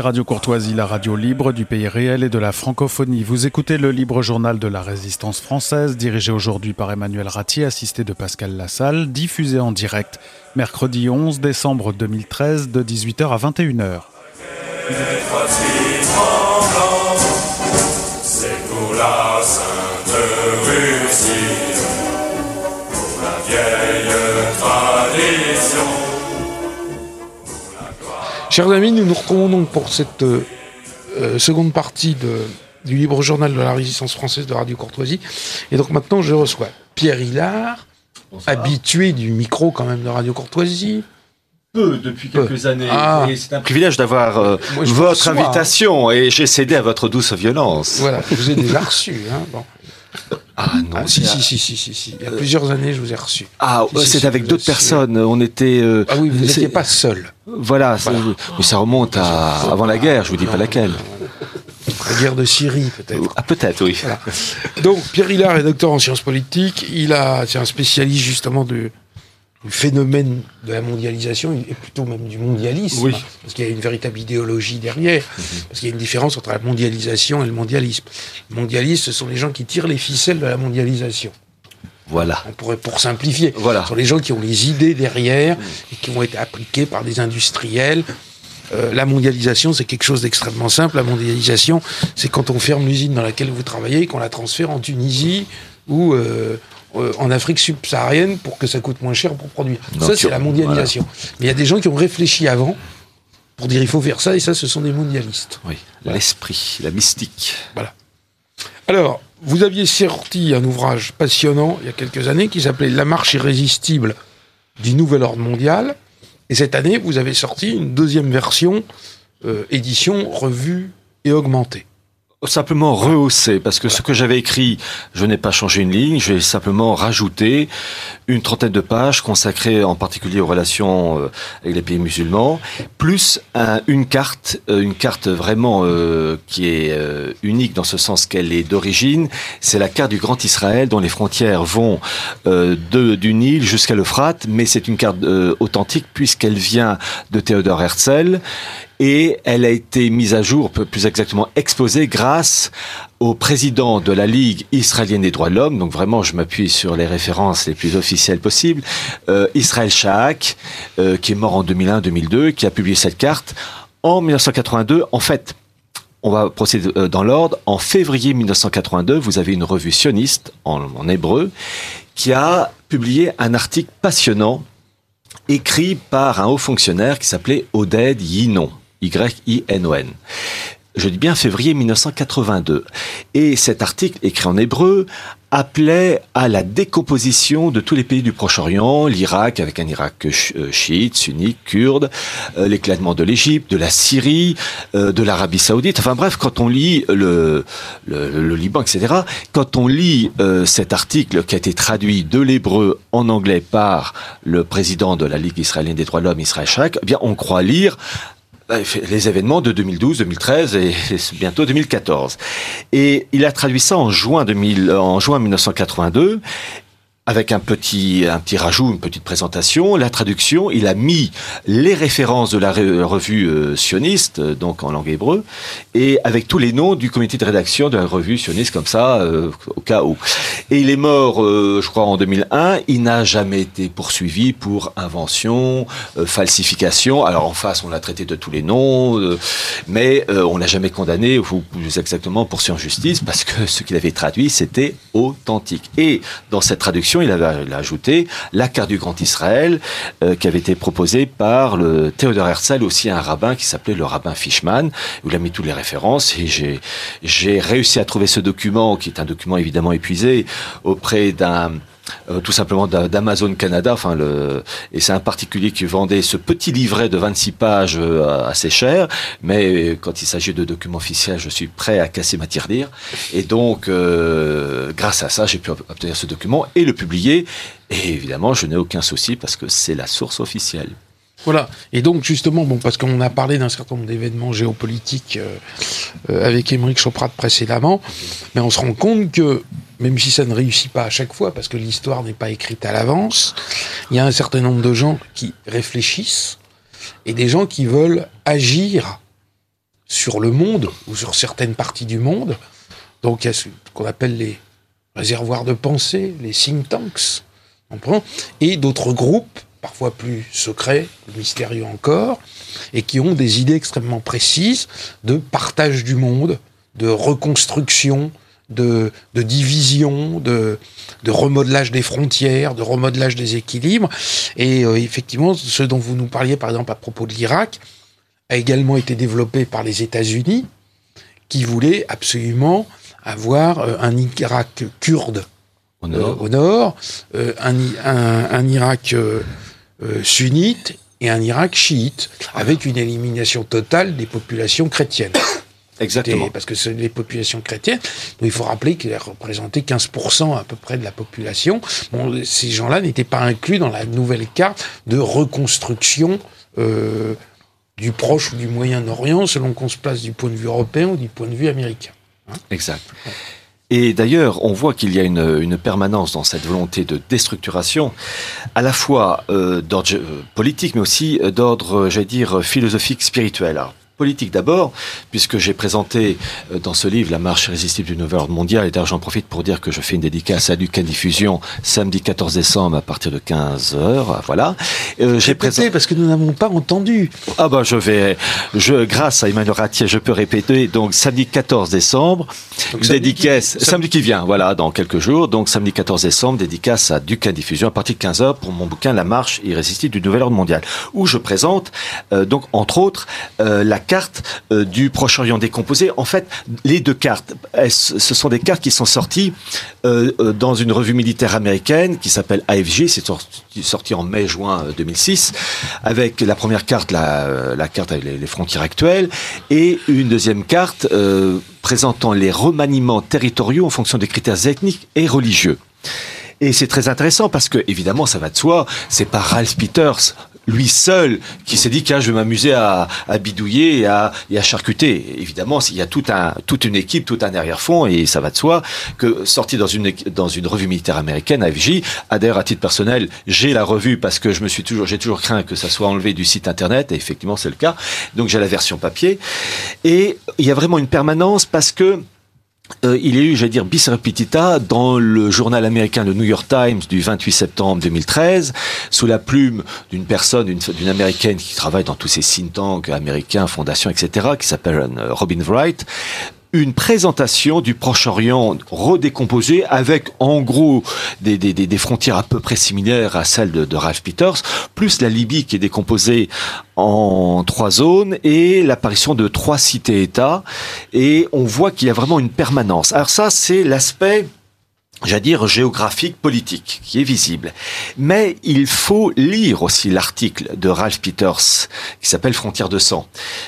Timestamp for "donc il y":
303.22-303.50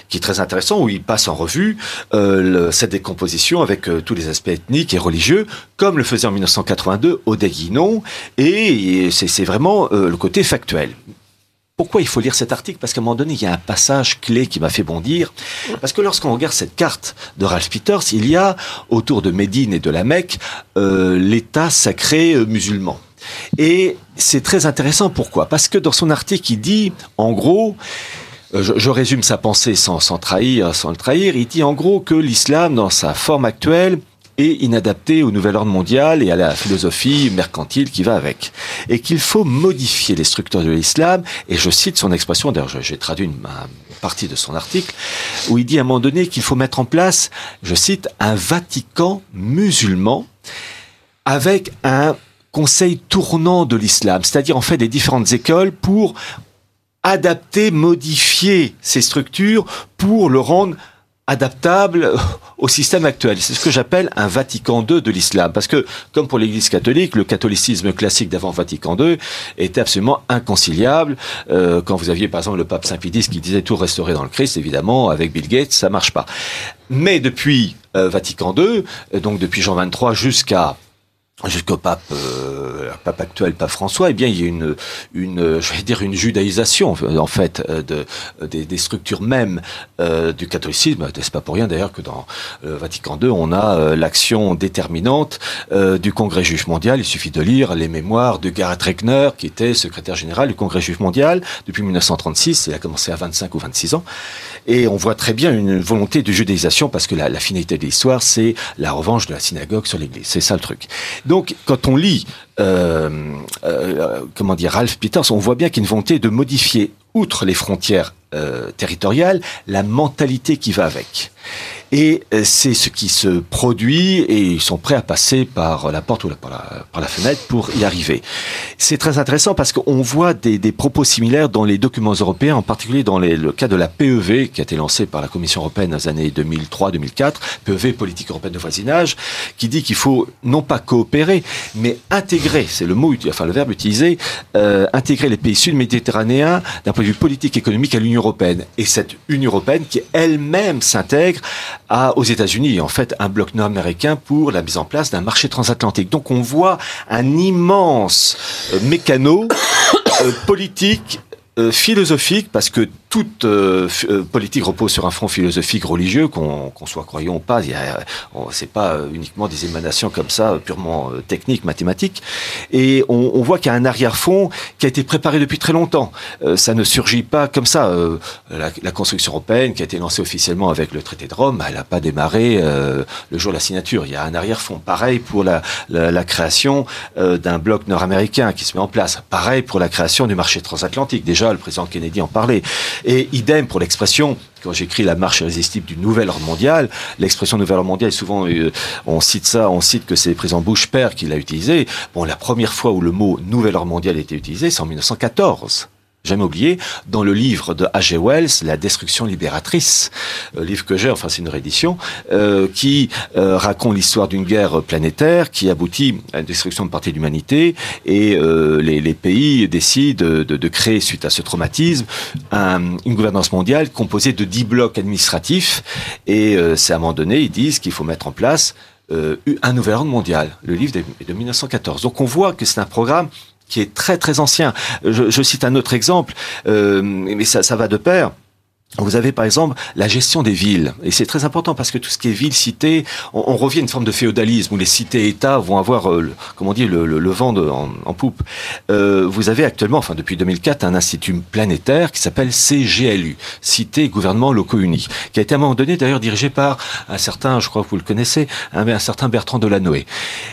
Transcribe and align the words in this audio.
qui 0.09 0.19
est 0.19 0.21
très 0.21 0.41
intéressant 0.41 0.81
où 0.81 0.89
il 0.89 1.03
passe 1.03 1.29
en 1.29 1.35
revue 1.35 1.77
euh, 2.15 2.71
cette 2.71 2.91
décomposition 2.91 3.63
avec 3.63 3.89
euh, 3.89 4.01
tous 4.01 4.15
les 4.15 4.29
aspects 4.29 4.49
ethniques 4.49 4.95
et 4.95 4.99
religieux, 4.99 5.47
comme 5.77 5.99
le 5.99 6.05
faisait 6.05 6.27
en 6.27 6.33
1982 6.33 7.23
Odé 7.27 7.49
Guinon, 7.49 8.03
et 8.37 9.11
c'est 9.11 9.45
vraiment 9.45 9.89
euh, 9.93 10.09
le 10.09 10.17
côté 10.17 10.43
factuel. 10.43 10.91
Pourquoi 11.79 12.01
il 12.01 12.09
faut 12.09 12.19
lire 12.19 12.35
cet 12.35 12.51
article? 12.51 12.79
Parce 12.81 12.93
qu'à 12.93 13.01
un 13.01 13.05
moment 13.05 13.15
donné, 13.15 13.35
il 13.35 13.41
y 13.41 13.47
a 13.47 13.53
un 13.53 13.57
passage 13.57 14.21
clé 14.21 14.49
qui 14.49 14.59
m'a 14.59 14.69
fait 14.69 14.83
bondir. 14.83 15.33
Parce 15.81 15.93
que 15.93 16.01
lorsqu'on 16.01 16.33
regarde 16.33 16.53
cette 16.53 16.75
carte 16.75 17.15
de 17.37 17.45
Ralph 17.45 17.71
Peters, 17.71 18.03
il 18.13 18.27
y 18.27 18.35
a 18.35 18.57
autour 18.91 19.23
de 19.23 19.31
Médine 19.31 19.73
et 19.73 19.79
de 19.79 19.89
la 19.89 20.03
Mecque 20.03 20.41
euh, 20.77 21.17
l'État 21.17 21.71
sacré 21.71 22.33
euh, 22.33 22.47
musulman. 22.47 22.99
Et 23.59 23.97
c'est 24.17 24.43
très 24.43 24.67
intéressant. 24.67 25.09
Pourquoi? 25.09 25.47
Parce 25.47 25.69
que 25.69 25.79
dans 25.79 25.93
son 25.93 26.11
article, 26.11 26.53
il 26.55 26.61
dit, 26.61 26.93
en 27.17 27.31
gros, 27.31 27.77
euh, 28.57 28.63
je, 28.65 28.77
je, 28.77 28.91
résume 28.91 29.23
sa 29.23 29.39
pensée 29.39 29.77
sans, 29.77 30.01
sans 30.01 30.19
trahir, 30.19 30.75
sans 30.75 30.91
le 30.91 30.97
trahir. 30.97 31.37
Il 31.37 31.47
dit 31.47 31.63
en 31.63 31.75
gros 31.75 32.01
que 32.01 32.17
l'islam, 32.17 32.75
dans 32.75 32.91
sa 32.91 33.15
forme 33.15 33.45
actuelle, 33.45 34.01
et 34.39 34.65
inadapté 34.65 35.25
au 35.25 35.33
nouvel 35.33 35.57
ordre 35.57 35.71
mondial 35.71 36.23
et 36.23 36.31
à 36.31 36.37
la 36.37 36.55
philosophie 36.55 37.31
mercantile 37.35 37.91
qui 37.91 38.05
va 38.05 38.15
avec. 38.15 38.53
Et 38.89 39.01
qu'il 39.01 39.19
faut 39.19 39.45
modifier 39.45 40.15
les 40.15 40.25
structures 40.25 40.63
de 40.63 40.71
l'islam, 40.71 41.25
et 41.49 41.57
je 41.57 41.71
cite 41.71 41.99
son 41.99 42.13
expression, 42.13 42.53
d'ailleurs 42.53 42.71
j'ai 42.81 42.97
traduit 42.97 43.27
une, 43.27 43.37
partie 44.01 44.29
de 44.29 44.37
son 44.37 44.55
article, 44.55 44.95
où 45.49 45.59
il 45.59 45.67
dit 45.67 45.79
à 45.79 45.81
un 45.81 45.85
moment 45.85 45.99
donné 45.99 46.29
qu'il 46.29 46.43
faut 46.43 46.55
mettre 46.55 46.79
en 46.79 46.85
place, 46.85 47.31
je 47.65 47.75
cite, 47.75 48.09
un 48.21 48.37
Vatican 48.37 49.23
musulman 49.35 50.25
avec 51.25 51.73
un 51.83 52.17
conseil 52.53 52.99
tournant 52.99 53.67
de 53.67 53.77
l'islam, 53.77 54.23
c'est-à-dire 54.23 54.57
en 54.57 54.61
fait 54.61 54.77
des 54.77 54.89
différentes 54.89 55.33
écoles 55.33 55.73
pour 55.73 56.15
adapter, 57.03 57.71
modifier 57.71 58.75
ces 58.81 59.01
structures 59.01 59.65
pour 59.97 60.31
le 60.31 60.41
rendre 60.41 60.77
adaptable 61.29 62.15
au 62.59 62.67
système 62.67 63.05
actuel. 63.05 63.39
C'est 63.41 63.55
ce 63.55 63.61
que 63.61 63.71
j'appelle 63.71 64.11
un 64.17 64.27
Vatican 64.27 64.85
II 64.89 65.01
de 65.01 65.11
l'islam. 65.11 65.53
Parce 65.53 65.69
que, 65.69 65.87
comme 66.13 66.27
pour 66.27 66.39
l'Église 66.39 66.69
catholique, 66.71 67.15
le 67.15 67.23
catholicisme 67.23 67.93
classique 67.93 68.31
d'avant 68.31 68.51
Vatican 68.51 68.97
II 68.99 69.19
était 69.59 69.81
absolument 69.81 70.23
inconciliable. 70.29 71.17
Euh, 71.51 71.83
quand 71.83 71.97
vous 71.97 72.11
aviez, 72.11 72.27
par 72.27 72.41
exemple, 72.41 72.57
le 72.57 72.65
pape 72.65 72.85
Saint 72.85 72.97
Pie 72.97 73.11
qui 73.11 73.41
disait 73.41 73.63
tout 73.63 73.77
restaurer 73.77 74.15
dans 74.15 74.23
le 74.23 74.29
Christ, 74.31 74.57
évidemment, 74.57 75.11
avec 75.11 75.33
Bill 75.33 75.47
Gates, 75.47 75.73
ça 75.73 75.91
marche 75.91 76.13
pas. 76.13 76.25
Mais 76.91 77.21
depuis 77.21 77.77
euh, 77.95 78.09
Vatican 78.09 78.55
II, 78.57 78.85
donc 79.21 79.39
depuis 79.39 79.61
Jean 79.61 79.77
XXIII 79.77 80.15
jusqu'à 80.15 80.77
jusqu'au 81.47 81.77
pape, 81.77 82.03
euh, 82.11 82.91
pape 83.05 83.21
actuel, 83.21 83.55
pape 83.55 83.71
François, 83.71 84.11
eh 84.11 84.13
bien, 84.13 84.27
il 84.27 84.41
y 84.41 84.45
a 84.45 84.47
une, 84.47 84.75
une, 85.15 85.61
je 85.61 85.73
vais 85.73 85.83
dire, 85.83 86.03
une 86.03 86.15
judaïsation 86.15 86.97
en 87.17 87.27
fait 87.27 87.63
euh, 87.69 87.83
de, 87.83 88.05
des, 88.47 88.79
structures 88.79 89.23
mêmes 89.23 89.61
euh, 90.01 90.33
du 90.33 90.49
catholicisme. 90.49 91.09
C'est 91.15 91.33
pas 91.33 91.41
pour 91.41 91.55
rien 91.55 91.69
d'ailleurs 91.69 91.93
que 91.93 92.03
dans 92.03 92.27
le 92.63 92.75
Vatican 92.75 93.19
II, 93.21 93.29
on 93.29 93.53
a 93.53 93.77
euh, 93.77 93.97
l'action 93.97 94.55
déterminante 94.55 95.39
euh, 95.71 95.99
du 95.99 96.13
Congrès 96.13 96.43
juif 96.43 96.67
mondial. 96.67 96.99
Il 96.99 97.05
suffit 97.05 97.31
de 97.31 97.41
lire 97.41 97.75
les 97.75 97.89
mémoires 97.89 98.41
de 98.41 98.51
Garrett 98.51 98.83
Reckner, 98.83 99.31
qui 99.37 99.47
était 99.47 99.75
secrétaire 99.75 100.17
général 100.17 100.49
du 100.49 100.55
Congrès 100.55 100.81
juif 100.81 100.99
mondial 100.99 101.43
depuis 101.67 101.83
1936. 101.83 102.67
Il 102.67 102.75
a 102.75 102.79
commencé 102.79 103.13
à 103.13 103.17
25 103.17 103.55
ou 103.55 103.59
26 103.59 103.95
ans, 103.95 104.05
et 104.69 104.87
on 104.87 104.97
voit 104.97 105.15
très 105.15 105.33
bien 105.33 105.53
une 105.53 105.81
volonté 105.81 106.23
de 106.23 106.31
judaïsation 106.31 106.89
parce 106.89 107.07
que 107.07 107.15
la, 107.15 107.41
finalité 107.41 107.79
de 107.79 107.85
l'histoire, 107.85 108.23
c'est 108.23 108.55
la 108.77 108.93
revanche 108.93 109.27
de 109.27 109.33
la 109.33 109.41
synagogue 109.41 109.87
sur 109.87 109.99
l'Église. 109.99 110.27
C'est 110.27 110.43
ça 110.43 110.55
le 110.55 110.61
truc. 110.61 110.87
Donc, 111.25 111.57
quand 111.65 111.89
on 111.89 111.97
lit, 111.97 112.27
euh, 112.61 113.33
euh, 113.65 114.21
comment 114.35 114.55
dire, 114.55 114.73
Ralph 114.73 114.99
Peters, 114.99 115.33
on 115.33 115.39
voit 115.39 115.55
bien 115.55 115.71
qu'il 115.71 115.83
y 115.83 115.85
a 115.85 115.85
une 115.85 115.89
volonté 115.89 116.19
de 116.19 116.29
modifier, 116.29 116.93
outre 117.15 117.47
les 117.47 117.55
frontières 117.55 118.15
euh, 118.35 118.71
territoriales, 118.77 119.41
la 119.67 119.83
mentalité 119.83 120.59
qui 120.59 120.73
va 120.73 120.85
avec. 120.85 121.31
Et 121.91 122.23
euh, 122.35 122.43
c'est 122.45 122.75
ce 122.75 122.91
qui 122.91 123.09
se 123.09 123.41
produit 123.41 124.19
et 124.19 124.41
ils 124.41 124.61
sont 124.61 124.77
prêts 124.77 124.95
à 124.95 125.01
passer 125.01 125.47
par 125.47 125.91
la 125.91 126.03
porte 126.03 126.25
ou 126.25 126.29
par 126.29 126.51
la, 127.01 127.07
fenêtre 127.07 127.41
pour 127.49 127.71
y 127.75 127.85
arriver. 127.85 128.21
C'est 128.77 128.99
très 128.99 129.19
intéressant 129.19 129.55
parce 129.55 129.73
qu'on 129.73 130.03
voit 130.03 130.35
des, 130.35 130.59
propos 130.73 131.05
similaires 131.05 131.49
dans 131.49 131.65
les 131.65 131.79
documents 131.79 132.13
européens, 132.13 132.57
en 132.57 132.63
particulier 132.63 133.03
dans 133.03 133.19
le 133.19 133.53
cas 133.53 133.69
de 133.69 133.77
la 133.77 133.89
PEV 133.89 134.49
qui 134.49 134.61
a 134.61 134.65
été 134.65 134.77
lancée 134.77 135.07
par 135.07 135.23
la 135.23 135.29
Commission 135.29 135.63
européenne 135.63 135.91
dans 135.91 135.97
les 135.97 136.09
années 136.09 136.29
2003-2004, 136.29 137.35
PEV, 137.65 137.95
politique 137.95 138.31
européenne 138.31 138.53
de 138.53 138.59
voisinage, 138.59 139.17
qui 139.57 139.69
dit 139.69 139.83
qu'il 139.83 139.97
faut 139.97 140.29
non 140.45 140.61
pas 140.61 140.79
coopérer, 140.79 141.43
mais 141.75 141.97
intégrer, 142.11 142.67
c'est 142.69 142.85
le 142.85 142.95
mot, 142.95 143.15
enfin 143.29 143.47
le 143.47 143.53
verbe 143.53 143.71
utilisé, 143.71 144.19
euh, 144.57 144.87
intégrer 144.93 145.31
les 145.31 145.39
pays 145.39 145.55
sud-méditerranéens 145.55 146.63
d'un 146.85 146.93
point 146.93 147.03
de 147.03 147.09
vue 147.09 147.15
politique 147.15 147.57
économique 147.57 147.95
à 147.95 147.99
l'Union 147.99 148.18
européenne. 148.21 148.65
Et 148.77 148.85
cette 148.85 149.17
Union 149.29 149.51
européenne 149.51 149.85
qui 149.89 150.01
elle-même 150.13 150.83
s'intègre 150.83 151.41
aux 152.17 152.25
États-Unis, 152.25 152.81
en 152.81 152.89
fait, 152.89 153.15
un 153.19 153.29
bloc 153.29 153.55
nord-américain 153.55 154.17
pour 154.17 154.53
la 154.53 154.63
mise 154.63 154.77
en 154.77 154.85
place 154.85 155.11
d'un 155.11 155.21
marché 155.21 155.49
transatlantique. 155.49 156.11
Donc 156.11 156.31
on 156.31 156.43
voit 156.43 156.79
un 157.09 157.37
immense 157.37 158.37
euh, 158.73 158.81
mécano 158.85 159.49
euh, 160.21 160.33
politique 160.47 161.21
euh, 161.59 161.73
philosophique, 161.73 162.51
parce 162.53 162.71
que 162.71 162.89
toute 163.09 163.45
euh, 163.45 163.89
euh, 164.11 164.23
politique 164.23 164.65
repose 164.65 164.93
sur 164.93 165.07
un 165.07 165.11
front 165.11 165.29
philosophique 165.29 165.85
religieux, 165.85 166.29
qu'on 166.29 166.71
qu 166.71 166.87
soit 166.87 167.05
croyant 167.05 167.37
ou 167.37 167.39
pas. 167.39 167.63
C'est 168.51 168.71
pas 168.71 168.95
euh, 168.95 169.09
uniquement 169.13 169.49
des 169.49 169.65
émanations 169.65 170.11
comme 170.11 170.29
ça, 170.29 170.59
purement 170.63 171.11
euh, 171.11 171.23
techniques, 171.27 171.65
mathématiques. 171.65 172.23
Et 172.71 173.05
on, 173.09 173.33
on 173.35 173.43
voit 173.43 173.59
qu'il 173.59 173.73
y 173.73 173.75
a 173.75 173.79
un 173.79 173.85
arrière-fond 173.85 174.51
qui 174.79 174.87
a 174.87 174.89
été 174.89 175.03
préparé 175.05 175.39
depuis 175.39 175.59
très 175.59 175.73
longtemps. 175.73 176.13
Euh, 176.45 176.57
ça 176.57 176.75
ne 176.75 176.85
surgit 176.85 177.23
pas 177.23 177.49
comme 177.49 177.67
ça. 177.67 177.87
Euh, 177.87 178.19
la, 178.51 178.71
la, 178.83 178.91
construction 178.91 179.33
européenne, 179.33 179.73
qui 179.75 179.83
a 179.83 179.85
été 179.85 179.99
lancée 179.99 180.21
officiellement 180.21 180.69
avec 180.69 180.93
le 180.93 181.03
traité 181.03 181.27
de 181.27 181.35
Rome, 181.35 181.63
elle 181.67 181.75
n'a 181.75 181.85
pas 181.85 182.01
démarré 182.01 182.61
le 182.61 183.39
jour 183.39 183.53
de 183.53 183.57
la 183.57 183.61
signature. 183.61 184.05
Il 184.07 184.13
y 184.13 184.17
a 184.17 184.25
un 184.25 184.35
arrière-fond. 184.35 184.81
Pareil 184.85 185.19
pour 185.19 185.45
la, 185.45 185.63
la, 185.89 186.11
la 186.11 186.25
création 186.25 186.87
d'un 187.17 187.59
bloc 187.59 187.87
nord-américain 187.87 188.53
qui 188.53 188.65
se 188.65 188.77
met 188.77 188.83
en 188.83 188.89
place. 188.89 189.23
Pareil 189.31 189.63
pour 189.63 189.79
la 189.79 189.89
création 189.89 190.27
du 190.27 190.35
marché 190.35 190.61
transatlantique. 190.61 191.25
Déjà, 191.25 191.53
le 191.53 191.59
président 191.59 191.87
Kennedy 191.87 192.21
en 192.21 192.27
parlait. 192.27 192.63
Et 193.05 193.29
idem 193.33 193.67
pour 193.67 193.81
l'expression 193.81 194.37
quand 194.63 194.73
j'écris 194.73 195.05
la 195.05 195.15
marche 195.15 195.41
irrésistible 195.41 195.87
du 195.87 195.97
nouvel 195.97 196.29
ordre 196.29 196.45
mondial, 196.45 196.89
l'expression 197.19 197.59
nouvel 197.59 197.79
ordre 197.79 197.89
mondial, 197.89 198.11
souvent 198.11 198.47
euh, 198.49 198.73
on 199.07 199.21
cite 199.21 199.47
ça, 199.47 199.71
on 199.71 199.81
cite 199.81 200.05
que 200.05 200.17
c'est 200.17 200.31
le 200.31 200.37
président 200.37 200.61
Bush 200.61 200.89
père 200.89 201.15
qui 201.15 201.27
l'a 201.27 201.37
utilisé. 201.37 201.87
Bon, 202.15 202.25
la 202.25 202.37
première 202.37 202.73
fois 202.73 202.91
où 202.91 203.01
le 203.01 203.13
mot 203.13 203.39
nouvel 203.47 203.77
ordre 203.77 203.87
mondial 203.87 204.17
a 204.17 204.21
été 204.21 204.35
utilisé, 204.35 204.71
c'est 204.71 204.81
en 204.81 204.87
1914 204.87 205.89
jamais 206.29 206.45
oublié, 206.45 206.79
dans 207.07 207.23
le 207.23 207.33
livre 207.33 207.75
de 207.75 207.87
H.G. 207.87 208.19
Wells, 208.19 208.51
La 208.63 208.77
destruction 208.77 209.25
libératrice, 209.27 210.11
euh, 210.57 210.65
livre 210.65 210.85
que 210.85 210.97
j'ai, 210.97 211.11
enfin 211.11 211.29
c'est 211.29 211.43
une 211.43 211.49
réédition, 211.49 211.99
euh, 212.33 212.69
qui 212.73 213.09
euh, 213.37 213.57
raconte 213.57 213.97
l'histoire 213.97 214.29
d'une 214.29 214.45
guerre 214.45 214.83
planétaire 214.83 215.51
qui 215.51 215.71
aboutit 215.71 216.21
à 216.33 216.39
la 216.39 216.43
destruction 216.43 216.85
de 216.85 216.91
partie 216.91 217.11
de 217.11 217.15
l'humanité 217.15 217.75
et 218.05 218.37
euh, 218.37 218.81
les, 218.81 219.01
les, 219.01 219.15
pays 219.15 219.69
décident 219.69 220.25
de, 220.25 220.43
de, 220.45 220.57
de, 220.57 220.69
créer, 220.69 221.01
suite 221.01 221.25
à 221.25 221.31
ce 221.31 221.43
traumatisme, 221.43 222.07
un, 222.53 222.97
une 223.05 223.15
gouvernance 223.15 223.53
mondiale 223.53 223.91
composée 223.91 224.33
de 224.33 224.45
dix 224.45 224.65
blocs 224.65 224.99
administratifs 224.99 225.83
et 226.27 226.57
euh, 226.57 226.77
c'est 226.77 226.93
à 226.93 226.97
un 226.97 226.99
moment 226.99 227.13
donné, 227.13 227.41
ils 227.41 227.51
disent 227.51 227.79
qu'il 227.79 227.93
faut 227.93 228.05
mettre 228.05 228.27
en 228.27 228.33
place 228.33 228.75
euh, 229.11 229.37
un 229.63 229.73
nouvel 229.73 229.95
ordre 229.95 230.11
mondial. 230.11 230.51
Le 230.63 230.75
livre 230.75 230.93
est 231.21 231.25
de 231.25 231.33
1914. 231.33 232.03
Donc 232.03 232.21
on 232.21 232.27
voit 232.27 232.53
que 232.53 232.65
c'est 232.65 232.81
un 232.81 232.85
programme 232.87 233.29
qui 233.69 233.81
est 233.81 233.95
très 233.95 234.19
très 234.19 234.41
ancien. 234.41 234.73
Je, 235.05 235.43
cite 235.43 235.65
un 235.65 235.75
autre 235.75 235.95
exemple, 235.95 236.35
euh, 236.67 237.03
mais 237.03 237.45
ça, 237.45 237.63
ça 237.63 237.77
va 237.77 237.89
de 237.89 237.97
pair. 237.97 238.33
Vous 238.97 239.17
avez 239.17 239.33
par 239.33 239.45
exemple 239.45 239.79
la 239.97 240.09
gestion 240.09 240.43
des 240.43 240.53
villes, 240.53 240.95
et 241.03 241.11
c'est 241.11 241.27
très 241.27 241.45
important 241.45 241.75
parce 241.75 241.91
que 241.91 241.99
tout 241.99 242.09
ce 242.09 242.17
qui 242.17 242.31
est 242.31 242.33
ville, 242.33 242.55
cité, 242.55 243.05
on, 243.35 243.55
revient 243.55 243.81
à 243.81 243.83
une 243.83 243.89
forme 243.89 244.05
de 244.05 244.13
féodalisme 244.13 244.75
où 244.75 244.79
les 244.79 244.87
cités-États 244.87 245.59
vont 245.59 245.77
avoir, 245.77 246.11
euh, 246.11 246.23
le, 246.23 246.33
comment 246.57 246.73
dire, 246.73 246.89
le, 246.89 247.05
le, 247.05 247.19
le 247.19 247.31
vent 247.31 247.53
de, 247.53 247.69
en, 247.69 247.91
en, 248.07 248.15
poupe. 248.15 248.43
Euh, 248.91 249.27
vous 249.29 249.51
avez 249.51 249.67
actuellement, 249.67 249.99
enfin 249.99 250.15
depuis 250.15 250.39
2004, 250.39 250.85
un 250.85 250.95
institut 250.95 251.35
planétaire 251.35 252.13
qui 252.13 252.21
s'appelle 252.23 252.51
CGLU, 252.51 253.37
Cité 253.61 254.09
Gouvernement 254.09 254.55
Locaux 254.55 254.79
Unis, 254.79 255.07
qui 255.35 255.41
a 255.41 255.43
été 255.43 255.55
à 255.55 255.59
un 255.59 255.61
moment 255.61 255.75
donné 255.75 255.99
d'ailleurs 255.99 256.19
dirigé 256.19 256.49
par 256.49 256.79
un 257.11 257.19
certain, 257.19 257.61
je 257.61 257.69
crois 257.69 257.83
que 257.83 257.91
vous 257.91 257.97
le 257.97 258.03
connaissez, 258.03 258.49
un, 258.73 258.89
un 258.89 258.99
certain 258.99 259.29
Bertrand 259.29 259.59
Delanoë. 259.59 260.07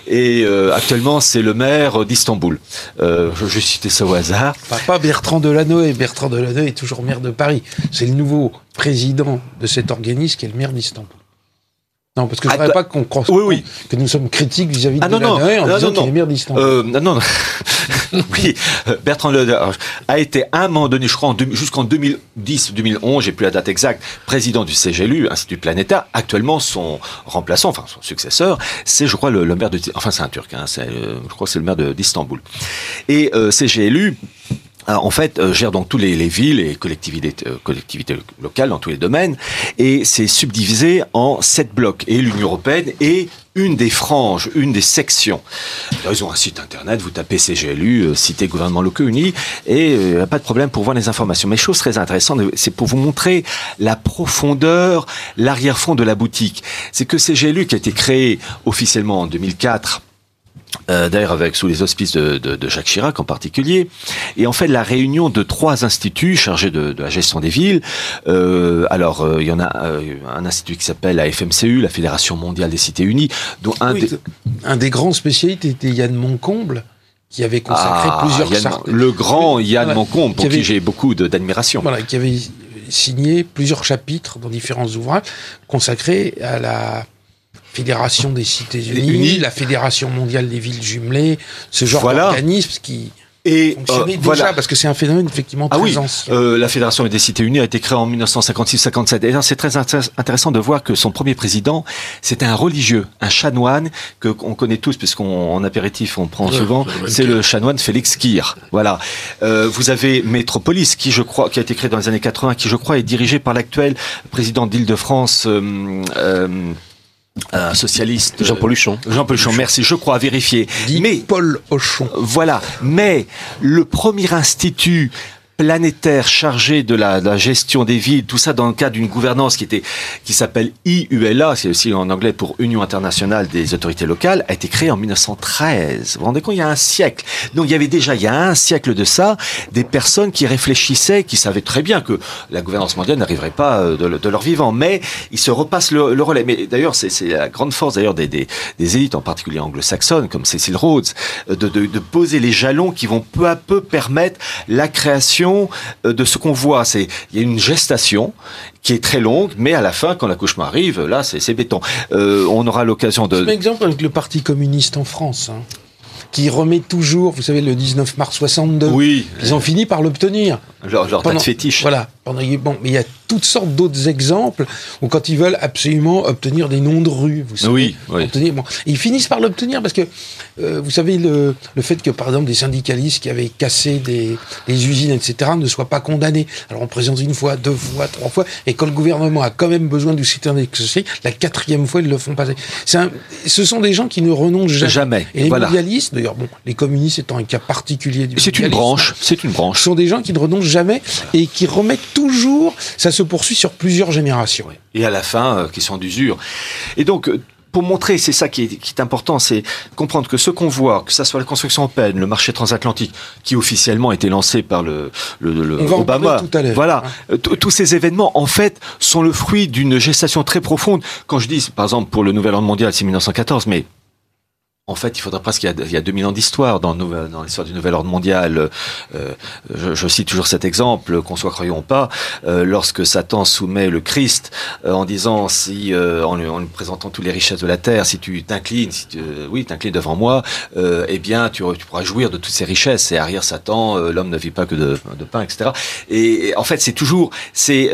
Et 0.08 0.44
euh, 0.44 0.76
actuellement, 0.76 1.22
c'est 1.22 1.42
le 1.42 1.54
maire 1.54 2.04
d'Istanbul. 2.04 2.60
Euh, 3.00 3.32
je 3.34 3.46
vais 3.46 3.62
citer 3.62 3.90
ça 3.90 4.06
au 4.06 4.14
hasard. 4.14 4.56
Pas 4.86 5.00
Bertrand 5.00 5.40
Delanoë, 5.40 5.94
Bertrand 5.94 6.28
Delanoë 6.28 6.68
est 6.68 6.78
toujours 6.78 7.02
maire 7.02 7.22
de 7.22 7.32
Paris. 7.32 7.64
C'est 7.92 8.06
le 8.06 8.25
nouveau 8.26 8.52
président 8.74 9.40
de 9.62 9.68
cet 9.68 9.92
organisme 9.92 10.38
qui 10.40 10.46
est 10.46 10.50
le 10.50 10.56
maire 10.56 10.74
d'Istanbul. 10.74 11.18
Non, 12.18 12.28
parce 12.28 12.40
que 12.40 12.48
je 12.48 12.54
ne 12.54 12.60
voudrais 12.60 12.74
pas 12.74 12.86
qu'on 12.86 13.04
croise 13.04 13.30
oui, 13.30 13.44
oui. 13.46 13.64
que 13.90 13.98
nous 13.98 14.08
sommes 14.08 14.30
critiques 14.30 14.70
vis-à-vis 14.70 15.00
-vis 15.00 15.04
ah, 15.04 15.10
de 15.10 15.14
non, 15.16 15.20
non, 15.20 15.36
en 15.36 15.68
non, 15.68 15.76
disant 15.76 15.92
qu'il 15.92 16.08
est 16.08 16.12
maire 16.12 16.28
d'Istanbul. 16.28 16.64
Euh, 16.64 16.84
non, 16.84 17.02
non, 17.02 17.20
oui, 18.14 18.56
Bertrand 19.04 19.32
Leder 19.32 19.60
a 20.08 20.18
été 20.18 20.46
à 20.54 20.64
un 20.64 20.68
moment 20.70 20.88
donné, 20.88 21.10
je 21.10 21.14
crois, 21.14 21.36
jusqu'en 21.52 21.84
2010-2011, 21.84 23.22
j'ai 23.22 23.34
plus 23.34 23.44
la 23.44 23.52
date 23.52 23.68
exacte, 23.68 24.02
président 24.26 24.64
du 24.64 24.74
CGLU, 24.74 25.28
Institut 25.30 25.58
Planétaire. 25.58 26.06
Actuellement, 26.14 26.62
son 26.62 27.02
remplaçant, 27.26 27.70
enfin 27.70 27.84
son 27.88 28.02
successeur, 28.02 28.58
c'est, 28.86 29.08
je 29.08 29.16
crois, 29.18 29.30
le, 29.30 29.44
le, 29.44 29.56
maire 29.56 29.70
de, 29.70 29.80
enfin 29.96 30.12
c'est 30.12 30.24
un 30.24 30.30
Turc, 30.30 30.54
hein, 30.54 30.66
euh, 30.78 31.18
je 31.22 31.34
crois 31.34 31.46
que 31.48 31.52
c'est 31.52 31.60
le 31.60 31.66
maire 31.66 31.76
d'Istanbul. 31.76 32.40
Et 33.10 33.30
euh, 33.34 33.52
CGLU 33.52 34.18
euh, 34.52 34.56
en 34.88 35.10
fait, 35.10 35.40
euh, 35.40 35.54
gère 35.54 35.72
donc 35.72 35.90
tous 35.90 35.98
les, 35.98 36.16
les 36.16 36.28
villes 36.28 36.60
et 36.60 36.76
collectivités, 36.76 37.36
euh, 37.48 37.58
collectivités 37.64 38.18
locales 38.42 38.70
dans 38.70 38.80
tous 38.80 38.90
les 38.90 38.98
domaines, 38.98 39.38
et 39.78 40.06
c'est 40.06 40.28
subdivisé 40.28 41.04
en 41.14 41.42
sept 41.42 41.74
blocs. 41.74 42.04
Et 42.08 42.22
l'Union 42.22 42.48
européenne 42.48 42.92
est 43.00 43.30
une 43.56 43.78
des 43.78 43.90
franges, 43.90 44.50
une 44.54 44.74
des 44.74 44.82
sections. 44.82 45.42
Alors, 46.02 46.14
ils 46.14 46.24
ont 46.24 46.32
un 46.32 46.36
site 46.36 46.60
internet, 46.60 47.02
vous 47.02 47.10
tapez 47.10 47.38
CGLU, 47.38 48.02
euh, 48.02 48.14
Cité 48.14 48.48
Gouvernement 48.48 48.82
Locaux 48.82 49.08
Unis, 49.08 49.34
et 49.66 49.96
euh, 49.98 50.26
pas 50.26 50.40
de 50.40 50.44
problème 50.44 50.70
pour 50.70 50.84
voir 50.84 50.94
les 50.94 51.08
informations. 51.08 51.48
Mais 51.48 51.58
chose 51.58 51.78
très 51.78 51.98
intéressante, 51.98 52.42
c'est 52.56 52.72
pour 52.72 52.88
vous 52.88 52.98
montrer 52.98 53.46
la 53.80 53.96
profondeur, 53.96 55.06
l'arrière-fond 55.38 55.96
de 55.96 56.04
la 56.04 56.16
boutique. 56.16 56.64
C'est 56.92 57.06
que 57.06 57.18
CGLU, 57.18 57.66
qui 57.66 57.76
a 57.76 57.78
été 57.78 57.94
créé 57.94 58.40
officiellement 58.66 59.22
en 59.22 59.28
2004, 59.28 60.02
euh, 60.90 61.10
d'ailleurs 61.10 61.32
avec 61.32 61.56
sous 61.56 61.68
les 61.68 61.82
auspices 61.82 62.12
de, 62.14 62.38
de, 62.38 62.56
de, 62.56 62.70
Jacques 62.70 62.86
Chirac 62.86 63.20
en 63.20 63.24
particulier, 63.24 63.90
et 64.38 64.48
en 64.48 64.52
fait 64.52 64.68
la 64.68 64.84
réunion 64.84 65.30
de 65.30 65.44
trois 65.44 65.86
instituts 65.86 66.36
chargés 66.36 66.72
de, 66.72 66.94
de 66.94 67.04
la 67.04 67.10
gestion 67.10 67.40
des 67.40 67.50
villes. 67.50 67.82
Euh, 68.28 68.86
alors 68.90 69.22
euh, 69.22 69.42
il 69.42 69.48
y 69.48 69.52
en 69.52 69.60
a 69.60 69.86
euh, 69.86 70.16
un 70.34 70.46
institut 70.46 70.76
qui 70.78 70.86
s'appelle 70.86 71.18
la 71.18 71.32
FMCU, 71.32 71.82
la 71.82 71.90
Fédération 71.90 72.36
mondiale 72.36 72.70
des 72.70 72.78
cités 72.78 73.04
unies, 73.04 73.30
dont 73.62 73.74
un, 73.82 73.94
oui, 73.94 74.02
des... 74.02 74.20
un 74.64 74.78
des 74.78 74.90
grands 74.90 75.14
spécialistes 75.14 75.66
était 75.66 75.90
Yann 75.90 76.14
Moncomble 76.14 76.84
qui 77.30 77.44
avait 77.44 77.62
consacré 77.62 78.10
ah, 78.12 78.20
plusieurs 78.22 78.52
Yann, 78.52 78.74
le 78.86 79.12
grand 79.12 79.60
Yann 79.60 79.86
voilà, 79.86 79.96
Moncomble 79.96 80.36
pour 80.36 80.44
qui, 80.44 80.48
avait, 80.48 80.58
qui 80.58 80.64
j'ai 80.64 80.80
beaucoup 80.80 81.16
d'admiration. 81.16 81.82
Voilà, 81.82 82.02
qui 82.02 82.16
avait 82.16 82.38
signé 82.90 83.44
plusieurs 83.44 83.84
chapitres 83.84 84.40
dans 84.40 84.50
différents 84.50 84.88
ouvrages 84.88 85.24
consacrés 85.68 86.36
à 86.42 86.60
la 86.60 87.06
Fédération 87.76 88.32
des 88.32 88.46
Cités 88.46 88.84
Unies, 88.88 89.38
la 89.38 89.52
Fédération 89.52 90.10
mondiale 90.10 90.48
des 90.48 90.60
villes 90.60 90.82
jumelées, 90.82 91.38
ce 91.72 91.84
genre 91.86 92.02
voilà. 92.02 92.28
d'organisme 92.28 92.80
qui 92.82 93.12
et 93.46 93.76
fonctionnait 93.76 94.14
euh, 94.14 94.18
déjà 94.18 94.22
voilà. 94.24 94.54
parce 94.54 94.66
que 94.66 94.76
c'est 94.76 94.88
un 94.88 94.96
phénomène 94.96 95.28
effectivement 95.28 95.70
très 95.70 95.80
ah 95.80 95.84
oui, 95.84 95.96
ancien. 95.96 96.34
Euh, 96.34 96.58
la 96.58 96.68
Fédération 96.68 97.04
des 97.06 97.20
Cités 97.20 97.44
Unies 97.44 97.60
a 97.60 97.64
été 97.64 97.80
créée 97.80 97.98
en 97.98 98.10
1956-57. 98.10 99.24
Et 99.24 99.42
c'est 99.44 99.56
très 99.56 99.78
intéressant 99.78 100.52
de 100.52 100.60
voir 100.60 100.82
que 100.82 100.96
son 100.96 101.12
premier 101.12 101.36
président, 101.36 101.86
c'était 102.24 102.48
un 102.48 102.56
religieux, 102.56 103.06
un 103.22 103.30
chanoine 103.30 103.92
que 104.20 104.36
on 104.42 104.56
connaît 104.56 104.78
tous 104.78 104.98
puisqu'on 104.98 105.54
en 105.54 105.64
apéritif 105.64 106.18
on 106.18 106.26
prend 106.26 106.48
ouais, 106.48 106.58
souvent. 106.58 106.88
C'est 107.08 107.24
le 107.24 107.44
chanoine 107.44 107.78
Félix 107.78 108.16
Kir. 108.16 108.58
Voilà. 108.72 108.98
Euh, 109.44 109.70
vous 109.72 109.92
avez 109.92 110.24
Métropolis 110.24 110.96
qui 110.96 111.12
je 111.12 111.22
crois 111.22 111.52
qui 111.52 111.60
a 111.60 111.62
été 111.62 111.76
créé 111.76 111.90
dans 111.90 111.98
les 111.98 112.08
années 112.08 112.20
80, 112.20 112.56
qui 112.56 112.68
je 112.68 112.76
crois 112.76 112.98
est 112.98 113.04
dirigé 113.04 113.38
par 113.38 113.54
l'actuel 113.54 113.96
président 114.32 114.66
d'Île-de-France. 114.66 115.48
Euh, 117.54 117.72
un 117.72 117.74
socialiste. 117.74 118.42
Jean 118.46 118.56
Poluchon. 118.56 118.98
Jean 119.10 119.26
Poluchon, 119.26 119.52
merci, 119.52 119.84
je 119.84 119.94
crois, 119.96 120.16
à 120.16 120.18
vérifier. 120.20 120.68
mais 121.02 121.18
Paul 121.18 121.60
Hochon. 121.70 122.10
Voilà. 122.16 122.62
Mais 122.82 123.28
le 123.62 123.84
premier 123.84 124.32
institut 124.34 125.12
planétaire 125.58 126.28
chargé 126.28 126.84
de 126.84 126.96
la, 126.96 127.38
gestion 127.38 127.86
des 127.86 127.98
villes, 127.98 128.26
tout 128.26 128.38
ça 128.38 128.54
dans 128.54 128.68
le 128.68 128.74
cadre 128.74 128.94
d'une 128.94 129.08
gouvernance 129.08 129.58
qui 129.58 129.64
était 129.64 129.82
qui 130.24 130.34
s'appelle 130.34 130.72
IULA, 130.86 131.56
c'est 131.56 131.70
aussi 131.70 131.94
en 131.94 132.10
anglais 132.10 132.34
pour 132.34 132.56
Union 132.60 132.82
internationale 132.82 133.48
des 133.48 133.74
autorités 133.74 134.06
locales, 134.06 134.44
a 134.48 134.54
été 134.54 134.68
créé 134.68 134.92
en 134.92 134.98
1913. 134.98 136.14
Vous 136.14 136.20
vous 136.20 136.26
rendez 136.26 136.42
compte, 136.42 136.56
il 136.56 136.60
y 136.60 136.62
a 136.62 136.68
un 136.68 136.76
siècle. 136.76 137.26
Donc 137.54 137.66
il 137.66 137.72
y 137.72 137.76
avait 137.76 137.88
déjà 137.88 138.16
il 138.16 138.22
y 138.22 138.28
a 138.28 138.48
un 138.48 138.56
siècle 138.56 138.94
de 138.94 139.04
ça 139.04 139.38
des 139.72 139.84
personnes 139.84 140.32
qui 140.32 140.46
réfléchissaient, 140.46 141.24
qui 141.24 141.38
savaient 141.38 141.62
très 141.62 141.82
bien 141.82 142.02
que 142.02 142.20
la 142.52 142.62
gouvernance 142.62 142.98
mondiale 142.98 143.18
n'arriverait 143.18 143.52
pas 143.52 143.80
euh, 143.80 143.98
de, 143.98 144.30
leur 144.30 144.42
vivant, 144.42 144.72
mais 144.72 145.02
ils 145.32 145.40
se 145.40 145.52
repassent 145.52 145.92
le, 145.92 146.22
relais. 146.22 146.44
Mais 146.44 146.68
d'ailleurs, 146.68 146.96
c'est 146.96 147.28
la 147.28 147.50
grande 147.50 147.74
force 147.74 147.96
d'ailleurs 147.96 148.14
des, 148.14 148.28
des, 148.28 148.48
élites, 148.98 149.16
en 149.16 149.22
particulier 149.22 149.60
anglo-saxonnes, 149.60 150.28
comme 150.28 150.46
Cecil 150.46 150.76
Rhodes, 150.76 151.08
euh, 151.50 151.56
de, 151.56 151.68
de 151.68 152.00
poser 152.00 152.40
les 152.40 152.52
jalons 152.52 152.92
qui 152.92 153.08
vont 153.08 153.22
peu 153.22 153.48
à 153.48 153.56
peu 153.56 153.82
permettre 153.82 154.40
la 154.68 154.88
création 154.88 155.45
euh, 156.06 156.14
de 156.14 156.26
ce 156.26 156.38
qu'on 156.38 156.54
voit. 156.54 156.86
C'est 156.86 157.08
il 157.32 157.38
y 157.38 157.40
a 157.40 157.44
une 157.44 157.60
gestation 157.60 158.34
qui 158.82 158.94
est 158.94 159.04
très 159.04 159.20
longue, 159.20 159.52
mais 159.58 159.74
à 159.74 159.82
la 159.82 159.92
fin, 159.92 160.16
quand 160.16 160.28
l'accouchement 160.28 160.66
arrive, 160.66 161.02
là, 161.06 161.24
c'est 161.24 161.54
béton. 161.54 161.80
Euh, 162.12 162.48
on 162.50 162.66
aura 162.68 162.84
l'occasion 162.84 163.28
de. 163.28 163.44
Un 163.44 163.48
exemple 163.48 163.84
avec 163.84 164.02
le 164.02 164.10
Parti 164.10 164.42
communiste 164.42 164.98
en 164.98 165.04
France. 165.04 165.50
Hein, 165.50 165.62
qui 166.32 166.50
remet 166.50 166.80
toujours, 166.80 167.32
vous 167.32 167.42
savez, 167.42 167.62
le 167.62 167.76
19 167.76 168.18
mars 168.18 168.36
62. 168.36 168.88
Oui. 168.88 169.26
Ils 169.42 169.54
ont 169.54 169.62
fini 169.62 169.86
par 169.86 170.02
l'obtenir. 170.02 170.60
Leur, 170.84 171.08
leur 171.08 171.22
Pendant, 171.22 171.40
fétiche. 171.40 171.82
Voilà. 171.82 172.10
Bon, 172.26 172.76
mais 172.82 172.90
il 172.90 172.94
y 172.94 172.98
a 172.98 173.04
toutes 173.28 173.46
sortes 173.46 173.76
d'autres 173.76 174.08
exemples 174.08 174.66
où 175.04 175.08
quand 175.08 175.30
ils 175.30 175.38
veulent 175.38 175.60
absolument 175.62 176.26
obtenir 176.26 176.70
des 176.70 176.80
noms 176.80 177.02
de 177.02 177.10
rues, 177.10 177.46
vous 177.48 177.56
savez, 177.56 177.72
oui, 177.72 177.96
oui. 178.10 178.52
bon, 178.52 178.64
ils 178.88 178.98
finissent 178.98 179.28
par 179.28 179.40
l'obtenir 179.40 179.80
parce 179.84 179.94
que 179.94 180.08
euh, 180.60 180.82
vous 180.84 180.90
savez 180.90 181.20
le, 181.20 181.54
le, 181.76 181.82
fait 181.84 182.02
que 182.02 182.10
par 182.10 182.30
exemple 182.30 182.46
des 182.46 182.56
syndicalistes 182.56 183.22
qui 183.22 183.30
avaient 183.30 183.50
cassé 183.50 184.00
des, 184.00 184.38
des, 184.68 184.88
usines 184.88 185.12
etc 185.12 185.52
ne 185.56 185.68
soient 185.68 185.88
pas 185.88 186.00
condamnés. 186.00 186.48
Alors 186.72 186.82
on 186.82 186.88
présente 186.88 187.20
une 187.20 187.36
fois, 187.36 187.58
deux 187.58 187.76
fois, 187.76 188.08
trois 188.08 188.30
fois 188.30 188.46
et 188.66 188.74
quand 188.74 188.88
le 188.88 188.92
gouvernement 188.92 189.44
a 189.44 189.52
quand 189.52 189.68
même 189.68 189.88
besoin 189.88 190.16
du 190.16 190.26
soutien 190.26 190.56
des 190.56 190.68
la 191.24 191.32
quatrième 191.32 191.86
fois 191.86 192.02
ils 192.02 192.10
le 192.10 192.18
font 192.18 192.34
passer. 192.34 192.56
Un, 192.96 193.12
ce 193.46 193.66
sont 193.66 193.82
des 193.82 193.94
gens 193.94 194.08
qui 194.08 194.24
ne 194.24 194.32
renoncent 194.32 194.72
jamais. 194.72 194.90
jamais. 194.90 195.28
Et 195.36 195.44
les 195.44 195.50
mondialistes, 195.50 196.16
d'ailleurs 196.16 196.36
bon, 196.36 196.48
les 196.66 196.74
communistes 196.74 197.20
étant 197.20 197.38
un 197.38 197.44
cas 197.44 197.60
particulier 197.60 198.26
du 198.26 198.40
C'est 198.40 198.58
une 198.58 198.70
branche, 198.70 199.14
c'est 199.22 199.44
une 199.44 199.52
branche. 199.52 199.78
Ce 199.78 199.84
sont 199.84 199.96
des 199.96 200.08
gens 200.08 200.24
qui 200.24 200.34
ne 200.34 200.40
renoncent 200.40 200.64
jamais 200.64 201.04
et 201.36 201.46
qui 201.46 201.68
remettent 201.68 202.15
toujours 202.16 202.74
ça 202.98 203.12
se 203.12 203.22
poursuit 203.22 203.56
sur 203.56 203.72
plusieurs 203.72 204.12
générations. 204.12 204.68
Et 204.96 205.06
à 205.06 205.12
la 205.12 205.22
fin, 205.22 205.58
euh, 205.58 205.68
question 205.68 205.98
d'usure. 205.98 206.38
Et 206.98 207.04
donc, 207.04 207.30
euh, 207.30 207.40
pour 207.72 207.84
montrer, 207.84 208.18
c'est 208.18 208.32
ça 208.32 208.48
qui 208.48 208.64
est, 208.64 209.00
important, 209.02 209.38
c'est 209.38 209.62
comprendre 209.98 210.30
que 210.30 210.38
ce 210.38 210.50
qu'on 210.50 210.70
voit, 210.70 211.04
que 211.06 211.12
ça 211.12 211.26
soit 211.26 211.42
la 211.42 211.46
construction 211.46 211.84
en 211.84 211.88
peine, 211.90 212.18
le 212.18 212.26
marché 212.26 212.54
transatlantique, 212.54 213.14
qui 213.44 213.58
officiellement 213.58 214.12
a 214.12 214.14
été 214.14 214.30
lancé 214.30 214.64
par 214.64 214.82
le, 214.82 215.12
le, 215.42 215.78
Obama, 215.92 216.40
tout 216.40 216.58
à 216.58 216.62
voilà, 216.72 217.04
hein. 217.06 217.34
euh, 217.34 217.38
tous 217.38 217.72
ces 217.72 217.94
événements 217.94 218.32
en 218.40 218.46
fait 218.46 218.80
sont 219.00 219.22
le 219.22 219.34
fruit 219.34 219.68
d'une 219.68 220.00
gestation 220.00 220.46
très 220.46 220.62
profonde. 220.62 221.04
Quand 221.28 221.40
je 221.40 221.50
dis, 221.50 221.70
par 221.76 221.84
exemple, 221.84 222.10
pour 222.10 222.24
le 222.24 222.32
Nouvel 222.32 222.54
Ordre 222.54 222.66
mondial, 222.66 222.94
c'est 222.94 223.04
1914, 223.04 223.68
mais 223.68 223.84
en 224.88 224.94
fait, 224.94 225.18
il 225.18 225.22
faudrait 225.22 225.42
presque 225.42 225.62
qu'il 225.62 225.92
y 225.92 225.98
a, 225.98 226.02
2000 226.02 226.28
ans 226.28 226.32
d'histoire 226.32 226.80
dans, 226.80 226.94
l'histoire 227.44 227.66
du 227.66 227.74
nouvel 227.74 227.96
ordre 227.96 228.08
mondial. 228.08 228.70
Euh, 229.16 229.32
je, 229.74 230.08
cite 230.08 230.28
toujours 230.28 230.46
cet 230.46 230.64
exemple, 230.64 231.24
qu'on 231.24 231.36
soit 231.36 231.50
croyant 231.50 231.80
ou 231.80 231.82
pas, 231.82 232.08
euh, 232.46 232.64
lorsque 232.64 233.04
Satan 233.04 233.46
soumet 233.46 233.90
le 233.90 234.00
Christ 234.00 234.52
euh, 234.86 234.92
en 234.92 235.06
disant, 235.06 235.48
si 235.48 235.92
en 235.96 236.36
lui, 236.36 236.46
présentant 236.72 237.10
toutes 237.10 237.26
les 237.26 237.32
richesses 237.32 237.62
de 237.62 237.66
la 237.66 237.78
terre, 237.78 238.06
si 238.06 238.20
tu 238.20 238.44
t'inclines, 238.44 238.92
si 238.92 239.08
tu, 239.08 239.24
oui, 239.50 239.66
t'inclines 239.66 239.92
devant 239.92 240.16
moi, 240.16 240.44
eh 240.76 241.18
bien, 241.18 241.50
tu, 241.50 241.64
pourras 241.64 242.04
jouir 242.04 242.30
de 242.30 242.38
toutes 242.38 242.54
ces 242.54 242.66
richesses. 242.66 243.12
Et 243.12 243.18
arrière 243.18 243.44
Satan, 243.44 243.98
l'homme 243.98 244.30
ne 244.30 244.38
vit 244.38 244.52
pas 244.52 244.68
que 244.68 244.76
de, 244.76 245.00
pain, 245.32 245.42
etc. 245.42 245.72
Et, 246.12 246.54
en 246.58 246.64
fait, 246.64 246.80
c'est 246.80 246.94
toujours, 246.94 247.32
c'est 247.54 247.92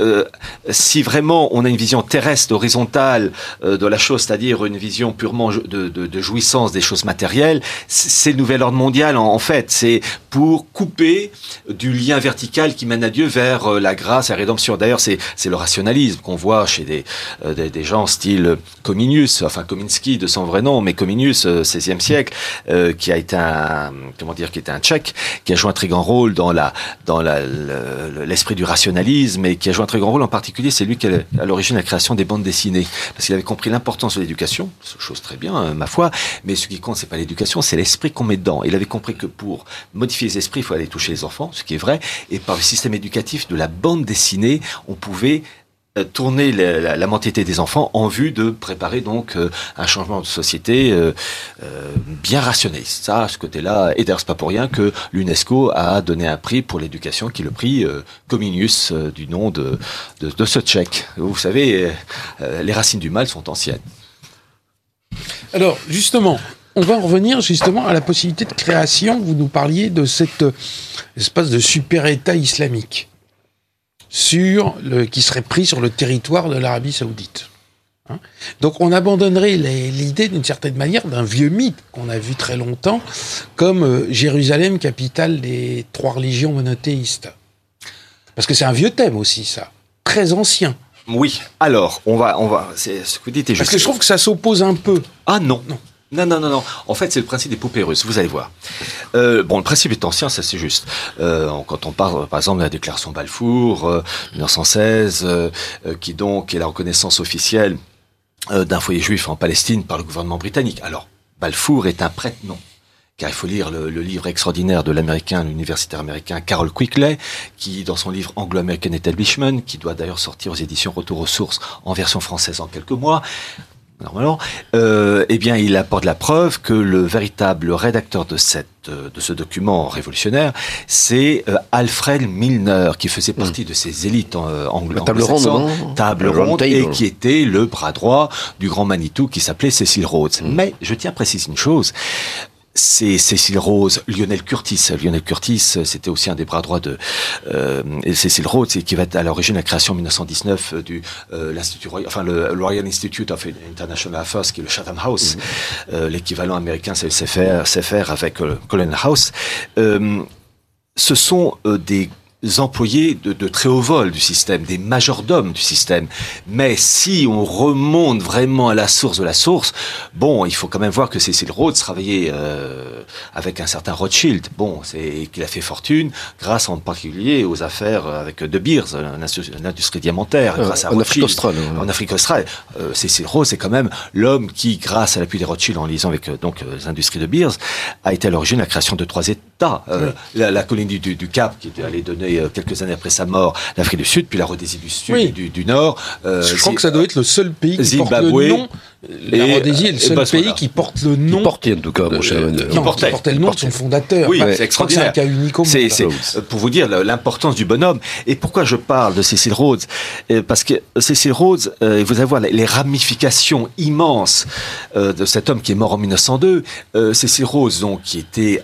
si 0.69 1.03
vraiment 1.03 1.55
on 1.55 1.63
a 1.63 1.69
une 1.69 1.77
vision 1.77 2.01
terrestre, 2.01 2.53
horizontale 2.53 3.31
de 3.63 3.87
la 3.87 3.97
chose, 3.97 4.23
c'est-à-dire 4.23 4.65
une 4.65 4.75
vision 4.75 5.13
purement 5.13 5.51
de, 5.51 5.87
de, 5.87 5.87
de 5.87 6.21
jouissance 6.21 6.73
des 6.73 6.80
choses 6.81 7.05
matérielles. 7.05 7.61
C'est 7.87 8.31
le 8.31 8.37
nouvel 8.37 8.61
ordre 8.63 8.77
mondial, 8.77 9.17
en, 9.17 9.39
fait. 9.39 9.71
C'est 9.71 10.01
pour 10.29 10.71
couper 10.71 11.31
du 11.69 11.91
lien 11.91 12.19
vertical 12.19 12.75
qui 12.75 12.85
mène 12.85 13.03
à 13.03 13.09
Dieu 13.09 13.25
vers 13.25 13.67
euh, 13.67 13.79
la 13.79 13.95
grâce 13.95 14.29
et 14.29 14.33
la 14.33 14.37
rédemption. 14.37 14.77
D'ailleurs, 14.77 14.99
c'est 14.99 15.17
le 15.45 15.55
rationalisme 15.55 16.21
qu'on 16.21 16.35
voit 16.35 16.65
chez 16.65 16.83
des, 16.83 17.03
euh, 17.45 17.83
gens 17.83 18.07
style 18.07 18.57
Cominius, 18.83 19.41
enfin 19.41 19.63
Kominsky 19.63 20.17
de 20.17 20.27
son 20.27 20.45
vrai 20.45 20.61
nom, 20.61 20.81
mais 20.81 20.93
Cominius, 20.93 21.45
euh, 21.45 21.63
16e 21.63 21.99
siècle, 21.99 22.33
euh, 22.69 22.93
qui 22.93 23.11
a 23.11 23.17
été 23.17 23.35
un, 23.35 23.91
comment 24.19 24.33
dire, 24.33 24.51
qui 24.51 24.59
était 24.59 24.71
un 24.71 24.79
tchèque, 24.79 25.13
qui 25.45 25.53
a 25.53 25.55
joué 25.55 25.69
un 25.69 25.73
très 25.73 25.87
grand 25.87 26.03
rôle 26.03 26.33
dans 26.33 26.51
l'esprit 28.25 28.55
du 28.55 28.63
rationalisme 28.63 29.45
et 29.45 29.55
qui 29.55 29.69
a 29.69 29.71
joué 29.71 29.83
un 29.83 29.87
très 29.87 29.99
grand 29.99 30.11
rôle 30.11 30.23
en 30.23 30.27
particulier, 30.27 30.71
c'est 30.71 30.85
lui 30.85 30.97
qui 30.97 31.07
a 31.07 31.11
à 31.39 31.45
l'origine 31.45 31.75
la 31.75 31.83
création 31.83 32.15
des 32.15 32.25
bandes 32.25 32.43
dessinées, 32.43 32.87
parce 33.13 33.25
qu'il 33.25 33.33
avait 33.33 33.43
compris 33.43 33.69
l'importance 33.69 34.15
de 34.15 34.21
l'éducation, 34.21 34.69
chose 34.99 35.21
très 35.21 35.37
bien, 35.37 35.73
ma 35.73 35.87
foi, 35.87 36.11
mais 36.45 36.55
ce 36.55 36.67
qui 36.75 36.79
compte, 36.79 36.97
c'est 36.97 37.09
pas 37.09 37.17
l'éducation, 37.17 37.61
c'est 37.61 37.75
l'esprit 37.75 38.11
qu'on 38.11 38.23
met 38.23 38.37
dedans. 38.37 38.63
Il 38.63 38.75
avait 38.75 38.85
compris 38.85 39.15
que 39.15 39.25
pour 39.25 39.65
modifier 39.93 40.27
les 40.27 40.37
esprits, 40.37 40.61
il 40.61 40.63
faut 40.63 40.73
aller 40.73 40.87
toucher 40.87 41.11
les 41.11 41.23
enfants, 41.23 41.51
ce 41.53 41.63
qui 41.63 41.75
est 41.75 41.77
vrai, 41.77 41.99
et 42.29 42.39
par 42.39 42.55
le 42.55 42.61
système 42.61 42.93
éducatif 42.93 43.47
de 43.47 43.55
la 43.55 43.67
bande 43.67 44.05
dessinée, 44.05 44.61
on 44.87 44.95
pouvait 44.95 45.43
euh, 45.97 46.05
tourner 46.05 46.53
la, 46.53 47.07
mentalité 47.07 47.43
des 47.43 47.59
enfants 47.59 47.91
en 47.93 48.07
vue 48.07 48.31
de 48.31 48.49
préparer 48.49 49.01
donc 49.01 49.35
euh, 49.35 49.49
un 49.75 49.85
changement 49.87 50.21
de 50.21 50.25
société 50.25 50.93
euh, 50.93 51.11
bien 52.23 52.39
rationaliste. 52.39 53.03
Ça, 53.03 53.27
ce 53.27 53.37
côté-là, 53.37 53.91
et 53.97 54.05
d'ailleurs 54.05 54.21
c'est 54.21 54.27
pas 54.27 54.35
pour 54.35 54.47
rien 54.47 54.69
que 54.69 54.93
l'UNESCO 55.11 55.71
a 55.75 56.01
donné 56.01 56.27
un 56.27 56.37
prix 56.37 56.61
pour 56.61 56.79
l'éducation 56.79 57.27
qui 57.27 57.41
est 57.41 57.45
le 57.45 57.51
prix 57.51 57.85
Cominius 58.29 58.93
du 58.93 59.27
nom 59.27 59.49
de, 59.49 59.77
de, 60.21 60.29
de 60.29 60.45
ce 60.45 60.61
tchèque. 60.61 61.07
Vous 61.17 61.35
savez, 61.35 61.91
les 62.39 62.73
racines 62.73 63.01
du 63.01 63.09
mal 63.09 63.27
sont 63.27 63.49
anciennes. 63.49 63.81
Alors 65.53 65.77
justement, 65.89 66.39
on 66.75 66.81
va 66.81 66.95
en 66.95 67.01
revenir 67.01 67.41
justement 67.41 67.85
à 67.85 67.93
la 67.93 68.01
possibilité 68.01 68.45
de 68.45 68.53
création. 68.53 69.19
Vous 69.19 69.33
nous 69.33 69.47
parliez 69.47 69.89
de 69.89 70.05
cet 70.05 70.41
euh, 70.41 70.51
espace 71.17 71.49
de 71.49 71.59
super-État 71.59 72.35
islamique 72.35 73.09
sur 74.09 74.75
le, 74.83 75.05
qui 75.05 75.21
serait 75.21 75.41
pris 75.41 75.65
sur 75.65 75.81
le 75.81 75.89
territoire 75.89 76.49
de 76.49 76.57
l'Arabie 76.57 76.91
saoudite. 76.91 77.47
Hein. 78.09 78.19
Donc 78.59 78.81
on 78.81 78.91
abandonnerait 78.91 79.57
l'idée 79.57 80.27
d'une 80.27 80.43
certaine 80.43 80.75
manière 80.75 81.05
d'un 81.07 81.23
vieux 81.23 81.49
mythe 81.49 81.77
qu'on 81.91 82.09
a 82.09 82.19
vu 82.19 82.35
très 82.35 82.57
longtemps 82.57 83.01
comme 83.55 83.83
euh, 83.83 84.07
Jérusalem, 84.11 84.79
capitale 84.79 85.41
des 85.41 85.85
trois 85.93 86.13
religions 86.13 86.53
monothéistes. 86.53 87.33
Parce 88.35 88.47
que 88.47 88.53
c'est 88.53 88.65
un 88.65 88.71
vieux 88.71 88.91
thème 88.91 89.17
aussi, 89.17 89.45
ça, 89.45 89.71
très 90.03 90.33
ancien. 90.33 90.75
Oui, 91.07 91.41
alors, 91.59 92.01
on 92.05 92.15
va, 92.15 92.39
on 92.39 92.47
va, 92.47 92.69
c'est 92.75 93.03
ce 93.03 93.19
que 93.19 93.25
vous 93.25 93.31
dites 93.31 93.55
Parce 93.57 93.69
que 93.69 93.77
je 93.77 93.83
trouve 93.83 93.97
que 93.97 94.05
ça 94.05 94.17
s'oppose 94.17 94.63
un 94.63 94.75
peu. 94.75 95.01
Ah 95.25 95.39
non, 95.39 95.63
non. 95.67 95.77
Non, 96.13 96.25
non, 96.25 96.41
non, 96.41 96.49
non. 96.49 96.63
En 96.87 96.93
fait, 96.93 97.09
c'est 97.11 97.21
le 97.21 97.25
principe 97.25 97.51
des 97.51 97.57
poupées 97.57 97.83
russes. 97.83 98.05
Vous 98.05 98.19
allez 98.19 98.27
voir. 98.27 98.51
Euh, 99.15 99.43
bon, 99.43 99.57
le 99.57 99.63
principe 99.63 99.93
est 99.93 100.03
ancien, 100.03 100.27
ça 100.27 100.43
c'est 100.43 100.57
juste. 100.57 100.85
Euh, 101.21 101.49
quand 101.65 101.85
on 101.85 101.93
parle, 101.93 102.27
par 102.27 102.39
exemple, 102.39 102.57
de 102.57 102.63
la 102.63 102.69
déclaration 102.69 103.11
Balfour, 103.11 103.87
euh, 103.87 104.03
1916, 104.33 105.21
euh, 105.23 105.49
qui 106.01 106.13
donc 106.13 106.53
est 106.53 106.59
la 106.59 106.65
reconnaissance 106.65 107.21
officielle 107.21 107.77
d'un 108.49 108.79
foyer 108.79 108.99
juif 108.99 109.29
en 109.29 109.35
Palestine 109.35 109.83
par 109.83 109.99
le 109.99 110.03
gouvernement 110.03 110.39
britannique. 110.39 110.79
Alors, 110.81 111.07
Balfour 111.39 111.87
est 111.87 112.01
un 112.01 112.09
prêtre, 112.09 112.37
non 112.43 112.57
car 113.21 113.29
il 113.29 113.33
faut 113.33 113.45
lire 113.45 113.69
le, 113.69 113.87
livre 113.87 114.25
extraordinaire 114.25 114.83
de 114.83 114.91
l'américain, 114.91 115.43
l'universitaire 115.43 115.99
américain 115.99 116.41
Carol 116.41 116.73
Quickley, 116.73 117.19
qui, 117.55 117.83
dans 117.83 117.95
son 117.95 118.09
livre 118.09 118.33
Anglo-American 118.35 118.93
Establishment, 118.93 119.61
qui 119.61 119.77
doit 119.77 119.93
d'ailleurs 119.93 120.17
sortir 120.17 120.53
aux 120.53 120.55
éditions 120.55 120.91
Retour 120.91 121.19
aux 121.19 121.27
sources 121.27 121.59
en 121.85 121.93
version 121.93 122.19
française 122.19 122.61
en 122.61 122.65
quelques 122.65 122.89
mois, 122.89 123.21
normalement, 124.01 124.37
euh, 124.75 125.25
eh 125.29 125.37
bien, 125.37 125.55
il 125.55 125.75
apporte 125.75 126.05
la 126.05 126.15
preuve 126.15 126.61
que 126.61 126.73
le 126.73 127.01
véritable 127.01 127.71
rédacteur 127.71 128.25
de 128.25 128.37
cette 128.37 128.67
de 128.89 129.19
ce 129.19 129.31
document 129.31 129.87
révolutionnaire, 129.87 130.53
c'est 130.87 131.43
euh, 131.47 131.57
Alfred 131.71 132.27
Milner, 132.27 132.93
qui 132.97 133.09
faisait 133.09 133.33
partie 133.33 133.63
de 133.63 133.73
ces 133.73 134.07
élites 134.07 134.35
euh, 134.35 134.67
anglo 134.69 135.01
table 135.01 135.21
ronde, 135.21 135.95
table 135.95 136.27
ronde, 136.29 136.63
et 136.63 136.89
qui 136.89 137.05
était 137.05 137.43
le 137.45 137.67
bras 137.67 137.91
droit 137.91 138.29
du 138.59 138.69
grand 138.69 138.85
Manitou 138.85 139.27
qui 139.27 139.39
s'appelait 139.39 139.69
Cecil 139.69 140.05
Rhodes. 140.05 140.41
Mm. 140.41 140.55
Mais 140.55 140.73
je 140.81 140.95
tiens 140.95 141.11
à 141.11 141.13
préciser 141.13 141.49
une 141.49 141.57
chose, 141.57 141.93
c'est 142.73 143.17
Cécile 143.17 143.59
Rose, 143.59 144.01
Lionel 144.07 144.43
Curtis. 144.43 144.91
Lionel 145.01 145.21
Curtis, 145.21 145.59
c'était 145.59 146.09
aussi 146.09 146.29
un 146.29 146.35
des 146.35 146.45
bras 146.45 146.61
droits 146.61 146.79
de 146.79 146.97
euh, 147.47 147.83
Cécile 148.13 148.47
Rose, 148.47 148.69
qui 148.85 148.95
va 148.95 149.03
être 149.03 149.15
à 149.15 149.23
l'origine 149.23 149.55
de 149.55 149.59
la 149.59 149.63
création 149.63 149.93
en 149.93 149.95
1919 149.95 150.73
euh, 150.73 150.81
du 150.81 151.01
euh, 151.33 151.53
l'institut 151.53 151.89
enfin 152.05 152.23
le 152.23 152.53
Royal 152.53 152.85
Institute 152.85 153.31
of 153.31 153.45
International 153.69 154.21
Affairs, 154.21 154.43
qui 154.53 154.61
est 154.61 154.63
le 154.63 154.69
Chatham 154.69 154.97
House. 155.03 155.35
Mhm. 155.35 155.41
Euh, 155.93 156.09
l'équivalent 156.09 156.55
américain, 156.55 156.95
c'est 156.95 157.07
le 157.07 157.11
CFR, 157.11 157.63
CFR 157.69 158.11
avec 158.11 158.35
Colonel 158.67 158.95
House. 159.03 159.31
ce 159.75 161.15
sont 161.15 161.57
des 161.65 162.09
employés 162.57 163.15
de, 163.15 163.33
de, 163.33 163.47
très 163.47 163.69
haut 163.69 163.81
vol 163.81 164.11
du 164.11 164.19
système, 164.19 164.63
des 164.63 164.77
majordomes 164.77 165.51
du 165.51 165.61
système. 165.61 166.07
Mais 166.47 166.75
si 166.75 167.27
on 167.29 167.45
remonte 167.45 168.21
vraiment 168.21 168.69
à 168.69 168.75
la 168.75 168.87
source 168.87 169.19
de 169.19 169.23
la 169.23 169.33
source, 169.33 169.73
bon, 170.13 170.45
il 170.45 170.55
faut 170.55 170.67
quand 170.67 170.79
même 170.79 170.91
voir 170.91 171.09
que 171.09 171.19
Cécile 171.19 171.51
Rhodes 171.51 171.75
travaillait 171.75 172.31
euh, 172.33 173.03
avec 173.33 173.59
un 173.59 173.67
certain 173.67 173.93
Rothschild, 173.93 174.47
bon, 174.57 174.81
c'est 174.83 175.29
qu'il 175.31 175.43
a 175.43 175.47
fait 175.47 175.61
fortune 175.61 176.11
grâce 176.39 176.69
en 176.69 176.77
particulier 176.77 177.43
aux 177.43 177.61
affaires 177.63 178.07
avec 178.07 178.43
De 178.43 178.59
Beers, 178.59 178.95
l'industrie 179.61 179.99
diamantaire, 179.99 180.59
euh, 180.59 180.65
grâce 180.65 180.85
à 180.85 180.91
en 180.91 180.95
Rothschild. 180.95 181.23
Afrique 181.23 181.23
australe. 181.23 181.55
En 181.79 181.89
Afrique 181.89 182.11
australe, 182.11 182.45
euh, 182.79 182.93
Cécile 182.93 183.27
Rhodes 183.27 183.45
c'est 183.45 183.57
quand 183.57 183.69
même 183.69 183.89
l'homme 184.13 184.51
qui, 184.51 184.77
grâce 184.77 185.17
à 185.17 185.19
l'appui 185.19 185.39
des 185.39 185.45
Rothschild 185.45 185.77
en 185.77 185.85
liaison 185.85 186.09
avec 186.09 186.29
euh, 186.29 186.37
donc 186.37 186.61
les 186.61 186.87
industries 186.87 187.19
de 187.19 187.25
Beers, 187.25 187.57
a 188.03 188.13
été 188.13 188.27
à 188.27 188.31
l'origine 188.31 188.57
de 188.57 188.61
la 188.61 188.67
création 188.67 188.95
de 188.95 189.05
trois 189.05 189.27
États. 189.27 189.83
Euh, 189.89 190.11
la, 190.35 190.51
la, 190.51 190.63
colonie 190.63 190.99
du, 190.99 191.15
du, 191.15 191.27
Cap, 191.27 191.55
qui 191.59 191.71
allée 191.83 192.01
donner 192.01 192.30
euh, 192.39 192.49
quelques 192.49 192.81
années 192.81 192.93
après 192.93 193.09
sa 193.09 193.25
mort 193.25 193.53
l'Afrique 193.77 193.99
du 193.99 194.05
Sud, 194.05 194.27
puis 194.27 194.39
la 194.39 194.45
Rhodésie 194.45 194.77
du 194.77 194.89
Sud 194.89 195.15
Oui. 195.15 195.21
et 195.23 195.27
du, 195.31 195.49
du 195.49 195.65
Nord. 195.65 195.97
euh, 196.25 196.41
Je 196.41 196.55
crois 196.57 196.73
que 196.73 196.81
ça 196.81 196.91
doit 196.91 197.03
être 197.03 197.15
le 197.15 197.23
seul 197.23 197.51
pays 197.51 197.77
qui 197.77 197.97
porte 197.97 198.11
le 198.21 198.47
nom. 198.49 198.69
La 199.31 199.45
Rhodésie 199.45 199.87
est 199.87 199.91
le 199.93 199.97
et 199.97 199.99
seul 199.99 200.15
Botswana. 200.15 200.43
pays 200.43 200.53
qui 200.53 200.67
porte 200.67 201.01
le 201.01 201.15
nom. 201.15 201.37
Qui 201.37 201.43
portait 201.43 201.73
en 201.73 201.79
tout 201.79 201.91
cas, 201.91 202.07
mon 202.09 202.21
cher 202.21 202.37
euh, 202.37 202.51
qui 202.69 202.79
portait. 202.79 203.09
portait 203.09 203.31
le 203.33 203.39
nom 203.39 203.49
de 203.49 203.57
son 203.59 203.71
fondateur. 203.71 204.29
Oui, 204.29 204.39
Enfin, 204.43 204.53
c'est 204.55 204.69
je 204.69 204.75
crois 204.75 204.85
que 204.85 204.93
c'est 204.93 204.99
un 204.99 205.05
extraordinaire. 205.07 205.13
cas 205.13 205.25
unique 205.41 205.57
au 205.59 205.63
monde. 205.63 206.11
Euh, 206.35 206.41
pour 206.47 206.59
vous 206.59 206.69
dire 206.69 206.87
l'importance 206.87 207.55
du 207.55 207.65
bonhomme. 207.65 207.99
Et 208.27 208.35
pourquoi 208.35 208.63
je 208.63 208.75
parle 208.75 209.15
de 209.15 209.23
Cécile 209.23 209.53
Rhodes? 209.53 209.81
Euh, 210.29 210.43
Parce 210.47 210.63
que 210.63 210.75
Cécile 210.99 211.31
Rhodes, 211.31 211.73
euh, 211.81 212.03
vous 212.05 212.15
allez 212.17 212.25
voir 212.25 212.41
les, 212.41 212.65
ramifications 212.65 213.69
immenses 213.79 214.45
euh, 214.95 215.13
de 215.13 215.25
cet 215.25 215.49
homme 215.49 215.61
qui 215.61 215.71
est 215.71 215.75
mort 215.75 215.93
en 215.93 215.97
1902. 215.97 216.63
Euh, 216.95 217.13
Cécile 217.13 217.45
Rhodes, 217.45 217.79
donc, 217.81 218.03
qui 218.03 218.19
était 218.19 218.63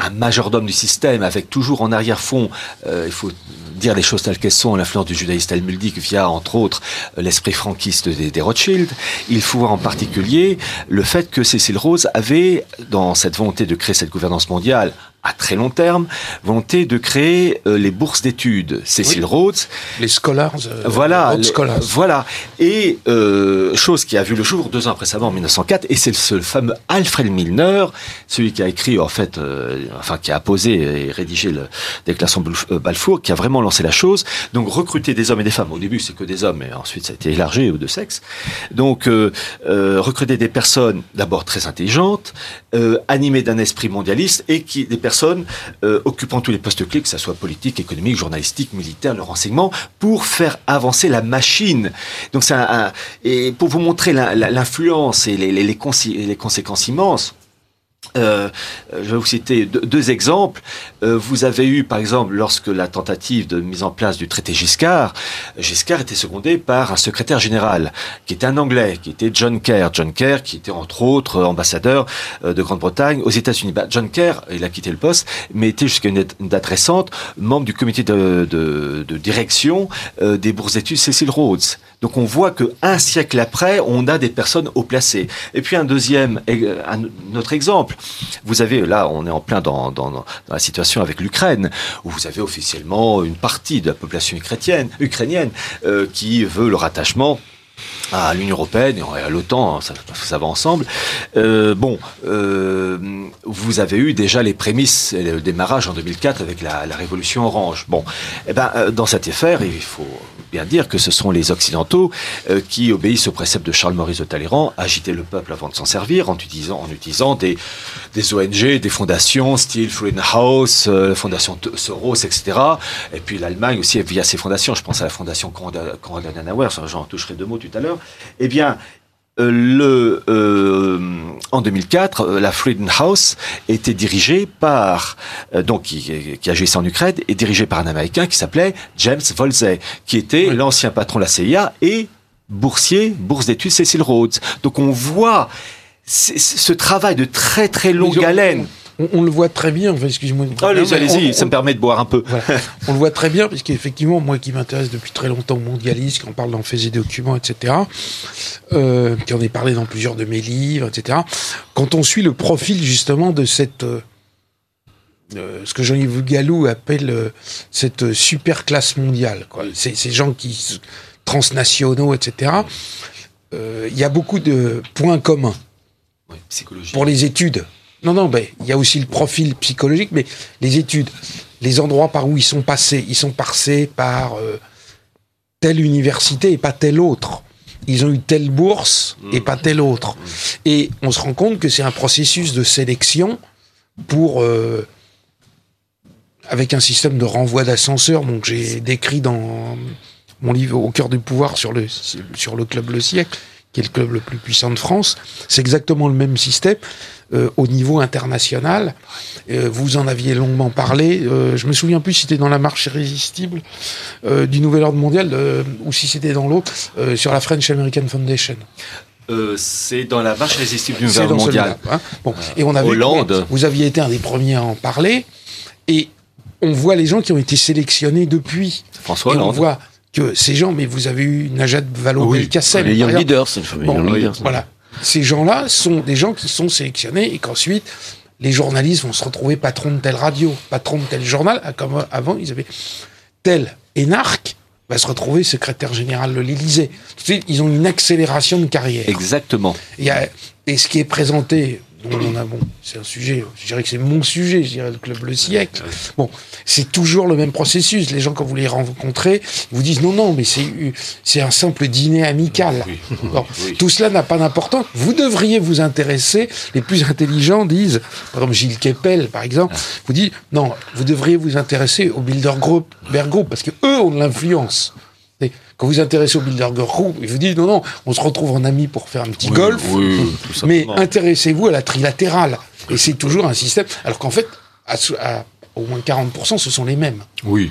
un 0.00 0.10
majordome 0.10 0.66
du 0.66 0.72
système, 0.72 1.22
avec 1.22 1.50
toujours 1.50 1.82
en 1.82 1.92
arrière-fond, 1.92 2.50
euh, 2.86 3.04
il 3.06 3.12
faut 3.12 3.30
dire 3.74 3.94
les 3.94 4.02
choses 4.02 4.22
telles 4.22 4.38
qu'elles 4.38 4.50
sont, 4.50 4.76
l'influence 4.76 5.06
du 5.06 5.14
judaïsme 5.14 5.48
talmudique 5.48 5.98
via, 5.98 6.28
entre 6.28 6.54
autres, 6.54 6.82
l'esprit 7.16 7.52
franquiste 7.52 8.08
des, 8.08 8.30
des 8.30 8.40
Rothschild. 8.40 8.90
Il 9.28 9.42
faut 9.42 9.58
voir 9.58 9.72
en 9.72 9.78
particulier 9.78 10.58
le 10.88 11.02
fait 11.02 11.30
que 11.30 11.42
Cécile 11.42 11.78
Rose 11.78 12.08
avait, 12.14 12.66
dans 12.90 13.14
cette 13.14 13.36
volonté 13.36 13.66
de 13.66 13.74
créer 13.74 13.94
cette 13.94 14.10
gouvernance 14.10 14.50
mondiale 14.50 14.92
à 15.22 15.32
très 15.32 15.54
long 15.54 15.70
terme, 15.70 16.06
volonté 16.44 16.86
de 16.86 16.96
créer 16.96 17.60
euh, 17.66 17.76
les 17.76 17.90
bourses 17.90 18.22
d'études. 18.22 18.80
Cécile 18.84 19.24
Rhodes, 19.24 19.56
Les 20.00 20.08
scholars. 20.08 20.54
euh, 20.66 20.82
voilà, 20.86 21.36
Scholars. 21.42 21.78
voilà. 21.82 22.24
Et 22.58 22.98
euh, 23.06 23.74
chose 23.76 24.04
qui 24.04 24.16
a 24.16 24.22
vu 24.22 24.34
le 24.34 24.42
jour 24.42 24.68
deux 24.70 24.88
ans 24.88 24.96
mort 25.18 25.28
en 25.28 25.32
1904, 25.32 25.86
et 25.90 25.96
c'est 25.96 26.14
ce 26.14 26.40
fameux 26.40 26.74
Alfred 26.88 27.30
Milner, 27.30 27.86
celui 28.26 28.52
qui 28.52 28.62
a 28.62 28.68
écrit 28.68 28.98
en 28.98 29.08
fait, 29.08 29.36
euh, 29.38 29.84
enfin 29.98 30.16
qui 30.18 30.32
a 30.32 30.36
apposé 30.36 31.06
et 31.08 31.12
rédigé 31.12 31.50
le 31.50 31.68
déclaration 32.06 32.42
euh, 32.70 32.78
Balfour, 32.78 33.20
qui 33.20 33.32
a 33.32 33.34
vraiment 33.34 33.60
lancé 33.60 33.82
la 33.82 33.90
chose. 33.90 34.24
Donc 34.54 34.68
recruter 34.70 35.12
des 35.14 35.30
hommes 35.30 35.40
et 35.40 35.44
des 35.44 35.50
femmes. 35.50 35.72
Au 35.72 35.78
début 35.78 36.00
c'est 36.00 36.14
que 36.14 36.24
des 36.24 36.44
hommes, 36.44 36.62
et 36.62 36.72
ensuite 36.72 37.04
ça 37.06 37.12
a 37.12 37.14
été 37.14 37.32
élargi 37.32 37.70
aux 37.70 37.76
deux 37.76 37.88
sexes. 37.88 38.22
Donc 38.70 39.06
euh, 39.06 39.32
euh, 39.68 40.00
recruter 40.00 40.36
des 40.38 40.48
personnes 40.48 41.02
d'abord 41.14 41.44
très 41.44 41.66
intelligentes, 41.66 42.32
euh, 42.74 42.98
animées 43.08 43.42
d'un 43.42 43.58
esprit 43.58 43.88
mondialiste 43.90 44.44
et 44.48 44.62
qui 44.62 44.86
des 44.86 44.96
personnes 44.96 45.09
euh, 45.84 46.00
occupant 46.04 46.40
tous 46.40 46.50
les 46.50 46.58
postes 46.58 46.88
clés, 46.88 47.00
que 47.02 47.08
ce 47.08 47.18
soit 47.18 47.34
politique, 47.34 47.80
économique, 47.80 48.16
journalistique, 48.16 48.72
militaire, 48.72 49.14
le 49.14 49.22
renseignement, 49.22 49.70
pour 49.98 50.24
faire 50.24 50.58
avancer 50.66 51.08
la 51.08 51.22
machine. 51.22 51.92
Donc 52.32 52.44
un, 52.50 52.60
un- 52.86 52.92
et 53.24 53.52
pour 53.52 53.68
vous 53.68 53.80
montrer 53.80 54.12
l'influence 54.12 55.26
et 55.26 55.36
les 55.36 56.36
conséquences 56.36 56.88
immenses. 56.88 57.34
Euh, 58.16 58.48
je 58.92 59.10
vais 59.10 59.16
vous 59.16 59.26
citer 59.26 59.66
deux, 59.66 60.10
exemples. 60.10 60.62
Euh, 61.02 61.16
vous 61.16 61.44
avez 61.44 61.66
eu, 61.66 61.84
par 61.84 61.98
exemple, 61.98 62.34
lorsque 62.34 62.66
la 62.66 62.88
tentative 62.88 63.46
de 63.46 63.60
mise 63.60 63.82
en 63.82 63.90
place 63.90 64.16
du 64.16 64.26
traité 64.26 64.52
Giscard, 64.52 65.12
Giscard 65.58 66.00
était 66.00 66.14
secondé 66.14 66.58
par 66.58 66.92
un 66.92 66.96
secrétaire 66.96 67.38
général 67.38 67.92
qui 68.26 68.34
était 68.34 68.46
un 68.46 68.56
Anglais, 68.56 68.98
qui 69.00 69.10
était 69.10 69.30
John 69.32 69.60
Kerr. 69.60 69.90
John 69.92 70.12
Kerr, 70.12 70.42
qui 70.42 70.56
était 70.56 70.70
entre 70.72 71.02
autres 71.02 71.44
ambassadeur 71.44 72.06
euh, 72.44 72.52
de 72.52 72.62
Grande-Bretagne 72.62 73.20
aux 73.22 73.30
États-Unis. 73.30 73.72
Bah, 73.72 73.86
John 73.88 74.10
Kerr, 74.10 74.40
il 74.50 74.64
a 74.64 74.70
quitté 74.70 74.90
le 74.90 74.96
poste, 74.96 75.28
mais 75.54 75.68
était 75.68 75.86
jusqu'à 75.86 76.08
une, 76.08 76.16
date- 76.16 76.36
une 76.40 76.48
date 76.48 76.66
récente 76.66 77.10
membre 77.36 77.66
du 77.66 77.74
comité 77.74 78.02
de, 78.02 78.46
de, 78.50 79.04
de 79.06 79.18
direction 79.18 79.88
euh, 80.22 80.36
des 80.36 80.52
bourses 80.52 80.72
d'études 80.72 80.98
Cecil 80.98 81.30
Rhodes. 81.30 81.60
Donc 82.00 82.16
on 82.16 82.24
voit 82.24 82.50
que 82.50 82.72
un 82.80 82.98
siècle 82.98 83.38
après, 83.38 83.80
on 83.80 84.08
a 84.08 84.16
des 84.16 84.30
personnes 84.30 84.70
haut 84.74 84.82
placées. 84.82 85.28
Et 85.52 85.60
puis 85.60 85.76
un 85.76 85.84
deuxième, 85.84 86.40
euh, 86.48 86.82
un 86.86 87.36
autre 87.36 87.52
exemple. 87.52 87.94
Vous 88.44 88.62
avez 88.62 88.86
là, 88.86 89.08
on 89.08 89.26
est 89.26 89.30
en 89.30 89.40
plein 89.40 89.60
dans, 89.60 90.24
la 90.48 90.58
situation 90.58 91.02
avec 91.02 91.20
l'Ukraine, 91.20 91.70
où 92.04 92.10
vous 92.10 92.26
avez 92.26 92.40
officiellement 92.40 93.22
une 93.22 93.34
partie 93.34 93.82
de 93.82 93.88
la 93.88 93.94
population 93.94 94.36
ukrainienne, 94.36 95.50
euh, 95.84 96.06
qui 96.12 96.44
veut 96.44 96.70
le 96.70 96.76
rattachement 96.76 97.38
à 98.12 98.34
l'Union 98.34 98.56
européenne 98.56 98.98
et 98.98 99.20
à 99.20 99.28
l'OTAN, 99.28 99.80
ça, 99.80 99.94
ça 100.14 100.38
va 100.38 100.46
ensemble. 100.46 100.84
Euh, 101.36 101.74
bon, 101.74 101.98
vous 103.44 103.80
avez 103.80 103.96
eu 103.96 104.14
déjà 104.14 104.42
les 104.42 104.54
prémices 104.54 105.12
le 105.12 105.40
démarrage 105.40 105.88
en 105.88 105.92
2004 105.92 106.40
avec 106.42 106.62
la, 106.62 106.84
révolution 106.96 107.46
orange. 107.46 107.84
Bon, 107.88 108.04
eh 108.48 108.52
ben, 108.52 108.90
dans 108.90 109.06
cette 109.06 109.28
affaire, 109.28 109.62
il 109.62 109.80
faut 109.80 110.06
bien 110.50 110.64
dire 110.64 110.88
que 110.88 110.98
ce 110.98 111.10
sont 111.10 111.30
les 111.30 111.50
Occidentaux 111.50 112.10
euh, 112.48 112.60
qui 112.66 112.92
obéissent 112.92 113.28
au 113.28 113.32
précepte 113.32 113.66
de 113.66 113.72
Charles-Maurice 113.72 114.18
de 114.18 114.24
Talleyrand, 114.24 114.72
agiter 114.76 115.12
le 115.12 115.22
peuple 115.22 115.52
avant 115.52 115.68
de 115.68 115.74
s'en 115.74 115.84
servir 115.84 116.30
en 116.30 116.36
utilisant, 116.36 116.80
en 116.80 116.90
utilisant 116.90 117.34
des, 117.34 117.56
des 118.14 118.34
ONG, 118.34 118.80
des 118.80 118.88
fondations, 118.88 119.56
style 119.56 119.90
Freedom 119.90 120.22
House, 120.32 120.86
euh, 120.88 121.14
Fondation 121.14 121.58
Soros, 121.74 122.16
etc. 122.16 122.58
Et 123.12 123.20
puis 123.20 123.38
l'Allemagne 123.38 123.78
aussi 123.78 124.00
via 124.02 124.24
ses 124.24 124.36
fondations, 124.36 124.74
je 124.74 124.82
pense 124.82 125.00
à 125.00 125.04
la 125.04 125.10
fondation 125.10 125.50
Konrad 125.50 126.26
Adenauer, 126.26 126.68
j'en 126.86 127.04
toucherai 127.04 127.34
deux 127.34 127.46
mots 127.46 127.58
tout 127.58 127.70
à 127.74 127.80
l'heure. 127.80 127.98
Eh 128.38 128.48
bien, 128.48 128.78
le, 129.38 130.22
euh, 130.28 130.98
en 131.52 131.60
2004, 131.62 132.20
euh, 132.22 132.40
la 132.40 132.52
Freedom 132.52 132.86
House 132.98 133.36
était 133.68 133.94
dirigée 133.94 134.46
par, 134.46 135.16
euh, 135.54 135.62
donc 135.62 135.82
qui, 135.82 136.38
qui 136.40 136.50
agissait 136.50 136.76
en 136.76 136.84
Ukraine, 136.84 137.14
et 137.28 137.34
dirigée 137.34 137.66
par 137.66 137.78
un 137.78 137.86
Américain 137.86 138.26
qui 138.26 138.36
s'appelait 138.36 138.74
James 138.96 139.20
Volzey, 139.36 139.80
qui 140.06 140.16
était 140.18 140.46
Oui. 140.50 140.56
l'ancien 140.56 140.90
patron 140.90 141.18
de 141.20 141.24
la 141.24 141.28
CIA 141.30 141.72
et 141.80 142.08
boursier, 142.48 143.14
bourse 143.16 143.46
d'études 143.46 143.70
Cecil 143.70 144.02
Rhodes. 144.02 144.34
Donc 144.62 144.78
on 144.78 144.90
voit 144.90 145.48
ce 146.04 146.72
travail 146.72 147.14
de 147.14 147.24
très 147.24 147.68
très 147.68 147.92
longue 147.92 148.22
haleine. 148.24 148.66
On, 149.00 149.08
on 149.14 149.22
le 149.22 149.30
voit 149.30 149.48
très 149.48 149.72
bien. 149.72 149.92
Enfin, 149.92 150.06
excuse-moi. 150.06 150.46
Mais 150.46 150.92
allez-y, 150.92 151.32
ça 151.32 151.46
me 151.46 151.50
permet 151.50 151.72
de 151.74 151.78
boire 151.80 151.98
un 152.00 152.04
peu. 152.04 152.22
Voilà. 152.26 152.44
On 152.88 152.92
le 152.92 152.98
voit 152.98 153.10
très 153.10 153.30
bien, 153.30 153.48
parce 153.48 153.62
qu'effectivement, 153.62 154.20
moi 154.20 154.38
qui 154.38 154.52
m'intéresse 154.52 154.90
depuis 154.90 155.10
très 155.10 155.28
longtemps 155.28 155.56
au 155.56 155.60
mondialisme, 155.60 156.22
quand 156.24 156.30
on 156.30 156.34
parle 156.34 156.50
d'en 156.50 156.62
faits 156.62 156.84
et 156.84 156.90
documents, 156.90 157.34
etc., 157.36 157.74
euh, 158.72 159.16
qui 159.26 159.32
en 159.32 159.40
ai 159.40 159.48
parlé 159.48 159.72
dans 159.72 159.86
plusieurs 159.86 160.16
de 160.16 160.24
mes 160.26 160.40
livres, 160.40 160.88
etc., 160.88 161.20
quand 161.74 161.94
on 161.94 162.02
suit 162.02 162.22
le 162.22 162.32
profil 162.34 162.82
justement 162.82 163.30
de 163.30 163.44
cette. 163.44 163.84
euh, 163.84 164.00
euh, 165.36 165.62
ce 165.64 165.72
que 165.74 165.82
Jean-Yves 165.82 166.22
Gallou 166.24 166.66
appelle 166.66 167.32
cette 167.70 168.12
super 168.12 168.64
classe 168.64 168.96
mondiale, 168.96 169.46
quoi. 169.48 169.64
Ces, 169.72 169.94
ces 169.94 170.10
gens 170.10 170.32
qui 170.32 170.80
transnationaux, 171.24 172.12
etc. 172.12 172.52
Il 173.52 173.96
y 173.96 174.04
a 174.04 174.08
beaucoup 174.08 174.40
de 174.40 174.82
points 174.94 175.18
communs 175.18 175.54
psychologie. 176.48 176.92
pour 176.92 177.04
les 177.04 177.24
études. 177.24 177.64
Non, 178.02 178.14
non, 178.14 178.30
il 178.60 178.66
y 178.66 178.72
a 178.72 178.78
aussi 178.78 178.98
le 178.98 179.06
profil 179.06 179.54
psychologique, 179.56 180.10
mais 180.12 180.24
les 180.60 180.78
études, 180.78 181.10
les 181.60 181.80
endroits 181.80 182.08
par 182.08 182.26
où 182.26 182.36
ils 182.36 182.42
sont 182.42 182.62
passés, 182.62 183.04
ils 183.08 183.14
sont 183.14 183.30
passés 183.30 183.86
par 183.94 184.34
euh, 184.34 184.58
telle 185.60 185.80
université 185.80 186.52
et 186.52 186.58
pas 186.58 186.72
telle 186.72 187.00
autre. 187.00 187.42
Ils 187.86 188.04
ont 188.04 188.12
eu 188.12 188.20
telle 188.20 188.50
bourse 188.50 189.16
et 189.32 189.40
pas 189.40 189.56
telle 189.56 189.80
autre. 189.80 190.16
Et 190.64 190.90
on 191.02 191.10
se 191.10 191.20
rend 191.20 191.34
compte 191.34 191.58
que 191.58 191.68
c'est 191.68 191.82
un 191.82 191.90
processus 191.90 192.52
de 192.52 192.62
sélection 192.62 193.38
pour 194.06 194.42
euh, 194.42 194.86
avec 196.48 196.74
un 196.74 196.80
système 196.80 197.18
de 197.18 197.24
renvoi 197.24 197.64
d'ascenseur, 197.64 198.24
donc 198.24 198.44
j'ai 198.44 198.80
décrit 198.80 199.20
dans 199.20 199.76
mon 200.42 200.52
livre 200.52 200.78
Au 200.78 200.90
cœur 200.90 201.08
du 201.08 201.18
pouvoir 201.18 201.56
sur 201.56 201.72
le 201.72 201.86
sur 202.34 202.56
le 202.56 202.64
club 202.64 202.90
Le 202.90 203.00
Siècle, 203.00 203.38
qui 203.72 203.80
est 203.80 203.84
le 203.84 203.88
club 203.88 204.12
le 204.12 204.20
plus 204.20 204.36
puissant 204.38 204.70
de 204.70 204.78
France. 204.78 205.16
C'est 205.48 205.60
exactement 205.60 206.08
le 206.08 206.14
même 206.14 206.36
système 206.36 206.76
euh, 207.32 207.50
au 207.56 207.66
niveau 207.68 208.00
international. 208.00 208.94
Euh, 209.50 209.68
vous 209.70 209.96
en 209.96 210.08
aviez 210.08 210.34
longuement 210.34 210.70
parlé. 210.70 211.20
Euh, 211.24 211.56
je 211.56 211.66
me 211.68 211.72
souviens 211.72 212.00
plus 212.00 212.14
si 212.14 212.22
c'était 212.22 212.36
dans 212.38 212.48
la 212.48 212.58
marche 212.58 212.86
irrésistible 212.86 213.62
euh, 214.24 214.46
du 214.46 214.60
Nouvel 214.60 214.82
Ordre 214.82 214.98
Mondial 214.98 215.30
euh, 215.32 215.62
ou 215.84 215.92
si 215.92 216.08
c'était 216.08 216.32
dans 216.32 216.48
l'autre, 216.48 216.72
euh, 216.98 217.14
sur 217.14 217.32
la 217.32 217.40
French 217.40 217.70
American 217.70 218.08
Foundation. 218.08 218.56
Euh, 219.30 219.54
c'est 219.56 220.02
dans 220.04 220.22
la 220.22 220.34
marche 220.34 220.56
irrésistible 220.56 220.98
du 220.98 221.06
gouvernement 221.06 221.36
dans 221.36 221.44
mondial. 221.44 221.76
hein. 221.88 222.00
Bon, 222.24 222.34
et 222.56 222.64
on 222.64 222.74
a 222.74 222.82
vu 222.82 222.88
que, 222.88 222.92
Hollande. 222.94 223.46
vous 223.48 223.64
aviez 223.64 223.86
été 223.86 224.00
un 224.00 224.08
des 224.08 224.18
premiers 224.18 224.56
à 224.56 224.62
en 224.64 224.74
parler, 224.74 225.24
et 225.86 226.08
on 226.62 226.72
voit 226.72 226.96
les 226.96 227.06
gens 227.06 227.20
qui 227.20 227.30
ont 227.32 227.38
été 227.38 227.54
sélectionnés 227.54 228.26
depuis. 228.26 228.82
François 229.00 229.34
et 229.34 229.36
on 229.36 229.42
Hollande. 229.42 229.54
voit 229.54 229.78
que 230.12 230.34
ces 230.34 230.54
gens, 230.54 230.72
mais 230.72 230.86
vous 230.86 231.06
avez 231.08 231.22
eu 231.22 231.50
Najat 231.50 231.82
Vallaud-Belkacem. 231.94 232.86
Les 232.86 232.96
Young. 232.96 233.16
Leaders, 233.16 233.48
c'est 233.48 233.60
une 233.60 233.66
famille 233.66 233.86
Bon, 233.86 233.96
Young 233.98 234.14
Leaders. 234.14 234.36
voilà. 234.40 234.66
Ces 235.02 235.22
gens-là 235.22 235.68
sont 235.68 236.00
des 236.00 236.16
gens 236.16 236.32
qui 236.34 236.48
sont 236.48 236.68
sélectionnés 236.68 237.32
et 237.32 237.38
qu'ensuite, 237.38 237.84
les 238.40 238.52
journalistes 238.52 239.04
vont 239.04 239.12
se 239.12 239.24
retrouver 239.24 239.56
patron 239.56 239.92
de 239.92 239.98
telle 240.00 240.16
radio, 240.16 240.54
patron 240.68 240.98
de 240.98 241.04
tel 241.04 241.24
journal, 241.24 241.62
comme 241.76 242.04
avant, 242.10 242.36
ils 242.38 242.50
avaient 242.50 242.66
tel 243.42 243.76
énarque 243.94 244.56
va 244.88 244.98
se 244.98 245.06
retrouver 245.06 245.44
secrétaire 245.44 245.94
général 245.94 246.34
de 246.34 246.40
l'Élysée. 246.40 246.90
Ils 247.46 247.62
ont 247.62 247.68
une 247.68 247.86
accélération 247.86 248.58
de 248.58 248.66
carrière. 248.66 249.08
Exactement. 249.08 249.76
et 250.66 250.76
ce 250.76 250.88
qui 250.88 250.98
est 250.98 251.04
présenté 251.04 251.80
bon, 252.02 252.58
c'est 252.82 252.98
un 252.98 253.04
sujet, 253.04 253.44
je 253.56 253.66
dirais 253.66 253.82
que 253.82 253.88
c'est 253.88 253.98
mon 253.98 254.22
sujet, 254.22 254.62
je 254.62 254.70
dirais 254.70 254.90
le 254.90 254.98
club 254.98 255.22
le 255.22 255.34
siècle. 255.34 255.82
Bon, 256.16 256.30
c'est 256.64 256.90
toujours 256.90 257.26
le 257.26 257.36
même 257.36 257.52
processus. 257.52 258.10
Les 258.10 258.20
gens, 258.20 258.32
quand 258.32 258.44
vous 258.44 258.54
les 258.54 258.66
rencontrez, 258.66 259.42
vous 259.70 259.82
disent 259.82 260.00
non, 260.00 260.12
non, 260.12 260.32
mais 260.32 260.44
c'est 260.44 261.40
un 261.40 261.50
simple 261.50 261.88
dîner 261.88 262.24
amical. 262.24 262.84
Tout 263.78 263.88
cela 263.88 264.10
n'a 264.10 264.22
pas 264.22 264.38
d'importance. 264.38 264.86
Vous 264.94 265.12
devriez 265.12 265.58
vous 265.58 265.80
intéresser. 265.80 266.48
Les 266.74 266.82
plus 266.82 267.04
intelligents 267.04 267.66
disent, 267.66 268.00
par 268.32 268.42
exemple 268.42 268.54
Gilles 268.54 268.78
Kepel, 268.78 269.28
par 269.28 269.42
exemple, 269.42 269.74
ah. 269.76 269.80
vous 270.06 270.12
dit 270.12 270.32
non, 270.52 270.72
vous 270.94 271.04
devriez 271.04 271.36
vous 271.36 271.56
intéresser 271.56 272.10
au 272.10 272.20
Builder 272.20 272.54
Group, 272.58 272.94
Group, 273.28 273.48
parce 273.48 273.62
que 273.62 273.70
eux 273.84 274.00
ont 274.00 274.10
de 274.10 274.18
l'influence. 274.18 274.94
Quand 275.80 275.86
vous 275.86 275.98
intéressez 275.98 276.36
au 276.36 276.42
Bilderberg 276.42 276.86
Group, 276.86 277.16
ils 277.22 277.26
vous 277.26 277.38
disent 277.38 277.56
non, 277.56 277.66
non, 277.66 277.82
on 278.04 278.12
se 278.12 278.20
retrouve 278.20 278.50
en 278.50 278.64
amis 278.64 278.86
pour 278.86 279.08
faire 279.08 279.22
un 279.22 279.30
petit 279.30 279.48
golf, 279.48 279.82
mais 280.66 280.86
intéressez-vous 280.94 281.68
à 281.68 281.70
la 281.70 281.80
trilatérale. 281.80 282.58
Et 282.90 282.98
c'est 282.98 283.14
toujours 283.14 283.46
un 283.46 283.54
système. 283.54 283.86
Alors 284.04 284.18
qu'en 284.18 284.28
fait, 284.28 284.46
à, 284.86 285.44
au 285.74 285.86
moins 285.86 286.00
40%, 286.00 286.58
ce 286.58 286.68
sont 286.68 286.84
les 286.84 286.96
mêmes. 286.96 287.22
Oui, 287.44 287.70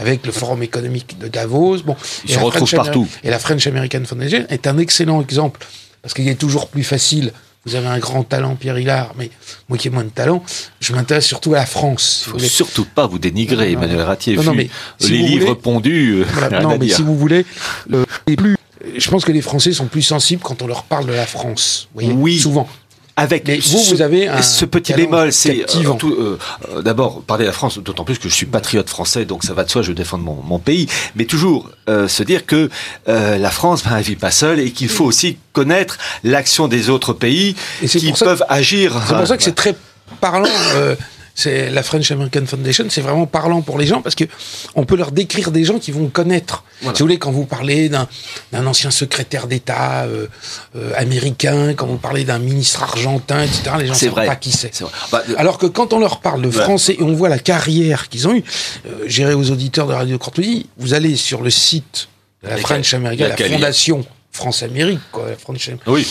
Avec 0.00 0.26
le 0.26 0.32
Forum 0.32 0.64
économique 0.64 1.16
de 1.20 1.28
Davos. 1.28 1.82
Bon, 1.84 1.94
Ils 2.24 2.32
se 2.34 2.40
retrouvent 2.40 2.72
partout. 2.72 3.06
Et 3.22 3.30
la 3.30 3.38
French 3.38 3.68
American 3.68 4.02
Foundation 4.04 4.44
est 4.48 4.66
un 4.66 4.78
excellent 4.78 5.22
exemple. 5.22 5.64
Parce 6.02 6.14
qu'il 6.14 6.26
est 6.26 6.34
toujours 6.34 6.66
plus 6.66 6.82
facile 6.82 7.32
vous 7.64 7.76
avez 7.76 7.86
un 7.86 7.98
grand 7.98 8.24
talent, 8.24 8.56
Pierre 8.56 8.78
Hillard, 8.78 9.14
mais 9.16 9.30
moi 9.68 9.78
qui 9.78 9.88
ai 9.88 9.90
moins 9.90 10.02
de 10.04 10.08
talent, 10.08 10.42
je 10.80 10.92
m'intéresse 10.92 11.26
surtout 11.26 11.54
à 11.54 11.58
la 11.58 11.66
France. 11.66 12.24
Il 12.26 12.32
faut 12.32 12.38
surtout 12.40 12.84
pas 12.84 13.06
vous 13.06 13.18
dénigrer, 13.20 13.72
Emmanuel 13.72 14.00
Ratier. 14.00 14.36
Non, 14.36 14.54
mais 14.54 14.68
les 15.00 15.18
livres 15.18 15.54
pondus. 15.54 16.24
Euh, 16.24 16.60
non, 16.60 16.76
mais 16.78 16.88
si 16.88 17.02
vous 17.02 17.16
voulez, 17.16 17.46
plus, 18.36 18.56
je 18.96 19.10
pense 19.10 19.24
que 19.24 19.32
les 19.32 19.42
Français 19.42 19.72
sont 19.72 19.86
plus 19.86 20.02
sensibles 20.02 20.42
quand 20.42 20.60
on 20.62 20.66
leur 20.66 20.82
parle 20.84 21.06
de 21.06 21.12
la 21.12 21.26
France. 21.26 21.88
Voyez, 21.94 22.12
oui. 22.12 22.38
Souvent 22.38 22.68
avec 23.16 23.48
vous, 23.48 23.78
ce, 23.78 23.94
vous 23.94 24.02
avez 24.02 24.30
ce 24.42 24.64
petit 24.64 24.94
bémol, 24.94 25.32
c'est 25.32 25.66
euh, 25.76 26.36
euh, 26.74 26.82
d'abord 26.82 27.22
parler 27.22 27.44
de 27.44 27.48
la 27.48 27.52
France, 27.52 27.78
d'autant 27.78 28.04
plus 28.04 28.18
que 28.18 28.28
je 28.28 28.34
suis 28.34 28.46
patriote 28.46 28.88
français, 28.88 29.24
donc 29.24 29.44
ça 29.44 29.52
va 29.52 29.64
de 29.64 29.70
soi, 29.70 29.82
je 29.82 29.92
défends 29.92 30.18
mon, 30.18 30.42
mon 30.42 30.58
pays, 30.58 30.88
mais 31.14 31.26
toujours 31.26 31.70
euh, 31.88 32.08
se 32.08 32.22
dire 32.22 32.46
que 32.46 32.70
la 33.06 33.50
France 33.50 33.84
ben, 33.84 33.98
ne 33.98 34.02
vit 34.02 34.16
pas 34.16 34.30
seule 34.30 34.60
et 34.60 34.70
qu'il 34.70 34.88
faut 34.88 35.04
aussi 35.04 35.36
connaître 35.52 35.98
l'action 36.24 36.68
des 36.68 36.88
autres 36.88 37.12
pays 37.12 37.54
qui 37.86 38.12
peuvent 38.12 38.44
agir. 38.48 39.00
C'est 39.06 39.14
pour 39.14 39.26
ça 39.26 39.36
que 39.36 39.42
c'est 39.42 39.54
très 39.54 39.74
parlant 40.20 40.48
c'est 41.34 41.70
la 41.70 41.82
French 41.82 42.10
American 42.10 42.44
Foundation, 42.46 42.86
c'est 42.88 43.00
vraiment 43.00 43.26
parlant 43.26 43.62
pour 43.62 43.78
les 43.78 43.86
gens 43.86 44.02
parce 44.02 44.14
que 44.14 44.24
on 44.74 44.84
peut 44.84 44.96
leur 44.96 45.12
décrire 45.12 45.50
des 45.50 45.64
gens 45.64 45.78
qui 45.78 45.90
vont 45.90 46.08
connaître. 46.08 46.64
Si 46.80 46.88
vous 46.88 46.94
voulez, 47.00 47.18
quand 47.18 47.30
vous 47.30 47.46
parlez 47.46 47.88
d'un 47.88 48.66
ancien 48.66 48.90
secrétaire 48.90 49.46
d'État 49.46 50.02
euh, 50.02 50.26
euh, 50.76 50.92
américain, 50.96 51.74
quand 51.74 51.86
vous 51.86 51.96
parlez 51.96 52.24
d'un 52.24 52.38
ministre 52.38 52.82
argentin, 52.82 53.42
etc., 53.42 53.62
les 53.78 53.86
gens 53.86 53.94
ne 53.94 53.98
savent 53.98 54.14
pas 54.14 54.36
qui 54.36 54.50
c'est. 54.50 54.72
Bah, 55.10 55.22
Alors 55.36 55.58
que 55.58 55.66
quand 55.66 55.92
on 55.92 55.98
leur 55.98 56.20
parle 56.20 56.42
de 56.42 56.50
français 56.50 56.96
et 56.98 57.02
on 57.02 57.14
voit 57.14 57.28
la 57.28 57.38
carrière 57.38 58.08
qu'ils 58.08 58.28
ont 58.28 58.34
eue, 58.34 58.44
euh, 58.86 59.04
gérée 59.06 59.34
aux 59.34 59.50
auditeurs 59.50 59.86
de 59.86 59.94
Radio 59.94 60.18
Cortouilly, 60.18 60.66
vous 60.78 60.94
allez 60.94 61.16
sur 61.16 61.42
le 61.42 61.50
site 61.50 62.08
de 62.42 62.48
la 62.48 62.56
French 62.56 62.92
American, 62.94 63.28
la, 63.28 63.36
Fondation 63.36 64.04
France-Amérique, 64.32 65.00
quoi, 65.12 65.28
la 65.28 65.36
French 65.36 65.70
Oui. 65.86 66.06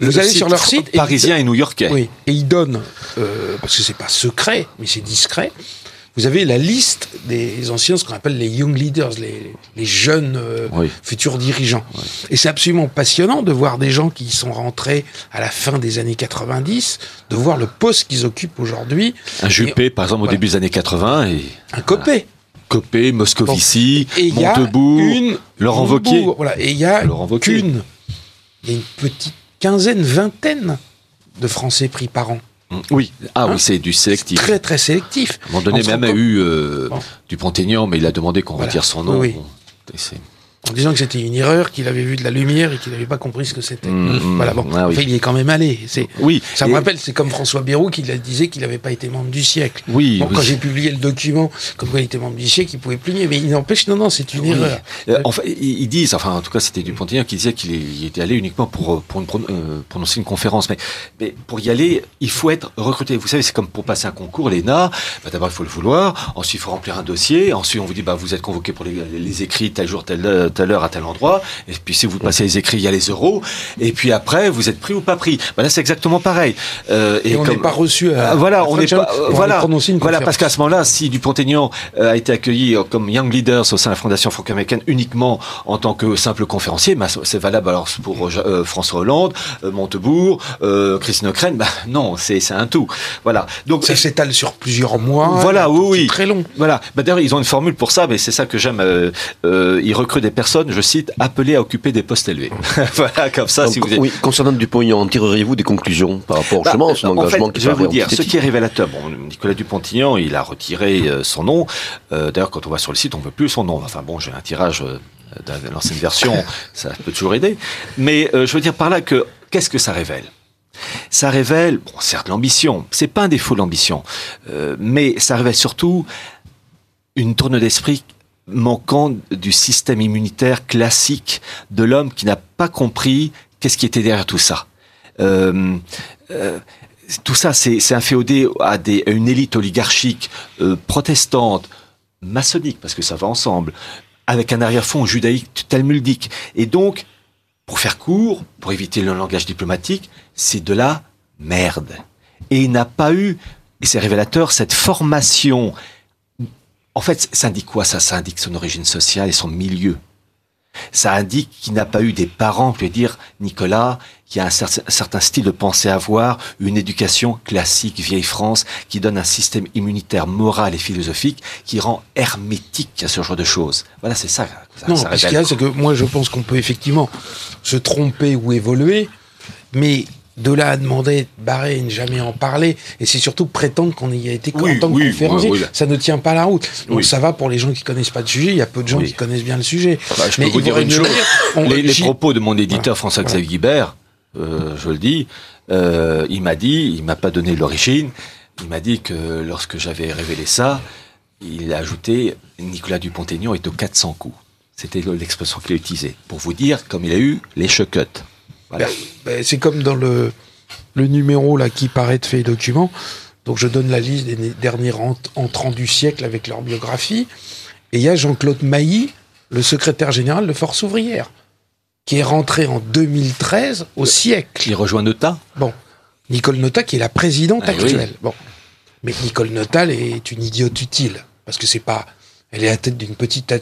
Vous 0.00 0.18
allez 0.18 0.28
sur 0.28 0.48
leur 0.48 0.64
site. 0.64 0.90
Parisien 0.92 1.36
et, 1.36 1.44
new-yorkais. 1.44 1.90
Oui. 1.90 2.08
Et 2.26 2.32
ils 2.32 2.48
donnent, 2.48 2.82
euh, 3.18 3.56
parce 3.60 3.76
que 3.76 3.82
c'est 3.82 3.96
pas 3.96 4.08
secret, 4.08 4.66
mais 4.78 4.86
c'est 4.86 5.00
discret. 5.00 5.52
Vous 6.14 6.26
avez 6.26 6.44
la 6.44 6.58
liste 6.58 7.08
des 7.24 7.70
anciens, 7.70 7.96
ce 7.96 8.04
qu'on 8.04 8.12
appelle 8.12 8.36
les 8.36 8.48
young 8.48 8.76
leaders, 8.76 9.12
les, 9.18 9.54
les 9.76 9.84
jeunes 9.86 10.36
euh, 10.36 10.68
futurs 11.02 11.38
dirigeants. 11.38 11.84
Et 12.28 12.36
c'est 12.36 12.50
absolument 12.50 12.86
passionnant 12.86 13.42
de 13.42 13.50
voir 13.50 13.78
des 13.78 13.90
gens 13.90 14.10
qui 14.10 14.30
sont 14.30 14.52
rentrés 14.52 15.06
à 15.30 15.40
la 15.40 15.48
fin 15.48 15.78
des 15.78 15.98
années 15.98 16.14
90, 16.14 16.98
de 17.30 17.36
voir 17.36 17.56
le 17.56 17.66
poste 17.66 18.08
qu'ils 18.08 18.26
occupent 18.26 18.60
aujourd'hui. 18.60 19.14
Un 19.42 19.48
Juppé, 19.48 19.88
par 19.88 20.04
exemple, 20.04 20.24
au 20.24 20.26
début 20.26 20.48
des 20.48 20.56
années 20.56 20.70
80. 20.70 21.28
Et... 21.28 21.44
Un 21.72 21.80
Copé. 21.80 22.26
Copé, 22.72 23.12
Moscovici, 23.12 24.06
Montebourg, 24.34 24.98
une, 24.98 25.38
Laurent 25.58 25.86
Wauquiez. 25.86 26.26
Voilà. 26.36 26.58
Et 26.58 26.70
il 26.70 26.78
y 26.78 26.84
a 26.84 27.02
qu'une, 27.40 27.82
il 28.64 28.70
y 28.70 28.72
a 28.72 28.76
une 28.76 28.82
petite 28.96 29.34
quinzaine, 29.60 30.02
vingtaine 30.02 30.78
de 31.40 31.46
Français 31.46 31.88
pris 31.88 32.08
par 32.08 32.30
an. 32.30 32.38
Mm. 32.70 32.80
Oui, 32.90 33.12
ah 33.34 33.46
oui, 33.46 33.52
hein 33.52 33.58
c'est 33.58 33.78
du 33.78 33.92
sélectif. 33.92 34.40
Très 34.40 34.58
très 34.58 34.78
sélectif. 34.78 35.38
À 35.44 35.48
un 35.48 35.52
moment 35.52 35.64
donné, 35.64 35.82
même 35.82 36.04
a 36.04 36.10
eu 36.10 36.38
euh, 36.38 36.88
du 37.28 37.36
Pontaignan, 37.36 37.86
mais 37.86 37.98
il 37.98 38.06
a 38.06 38.12
demandé 38.12 38.42
qu'on 38.42 38.56
retire 38.56 38.84
son 38.84 39.04
nom. 39.04 39.18
Oui 39.18 39.34
en 40.70 40.74
disant 40.74 40.92
que 40.92 40.98
c'était 40.98 41.20
une 41.20 41.34
erreur, 41.34 41.72
qu'il 41.72 41.88
avait 41.88 42.04
vu 42.04 42.14
de 42.14 42.22
la 42.22 42.30
lumière 42.30 42.72
et 42.72 42.78
qu'il 42.78 42.92
n'avait 42.92 43.06
pas 43.06 43.18
compris 43.18 43.46
ce 43.46 43.52
que 43.52 43.60
c'était. 43.60 43.88
Mmh, 43.88 44.36
voilà, 44.36 44.54
bon, 44.54 44.64
ah 44.76 44.88
il 44.92 45.10
y 45.10 45.16
est 45.16 45.18
quand 45.18 45.32
même 45.32 45.50
allé. 45.50 45.80
C'est, 45.88 46.06
oui. 46.20 46.40
Ça 46.54 46.68
me 46.68 46.74
rappelle, 46.74 46.98
c'est 46.98 47.12
comme 47.12 47.30
François 47.30 47.62
Bayrou 47.62 47.90
qui 47.90 48.02
disait 48.02 48.46
qu'il 48.46 48.62
n'avait 48.62 48.78
pas 48.78 48.92
été 48.92 49.08
membre 49.08 49.30
du 49.30 49.42
siècle. 49.42 49.82
Oui. 49.88 50.18
Bon, 50.18 50.28
Quand 50.32 50.40
j'ai 50.40 50.56
publié 50.56 50.92
le 50.92 50.98
document, 50.98 51.50
comme 51.76 51.88
quoi 51.88 52.00
il 52.00 52.04
était 52.04 52.18
membre 52.18 52.36
du 52.36 52.48
siècle, 52.48 52.70
il 52.74 52.78
pouvait 52.78 52.96
plus 52.96 53.12
nier. 53.12 53.26
Mais 53.26 53.38
il 53.38 53.50
n'empêche, 53.50 53.88
non, 53.88 53.96
non, 53.96 54.08
c'est 54.08 54.34
une 54.34 54.44
erreur. 54.44 54.78
Euh, 55.08 55.18
enfin, 55.24 55.42
ils 55.44 55.88
disent, 55.88 56.14
enfin, 56.14 56.30
en 56.30 56.40
tout 56.42 56.52
cas, 56.52 56.60
c'était 56.60 56.84
du 56.84 56.92
Pontignan 56.92 57.24
qui 57.24 57.34
disait 57.36 57.54
qu'il 57.54 58.04
était 58.04 58.20
allé 58.20 58.36
uniquement 58.36 58.66
pour, 58.66 59.02
pour 59.02 59.20
euh, 59.20 59.82
prononcer 59.88 60.20
une 60.20 60.24
conférence. 60.24 60.70
Mais, 60.70 60.76
mais, 61.20 61.34
pour 61.48 61.58
y 61.58 61.70
aller, 61.70 62.04
il 62.20 62.30
faut 62.30 62.50
être 62.50 62.70
recruté. 62.76 63.16
Vous 63.16 63.26
savez, 63.26 63.42
c'est 63.42 63.52
comme 63.52 63.66
pour 63.66 63.82
passer 63.82 64.06
un 64.06 64.12
concours, 64.12 64.48
l'ENA. 64.48 64.92
Bah, 65.24 65.30
d'abord, 65.32 65.48
il 65.48 65.54
faut 65.54 65.64
le 65.64 65.68
vouloir. 65.68 66.34
Ensuite, 66.36 66.60
il 66.60 66.62
faut 66.62 66.70
remplir 66.70 66.98
un 66.98 67.02
dossier. 67.02 67.52
Ensuite, 67.52 67.82
on 67.82 67.84
vous 67.84 67.94
dit, 67.94 68.02
bah, 68.02 68.14
vous 68.14 68.32
êtes 68.32 68.42
convoqué 68.42 68.72
pour 68.72 68.84
les, 68.84 68.92
les 68.92 69.42
écrits 69.42 69.72
tel 69.72 69.88
jour, 69.88 70.04
telle, 70.04 70.51
telle 70.52 70.70
heure, 70.72 70.84
à 70.84 70.88
tel 70.88 71.04
endroit. 71.04 71.42
Et 71.68 71.72
puis 71.84 71.94
si 71.94 72.06
vous 72.06 72.18
passez 72.18 72.44
les 72.44 72.58
écrits, 72.58 72.78
il 72.78 72.82
y 72.82 72.88
a 72.88 72.90
les 72.90 73.08
euros. 73.10 73.42
Et 73.80 73.92
puis 73.92 74.12
après, 74.12 74.50
vous 74.50 74.68
êtes 74.68 74.80
pris 74.80 74.94
ou 74.94 75.00
pas 75.00 75.16
pris. 75.16 75.38
Ben 75.56 75.62
là, 75.62 75.70
c'est 75.70 75.80
exactement 75.80 76.20
pareil. 76.20 76.54
Euh, 76.90 77.20
et, 77.24 77.36
on 77.36 77.44
n'est 77.44 77.56
pas 77.56 77.70
reçu. 77.70 78.12
À, 78.14 78.30
ah, 78.30 78.34
voilà, 78.34 78.64
on 78.68 78.76
n'est 78.76 78.86
pas. 78.86 79.08
voilà, 79.30 79.64
voilà, 80.00 80.20
parce 80.20 80.36
qu'à 80.36 80.48
ce 80.48 80.58
moment-là, 80.58 80.84
si 80.84 81.08
Dupont-Aignan 81.08 81.70
euh, 81.98 82.12
a 82.12 82.16
été 82.16 82.32
accueilli 82.32 82.76
euh, 82.76 82.82
comme 82.84 83.08
Young 83.08 83.32
Leaders 83.32 83.72
au 83.72 83.76
sein 83.76 83.90
de 83.90 83.94
la 83.94 84.00
Fondation 84.00 84.30
franco-américaine 84.30 84.80
uniquement 84.86 85.40
en 85.66 85.78
tant 85.78 85.94
que 85.94 86.16
simple 86.16 86.46
conférencier, 86.46 86.94
ben, 86.94 87.06
c'est 87.22 87.38
valable 87.38 87.68
alors 87.68 87.88
pour 88.02 88.30
François 88.64 89.00
Hollande, 89.00 89.34
Montebourg, 89.62 90.38
Christine 91.00 91.28
O'Crane. 91.28 91.56
Ben, 91.56 91.66
non, 91.86 92.16
c'est 92.16 92.40
un 92.52 92.66
tout. 92.66 92.86
Voilà. 93.24 93.46
Donc 93.66 93.84
ça 93.84 93.96
s'étale 93.96 94.32
sur 94.32 94.52
plusieurs 94.52 94.98
mois. 94.98 95.28
Voilà, 95.40 95.70
oui, 95.70 95.86
oui. 95.90 96.06
Très 96.06 96.26
long. 96.26 96.44
Voilà. 96.56 96.80
Ben, 96.94 97.02
D'ailleurs, 97.02 97.20
ils 97.20 97.34
ont 97.34 97.38
une 97.38 97.44
formule 97.44 97.74
pour 97.74 97.90
ça, 97.90 98.06
mais 98.06 98.18
c'est 98.18 98.32
ça 98.32 98.46
que 98.46 98.58
j'aime. 98.58 98.82
ils 99.44 99.94
recrutent 99.94 100.22
des 100.22 100.30
personnes, 100.30 100.41
je 100.44 100.80
cite, 100.80 101.12
appelés 101.18 101.56
à 101.56 101.60
occuper 101.60 101.92
des 101.92 102.02
postes 102.02 102.28
élevés. 102.28 102.50
voilà, 102.94 103.30
comme 103.30 103.48
ça, 103.48 103.66
si 103.66 103.80
vous 103.80 103.92
êtes... 103.92 103.98
Oui, 103.98 104.12
concernant 104.20 104.52
Dupont-Aignan, 104.52 105.06
tireriez-vous 105.06 105.56
des 105.56 105.62
conclusions 105.62 106.18
par 106.18 106.38
rapport 106.38 106.64
justement 106.64 106.86
bah, 106.86 106.92
à 106.92 106.96
son 106.96 107.08
engagement 107.08 107.46
en 107.46 107.52
fait, 107.52 107.60
Je 107.60 107.68
vais 107.68 107.74
vous 107.74 107.86
dire, 107.86 108.10
ce 108.10 108.22
qui 108.22 108.36
est 108.36 108.40
révélateur, 108.40 108.88
bon, 108.88 109.10
Nicolas 109.28 109.54
Dupont-Aignan, 109.54 110.16
il 110.16 110.34
a 110.34 110.42
retiré 110.42 111.08
euh, 111.08 111.24
son 111.24 111.44
nom. 111.44 111.66
Euh, 112.12 112.30
d'ailleurs, 112.30 112.50
quand 112.50 112.66
on 112.66 112.70
va 112.70 112.78
sur 112.78 112.92
le 112.92 112.96
site, 112.96 113.14
on 113.14 113.18
ne 113.18 113.24
veut 113.24 113.30
plus 113.30 113.48
son 113.48 113.64
nom. 113.64 113.80
Enfin 113.84 114.02
bon, 114.02 114.18
j'ai 114.18 114.32
un 114.32 114.40
tirage 114.40 114.82
euh, 114.82 114.98
de 115.46 115.68
l'ancienne 115.70 115.98
version, 115.98 116.34
ça 116.72 116.90
peut 117.04 117.12
toujours 117.12 117.34
aider. 117.34 117.56
Mais 117.98 118.30
je 118.32 118.52
veux 118.52 118.60
dire 118.60 118.74
par 118.74 118.90
là 118.90 119.00
que, 119.00 119.26
qu'est-ce 119.50 119.70
que 119.70 119.78
ça 119.78 119.92
révèle? 119.92 120.24
Ça 121.10 121.30
révèle, 121.30 121.78
bon, 121.78 121.92
certes, 122.00 122.28
l'ambition. 122.28 122.86
C'est 122.90 123.06
pas 123.06 123.22
un 123.22 123.28
défaut 123.28 123.54
l'ambition, 123.54 124.02
mais 124.78 125.18
ça 125.18 125.36
révèle 125.36 125.54
surtout 125.54 126.06
une 127.16 127.34
tourne 127.34 127.58
d'esprit 127.58 128.04
manquant 128.46 129.14
du 129.30 129.52
système 129.52 130.00
immunitaire 130.00 130.66
classique 130.66 131.40
de 131.70 131.84
l'homme 131.84 132.12
qui 132.12 132.26
n'a 132.26 132.36
pas 132.36 132.68
compris 132.68 133.32
qu'est-ce 133.60 133.78
qui 133.78 133.86
était 133.86 134.02
derrière 134.02 134.26
tout 134.26 134.38
ça. 134.38 134.66
Euh, 135.20 135.76
euh, 136.30 136.58
tout 137.24 137.34
ça, 137.34 137.52
c'est 137.52 137.94
inféodé 137.94 138.48
à, 138.60 138.78
des, 138.78 139.02
à 139.06 139.10
une 139.10 139.28
élite 139.28 139.56
oligarchique 139.56 140.30
euh, 140.60 140.76
protestante, 140.86 141.68
maçonnique, 142.22 142.80
parce 142.80 142.94
que 142.94 143.02
ça 143.02 143.16
va 143.16 143.26
ensemble, 143.26 143.72
avec 144.26 144.52
un 144.52 144.62
arrière-fond 144.62 145.04
judaïque 145.04 145.66
talmudique. 145.68 146.30
Et 146.54 146.66
donc, 146.66 147.06
pour 147.66 147.80
faire 147.80 147.98
court, 147.98 148.44
pour 148.60 148.72
éviter 148.72 149.02
le 149.02 149.14
langage 149.14 149.46
diplomatique, 149.46 150.10
c'est 150.34 150.64
de 150.64 150.74
la 150.74 151.02
merde. 151.38 151.96
Et 152.50 152.62
il 152.62 152.70
n'a 152.70 152.84
pas 152.84 153.12
eu, 153.12 153.36
et 153.80 153.86
c'est 153.86 153.98
révélateur, 153.98 154.52
cette 154.52 154.72
formation 154.72 155.74
en 156.94 157.00
fait, 157.00 157.28
ça 157.32 157.48
indique 157.48 157.66
quoi 157.66 157.84
ça? 157.84 158.00
Ça 158.00 158.16
indique 158.16 158.38
son 158.38 158.54
origine 158.54 158.84
sociale 158.84 159.28
et 159.28 159.32
son 159.32 159.48
milieu. 159.48 159.96
Ça 160.90 161.12
indique 161.12 161.50
qu'il 161.50 161.74
n'a 161.74 161.84
pas 161.84 162.02
eu 162.02 162.12
des 162.12 162.26
parents, 162.26 162.72
je 162.74 162.80
vais 162.80 162.88
dire, 162.88 163.18
Nicolas, 163.40 163.98
qui 164.26 164.40
a 164.40 164.46
un 164.46 164.50
certain 164.50 165.20
style 165.20 165.44
de 165.44 165.50
pensée 165.50 165.90
à 165.90 165.96
avoir, 165.96 166.38
une 166.58 166.78
éducation 166.78 167.38
classique, 167.44 168.00
vieille 168.00 168.22
France, 168.22 168.64
qui 168.88 168.98
donne 168.98 169.18
un 169.18 169.24
système 169.24 169.66
immunitaire 169.74 170.26
moral 170.26 170.74
et 170.74 170.78
philosophique 170.78 171.42
qui 171.66 171.78
rend 171.78 172.02
hermétique 172.16 173.02
à 173.02 173.08
ce 173.08 173.22
genre 173.22 173.36
de 173.36 173.44
choses. 173.44 173.84
Voilà, 174.00 174.14
c'est 174.14 174.28
ça. 174.28 174.48
ça. 174.76 174.86
Non, 174.88 174.96
ce 174.96 175.26
qu'il 175.26 175.32
y 175.32 175.36
a, 175.36 175.44
c'est 175.44 175.56
que 175.56 175.66
moi, 175.66 175.94
je 175.94 176.06
pense 176.06 176.30
qu'on 176.30 176.42
peut 176.42 176.56
effectivement 176.56 177.10
se 177.62 177.76
tromper 177.76 178.34
ou 178.34 178.52
évoluer, 178.52 179.10
mais 179.74 180.06
De 180.38 180.50
là 180.50 180.70
à 180.70 180.76
demander 180.78 181.22
de 181.22 181.44
barrer 181.44 181.76
et 181.76 181.82
ne 181.82 181.90
jamais 181.90 182.20
en 182.20 182.32
parler, 182.32 182.76
et 183.00 183.06
c'est 183.06 183.18
surtout 183.18 183.44
prétendre 183.44 183.94
qu'on 183.94 184.10
y 184.10 184.30
a 184.30 184.32
été 184.32 184.50
en 184.54 184.60
tant 184.78 184.90
que 184.90 185.10
conférencier, 185.10 185.50
ça 185.72 185.84
ne 185.84 185.96
tient 185.96 186.18
pas 186.18 186.32
la 186.32 186.44
route. 186.44 186.70
Donc 186.88 187.04
ça 187.04 187.18
va 187.18 187.34
pour 187.34 187.50
les 187.50 187.58
gens 187.58 187.72
qui 187.72 187.82
connaissent 187.82 188.10
pas 188.10 188.22
le 188.22 188.26
sujet, 188.26 188.50
il 188.52 188.56
y 188.56 188.62
a 188.62 188.66
peu 188.66 188.82
de 188.82 188.88
gens 188.88 189.00
qui 189.00 189.12
connaissent 189.12 189.44
bien 189.44 189.58
le 189.58 189.62
sujet. 189.62 189.98
Bah, 190.16 190.24
je 190.30 190.36
peux 190.36 190.48
vous 190.48 190.62
dire 190.62 190.78
une 190.78 190.90
chose, 190.90 191.08
les, 191.56 191.92
propos 192.00 192.32
de 192.32 192.40
mon 192.40 192.56
éditeur 192.56 192.96
François-Xavier 192.96 193.46
Guibert, 193.46 193.96
euh, 194.38 194.74
je 194.78 194.88
le 194.88 194.98
dis, 194.98 195.26
euh, 195.70 196.26
il 196.30 196.42
m'a 196.42 196.54
dit, 196.54 196.94
il 196.96 197.04
m'a 197.04 197.16
pas 197.16 197.30
donné 197.30 197.54
l'origine, 197.54 198.10
il 198.62 198.68
m'a 198.68 198.80
dit 198.80 199.00
que 199.00 199.42
lorsque 199.42 199.78
j'avais 199.78 200.12
révélé 200.12 200.46
ça, 200.46 200.80
il 201.42 201.72
a 201.72 201.78
ajouté 201.78 202.36
Nicolas 202.58 202.98
Dupont-Aignan 202.98 203.54
est 203.54 203.66
aux 203.66 203.72
400 203.72 204.16
coups. 204.18 204.36
C'était 204.76 205.02
l'expression 205.02 205.60
qu'il 205.60 205.72
a 205.72 205.76
utilisée. 205.76 206.16
Pour 206.28 206.38
vous 206.38 206.52
dire, 206.52 206.88
comme 206.88 207.04
il 207.04 207.12
a 207.12 207.18
eu 207.18 207.40
les 207.56 207.68
chocottes. 207.68 208.24
Ben, 208.72 208.88
ben, 209.24 209.44
c'est 209.44 209.58
comme 209.58 209.82
dans 209.82 209.94
le, 209.94 210.32
le 210.94 211.06
numéro 211.06 211.56
là 211.56 211.70
qui 211.70 211.88
paraît 211.88 212.18
de 212.18 212.26
fait 212.26 212.42
document. 212.42 212.90
Donc 213.44 213.58
je 213.58 213.68
donne 213.68 213.90
la 213.90 214.00
liste 214.00 214.26
des 214.26 214.50
derniers 214.50 214.92
entrants 215.34 215.70
du 215.70 215.86
siècle 215.86 216.24
avec 216.24 216.46
leur 216.46 216.62
biographie. 216.62 217.26
Et 217.92 217.98
il 217.98 218.02
y 218.02 218.08
a 218.08 218.16
Jean-Claude 218.16 218.62
Mailly, 218.62 219.12
le 219.50 219.62
secrétaire 219.62 220.12
général 220.12 220.46
de 220.46 220.52
Force 220.52 220.82
ouvrière, 220.82 221.30
qui 222.06 222.18
est 222.18 222.22
rentré 222.22 222.66
en 222.66 222.78
2013 222.78 223.86
au 223.96 224.06
siècle. 224.06 224.62
Il 224.66 224.74
rejoint 224.74 225.02
Nota 225.02 225.38
Bon. 225.56 225.72
Nicole 226.30 226.56
Nota 226.56 226.82
qui 226.82 226.96
est 226.96 227.00
la 227.00 227.08
présidente 227.08 227.64
ah 227.66 227.70
actuelle. 227.70 228.14
Bon. 228.22 228.32
Mais 229.02 229.12
Nicole 229.24 229.50
Notal 229.50 229.90
est 229.90 230.30
une 230.30 230.42
idiote 230.42 230.80
utile. 230.80 231.24
Parce 231.44 231.58
que 231.58 231.66
c'est 231.66 231.80
pas. 231.80 232.06
Elle 232.50 232.64
est 232.64 232.68
à 232.68 232.72
la 232.72 232.76
tête 232.76 232.96
d'une 232.96 233.16
petite 233.16 233.52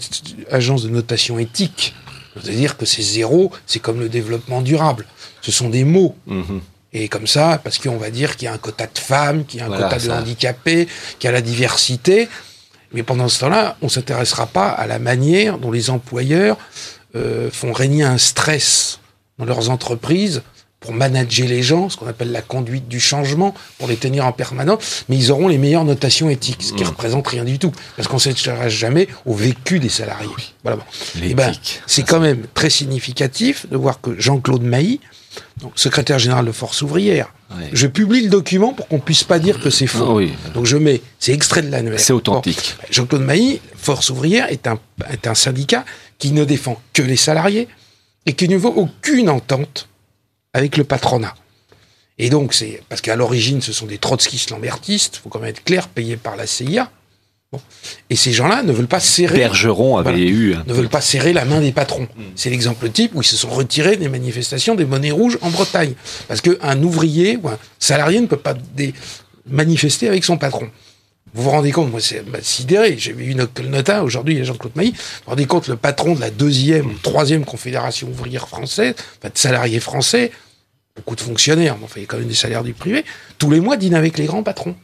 agence 0.51 0.83
de 0.83 0.89
notation 0.89 1.39
éthique. 1.39 1.95
C'est-à-dire 2.37 2.77
que 2.77 2.87
c'est 2.87 3.03
zéro, 3.03 3.51
c'est 3.67 3.81
comme 3.81 4.01
le 4.01 4.09
développement 4.09 4.63
durable. 4.63 5.07
Ce 5.41 5.51
sont 5.51 5.69
des 5.69 5.85
mots. 5.85 6.15
Mhm. 6.27 6.61
Et 6.93 7.09
comme 7.09 7.27
ça, 7.27 7.61
parce 7.63 7.79
qu'on 7.79 7.97
va 7.97 8.11
dire 8.11 8.37
qu'il 8.37 8.47
y 8.47 8.49
a 8.49 8.53
un 8.53 8.59
quota 8.59 8.87
de 8.87 8.99
femmes, 8.99 9.45
qu'il 9.45 9.61
y 9.61 9.63
a 9.63 9.67
un 9.67 9.69
quota 9.69 9.99
de 9.99 10.11
handicapés, 10.11 10.89
qu'il 11.19 11.29
y 11.29 11.29
a 11.29 11.33
la 11.33 11.41
diversité. 11.41 12.29
Mais 12.93 13.03
pendant 13.05 13.29
ce 13.29 13.41
temps-là, 13.41 13.77
on 13.83 13.87
ne 13.87 13.91
s'intéressera 13.91 14.47
pas 14.47 14.69
à 14.69 14.87
la 14.87 14.99
manière 14.99 15.59
dont 15.59 15.71
les 15.71 15.91
employeurs 15.91 16.57
euh, 17.15 17.49
font 17.53 17.73
régner 17.73 18.03
un 18.03 18.19
stress 18.19 18.99
dans 19.39 19.45
leurs 19.45 19.71
entreprises 19.71 20.43
pour 20.81 20.95
manager 20.95 21.47
les 21.47 21.63
gens, 21.63 21.91
ce 21.91 21.97
qu'on 21.97 22.07
appelle 22.07 22.33
la 22.33 22.41
conduite 22.41 22.89
du 22.89 23.01
changement, 23.01 23.55
pour 23.79 23.87
les 23.87 23.97
tenir 23.97 24.25
en 24.25 24.33
permanence, 24.33 25.05
mais 25.09 25.17
ils 25.17 25.31
auront 25.31 25.47
les 25.47 25.59
meilleures 25.59 25.85
notations 25.85 26.31
éthiques, 26.31 26.63
ce 26.63 26.73
qui 26.73 26.81
ne 26.81 26.87
mmh. 26.87 26.91
représente 26.91 27.29
rien 27.29 27.45
du 27.45 27.59
tout, 27.59 27.71
parce 27.97 28.09
qu'on 28.09 28.17
ne 28.17 28.21
s'intéresse 28.21 28.73
jamais 28.73 29.07
au 29.27 29.35
vécu 29.35 29.79
des 29.79 29.91
salariés. 29.91 30.31
Voilà. 30.65 30.79
Eh 31.23 31.35
ben, 31.35 31.53
c'est 31.87 32.03
quand 32.03 32.21
même 32.21 32.47
très 32.55 32.71
significatif 32.71 33.69
de 33.69 33.77
voir 33.77 34.01
que 34.01 34.19
Jean-Claude 34.19 34.63
Mailly, 34.63 35.01
donc 35.61 35.73
secrétaire 35.77 36.19
général 36.19 36.47
de 36.47 36.53
Force 36.53 36.81
ouvrière, 36.81 37.29
je 37.73 37.87
publie 37.87 38.23
le 38.23 38.31
document 38.31 38.73
pour 38.73 38.89
qu'on 38.89 39.01
puisse 39.01 39.25
pas 39.25 39.39
dire 39.39 39.61
que 39.61 39.69
c'est 39.69 39.87
faux. 39.87 40.21
Donc 40.55 40.65
je 40.65 40.77
mets, 40.79 41.03
c'est 41.19 41.33
extrait 41.33 41.63
de 41.63 41.71
l'annuaire. 41.71 42.01
C'est 42.01 42.13
authentique. 42.13 42.77
Jean-Claude 42.91 43.23
Mailly, 43.23 43.61
Force 43.77 44.09
ouvrière, 44.09 44.51
est 44.51 44.67
un, 44.67 44.79
est 45.11 45.27
un 45.27 45.35
syndicat 45.35 45.85
qui 46.19 46.33
ne 46.33 46.45
défend 46.45 46.81
que 46.95 47.03
les 47.03 47.17
salariés 47.17 47.69
et 48.25 48.33
qui 48.33 48.49
ne 48.49 48.57
vaut 48.57 48.73
aucune 48.77 49.29
entente 49.29 49.90
avec 50.53 50.77
le 50.77 50.85
patronat. 50.85 51.35
Et 52.19 52.29
donc, 52.29 52.53
c'est 52.53 52.83
parce 52.89 53.01
qu'à 53.01 53.17
l'origine, 53.17 53.63
ce 53.63 53.73
sont 53.73 53.87
des 53.87 53.99
trotskistes 53.99 54.51
lambertistes, 54.51 55.17
il 55.17 55.21
faut 55.21 55.29
quand 55.31 55.41
même 55.41 55.51
être 55.51 55.65
clair, 55.65 55.89
payés 55.89 56.17
par 56.17 56.37
la 56.37 56.47
CIA. 56.47 56.91
Et 58.11 58.15
ces 58.15 58.31
gens-là 58.31 58.63
ne 58.63 58.73
veulent 58.73 58.87
pas 58.87 59.01
serrer. 59.01 59.39
Bergeron 59.39 59.97
avait 59.97 60.21
eu. 60.21 60.55
Ne 60.67 60.73
veulent 60.73 60.89
pas 60.89 61.01
serrer 61.01 61.33
la 61.33 61.45
main 61.45 61.61
des 61.61 61.73
patrons. 61.73 62.07
C'est 62.37 62.51
l'exemple 62.51 62.89
type 62.91 63.13
où 63.15 63.23
ils 63.23 63.27
se 63.27 63.37
sont 63.37 63.49
retirés 63.49 63.97
des 63.97 64.09
manifestations 64.09 64.77
des 64.77 64.85
monnaies 64.85 65.11
rouges 65.11 65.39
en 65.41 65.51
Bretagne. 65.51 65.95
Parce 66.29 66.41
qu'un 66.41 66.83
ouvrier 66.83 67.39
ou 67.43 67.49
un 67.49 67.59
salarié 67.79 68.21
ne 68.21 68.27
peut 68.27 68.37
pas 68.37 68.55
manifester 69.49 70.07
avec 70.07 70.25
son 70.25 70.37
patron. 70.37 70.71
Vous 71.33 71.45
vous 71.45 71.51
rendez 71.51 71.71
compte, 71.71 71.91
moi, 71.91 72.01
c'est 72.01 72.25
sidéré. 72.43 72.97
J'ai 72.99 73.13
vu 73.13 73.31
une 73.31 73.47
nota, 73.69 74.03
aujourd'hui, 74.03 74.35
il 74.35 74.39
y 74.39 74.41
a 74.41 74.45
Jean-Claude 74.45 74.75
Mailly. 74.75 74.91
Vous 74.91 74.97
vous 75.25 75.31
rendez 75.31 75.47
compte, 75.47 75.69
le 75.69 75.77
patron 75.77 76.15
de 76.15 76.21
la 76.21 76.31
deuxième, 76.31 76.95
troisième 77.03 77.45
confédération 77.45 78.09
ouvrière 78.09 78.49
française, 78.49 78.95
enfin, 79.19 79.31
de 79.33 79.39
salariés 79.39 79.81
français, 79.81 80.33
beaucoup 80.97 81.15
de 81.15 81.21
fonctionnaires, 81.21 81.77
mais 81.79 81.85
enfin, 81.85 81.95
il 81.97 82.03
y 82.03 82.05
a 82.05 82.07
quand 82.07 82.19
même 82.19 82.29
des 82.29 82.35
salaires 82.35 82.65
du 82.65 82.73
privé, 82.73 83.05
tous 83.39 83.51
les 83.51 83.61
mois 83.61 83.77
dînent 83.77 83.95
avec 83.95 84.19
les 84.19 84.27
grands 84.27 84.43
patrons. 84.43 84.75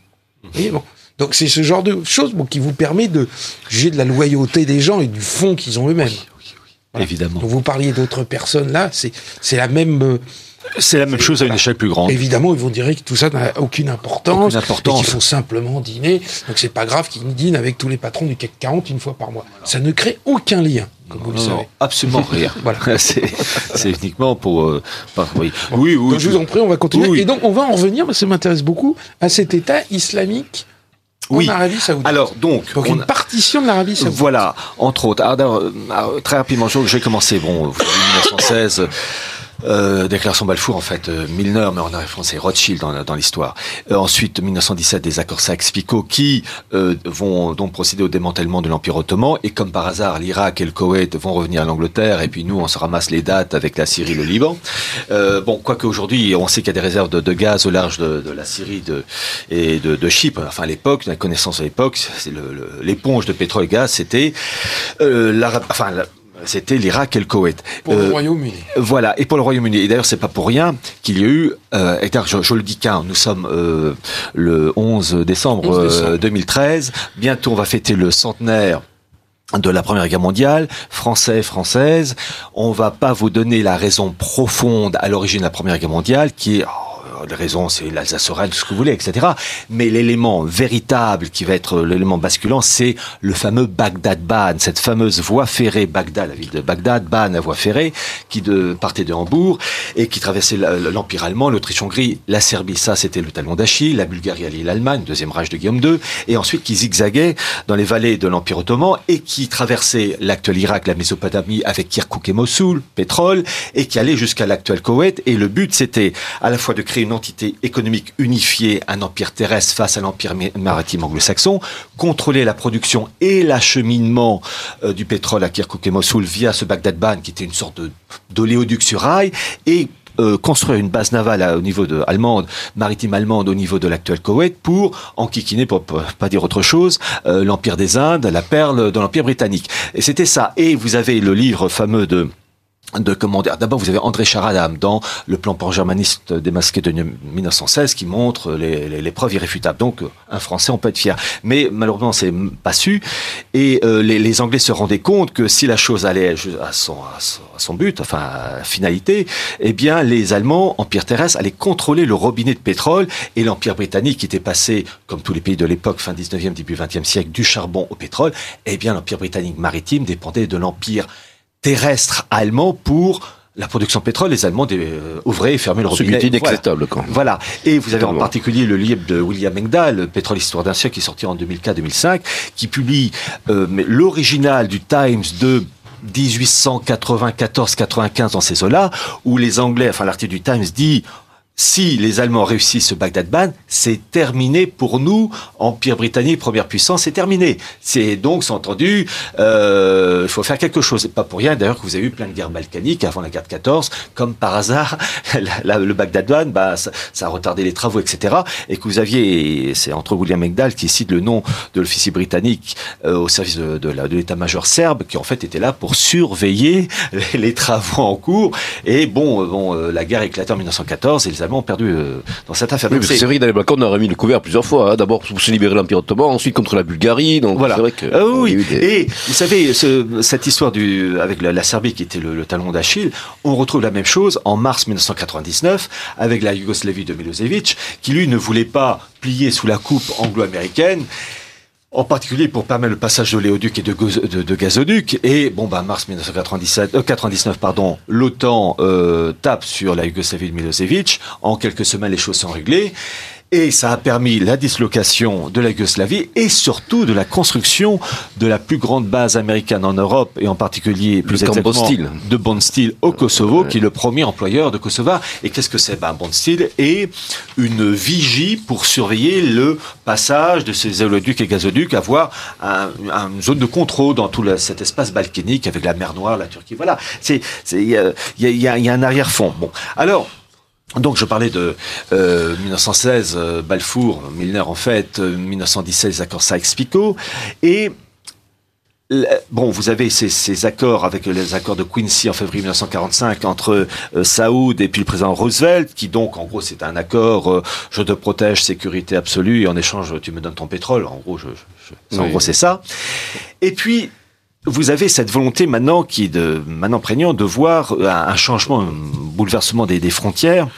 Donc 1.18 1.35
c'est 1.35 1.48
ce 1.48 1.62
genre 1.62 1.82
de 1.82 2.04
choses 2.04 2.35
qui 2.50 2.59
vous 2.59 2.72
permet 2.72 3.09
de 3.09 3.26
juger 3.68 3.90
de 3.90 3.96
la 3.96 4.04
loyauté 4.04 4.66
des 4.66 4.80
gens 4.80 5.00
et 5.00 5.06
du 5.06 5.20
fond 5.20 5.56
qu'ils 5.56 5.80
ont 5.80 5.88
eux-mêmes. 5.88 6.09
Évidemment. 7.00 7.40
vous 7.42 7.61
parliez 7.61 7.92
d'autres 7.92 8.24
personnes 8.24 8.72
là, 8.72 8.90
c'est 8.92 9.56
la 9.56 9.68
même. 9.68 10.02
Euh, 10.02 10.18
c'est 10.78 10.98
la 10.98 11.06
même 11.06 11.20
chose 11.20 11.42
à 11.42 11.46
une 11.46 11.54
échelle 11.54 11.76
plus 11.76 11.88
grande. 11.88 12.11
Évidemment, 12.11 12.52
ils 12.52 12.61
vont 12.61 12.70
dire 12.70 12.87
que 12.88 13.00
tout 13.00 13.14
ça 13.14 13.30
n'a 13.30 13.52
aucune 13.61 13.88
importance, 13.88 14.46
aucune 14.46 14.59
importance. 14.59 15.00
et 15.00 15.04
qu'il 15.04 15.12
faut 15.12 15.20
simplement 15.20 15.80
dîner. 15.80 16.20
Donc 16.48 16.59
c'est 16.59 16.72
pas 16.72 16.87
grave 16.87 17.09
qu'ils 17.09 17.22
dînent 17.35 17.56
avec 17.56 17.78
tous 17.78 17.88
les 17.88 17.96
patrons 17.96 18.26
du 18.26 18.37
CAC 18.37 18.50
40 18.59 18.90
une 18.90 19.00
fois 19.00 19.14
par 19.14 19.30
mois. 19.30 19.44
Ça 19.64 19.78
ne 19.78 19.92
crée 19.92 20.18
aucun 20.24 20.62
lien, 20.62 20.87
comme 21.09 21.20
vous 21.22 21.32
le 21.32 21.38
savez. 21.38 21.68
absolument 21.80 22.22
rien. 22.30 22.50
voilà. 22.62 22.78
c'est 22.98 23.90
uniquement 23.90 24.35
pour. 24.35 24.64
Euh, 24.64 24.82
oui. 25.37 25.52
oui, 25.72 25.96
oui. 25.96 26.11
Donc 26.11 26.18
je 26.18 26.30
vous 26.30 26.37
en 26.37 26.44
prie, 26.44 26.61
on 26.61 26.68
va 26.68 26.76
continuer. 26.76 27.20
Et 27.20 27.24
donc 27.24 27.40
on 27.42 27.52
va 27.52 27.62
en 27.62 27.72
revenir, 27.72 28.04
parce 28.04 28.16
que 28.18 28.20
ça 28.20 28.26
m'intéresse 28.26 28.62
beaucoup, 28.62 28.96
à 29.20 29.28
cet 29.28 29.54
État 29.54 29.82
islamique 29.90 30.66
oui. 31.30 31.48
en 31.50 31.54
Arabie 31.54 31.80
Saoudite. 31.80 32.06
Alors 32.06 32.34
donc, 32.34 32.72
donc 32.74 32.88
une 32.88 33.04
partition 33.04 33.62
de 33.62 33.66
l'Arabie 33.66 33.96
Saoudite. 33.96 34.18
Voilà, 34.18 34.54
entre 34.78 35.06
autres. 35.06 35.24
Alors, 35.24 35.56
euh, 35.62 36.20
très 36.22 36.36
rapidement, 36.36 36.68
j'ai 36.68 37.00
commencé. 37.00 37.38
Bon, 37.38 37.66
1916. 37.68 38.88
Euh, 39.64 40.08
déclaration 40.08 40.46
Balfour, 40.46 40.76
en 40.76 40.80
fait, 40.80 41.08
euh, 41.08 41.26
Milner, 41.28 41.70
mais 41.74 41.80
en 41.80 41.90
c'est 42.22 42.38
Rothschild 42.38 42.80
dans, 42.80 43.04
dans 43.04 43.14
l'histoire. 43.14 43.54
Euh, 43.90 43.96
ensuite, 43.96 44.40
1917, 44.40 45.02
des 45.02 45.18
accords 45.18 45.40
Sykes-Picot 45.40 46.02
qui 46.02 46.42
euh, 46.74 46.94
vont 47.04 47.52
donc 47.52 47.72
procéder 47.72 48.02
au 48.02 48.08
démantèlement 48.08 48.62
de 48.62 48.68
l'Empire 48.68 48.96
ottoman. 48.96 49.38
Et 49.42 49.50
comme 49.50 49.70
par 49.70 49.86
hasard, 49.86 50.18
l'Irak 50.18 50.60
et 50.60 50.64
le 50.64 50.72
Koweït 50.72 51.16
vont 51.16 51.32
revenir 51.32 51.62
à 51.62 51.64
l'Angleterre. 51.64 52.22
Et 52.22 52.28
puis 52.28 52.44
nous, 52.44 52.58
on 52.58 52.68
se 52.68 52.78
ramasse 52.78 53.10
les 53.10 53.22
dates 53.22 53.54
avec 53.54 53.76
la 53.78 53.86
Syrie 53.86 54.14
le 54.14 54.24
Liban. 54.24 54.56
bon, 55.10 55.60
quoique 55.62 55.86
aujourd'hui, 55.86 56.34
on 56.36 56.48
sait 56.48 56.60
qu'il 56.60 56.68
y 56.68 56.70
a 56.70 56.74
des 56.74 56.80
réserves 56.80 57.08
de, 57.08 57.32
gaz 57.32 57.66
au 57.66 57.70
large 57.70 57.98
de, 57.98 58.20
de 58.20 58.30
la 58.30 58.44
Syrie 58.44 58.80
de, 58.80 59.04
et 59.50 59.78
de, 59.78 59.96
de, 59.96 60.08
Chypre. 60.08 60.42
Enfin, 60.46 60.62
à 60.64 60.66
l'époque, 60.66 61.06
la 61.06 61.16
connaissance 61.16 61.60
à 61.60 61.64
l'époque, 61.64 61.96
c'est 61.96 62.32
l'éponge 62.82 63.26
de 63.26 63.32
pétrole 63.32 63.64
et 63.64 63.68
gaz, 63.68 63.90
c'était 63.90 64.32
l'Arabie... 65.00 65.66
Enfin, 65.70 65.92
c'était 66.44 66.77
l'Irak 66.77 67.16
et 67.16 67.18
le 67.18 67.25
Koweït. 67.25 67.62
Pour 67.85 67.94
le 67.94 68.05
euh, 68.05 68.11
Royaume-Uni. 68.11 68.55
Voilà, 68.77 69.18
et 69.18 69.25
pour 69.25 69.37
le 69.37 69.42
Royaume-Uni. 69.42 69.79
Et 69.79 69.88
d'ailleurs, 69.88 70.07
c'est 70.07 70.16
pas 70.16 70.29
pour 70.29 70.46
rien 70.46 70.75
qu'il 71.03 71.20
y 71.20 71.25
a 71.25 71.27
eu, 71.27 71.53
euh, 71.75 71.99
je, 72.27 72.42
je, 72.42 72.55
le 72.55 72.62
dis 72.62 72.77
qu'un, 72.77 73.03
nous 73.03 73.14
sommes 73.14 73.46
euh, 73.51 73.94
le 74.35 74.72
11 74.77 75.25
décembre, 75.27 76.16
2013, 76.16 76.92
bientôt 77.16 77.53
on 77.53 77.55
va 77.55 77.64
fêter 77.64 77.94
le 77.94 78.11
centenaire 78.11 78.83
de 79.55 79.70
la 79.70 79.83
Première 79.83 80.09
Guerre 80.09 80.20
mondiale, 80.20 80.68
français, 80.90 81.42
française, 81.42 82.16
on 82.55 82.72
va 82.72 82.90
pas 82.90 83.12
vous 83.12 83.31
donner 83.31 83.62
la 83.62 83.77
raison 83.77 84.11
profonde 84.11 84.96
à 85.01 85.09
l'origine 85.09 85.40
de 85.40 85.44
la 85.44 85.51
Première 85.51 85.79
Guerre 85.79 85.90
mondiale, 85.90 86.33
qui 86.33 86.61
est 86.61 86.64
les 87.29 87.35
raisons, 87.35 87.68
c'est 87.68 87.90
l'Alsace-Lorraine, 87.90 88.50
tout 88.50 88.57
ce 88.57 88.64
que 88.64 88.70
vous 88.70 88.76
voulez, 88.76 88.92
etc. 88.92 89.26
Mais 89.70 89.88
l'élément 89.88 90.42
véritable 90.42 91.31
qui 91.31 91.44
va 91.44 91.55
être 91.55 91.81
l'élément 91.83 92.18
basculant, 92.18 92.61
c'est 92.61 92.96
le 93.20 93.33
fameux 93.35 93.66
Bagdad-Ban, 93.66 94.55
cette 94.59 94.79
fameuse 94.79 95.20
voie 95.20 95.46
ferrée 95.46 95.87
Bagdad, 95.87 96.29
la 96.29 96.35
ville 96.35 96.50
de 96.50 96.61
Bagdad, 96.61 97.05
Ban, 97.05 97.29
la 97.29 97.40
voie 97.40 97.55
ferrée, 97.55 97.92
qui 98.29 98.42
partait 98.81 99.05
de 99.05 99.12
Hambourg 99.12 99.59
et 99.96 100.09
qui 100.09 100.20
traversait 100.20 100.57
l'Empire 100.57 101.24
allemand, 101.24 101.50
l'Autriche-Hongrie, 101.50 102.20
la 102.29 102.40
Serbie, 102.40 102.76
ça 102.76 102.96
c'était 102.96 103.22
le 103.22 103.31
talon 103.31 103.55
d'Achille, 103.55 103.96
la 103.96 104.05
Bulgarie 104.05 104.62
l'Allemagne, 104.62 105.02
deuxième 105.05 105.31
rage 105.31 105.48
de 105.48 105.57
Guillaume 105.57 105.81
II, 105.83 105.98
et 106.29 106.37
ensuite 106.37 106.62
qui 106.62 106.74
zigzaguait 106.74 107.37
dans 107.68 107.74
les 107.74 107.85
vallées 107.85 108.16
de 108.16 108.29
l'Empire 108.29 108.59
ottoman 108.59 108.98
et 109.09 109.20
qui 109.20 109.48
traversait 109.48 110.16
l'actuel 110.20 110.59
Irak, 110.59 110.87
la 110.87 110.94
Mésopotamie 110.94 111.62
avec 111.64 111.88
Kirkuk 111.88 112.29
et 112.29 112.33
Mossoul, 112.33 112.83
pétrole, 112.94 113.44
et 113.74 113.87
qui 113.87 113.98
allait 113.98 114.16
jusqu'à 114.16 114.46
l'actuel 114.46 114.83
Koweït. 114.83 115.22
Et 115.26 115.37
le 115.37 115.48
but 115.48 115.74
c'était 115.74 116.12
à 116.40 116.51
la 116.51 116.59
fois 116.59 116.74
de 116.74 116.82
créer 116.82 117.05
une 117.07 117.12
entité 117.12 117.54
économique 117.62 118.12
unifiée, 118.18 118.82
un 118.88 119.00
empire 119.00 119.32
terrestre 119.32 119.74
face 119.74 119.96
à 119.96 120.00
l'empire 120.00 120.34
maritime 120.57 121.04
anglo-saxon, 121.04 121.61
contrôler 121.96 122.44
la 122.44 122.52
production 122.52 123.09
et 123.20 123.44
l'acheminement 123.44 124.42
euh, 124.82 124.92
du 124.92 125.04
pétrole 125.04 125.44
à 125.44 125.48
Kirkuk 125.48 125.86
et 125.86 125.90
Mossoul 125.90 126.24
via 126.24 126.52
ce 126.52 126.64
Bagdad-Ban, 126.64 127.18
qui 127.22 127.30
était 127.30 127.44
une 127.44 127.52
sorte 127.52 127.80
d'oléoduc 128.30 128.82
sur 128.82 129.00
rail, 129.02 129.30
et 129.66 129.88
euh, 130.18 130.36
construire 130.36 130.78
une 130.80 130.88
base 130.88 131.12
navale 131.12 131.42
au 131.57 131.61
niveau 131.61 131.86
de 131.86 132.02
allemande, 132.07 132.46
maritime 132.74 133.14
allemande 133.14 133.48
au 133.48 133.54
niveau 133.54 133.78
de 133.78 133.86
l'actuel 133.86 134.18
Koweït 134.20 134.57
pour 134.61 135.12
enquiquiner, 135.16 135.66
pour, 135.66 135.84
pour 135.84 136.02
pas 136.02 136.28
dire 136.28 136.42
autre 136.42 136.62
chose, 136.62 136.98
euh, 137.26 137.44
l'empire 137.44 137.76
des 137.76 137.96
Indes, 137.96 138.26
la 138.26 138.42
perle 138.42 138.90
de 138.90 138.98
l'empire 138.98 139.24
britannique. 139.24 139.68
Et 139.94 140.00
c'était 140.02 140.26
ça. 140.26 140.52
Et 140.57 140.74
vous 140.74 140.96
avez 140.96 141.20
le 141.20 141.34
livre 141.34 141.68
fameux 141.68 142.07
de 142.07 142.28
de 142.95 143.43
dire. 143.43 143.57
D'abord, 143.59 143.78
vous 143.78 143.89
avez 143.89 143.99
André 143.99 144.24
Charadam 144.24 144.78
dans 144.78 145.01
le 145.26 145.37
plan 145.37 145.55
pan-germaniste 145.55 146.32
démasqué 146.32 146.80
de 146.80 146.93
1916 146.93 147.95
qui 147.95 148.07
montre 148.07 148.53
les, 148.53 148.89
les, 148.89 149.03
les, 149.03 149.11
preuves 149.11 149.34
irréfutables. 149.34 149.78
Donc, 149.78 150.01
un 150.30 150.39
Français, 150.39 150.70
on 150.70 150.78
peut 150.78 150.89
être 150.89 150.99
fier. 150.99 151.16
Mais 151.43 151.68
malheureusement, 151.70 152.12
c'est 152.12 152.32
pas 152.62 152.72
su. 152.72 153.03
Et 153.55 153.80
euh, 153.84 154.03
les, 154.03 154.18
les, 154.18 154.41
Anglais 154.41 154.59
se 154.59 154.72
rendaient 154.72 155.01
compte 155.01 155.32
que 155.32 155.49
si 155.49 155.66
la 155.66 155.76
chose 155.76 156.07
allait 156.07 156.34
à 156.62 156.72
son, 156.72 156.97
à 157.03 157.59
son, 157.59 157.74
but, 157.74 158.01
enfin, 158.01 158.18
à 158.18 158.64
finalité, 158.64 159.26
eh 159.61 159.72
bien, 159.72 160.03
les 160.03 160.32
Allemands, 160.32 160.74
Empire 160.78 161.05
terrestre, 161.05 161.39
allaient 161.39 161.51
contrôler 161.51 162.07
le 162.07 162.14
robinet 162.14 162.55
de 162.55 162.59
pétrole 162.59 163.09
et 163.34 163.45
l'Empire 163.45 163.74
britannique 163.74 164.18
qui 164.18 164.26
était 164.26 164.41
passé, 164.41 164.84
comme 165.07 165.20
tous 165.20 165.34
les 165.34 165.41
pays 165.41 165.57
de 165.57 165.66
l'époque, 165.66 165.99
fin 165.99 166.12
19e, 166.12 166.53
début 166.53 166.74
20e 166.74 167.05
siècle, 167.05 167.30
du 167.30 167.45
charbon 167.45 167.87
au 167.91 167.95
pétrole, 167.95 168.32
eh 168.64 168.76
bien, 168.76 168.95
l'Empire 168.95 169.18
britannique 169.18 169.59
maritime 169.59 170.05
dépendait 170.05 170.47
de 170.47 170.57
l'Empire 170.57 171.07
terrestre 171.66 172.26
allemand 172.30 172.72
pour 172.74 173.34
la 173.56 173.66
production 173.66 173.98
de 173.98 174.04
pétrole, 174.04 174.30
les 174.30 174.46
Allemands 174.46 174.68
euh, 174.70 175.18
ouvraient 175.24 175.54
et 175.54 175.58
fermaient 175.58 175.82
le 175.82 175.88
robinet. 175.88 176.20
Ce 176.20 176.26
inacceptable, 176.26 176.86
voilà. 176.88 177.08
Voilà. 177.08 177.40
Et 177.64 177.80
vous 177.80 177.92
avez 177.92 178.04
en 178.04 178.14
particulier 178.14 178.66
le 178.66 178.76
livre 178.76 179.04
de 179.08 179.20
William 179.20 179.52
Engdahl, 179.58 180.06
Pétrole 180.06 180.38
Histoire 180.38 180.62
d'un 180.62 180.74
siècle, 180.74 180.94
qui 180.94 181.00
est 181.00 181.02
sorti 181.02 181.26
en 181.26 181.34
2004-2005, 181.34 182.20
qui 182.54 182.68
publie 182.68 183.10
euh, 183.50 183.66
l'original 183.88 184.68
du 184.68 184.78
Times 184.78 185.24
de 185.40 185.64
1894-95 186.14 188.34
dans 188.34 188.40
ces 188.40 188.62
eaux-là, 188.62 188.92
où 189.24 189.36
les 189.36 189.58
Anglais, 189.58 189.88
enfin 189.88 190.04
l'article 190.04 190.34
du 190.34 190.42
Times 190.42 190.66
dit 190.72 191.02
si 191.59 191.96
les 191.96 192.20
Allemands 192.20 192.44
réussissent 192.44 192.88
ce 192.88 192.94
Bagdad 192.94 193.30
Ban, 193.30 193.48
c'est 193.66 194.11
terminé 194.11 194.66
pour 194.66 195.00
nous, 195.00 195.30
Empire 195.59 195.96
britannique, 195.96 196.38
première 196.38 196.68
puissance, 196.68 197.04
c'est 197.04 197.12
terminé. 197.12 197.57
C'est 197.80 198.16
donc, 198.16 198.44
c'est 198.44 198.52
entendu, 198.52 199.09
euh, 199.38 200.24
il 200.24 200.28
faut 200.28 200.42
faire 200.42 200.59
quelque 200.59 200.82
chose. 200.82 201.07
Et 201.07 201.09
pas 201.09 201.24
pour 201.24 201.38
rien, 201.38 201.57
d'ailleurs, 201.57 201.76
que 201.76 201.82
vous 201.82 201.96
avez 201.96 202.04
eu 202.04 202.11
plein 202.11 202.26
de 202.26 202.32
guerres 202.32 202.50
balkaniques 202.50 203.04
avant 203.04 203.22
la 203.22 203.30
guerre 203.30 203.42
de 203.42 203.48
14, 203.48 203.88
comme 204.14 204.34
par 204.34 204.54
hasard, 204.54 204.98
le 205.64 205.92
Bagdad 205.94 206.26
Ban, 206.26 206.44
bah, 206.46 206.76
ça, 206.76 206.90
a 207.22 207.28
retardé 207.28 207.64
les 207.64 207.72
travaux, 207.72 208.00
etc. 208.00 208.36
Et 208.68 208.76
que 208.76 208.82
vous 208.82 208.98
aviez, 208.98 209.74
c'est 209.74 209.94
entre 209.94 210.14
William 210.14 210.38
McDowell 210.38 210.74
qui 210.74 210.88
cite 210.88 211.11
le 211.11 211.20
nom 211.20 211.42
de 211.72 211.80
l'officier 211.80 212.12
britannique 212.12 212.76
euh, 213.07 213.16
au 213.16 213.28
service 213.28 213.57
de, 213.57 213.88
l'état-major 213.88 214.66
serbe, 214.66 215.04
qui 215.04 215.16
en 215.16 215.22
fait 215.22 215.42
était 215.42 215.59
là 215.59 215.72
pour 215.72 215.94
surveiller 215.94 216.88
les, 217.32 217.54
travaux 217.54 218.02
en 218.02 218.16
cours. 218.16 218.50
Et 218.84 219.07
bon, 219.07 219.42
euh, 219.42 219.46
bon, 219.46 219.74
euh, 219.74 219.90
la 219.90 220.04
guerre 220.04 220.20
éclate 220.20 220.50
en 220.50 220.57
1914 220.57 221.26
et 221.26 221.30
les 221.30 221.42
Perdu 221.62 221.90
euh, 221.90 222.18
dans 222.47 222.55
cette 222.55 222.72
affaire. 222.72 222.90
Oui, 222.92 222.99
c'est 223.03 223.24
vrai 223.24 223.38
dans 223.38 223.47
les 223.47 223.53
Balkans, 223.53 223.76
on 223.78 223.82
aurait 223.82 223.99
mis 223.99 224.09
le 224.09 224.14
couvert 224.14 224.40
plusieurs 224.40 224.64
fois. 224.64 224.92
Hein. 224.92 224.97
D'abord 224.97 225.20
pour 225.20 225.40
se 225.40 225.51
libérer 225.51 225.70
de 225.70 225.76
l'Empire 225.76 225.99
ottoman, 225.99 226.30
ensuite 226.30 226.55
contre 226.55 226.76
la 226.76 226.82
Bulgarie. 226.82 227.40
Donc 227.40 227.59
voilà. 227.59 227.76
c'est 227.76 227.80
vrai 227.80 227.92
que. 227.92 228.07
Ah, 228.12 228.24
oui. 228.26 228.64
Des... 228.68 228.76
Et 228.76 229.07
vous 229.26 229.34
savez, 229.34 229.72
ce, 229.72 230.22
cette 230.22 230.47
histoire 230.47 230.72
du, 230.72 231.18
avec 231.20 231.42
la, 231.42 231.53
la, 231.53 231.62
Serbie 231.62 231.94
qui 231.94 232.03
était 232.03 232.20
le, 232.20 232.34
le 232.34 232.44
talon 232.44 232.72
d'Achille, 232.72 233.11
on 233.44 233.57
retrouve 233.57 233.82
la 233.82 233.90
même 233.90 234.05
chose 234.05 234.40
en 234.44 234.57
mars 234.57 234.86
1999 234.86 235.88
avec 236.18 236.42
la 236.42 236.55
Yougoslavie 236.55 237.05
de 237.05 237.14
Milosevic, 237.14 237.76
qui 238.03 238.12
lui 238.12 238.28
ne 238.28 238.36
voulait 238.36 238.64
pas 238.64 239.01
plier 239.20 239.51
sous 239.51 239.66
la 239.66 239.78
coupe 239.78 240.12
anglo-américaine 240.18 241.05
en 241.93 242.05
particulier 242.05 242.49
pour 242.49 242.64
permettre 242.64 242.93
le 242.93 242.99
passage 242.99 243.32
de 243.32 243.39
l'éoduc 243.39 243.78
et 243.78 243.82
de, 243.82 244.55
gazoduc. 244.55 245.20
Et 245.22 245.51
bon, 245.51 245.66
bah, 245.66 245.82
mars 245.82 246.09
1997, 246.09 246.95
euh, 246.95 247.03
99, 247.03 247.59
pardon, 247.59 247.99
l'OTAN 248.09 248.76
euh, 248.80 249.32
tape 249.41 249.64
sur 249.64 249.95
la 249.95 250.05
Yougoslavie 250.05 250.51
de 250.51 250.55
Milosevic. 250.55 251.20
En 251.43 251.57
quelques 251.57 251.84
semaines, 251.87 252.11
les 252.11 252.18
choses 252.18 252.37
sont 252.37 252.51
réglées. 252.51 252.93
Et 253.53 253.70
ça 253.70 253.92
a 253.92 253.97
permis 253.97 254.40
la 254.40 254.57
dislocation 254.57 255.51
de 255.51 255.61
la 255.61 255.70
Yougoslavie 255.70 256.30
et 256.34 256.49
surtout 256.49 257.07
de 257.07 257.12
la 257.12 257.24
construction 257.24 258.01
de 258.38 258.47
la 258.49 258.59
plus 258.59 258.76
grande 258.76 259.07
base 259.07 259.36
américaine 259.36 259.84
en 259.84 259.92
Europe 259.92 260.36
et 260.40 260.49
en 260.49 260.57
particulier 260.57 261.22
plus 261.22 261.40
le 261.42 261.49
exactement 261.49 261.62
Bostil. 261.62 262.11
de 262.28 262.36
Bondsteel 262.36 262.94
au 263.03 263.12
Kosovo, 263.12 263.64
qui 263.64 263.78
est 263.78 263.80
le 263.80 263.90
premier 263.90 264.24
employeur 264.24 264.72
de 264.72 264.78
Kosovo. 264.78 265.12
Et 265.44 265.51
qu'est-ce 265.51 265.70
que 265.70 265.78
c'est? 265.78 265.99
Ben, 266.01 266.12
Bondsteel 266.12 266.70
est 266.76 267.09
une 267.57 267.92
vigie 267.92 268.57
pour 268.57 268.84
surveiller 268.84 269.42
le 269.42 269.78
passage 270.05 270.64
de 270.64 270.72
ces 270.72 271.03
éoducs 271.03 271.40
et 271.40 271.47
gazoducs, 271.47 271.94
avoir 271.94 272.30
un, 272.61 272.90
un, 273.12 273.30
une 273.30 273.42
zone 273.42 273.59
de 273.59 273.66
contrôle 273.66 274.16
dans 274.16 274.26
tout 274.28 274.44
cet 274.57 274.80
espace 274.80 275.12
balkanique 275.12 275.68
avec 275.68 275.84
la 275.84 275.94
mer 275.94 276.14
Noire, 276.14 276.36
la 276.36 276.47
Turquie. 276.47 276.74
Voilà, 276.74 276.99
il 277.28 277.40
y, 277.72 277.97
y, 278.40 278.68
a, 278.68 278.76
y 278.78 278.88
a 278.88 278.92
un 278.92 279.03
arrière-fond. 279.05 279.55
Bon, 279.61 279.70
alors. 279.97 280.28
Donc 280.95 281.16
je 281.16 281.24
parlais 281.24 281.51
de 281.51 281.74
euh, 282.12 282.57
1916, 282.59 283.34
euh, 283.37 283.62
Balfour, 283.62 284.22
Milner 284.32 284.61
en 284.61 284.76
fait, 284.76 285.18
euh, 285.18 285.37
1917 285.37 286.11
les 286.11 286.20
accords 286.22 286.43
Sykes-Picot, 286.43 287.16
et 287.62 287.91
Bon, 289.53 289.70
vous 289.70 289.89
avez 289.89 290.11
ces, 290.11 290.28
ces, 290.28 290.66
accords 290.66 291.05
avec 291.05 291.26
les 291.26 291.55
accords 291.55 291.76
de 291.76 291.84
Quincy 291.84 292.28
en 292.28 292.32
février 292.32 292.62
1945 292.62 293.45
entre 293.45 293.87
euh, 294.16 294.24
Saoud 294.24 294.80
et 294.80 294.89
puis 294.89 295.01
le 295.03 295.05
président 295.05 295.32
Roosevelt, 295.32 295.95
qui 295.95 296.09
donc, 296.09 296.37
en 296.37 296.45
gros, 296.45 296.61
c'est 296.61 296.82
un 296.82 296.97
accord, 296.97 297.53
euh, 297.53 297.62
je 297.91 298.03
te 298.03 298.11
protège, 298.12 298.64
sécurité 298.64 299.14
absolue, 299.14 299.62
et 299.62 299.66
en 299.68 299.76
échange, 299.76 300.20
tu 300.22 300.32
me 300.32 300.41
donnes 300.41 300.55
ton 300.57 300.66
pétrole. 300.66 301.07
En 301.07 301.18
gros, 301.18 301.39
je, 301.39 301.47
je, 302.11 302.18
en 302.18 302.24
oui. 302.24 302.30
gros, 302.30 302.41
c'est 302.41 302.53
ça. 302.53 302.82
Et 303.61 303.70
puis, 303.70 304.11
vous 304.64 304.91
avez 304.91 305.09
cette 305.09 305.30
volonté 305.30 305.68
maintenant 305.68 306.03
qui 306.03 306.24
est 306.24 306.28
de, 306.28 306.61
maintenant 306.66 306.99
prégnant 306.99 307.32
de 307.32 307.45
voir 307.45 307.93
un, 307.93 308.09
un 308.09 308.37
changement, 308.37 308.89
bouleversement 309.37 309.87
des, 309.87 310.11
frontières 310.11 310.68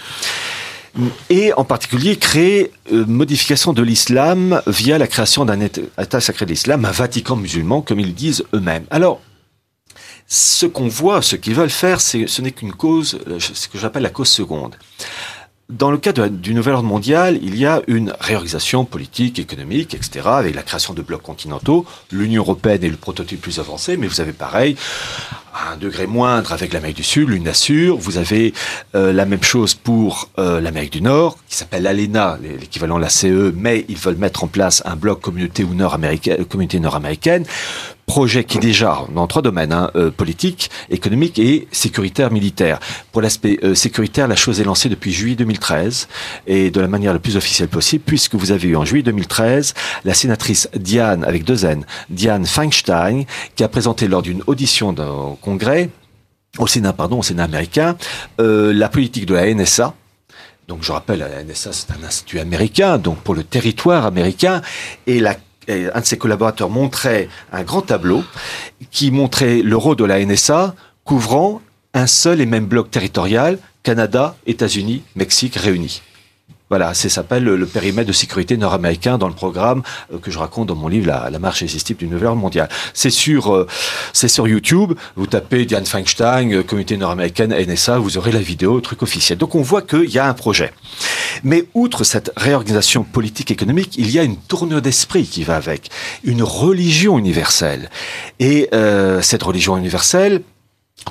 et 1.31 1.53
en 1.55 1.65
particulier 1.65 2.17
créer 2.17 2.73
euh, 2.93 3.07
modification 3.07 3.73
de 3.73 3.83
l'islam 3.83 4.61
via 4.67 4.99
la 4.99 5.07
création 5.07 5.45
d'un 5.45 5.61
état 5.61 6.21
sacré 6.21 6.45
de 6.45 6.51
l'islam, 6.51 6.85
un 6.85 6.91
Vatican 6.91 7.37
musulman, 7.37 7.83
comme 7.83 8.01
ils 8.01 8.15
disent 8.15 8.45
eux-mêmes. 8.53 8.85
Alors, 8.91 9.21
ce 10.27 10.67
qu'on 10.67 10.89
voit, 10.89 11.23
ce 11.23 11.37
qu'ils 11.37 11.55
veulent 11.55 11.71
faire, 11.71 12.01
ce 12.01 12.43
n'est 12.43 12.51
qu'une 12.51 12.73
cause, 12.73 13.19
ce 13.39 13.69
que 13.69 13.79
j'appelle 13.79 14.03
la 14.03 14.11
cause 14.11 14.29
seconde. 14.29 14.77
Dans 15.71 15.91
le 15.91 15.99
cas 15.99 16.13
du 16.13 16.55
nouvel 16.55 16.77
ordre 16.77 16.89
mondial, 16.89 17.39
il 17.43 17.55
y 17.55 17.67
a 17.67 17.83
une 17.89 18.15
réorganisation 18.21 18.87
politique, 18.87 19.39
économique, 19.39 19.93
etc., 19.93 20.27
avec 20.29 20.55
la 20.55 20.63
création 20.63 20.95
de 20.95 21.03
blocs 21.03 21.21
continentaux. 21.21 21.85
L'Union 22.11 22.41
européenne 22.41 22.83
est 22.85 22.89
le 22.89 22.97
prototype 22.97 23.43
plus 23.43 23.59
avancé, 23.59 23.99
mais 23.99 24.07
vous 24.07 24.23
avez 24.23 24.33
pareil, 24.33 24.77
à 25.53 25.73
un 25.73 25.77
degré 25.77 26.07
moindre 26.07 26.55
avec 26.55 26.73
l'Amérique 26.73 26.97
du 26.97 27.03
Sud, 27.03 27.29
l'UNASUR. 27.29 27.99
Vous 27.99 28.17
avez 28.17 28.55
euh, 28.95 29.13
la 29.13 29.27
même 29.27 29.43
chose 29.43 29.75
pour 29.75 30.31
euh, 30.39 30.63
l'Amérique 30.63 30.93
du 30.93 31.03
Nord, 31.03 31.37
qui 31.47 31.57
s'appelle 31.57 31.83
l'ALENA, 31.83 32.39
l'équivalent 32.41 32.97
de 32.97 33.03
la 33.03 33.11
CE, 33.11 33.53
mais 33.55 33.85
ils 33.91 33.99
veulent 33.99 34.17
mettre 34.17 34.45
en 34.45 34.47
place 34.47 34.83
un 34.87 34.97
bloc 34.97 35.21
communauté 35.21 35.65
nord-américaine, 35.65 36.47
communauté 36.47 36.81
nord-américaine 36.81 37.45
projet 38.09 38.43
qui 38.43 38.57
est 38.57 38.61
déjà 38.61 39.05
dans 39.15 39.27
trois 39.27 39.43
domaines, 39.43 39.73
hein, 39.73 39.91
euh, 39.95 40.11
politique, 40.11 40.71
économique 40.91 41.39
et 41.39 41.69
sécuritaire 41.71 42.33
militaire. 42.33 42.81
Pour 43.13 43.21
l'aspect 43.23 43.61
euh, 43.63 43.75
sécuritaire, 43.75 44.27
la 44.27 44.35
chose 44.35 44.61
est 44.61 44.65
lancée 44.65 44.89
depuis 44.89 45.13
juillet 45.13 45.37
2013 45.37 46.09
et 46.47 46.71
de 46.71 46.81
la 46.81 46.89
manière 46.89 47.13
la 47.13 47.19
plus 47.19 47.37
officielle 47.37 47.69
possible, 47.69 48.03
puisque 48.05 48.35
vous 48.35 48.51
avez 48.51 48.69
eu 48.69 48.77
en 48.77 48.85
juillet 48.85 49.05
2013 49.05 49.75
la 50.05 50.15
sénatrice 50.15 50.69
Diane, 50.75 51.23
avec 51.23 51.45
deux 51.45 51.67
N, 51.67 51.85
Diane 52.09 52.47
Feinstein, 52.47 53.25
qui 53.55 53.63
a 53.63 53.69
présenté 53.69 54.09
lors 54.09 54.23
d'une 54.23 54.43
audition 54.47 54.89
au 54.89 55.39
Congrès, 55.41 55.91
au 56.59 56.67
Sénat, 56.67 56.95
pardon, 56.95 57.19
au 57.19 57.23
Sénat 57.23 57.45
américain, 57.45 57.97
euh, 58.41 58.73
la 58.73 58.89
politique 58.89 59.27
de 59.27 59.35
la 59.35 59.55
NSA, 59.55 59.95
donc 60.67 60.83
je 60.83 60.93
rappelle, 60.93 61.21
la 61.21 61.45
NSA 61.45 61.73
c'est 61.73 61.91
un 61.93 62.07
institut 62.07 62.41
américain, 62.41 62.99
donc 62.99 63.19
pour 63.19 63.35
le 63.35 63.45
territoire 63.45 64.07
américain, 64.07 64.61
et 65.07 65.21
la 65.21 65.35
un 65.69 66.01
de 66.01 66.05
ses 66.05 66.19
collaborateurs 66.19 66.71
montrait 66.71 67.29
un 67.53 67.63
grand 67.63 67.83
tableau 67.83 68.25
qui 68.91 69.11
montrait 69.11 69.63
le 69.63 69.77
rôle 69.77 69.97
de 69.97 70.05
la 70.05 70.25
NSA 70.25 70.75
couvrant 71.05 71.61
un 71.95 72.07
seul 72.07 72.41
et 72.41 72.47
même 72.47 72.67
bloc 72.67 72.91
territorial, 72.91 73.59
Canada, 73.83 74.37
États-Unis, 74.47 75.03
Mexique 75.17 75.57
réunis. 75.57 76.03
Voilà, 76.71 76.93
c'est 76.93 77.09
s'appelle 77.09 77.45
le, 77.45 77.67
périmètre 77.67 78.09
de 78.09 78.13
sécurité 78.13 78.57
nord-américain 78.57 79.17
dans 79.17 79.29
le 79.29 79.35
programme 79.35 79.83
euh, 80.13 80.19
que 80.19 80.31
je 80.31 80.39
raconte 80.39 80.69
dans 80.69 80.75
mon 80.75 80.89
livre 80.89 81.07
La, 81.07 81.31
la 81.31 81.39
marche 81.39 81.63
irrésistible 81.63 82.01
du 82.01 82.07
nouvel 82.07 82.29
ordre 82.29 82.41
mondial. 82.41 82.69
C'est 82.93 83.11
sur, 83.11 83.55
euh, 83.55 83.67
c'est 84.13 84.29
sur 84.29 84.47
YouTube. 84.47 84.93
Vous 85.17 85.27
tapez 85.27 85.65
Diane 85.65 85.87
Feinstein, 85.87 86.53
euh, 86.53 86.63
communauté 86.63 86.97
nord-américaine, 86.97 87.55
NSA, 87.55 87.99
vous 87.99 88.19
aurez 88.19 88.33
la 88.33 88.41
vidéo, 88.41 88.81
truc 88.81 89.03
officiel. 89.03 89.39
Donc 89.39 89.55
on 89.55 89.63
voit 89.63 89.83
qu'il 89.83 90.11
y 90.11 90.19
a 90.19 90.27
un 90.27 90.35
projet. 90.35 90.73
Mais 91.43 91.65
outre 91.75 92.05
cette 92.05 92.33
réorganisation 92.37 93.05
politique 93.05 93.51
économique, 93.51 93.97
il 93.97 94.11
y 94.11 94.19
a 94.19 94.23
une 94.23 94.37
tournure 94.37 94.83
d'esprit 94.83 95.25
qui 95.25 95.45
va 95.45 95.57
avec, 95.57 95.91
une 96.25 96.43
religion 96.43 97.19
universelle. 97.19 97.91
Et 98.41 98.69
euh, 98.75 99.23
cette 99.23 99.43
religion 99.43 99.77
universelle 99.77 100.43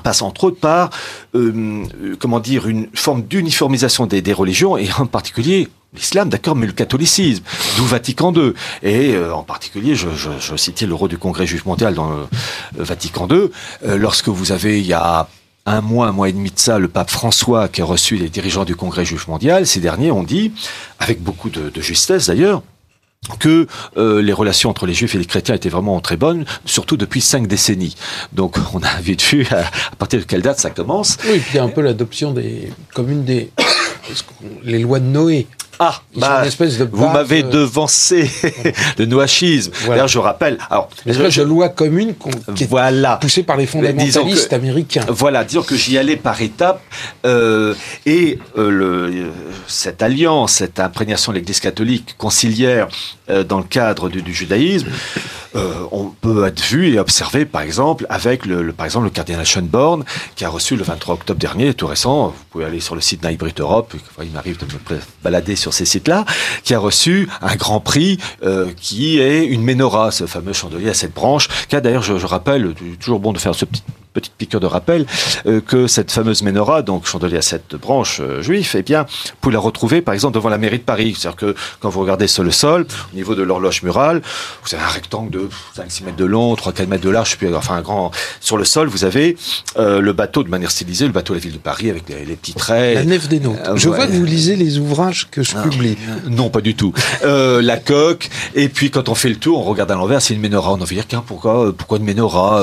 passe 0.02 0.22
entre 0.22 0.44
autres 0.44 0.60
par, 0.60 0.90
euh, 1.34 1.84
comment 2.18 2.40
dire, 2.40 2.68
une 2.68 2.88
forme 2.94 3.22
d'uniformisation 3.22 4.06
des, 4.06 4.22
des, 4.22 4.32
religions, 4.32 4.76
et 4.76 4.88
en 4.98 5.06
particulier 5.06 5.68
l'islam, 5.94 6.28
d'accord, 6.28 6.54
mais 6.54 6.66
le 6.66 6.72
catholicisme, 6.72 7.42
d'où 7.76 7.84
Vatican 7.84 8.32
II. 8.32 8.52
Et 8.82 9.14
euh, 9.14 9.34
en 9.34 9.42
particulier, 9.42 9.94
je, 9.94 10.10
je, 10.14 10.30
je, 10.38 10.56
citais 10.56 10.86
le 10.86 10.94
rôle 10.94 11.08
du 11.08 11.18
Congrès 11.18 11.46
juif 11.46 11.64
mondial 11.64 11.94
dans 11.94 12.10
le, 12.10 12.26
le 12.76 12.84
Vatican 12.84 13.26
II, 13.28 13.50
euh, 13.86 13.96
lorsque 13.96 14.28
vous 14.28 14.52
avez, 14.52 14.80
il 14.80 14.86
y 14.86 14.92
a 14.92 15.28
un 15.66 15.80
mois, 15.80 16.08
un 16.08 16.12
mois 16.12 16.28
et 16.28 16.32
demi 16.32 16.50
de 16.50 16.58
ça, 16.58 16.78
le 16.78 16.88
pape 16.88 17.10
François 17.10 17.68
qui 17.68 17.82
a 17.82 17.84
reçu 17.84 18.16
les 18.16 18.28
dirigeants 18.28 18.64
du 18.64 18.76
Congrès 18.76 19.04
juif 19.04 19.28
mondial, 19.28 19.66
ces 19.66 19.80
derniers 19.80 20.10
ont 20.10 20.22
dit, 20.22 20.52
avec 20.98 21.22
beaucoup 21.22 21.50
de 21.50 21.80
justesse 21.80 22.26
d'ailleurs, 22.26 22.62
que 23.38 23.66
euh, 23.96 24.22
les 24.22 24.32
relations 24.32 24.70
entre 24.70 24.86
les 24.86 24.94
juifs 24.94 25.14
et 25.14 25.18
les 25.18 25.24
chrétiens 25.24 25.54
étaient 25.54 25.68
vraiment 25.68 26.00
très 26.00 26.16
bonnes, 26.16 26.44
surtout 26.64 26.96
depuis 26.96 27.20
cinq 27.20 27.46
décennies. 27.46 27.96
Donc 28.32 28.56
on 28.74 28.82
a 28.82 29.00
vite 29.00 29.22
vu 29.22 29.46
à, 29.50 29.64
partir 29.96 30.20
de 30.20 30.24
quelle 30.24 30.42
date 30.42 30.58
ça 30.58 30.70
commence. 30.70 31.18
Oui, 31.28 31.42
il 31.50 31.56
y 31.56 31.58
a 31.58 31.64
un 31.64 31.68
peu 31.68 31.80
l'adoption 31.80 32.32
des 32.32 32.72
communes 32.94 33.24
des 33.24 33.50
les 34.62 34.78
lois 34.78 35.00
de 35.00 35.06
Noé. 35.06 35.46
Ah, 35.80 36.00
bah, 36.16 36.42
vous 36.90 37.08
m'avez 37.08 37.44
euh, 37.44 37.50
devancé 37.50 38.28
le 38.98 39.04
noachisme. 39.06 39.70
D'ailleurs, 39.86 40.08
je 40.08 40.18
rappelle. 40.18 40.58
Alors, 40.70 40.88
espèce 41.06 41.36
de 41.36 41.42
loi 41.42 41.68
commune 41.68 42.14
qui 42.56 42.64
voilà. 42.64 43.14
est 43.14 43.20
poussée 43.20 43.44
par 43.44 43.56
les 43.56 43.66
fondamentalistes 43.66 44.52
américains. 44.52 45.04
Voilà, 45.08 45.44
disons 45.44 45.62
que 45.62 45.76
j'y 45.76 45.96
allais 45.96 46.16
par 46.16 46.40
étapes. 46.42 46.82
Euh, 47.24 47.74
et 48.06 48.40
euh, 48.56 48.70
le, 48.70 49.30
cette 49.68 50.02
alliance, 50.02 50.54
cette 50.54 50.80
imprégnation 50.80 51.30
de 51.32 51.38
l'Église 51.38 51.60
catholique 51.60 52.16
conciliaire 52.18 52.88
dans 53.46 53.58
le 53.58 53.64
cadre 53.64 54.08
du, 54.08 54.32
judaïsme, 54.32 54.88
on 55.92 56.06
peut 56.20 56.46
être 56.46 56.62
vu 56.62 56.94
et 56.94 56.98
observé, 56.98 57.44
par 57.44 57.60
exemple, 57.60 58.06
avec 58.08 58.46
le, 58.46 58.72
par 58.72 58.86
exemple, 58.86 59.04
le 59.04 59.10
cardinal 59.10 59.44
Schönborn, 59.44 60.04
qui 60.34 60.44
a 60.44 60.48
reçu 60.48 60.76
le 60.76 60.82
23 60.82 61.14
octobre 61.16 61.38
dernier, 61.38 61.74
tout 61.74 61.86
récent. 61.86 62.28
Vous 62.28 62.44
pouvez 62.50 62.64
aller 62.64 62.80
sur 62.80 62.94
le 62.94 63.00
site 63.02 63.22
Naibrit 63.22 63.54
Europe. 63.58 63.94
Il 64.22 64.30
m'arrive 64.30 64.58
de 64.58 64.64
me 64.64 65.00
balader 65.22 65.56
sur 65.56 65.67
ces 65.72 65.84
sites-là, 65.84 66.24
qui 66.64 66.74
a 66.74 66.78
reçu 66.78 67.28
un 67.42 67.56
grand 67.56 67.80
prix 67.80 68.18
euh, 68.42 68.70
qui 68.76 69.18
est 69.18 69.44
une 69.44 69.62
menorah, 69.62 70.10
ce 70.10 70.26
fameux 70.26 70.52
chandelier 70.52 70.90
à 70.90 70.94
cette 70.94 71.14
branche, 71.14 71.48
qui 71.68 71.76
a 71.76 71.80
d'ailleurs, 71.80 72.02
je, 72.02 72.18
je 72.18 72.26
rappelle, 72.26 72.74
toujours 73.00 73.20
bon 73.20 73.32
de 73.32 73.38
faire 73.38 73.54
ce 73.54 73.64
petit 73.64 73.82
petite 74.12 74.34
piqûre 74.34 74.60
de 74.60 74.66
rappel, 74.66 75.06
euh, 75.46 75.60
que 75.60 75.86
cette 75.86 76.10
fameuse 76.10 76.42
menorah, 76.42 76.82
donc 76.82 77.06
chandelier 77.06 77.38
à 77.38 77.42
sept 77.42 77.74
branches 77.76 78.20
euh, 78.20 78.42
juif, 78.42 78.74
eh 78.74 78.82
bien, 78.82 79.02
vous 79.02 79.36
pouvez 79.40 79.54
la 79.54 79.60
retrouver 79.60 80.02
par 80.02 80.14
exemple 80.14 80.34
devant 80.34 80.48
la 80.48 80.58
mairie 80.58 80.78
de 80.78 80.82
Paris. 80.82 81.14
C'est-à-dire 81.16 81.36
que 81.36 81.54
quand 81.80 81.88
vous 81.88 82.00
regardez 82.00 82.26
sur 82.26 82.42
le 82.42 82.50
sol, 82.50 82.86
au 83.12 83.16
niveau 83.16 83.34
de 83.34 83.42
l'horloge 83.42 83.82
murale, 83.82 84.22
vous 84.64 84.74
avez 84.74 84.84
un 84.84 84.88
rectangle 84.88 85.30
de 85.30 85.48
5-6 85.76 86.04
mètres 86.04 86.16
de 86.16 86.24
long, 86.24 86.54
3-4 86.54 86.86
mètres 86.86 87.04
de 87.04 87.10
large, 87.10 87.36
puis 87.36 87.52
enfin 87.54 87.76
un 87.76 87.82
grand. 87.82 88.10
Sur 88.40 88.56
le 88.56 88.64
sol, 88.64 88.88
vous 88.88 89.04
avez 89.04 89.36
euh, 89.76 90.00
le 90.00 90.12
bateau 90.12 90.42
de 90.42 90.48
manière 90.48 90.70
stylisée, 90.70 91.06
le 91.06 91.12
bateau 91.12 91.34
de 91.34 91.38
la 91.38 91.42
ville 91.42 91.52
de 91.52 91.58
Paris 91.58 91.90
avec 91.90 92.08
les, 92.08 92.36
petits 92.36 92.54
traits. 92.54 92.94
La 92.94 93.04
nef 93.04 93.28
des 93.28 93.40
notes. 93.40 93.58
je 93.74 93.88
vois 93.88 94.06
que 94.06 94.12
vous 94.12 94.24
lisez 94.24 94.56
les 94.56 94.78
ouvrages 94.78 95.28
que 95.30 95.42
je 95.42 95.56
publie. 95.56 95.96
Non, 96.28 96.50
pas 96.50 96.60
du 96.60 96.74
tout. 96.74 96.92
la 97.22 97.76
coque, 97.76 98.28
et 98.54 98.68
puis 98.68 98.90
quand 98.90 99.08
on 99.08 99.14
fait 99.14 99.28
le 99.28 99.36
tour, 99.36 99.60
on 99.60 99.64
regarde 99.64 99.90
à 99.90 99.94
l'envers, 99.94 100.22
c'est 100.22 100.34
une 100.34 100.40
menorah. 100.40 100.72
On 100.72 100.76
a 100.76 100.82
envie 100.82 100.96
de 100.96 101.02
dire, 101.02 101.22
pourquoi, 101.22 101.72
pourquoi 101.76 101.98
une 101.98 102.04
menorah 102.04 102.62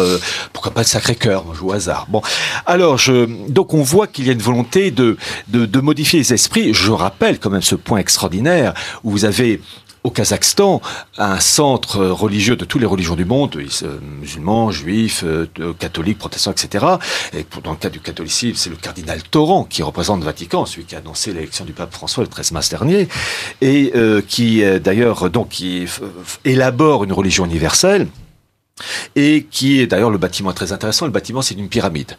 Pourquoi 0.54 0.72
pas 0.72 0.82
le 0.82 0.88
Sacré-Cœur? 0.88 1.35
Je 1.52 1.58
joue 1.58 1.70
au 1.70 1.74
hasard. 1.74 2.08
Bon, 2.10 2.22
alors 2.66 2.98
je, 2.98 3.26
donc 3.50 3.74
on 3.74 3.82
voit 3.82 4.08
qu'il 4.08 4.26
y 4.26 4.30
a 4.30 4.34
une 4.34 4.40
volonté 4.40 4.92
de, 4.92 5.18
de, 5.50 5.80
modifier 5.80 6.20
les 6.20 6.34
esprits. 6.34 6.74
Je 6.74 6.92
rappelle 6.92 7.40
quand 7.40 7.50
même 7.50 7.62
ce 7.62 7.76
point 7.76 8.00
extraordinaire 8.00 8.74
où 9.04 9.12
vous 9.12 9.26
avez 9.26 9.62
au 10.04 10.12
Kazakhstan, 10.12 10.84
un 11.18 11.40
centre 11.40 12.06
religieux 12.06 12.56
de 12.56 12.64
toutes 12.64 12.80
les 12.80 12.86
religions 12.86 13.16
du 13.16 13.26
monde, 13.26 13.56
euh, 13.56 14.00
musulmans, 14.22 14.70
juifs, 14.70 15.24
euh, 15.26 15.48
catholiques, 15.80 16.20
protestants, 16.20 16.52
etc. 16.52 16.86
Et 17.34 17.44
dans 17.64 17.72
le 17.72 17.78
cas 17.78 17.90
du 17.90 18.00
catholicisme, 18.00 18.56
c'est 18.56 18.70
le 18.70 18.76
cardinal 18.76 19.24
Torrent 19.24 19.64
qui 19.64 19.82
représente 19.82 20.20
le 20.20 20.26
Vatican, 20.26 20.68
celui 20.68 20.86
qui 20.86 20.94
a 20.94 21.00
annoncé 21.00 21.34
l'élection 21.34 21.66
du 21.66 21.74
pape 21.74 21.92
François 21.92 22.24
le 22.24 22.30
13 22.30 22.52
mars 22.52 22.70
dernier, 22.70 23.08
et 23.62 23.94
euh, 23.96 24.22
qui 24.22 24.64
d'ailleurs 24.80 25.32
donc 25.32 25.50
qui 25.50 25.86
élabore 26.44 27.04
une 27.04 27.14
religion 27.14 27.46
universelle 27.46 28.08
et 29.16 29.46
qui 29.50 29.80
est 29.80 29.88
d'ailleurs 29.88 30.10
le 30.10 30.18
bâtiment 30.18 30.52
est 30.52 30.56
très 30.56 30.74
intéressant. 30.74 31.06
Le 31.06 31.12
bâtiment 31.12 31.42
c'est 31.42 31.56
une 31.56 31.70
pyramide. 31.70 32.18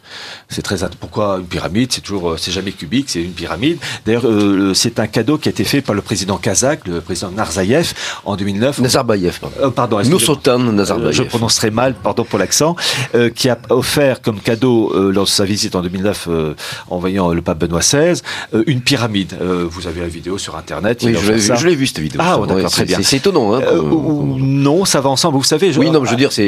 C'est 0.49 0.63
très 0.63 0.77
pourquoi 0.99 1.37
une 1.39 1.45
pyramide? 1.45 1.91
C'est 1.91 2.01
toujours 2.01 2.31
euh, 2.31 2.37
c'est 2.37 2.51
jamais 2.51 2.71
cubique, 2.71 3.09
c'est 3.09 3.21
une 3.21 3.33
pyramide. 3.33 3.77
D'ailleurs 4.05 4.25
euh, 4.25 4.73
c'est 4.73 4.99
un 4.99 5.07
cadeau 5.07 5.37
qui 5.37 5.49
a 5.49 5.51
été 5.51 5.63
fait 5.63 5.81
par 5.81 5.93
le 5.93 6.01
président 6.01 6.37
kazakh, 6.37 6.87
le 6.87 7.01
président 7.01 7.29
Narzaïev 7.31 7.93
en 8.25 8.35
2009. 8.35 8.79
Nazarbayev. 8.79 9.39
Pardon. 9.39 9.55
Euh, 9.61 9.69
pardon 9.69 9.97
Nazarbayev. 10.71 11.13
je 11.13 11.23
prononcerai 11.23 11.69
mal, 11.69 11.93
pardon 11.93 12.23
pour 12.23 12.39
l'accent, 12.39 12.75
qui 13.35 13.49
a 13.49 13.57
offert 13.69 14.21
comme 14.21 14.39
cadeau 14.39 15.11
lors 15.11 15.25
de 15.25 15.29
sa 15.29 15.45
visite 15.45 15.75
en 15.75 15.81
2009 15.81 16.29
en 16.89 16.99
voyant 16.99 17.33
le 17.33 17.41
pape 17.41 17.59
Benoît 17.59 17.79
XVI 17.79 18.21
une 18.65 18.81
pyramide. 18.81 19.37
vous 19.41 19.87
avez 19.87 20.01
la 20.01 20.07
vidéo 20.07 20.37
sur 20.37 20.55
internet. 20.55 21.01
Oui, 21.03 21.15
je 21.15 21.67
l'ai 21.67 21.75
vu 21.75 21.87
cette 21.87 21.99
vidéo. 21.99 22.21
Ah 22.23 22.39
d'accord, 22.47 22.71
très 22.71 22.85
bien. 22.85 22.99
C'est 23.01 23.17
étonnant. 23.17 23.55
Hein, 23.55 23.61
non, 24.37 24.85
ça 24.85 25.01
va 25.01 25.09
ensemble. 25.09 25.37
Vous 25.37 25.43
savez. 25.43 25.71
Je, 25.71 25.79
oui, 25.79 25.89
non, 25.91 26.03
je 26.03 26.11
veux 26.11 26.17
dire 26.17 26.31
c'est 26.31 26.46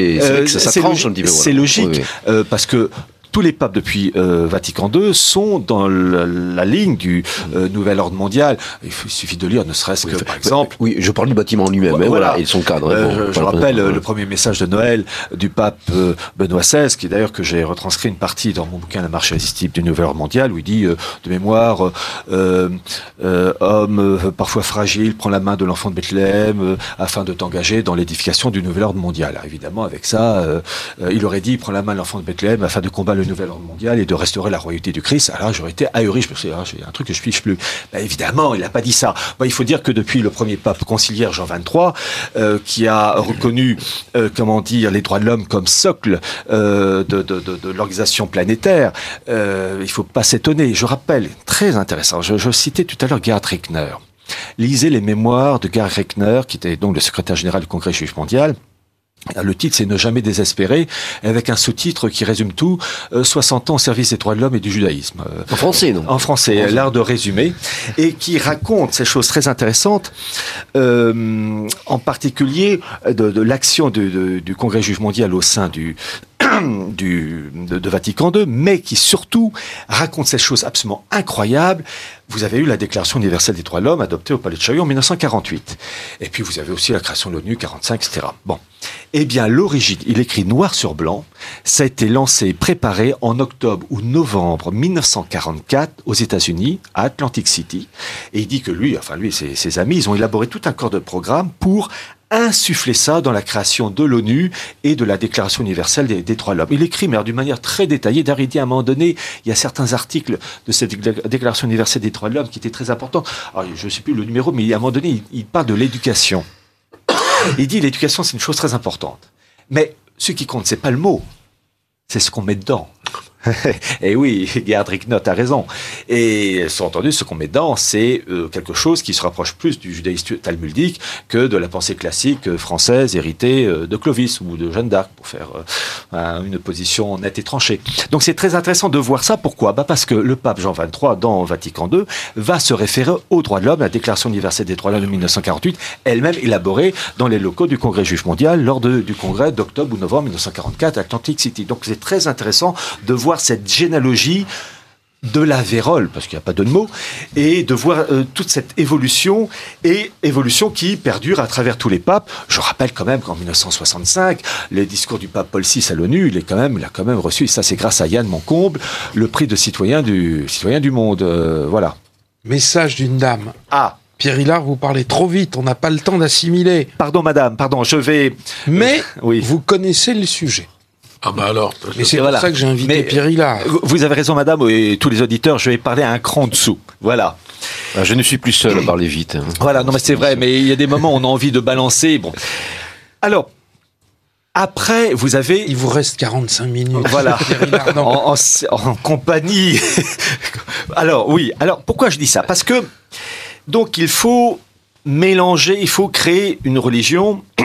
c'est 1.27 1.51
logique, 1.53 2.01
euh, 2.27 2.43
parce 2.49 2.65
que 2.65 2.89
tous 3.31 3.41
les 3.41 3.51
papes 3.51 3.73
depuis 3.73 4.11
euh, 4.15 4.47
Vatican 4.47 4.89
II 4.93 5.13
sont 5.13 5.59
dans 5.59 5.87
la, 5.87 6.65
ligne 6.65 6.97
du 6.97 7.23
euh, 7.55 7.69
nouvel 7.69 7.99
ordre 7.99 8.15
mondial. 8.15 8.57
Il, 8.83 8.91
suffit 8.91 9.37
de 9.37 9.47
lire, 9.47 9.65
ne 9.65 9.73
serait-ce 9.73 10.07
que, 10.07 10.23
par 10.23 10.35
exemple. 10.35 10.75
Oui, 10.79 10.95
je 10.99 11.11
parle 11.11 11.27
du 11.29 11.33
bâtiment 11.33 11.69
lui-même, 11.69 11.95
hein, 11.95 12.05
voilà, 12.07 12.37
et 12.39 12.45
son 12.45 12.61
cadre. 12.61 13.31
Je, 13.31 13.39
rappelle 13.39 13.77
le 13.77 14.01
premier 14.01 14.25
message 14.25 14.59
de 14.59 14.65
Noël 14.65 15.05
du 15.35 15.49
pape 15.49 15.79
Benoît 16.37 16.61
XVI, 16.61 16.95
qui 16.97 17.07
d'ailleurs 17.07 17.31
que 17.31 17.43
j'ai 17.43 17.63
retranscrit 17.63 18.09
une 18.09 18.15
partie 18.15 18.53
dans 18.53 18.65
mon 18.65 18.77
bouquin 18.77 19.01
La 19.01 19.09
marche 19.09 19.31
irrésistible 19.31 19.73
du 19.73 19.83
nouvel 19.83 20.05
ordre 20.05 20.19
mondial, 20.19 20.51
où 20.51 20.57
il 20.57 20.63
dit 20.63 20.83
de 20.83 21.29
mémoire, 21.29 21.91
homme 22.29 24.19
parfois 24.35 24.63
fragile, 24.63 25.15
prends 25.15 25.29
la 25.29 25.39
main 25.39 25.55
de 25.55 25.65
l'enfant 25.65 25.89
de 25.89 25.95
Bethléem 25.95 26.77
afin 26.97 27.23
de 27.23 27.33
t'engager 27.33 27.83
dans 27.83 27.95
l'édification 27.95 28.49
du 28.49 28.61
nouvel 28.61 28.83
ordre 28.83 28.99
mondial. 28.99 29.31
Alors, 29.31 29.45
évidemment, 29.45 29.83
avec 29.83 30.05
ça, 30.05 30.45
il 31.09 31.25
aurait 31.25 31.41
dit 31.41 31.57
prends 31.57 31.71
la 31.71 31.81
main 31.81 31.93
de 31.93 31.97
l'enfant 31.97 32.19
de 32.19 32.23
Bethléem 32.23 32.63
afin 32.63 32.81
de 32.81 32.89
combattre 32.89 33.18
le 33.19 33.25
nouvel 33.25 33.49
ordre 33.49 33.65
mondial 33.65 33.99
et 33.99 34.05
de 34.05 34.13
restaurer 34.13 34.49
la 34.49 34.57
royauté 34.57 34.91
du 34.91 35.01
Christ, 35.01 35.31
alors 35.35 35.53
j'aurais 35.53 35.71
été 35.71 35.87
ahuri. 35.93 36.21
Je 36.21 36.29
me 36.29 36.35
suis 36.35 36.49
dit, 36.49 36.55
ah, 36.55 36.87
un 36.87 36.91
truc 36.91 37.07
que 37.07 37.13
je 37.13 37.21
piche 37.21 37.41
plus. 37.41 37.57
Ben, 37.91 38.03
évidemment, 38.03 38.55
il 38.55 38.61
n'a 38.61 38.69
pas 38.69 38.81
dit 38.81 38.93
ça. 38.93 39.13
Ben, 39.39 39.45
il 39.45 39.51
faut 39.51 39.63
dire 39.63 39.83
que 39.83 39.91
depuis 39.91 40.21
le 40.21 40.29
premier 40.29 40.57
pape 40.57 40.83
conciliaire 40.85 41.33
Jean 41.33 41.45
XXIII, 41.45 41.91
euh, 42.37 42.59
qui 42.63 42.87
a 42.87 43.13
reconnu, 43.13 43.77
euh, 44.15 44.29
comment 44.35 44.61
dire, 44.61 44.91
les 44.91 45.01
droits 45.01 45.19
de 45.19 45.25
l'homme 45.25 45.47
comme 45.47 45.67
socle 45.67 46.19
euh, 46.49 47.03
de, 47.03 47.21
de, 47.21 47.39
de, 47.39 47.55
de 47.57 47.69
l'organisation 47.69 48.27
planétaire, 48.27 48.93
euh, 49.27 49.79
il 49.81 49.89
faut 49.89 50.03
pas 50.03 50.23
s'étonner. 50.23 50.73
Je 50.73 50.85
rappelle, 50.85 51.29
très 51.45 51.75
intéressant, 51.75 52.21
je, 52.21 52.37
je 52.37 52.51
citais 52.51 52.85
tout 52.85 52.97
à 53.01 53.07
l'heure 53.07 53.23
Gerhard 53.23 53.45
Reckner. 53.45 53.93
Lisez 54.57 54.89
les 54.89 55.01
mémoires 55.01 55.59
de 55.59 55.69
Gerhard 55.71 55.91
Reckner, 55.91 56.41
qui 56.47 56.57
était 56.57 56.77
donc 56.77 56.95
le 56.95 57.01
secrétaire 57.01 57.35
général 57.35 57.61
du 57.61 57.67
Congrès 57.67 57.91
juif 57.91 58.15
mondial, 58.15 58.55
le 59.41 59.55
titre, 59.55 59.75
c'est 59.75 59.85
Ne 59.85 59.97
jamais 59.97 60.21
désespérer, 60.21 60.87
avec 61.23 61.49
un 61.49 61.55
sous-titre 61.55 62.09
qui 62.09 62.23
résume 62.23 62.53
tout 62.53 62.77
60 63.21 63.69
euh, 63.69 63.73
ans 63.73 63.75
au 63.75 63.79
service 63.79 64.11
des 64.11 64.17
droits 64.17 64.35
de 64.35 64.41
l'homme 64.41 64.55
et 64.55 64.59
du 64.59 64.71
judaïsme. 64.71 65.23
En 65.51 65.55
français, 65.55 65.91
non 65.91 66.03
En 66.07 66.19
français, 66.19 66.69
l'art 66.71 66.91
de 66.91 66.99
résumer, 66.99 67.53
et 67.97 68.13
qui 68.13 68.37
raconte 68.37 68.93
ces 68.93 69.05
choses 69.05 69.27
très 69.27 69.47
intéressantes, 69.47 70.11
euh, 70.75 71.67
en 71.85 71.99
particulier 71.99 72.79
de, 73.07 73.41
l'action 73.41 73.89
du 73.89 74.55
Congrès 74.57 74.81
juif 74.81 74.99
mondial 74.99 75.33
au 75.33 75.41
sein 75.41 75.69
du, 75.69 75.95
du, 76.89 77.51
de, 77.53 77.89
Vatican 77.89 78.31
II, 78.33 78.45
mais 78.47 78.81
qui 78.81 78.95
surtout 78.95 79.51
raconte 79.87 80.27
ces 80.27 80.37
choses 80.37 80.63
absolument 80.63 81.05
incroyables. 81.11 81.83
Vous 82.29 82.43
avez 82.43 82.59
eu 82.59 82.65
la 82.65 82.77
Déclaration 82.77 83.19
universelle 83.19 83.55
des 83.55 83.63
droits 83.63 83.79
de 83.79 83.85
l'homme 83.85 84.01
adoptée 84.01 84.33
au 84.33 84.37
Palais 84.37 84.55
de 84.55 84.61
Chaillot 84.61 84.83
en 84.83 84.85
1948. 84.85 85.77
Et 86.21 86.29
puis 86.29 86.43
vous 86.43 86.59
avez 86.59 86.71
aussi 86.71 86.91
la 86.91 86.99
création 86.99 87.29
de 87.29 87.35
l'ONU 87.35 87.57
45, 87.57 87.95
etc. 87.95 88.27
Bon. 88.45 88.59
Eh 89.11 89.25
bien, 89.25 89.47
l'origine, 89.47 89.97
il 90.05 90.19
écrit 90.19 90.45
noir 90.45 90.73
sur 90.73 90.93
blanc, 90.93 91.25
ça 91.63 91.83
a 91.83 91.85
été 91.87 92.07
lancé, 92.07 92.53
préparé 92.53 93.13
en 93.21 93.39
octobre 93.39 93.85
ou 93.89 94.01
novembre 94.01 94.71
1944 94.71 96.03
aux 96.05 96.13
États-Unis, 96.13 96.79
à 96.93 97.03
Atlantic 97.03 97.47
City. 97.47 97.89
Et 98.33 98.41
il 98.41 98.47
dit 98.47 98.61
que 98.61 98.71
lui, 98.71 98.97
enfin 98.97 99.15
lui 99.17 99.29
et 99.29 99.31
ses, 99.31 99.55
ses 99.55 99.79
amis, 99.79 99.97
ils 99.97 100.09
ont 100.09 100.15
élaboré 100.15 100.47
tout 100.47 100.61
un 100.65 100.73
corps 100.73 100.91
de 100.91 100.99
programme 100.99 101.49
pour 101.59 101.89
insuffler 102.31 102.93
ça 102.93 103.21
dans 103.21 103.31
la 103.31 103.41
création 103.41 103.89
de 103.89 104.03
l'ONU 104.03 104.51
et 104.83 104.95
de 104.95 105.03
la 105.03 105.17
Déclaration 105.17 105.63
universelle 105.63 106.07
des, 106.07 106.35
droits 106.35 106.53
de 106.53 106.59
l'homme. 106.59 106.69
Il 106.71 106.83
écrit, 106.83 107.07
mais 107.07 107.21
d'une 107.23 107.35
manière 107.35 107.59
très 107.59 107.87
détaillée, 107.87 108.23
d'arrêter 108.23 108.59
à 108.59 108.63
un 108.63 108.65
moment 108.65 108.83
donné, 108.83 109.15
il 109.45 109.49
y 109.49 109.51
a 109.51 109.55
certains 109.55 109.93
articles 109.93 110.37
de 110.67 110.71
cette 110.71 110.95
Déclaration 111.27 111.67
universelle 111.67 112.01
des 112.01 112.11
droits 112.11 112.29
de 112.29 112.35
l'homme 112.35 112.49
qui 112.49 112.59
étaient 112.59 112.69
très 112.69 112.91
importants. 112.91 113.23
Alors, 113.53 113.65
je 113.75 113.85
ne 113.85 113.89
sais 113.89 114.01
plus 114.01 114.13
le 114.13 114.25
numéro, 114.25 114.51
mais 114.51 114.71
à 114.73 114.75
un 114.75 114.79
moment 114.79 114.91
donné, 114.91 115.09
il, 115.09 115.23
il 115.31 115.45
parle 115.45 115.65
de 115.65 115.73
l'éducation. 115.73 116.43
Il 117.57 117.67
dit 117.67 117.79
l'éducation, 117.79 118.23
c'est 118.23 118.33
une 118.33 118.39
chose 118.39 118.57
très 118.57 118.73
importante. 118.73 119.29
Mais 119.69 119.95
ce 120.17 120.31
qui 120.31 120.45
compte, 120.45 120.67
c'est 120.67 120.77
pas 120.77 120.91
le 120.91 120.97
mot, 120.97 121.21
c'est 122.07 122.19
ce 122.19 122.31
qu'on 122.31 122.41
met 122.41 122.55
dedans. 122.55 122.89
et 124.01 124.15
oui, 124.15 124.49
Gerdrick 124.65 125.07
Note 125.07 125.27
a 125.27 125.33
raison. 125.33 125.65
Et 126.09 126.65
entendu, 126.79 127.11
ce 127.11 127.23
qu'on 127.23 127.35
met 127.35 127.47
dedans, 127.47 127.75
c'est 127.75 128.23
euh, 128.29 128.47
quelque 128.47 128.73
chose 128.73 129.01
qui 129.01 129.13
se 129.13 129.21
rapproche 129.21 129.53
plus 129.53 129.79
du 129.79 129.93
judaïsme 129.93 130.37
talmudique 130.37 130.99
que 131.27 131.47
de 131.47 131.57
la 131.57 131.67
pensée 131.67 131.95
classique 131.95 132.47
euh, 132.47 132.57
française 132.57 133.15
héritée 133.15 133.65
euh, 133.65 133.87
de 133.87 133.97
Clovis 133.97 134.41
ou 134.41 134.57
de 134.57 134.71
Jeanne 134.71 134.89
d'Arc, 134.89 135.09
pour 135.15 135.27
faire 135.27 135.49
une 136.13 136.59
position 136.59 137.17
nette 137.17 137.39
et 137.39 137.43
tranchée. 137.43 137.79
Donc 138.11 138.23
c'est 138.23 138.33
très 138.33 138.55
intéressant 138.55 138.89
de 138.89 138.97
voir 138.97 139.23
ça. 139.23 139.37
Pourquoi? 139.37 139.73
Bah 139.73 139.83
Parce 139.83 140.05
que 140.05 140.15
le 140.15 140.35
pape 140.35 140.59
Jean 140.59 140.73
XXIII, 140.73 141.17
dans 141.19 141.43
Vatican 141.43 141.89
II, 141.91 142.03
va 142.35 142.59
se 142.59 142.73
référer 142.73 143.11
aux 143.29 143.41
droits 143.41 143.59
de 143.59 143.65
l'homme, 143.65 143.79
la 143.79 143.89
Déclaration 143.89 144.29
universelle 144.29 144.65
des 144.65 144.75
droits 144.75 144.91
de 144.91 144.97
l'homme 144.97 145.05
de 145.05 145.11
1948, 145.11 145.77
elle-même 146.03 146.35
élaborée 146.41 146.93
dans 147.17 147.27
les 147.27 147.39
locaux 147.39 147.67
du 147.67 147.77
Congrès 147.77 148.05
juif 148.05 148.25
mondial 148.25 148.63
lors 148.63 148.79
du 148.79 149.13
congrès 149.13 149.51
d'octobre 149.51 149.95
ou 149.95 149.97
novembre 149.97 150.23
1944 150.23 150.97
à 150.97 151.01
Atlantic 151.01 151.39
City. 151.39 151.65
Donc 151.65 151.79
c'est 151.83 151.99
très 151.99 152.27
intéressant 152.27 152.73
de 153.05 153.13
voir 153.13 153.28
cette 153.37 153.71
généalogie 153.71 154.45
de 155.23 155.41
la 155.41 155.61
vérole, 155.61 156.09
parce 156.09 156.27
qu'il 156.27 156.37
n'y 156.37 156.41
a 156.41 156.45
pas 156.45 156.53
de 156.53 156.63
mots, 156.63 156.87
et 157.35 157.63
de 157.63 157.73
voir 157.73 158.05
euh, 158.09 158.23
toute 158.33 158.49
cette 158.49 158.73
évolution, 158.77 159.49
et 159.83 160.11
évolution 160.23 160.69
qui 160.69 160.95
perdure 160.95 161.39
à 161.39 161.47
travers 161.47 161.77
tous 161.77 161.89
les 161.89 161.99
papes. 161.99 162.31
Je 162.47 162.61
rappelle 162.61 162.93
quand 162.93 163.05
même 163.05 163.19
qu'en 163.19 163.35
1965, 163.35 164.39
le 164.71 164.85
discours 164.85 165.19
du 165.19 165.27
pape 165.27 165.49
Paul 165.51 165.63
VI 165.63 165.85
à 165.89 165.93
l'ONU, 165.93 166.29
il, 166.29 166.37
est 166.37 166.41
quand 166.41 166.55
même, 166.55 166.77
il 166.77 166.85
a 166.85 166.89
quand 166.91 167.03
même 167.03 167.19
reçu, 167.19 167.43
et 167.43 167.47
ça 167.47 167.63
c'est 167.63 167.75
grâce 167.75 167.99
à 167.99 168.07
Yann 168.07 168.27
Moncomble, 168.27 168.79
le 169.13 169.27
prix 169.27 169.47
de 169.47 169.55
citoyen 169.55 170.01
du, 170.01 170.45
citoyen 170.47 170.79
du 170.79 170.91
monde. 170.91 171.21
Euh, 171.21 171.65
voilà. 171.67 171.95
Message 172.45 172.95
d'une 172.95 173.17
dame. 173.17 173.51
Ah 173.69 173.97
Pierre 174.17 174.39
Hillard, 174.39 174.63
vous 174.63 174.75
parlez 174.75 175.05
trop 175.05 175.27
vite, 175.27 175.55
on 175.55 175.63
n'a 175.63 175.75
pas 175.75 175.89
le 175.89 175.99
temps 175.99 176.17
d'assimiler. 176.17 176.89
Pardon 176.97 177.23
madame, 177.23 177.55
pardon, 177.55 177.85
je 177.85 177.95
vais... 177.95 178.35
Mais 178.67 179.01
oui. 179.21 179.39
vous 179.39 179.59
connaissez 179.59 180.13
le 180.13 180.25
sujet. 180.25 180.67
Ah 181.21 181.31
bah 181.33 181.47
alors. 181.49 181.73
Mais 181.97 182.05
c'est 182.05 182.17
pour 182.17 182.31
ça 182.31 182.49
que 182.49 182.57
j'ai 182.57 182.65
invité 182.65 183.03
Pierre 183.03 183.29
Hillard. 183.29 183.59
Vous 183.83 184.03
avez 184.03 184.15
raison, 184.15 184.35
madame, 184.35 184.69
et 184.69 184.97
tous 184.97 185.09
les 185.09 185.21
auditeurs, 185.21 185.59
je 185.59 185.69
vais 185.69 185.77
parler 185.77 186.03
un 186.03 186.19
cran 186.19 186.47
dessous. 186.47 186.79
Voilà. 187.01 187.37
Ah, 187.97 188.03
je 188.03 188.13
ne 188.13 188.23
suis 188.23 188.37
plus 188.37 188.53
seul 188.53 188.79
à 188.79 188.81
parler 188.83 189.07
vite. 189.07 189.35
Hein. 189.35 189.43
Voilà, 189.59 189.83
non 189.83 189.91
mais 189.91 189.99
c'est 189.99 190.15
vrai, 190.15 190.35
mais 190.37 190.59
il 190.59 190.67
y 190.67 190.71
a 190.71 190.77
des 190.77 190.87
moments 190.87 191.13
où 191.13 191.17
on 191.17 191.23
a 191.23 191.27
envie 191.27 191.51
de 191.51 191.59
balancer. 191.59 192.17
Bon. 192.19 192.31
Alors, 193.21 193.49
après, 194.53 195.13
vous 195.13 195.35
avez... 195.35 195.65
Il 195.67 195.75
vous 195.75 195.89
reste 195.89 196.17
45 196.17 196.65
minutes. 196.67 197.07
Voilà, 197.09 197.37
en, 197.97 198.35
en, 198.71 198.95
compagnie. 198.95 199.79
alors, 200.95 201.27
oui, 201.27 201.51
alors 201.59 201.81
pourquoi 201.81 202.09
je 202.09 202.17
dis 202.17 202.27
ça? 202.27 202.43
Parce 202.43 202.63
que, 202.63 202.85
donc, 203.67 203.97
il 203.97 204.07
faut 204.07 204.59
mélanger, 205.05 205.77
il 205.81 205.89
faut 205.89 206.07
créer 206.07 206.59
une 206.63 206.79
religion 206.79 207.43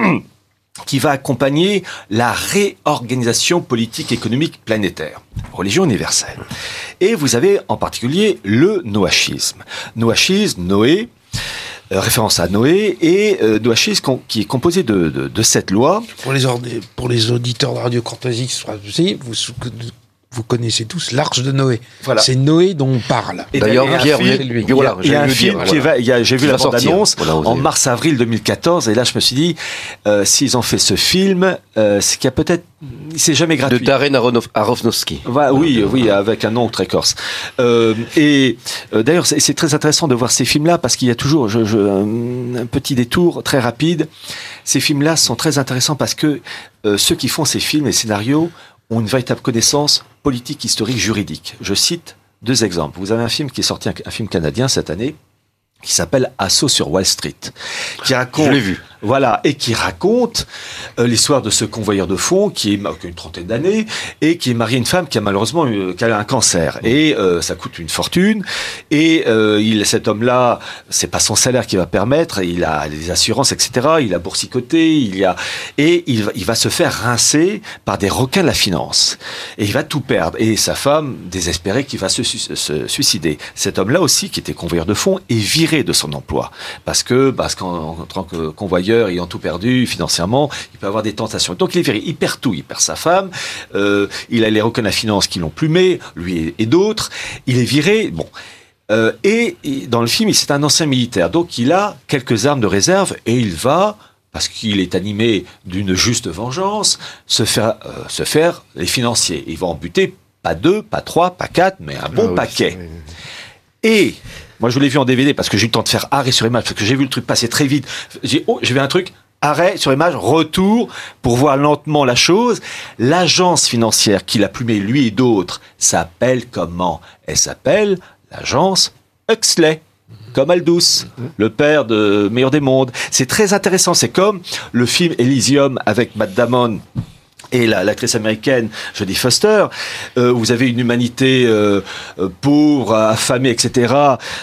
qui 0.87 0.99
va 0.99 1.11
accompagner 1.12 1.85
la 2.11 2.33
réorganisation 2.33 3.61
politique 3.61 4.11
économique 4.11 4.61
planétaire, 4.64 5.20
religion 5.53 5.85
universelle. 5.85 6.39
Et 7.01 7.14
vous 7.14 7.37
avez 7.37 7.61
en 7.68 7.77
particulier 7.77 8.41
le 8.43 8.83
noachisme. 8.85 9.62
Noachisme, 9.95 10.62
Noé, 10.62 11.09
euh, 11.93 12.01
référence 12.01 12.41
à 12.41 12.49
Noé, 12.49 12.99
et 13.01 13.39
euh, 13.41 13.61
noachisme 13.61 14.18
qui 14.27 14.41
est 14.43 14.47
composé 14.47 14.83
de, 14.83 15.09
de, 15.11 15.29
de 15.29 15.43
cette 15.43 15.70
loi. 15.70 16.03
Pour 16.22 16.33
les, 16.33 16.43
pour 16.97 17.09
les 17.09 17.31
auditeurs 17.31 17.75
de 17.75 17.79
Radio 17.79 18.03
Courtoisie, 18.03 18.51
vous 19.20 19.35
vous 20.35 20.43
connaissez 20.43 20.85
tous 20.85 21.12
l'Arche 21.12 21.43
de 21.43 21.53
Noé. 21.53 21.80
Voilà. 22.03 22.20
C'est 22.20 22.35
Noé 22.35 22.74
dont 22.74 22.89
on 22.89 22.99
parle. 22.99 23.45
D'ailleurs, 23.55 23.87
Pierre, 23.99 24.18
lui. 24.20 24.64
Voilà, 24.68 24.97
il 25.03 25.11
y 25.11 25.14
a 25.14 25.22
un 25.22 25.28
film 25.28 25.62
qui 25.64 25.78
va, 25.78 26.01
j'ai 26.22 26.37
vu 26.37 26.47
la 26.47 26.57
bande-annonce 26.57 27.16
en 27.28 27.55
mars-avril 27.55 28.16
2014, 28.18 28.89
et 28.89 28.95
là 28.95 29.05
je 29.05 29.12
me 29.14 29.20
suis 29.20 29.37
dit, 29.37 29.57
euh, 30.07 30.24
s'ils 30.24 30.57
ont 30.57 30.62
fait 30.62 30.78
ce 30.78 30.97
film, 30.97 31.57
euh, 31.76 32.01
c'est 32.01 32.16
qu'il 32.16 32.24
y 32.24 32.28
a 32.28 32.32
peut-être, 32.32 32.64
c'est 33.16 33.35
jamais 33.35 33.57
gratuit. 33.57 33.78
De 33.78 33.85
Darren 33.85 34.14
Aronofsky. 34.55 35.22
oui, 35.53 35.85
oui, 35.91 36.11
avec 36.11 36.45
un 36.45 36.51
nom 36.51 36.68
très 36.68 36.87
corse. 36.87 37.14
Euh, 37.61 37.95
et 38.16 38.59
euh, 38.93 39.03
d'ailleurs, 39.03 39.26
c'est 39.26 39.55
très 39.55 39.74
intéressant 39.74 40.09
de 40.09 40.14
voir 40.14 40.30
ces 40.30 40.45
films-là 40.45 40.78
parce 40.78 40.97
qu'il 40.97 41.09
y 41.09 41.11
a 41.11 41.14
toujours 41.14 41.49
je, 41.49 41.64
je, 41.64 41.78
un 41.78 42.66
petit 42.66 42.95
détour 42.95 43.43
très 43.43 43.59
rapide. 43.59 44.09
Ces 44.64 44.80
films-là 44.80 45.16
sont 45.16 45.37
très 45.37 45.59
intéressants 45.59 45.97
parce 45.97 46.14
que 46.14 46.41
euh, 46.87 46.97
ceux 46.99 47.14
qui 47.14 47.28
font 47.28 47.45
ces 47.45 47.61
films 47.61 47.87
et 47.87 47.93
scénarios 47.93 48.51
ont 48.91 49.01
une 49.01 49.07
véritable 49.07 49.41
connaissance 49.41 50.05
politique, 50.25 50.64
historique, 50.64 50.97
juridique. 50.97 51.55
Je 51.61 51.75
cite 51.75 52.16
deux 52.43 52.64
exemples. 52.64 52.99
Vous 52.99 53.12
avez 53.12 53.22
un 53.22 53.29
film 53.29 53.51
qui 53.51 53.61
est 53.61 53.64
sorti, 53.64 53.89
un 53.89 54.11
film 54.11 54.29
canadien 54.29 54.66
cette 54.66 54.91
année, 54.91 55.14
qui 55.83 55.93
s'appelle 55.95 56.33
Assaut 56.39 56.68
sur 56.68 56.91
Wall 56.91 57.05
Street, 57.05 57.37
qui 58.05 58.14
raconte, 58.14 58.47
je 58.47 58.53
l'ai 58.53 58.61
vu, 58.61 58.83
voilà, 59.05 59.41
et 59.45 59.55
qui 59.55 59.75
raconte 59.75 60.47
euh, 60.99 61.07
l'histoire 61.07 61.43
de 61.43 61.51
ce 61.51 61.67
convoyeur 61.67 62.07
de 62.07 62.17
fonds 62.17 62.49
qui, 62.49 62.75
est, 62.75 62.79
qui 62.79 63.07
a 63.07 63.09
une 63.09 63.15
trentaine 63.15 63.47
d'années 63.47 63.87
et 64.23 64.39
qui 64.39 64.51
est 64.51 64.55
marié 64.55 64.77
à 64.77 64.79
une 64.79 64.87
femme 64.87 65.07
qui 65.07 65.19
a 65.19 65.21
malheureusement 65.21 65.67
eu, 65.67 65.95
qui 65.95 66.05
a 66.05 66.19
un 66.19 66.25
cancer. 66.25 66.81
Et 66.83 67.15
euh, 67.15 67.43
ça 67.43 67.55
coûte 67.55 67.79
une 67.79 67.91
fortune. 67.91 68.43
Et 68.91 69.25
euh, 69.27 69.61
il, 69.61 69.85
cet 69.85 70.09
homme-là, 70.09 70.59
c'est 70.89 71.07
pas 71.07 71.21
son 71.21 71.35
salaire 71.35 71.67
qui 71.67 71.77
va 71.77 71.87
permettre, 71.87 72.43
il 72.43 72.65
a 72.65 72.89
des 72.89 73.11
assurances, 73.11 73.53
etc. 73.53 73.89
Il 74.01 74.15
a 74.15 74.19
boursicoté, 74.19 74.97
il 74.97 75.17
y 75.17 75.25
a 75.25 75.37
et 75.77 76.05
il, 76.07 76.31
il 76.35 76.45
va 76.47 76.55
se 76.55 76.71
faire 76.71 76.93
rincer 76.93 77.61
par 77.85 77.99
des 77.99 78.09
requins 78.09 78.43
de 78.43 78.47
la 78.47 78.55
finance. 78.55 79.19
Et 79.59 79.65
il 79.65 79.73
va 79.73 79.83
tout 79.83 80.01
perdre. 80.01 80.39
Et 80.41 80.57
sa 80.57 80.75
femme 80.75 81.17
désespérée 81.31 81.85
qui 81.85 81.99
va 81.99 82.09
se, 82.09 82.23
se 82.23 82.87
suicider. 82.89 83.37
Cet 83.55 83.79
homme-là 83.79 84.01
aussi, 84.01 84.31
qui 84.31 84.41
était 84.41 84.55
convoyeur 84.55 84.87
de 84.87 84.95
fonds, 84.95 85.21
est 85.29 85.35
viré 85.35 85.83
de 85.83 85.93
son 85.93 86.15
emploi. 86.15 86.51
Parce 86.87 87.03
que 87.03 87.31
parce 87.31 87.55
qu'en 87.55 88.07
tant 88.09 88.23
que 88.23 88.49
convoyeur 88.49 88.94
ayant 89.09 89.27
tout 89.27 89.39
perdu 89.39 89.87
financièrement 89.87 90.51
il 90.73 90.79
peut 90.79 90.87
avoir 90.87 91.03
des 91.03 91.15
tentations. 91.15 91.55
Donc 91.55 91.75
il 91.75 91.81
est 91.81 91.83
viré. 91.83 92.03
Il 92.05 92.17
perd 92.17 92.41
tout. 92.41 92.55
Il 92.55 92.65
perd 92.65 92.81
sa 92.81 92.97
femme. 92.97 93.31
Euh, 93.75 94.09
il 94.31 94.45
a 94.45 94.51
les 94.51 94.61
requins 94.61 94.83
de 94.83 94.87
la 94.87 94.93
finance 94.93 95.27
qui 95.27 95.39
l'ont 95.39 95.51
plumé. 95.51 95.99
Lui 96.17 96.55
et, 96.59 96.67
d'autres. 96.67 97.11
Il 97.47 97.59
est 97.59 97.65
viré. 97.65 98.09
Bon. 98.09 98.27
Euh, 98.91 99.13
et, 99.23 99.57
dans 99.89 100.03
le 100.03 100.07
film 100.07 100.33
c'est 100.33 100.51
un 100.51 100.63
ancien 100.63 100.87
militaire. 100.87 101.31
Donc 101.31 101.59
il 101.59 101.73
a 101.73 101.97
quelques 102.07 102.47
armes 102.47 102.61
de 102.61 102.67
réserve 102.67 103.17
et 103.27 103.35
il 103.35 103.55
va 103.55 103.97
parce 104.33 104.49
qu'il 104.49 104.81
est 104.81 104.97
animé 104.97 105.45
d'une 105.65 105.95
juste 105.95 106.27
vengeance, 106.27 106.99
se 107.27 107.45
faire, 107.45 107.77
euh, 107.87 108.03
se 108.09 108.25
faire 108.25 108.65
les 108.75 108.87
financiers. 108.87 109.45
Il 109.47 109.57
va 109.57 109.69
en 109.69 109.75
buter 109.75 110.17
pas 110.43 110.57
deux, 110.57 110.83
pas 110.83 111.01
trois, 111.01 111.31
pas 111.31 111.47
quatre, 111.47 111.77
mais 111.79 111.97
un 111.97 112.09
bon 112.09 112.31
ah 112.33 112.35
paquet. 112.35 112.77
Et 113.85 114.15
moi, 114.61 114.71
je 114.71 114.79
l'ai 114.79 114.89
vu 114.89 114.99
en 114.99 115.05
DVD 115.05 115.35
parce 115.35 115.49
que 115.49 115.57
j'ai 115.57 115.65
eu 115.65 115.69
le 115.69 115.73
temps 115.73 115.83
de 115.83 115.89
faire 115.89 116.07
arrêt 116.11 116.33
sur 116.33 116.47
image, 116.47 116.65
parce 116.65 116.75
que 116.75 116.85
j'ai 116.85 116.97
vu 116.97 117.05
le 117.05 117.11
truc 117.11 117.27
passer 117.27 117.49
très 117.49 117.67
vite. 117.67 117.87
J'ai, 118.23 118.45
oh, 118.47 118.59
j'ai 118.63 118.75
vu 118.75 118.81
un 118.81 118.87
truc, 118.87 119.13
arrêt 119.41 119.77
sur 119.77 119.93
image, 119.93 120.17
retour, 120.17 120.89
pour 121.23 121.37
voir 121.37 121.57
lentement 121.57 122.05
la 122.05 122.15
chose. 122.15 122.61
L'agence 122.99 123.69
financière 123.69 124.25
qui 124.25 124.39
l'a 124.39 124.49
plumé, 124.49 124.79
lui 124.79 125.07
et 125.07 125.11
d'autres, 125.11 125.61
s'appelle 125.79 126.47
comment? 126.47 127.01
Elle 127.27 127.37
s'appelle 127.37 127.99
l'agence 128.31 128.95
Huxley 129.31 129.81
comme 130.35 130.51
Aldous, 130.51 131.07
le 131.37 131.49
père 131.49 131.85
de 131.85 132.29
Meilleur 132.31 132.51
des 132.51 132.61
Mondes. 132.61 132.91
C'est 133.11 133.27
très 133.27 133.53
intéressant. 133.53 133.95
C'est 133.95 134.09
comme 134.09 134.41
le 134.73 134.85
film 134.85 135.15
Elysium 135.19 135.79
avec 135.87 136.17
Matt 136.17 136.35
Damon 136.35 136.81
et 137.55 137.67
l'actrice 137.67 138.15
américaine 138.15 138.69
Jodie 138.95 139.15
Foster, 139.15 139.67
euh, 140.19 140.33
vous 140.33 140.53
avez 140.53 140.69
une 140.69 140.81
humanité 140.81 141.47
euh, 141.47 141.81
euh, 142.19 142.29
pauvre, 142.41 142.95
affamée, 142.95 143.51
etc., 143.51 143.95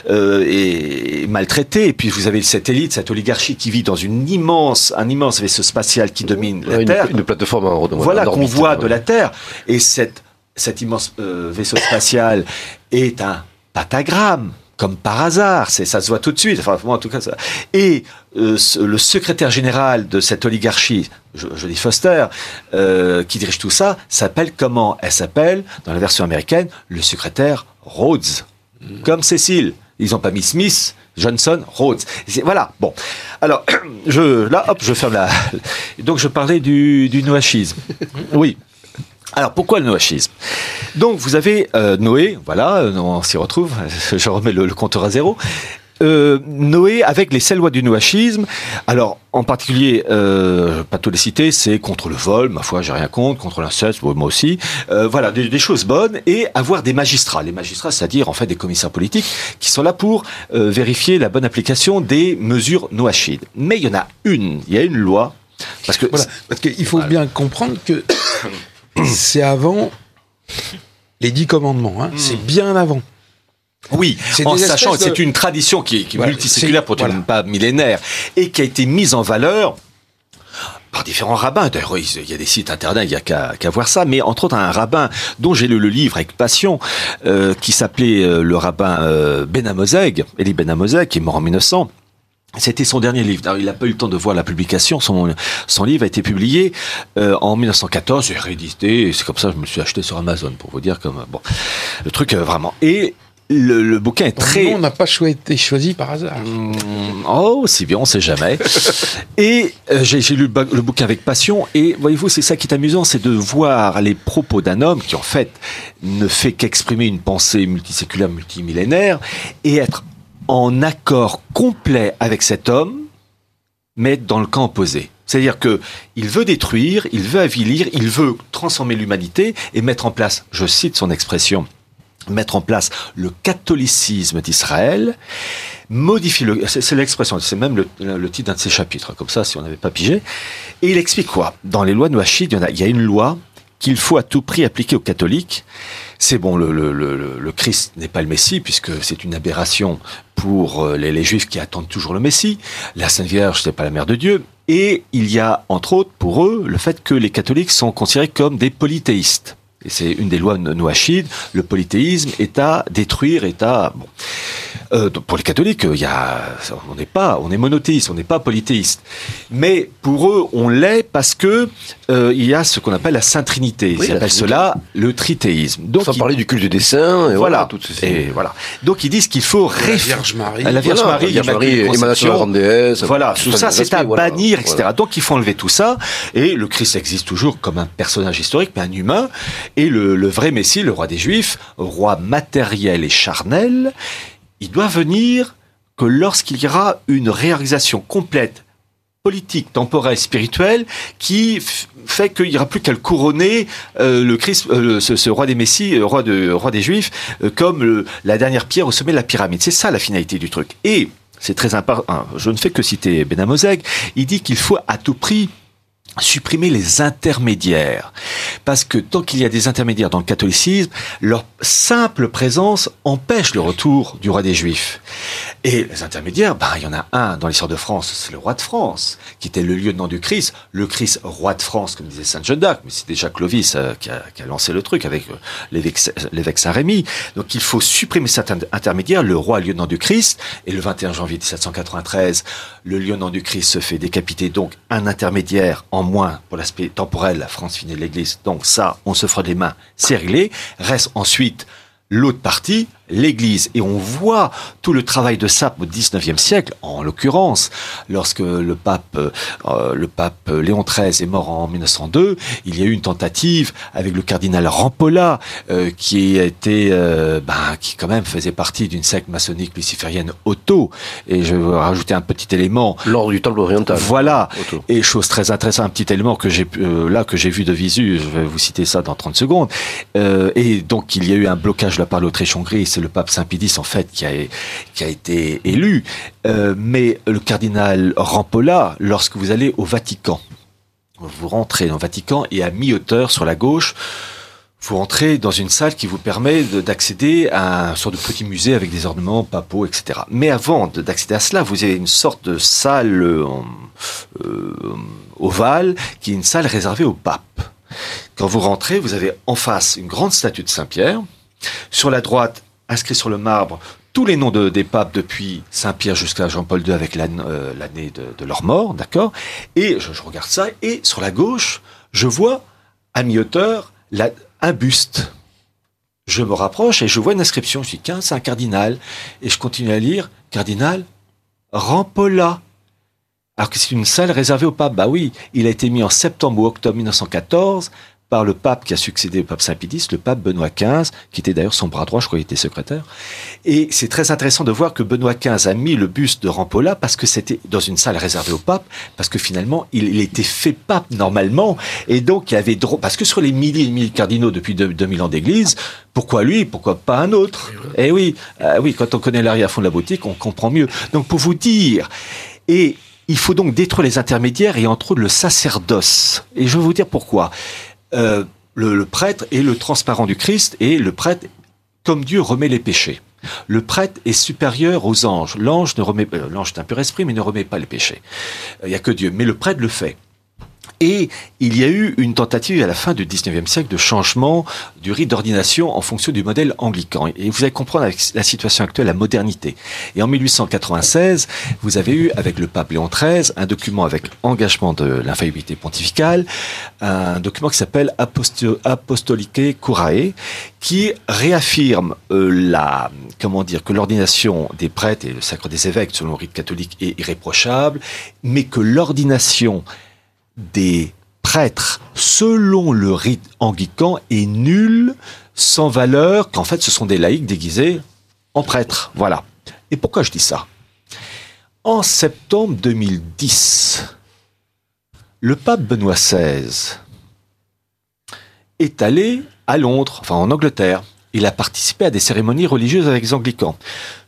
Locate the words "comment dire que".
403.39-403.93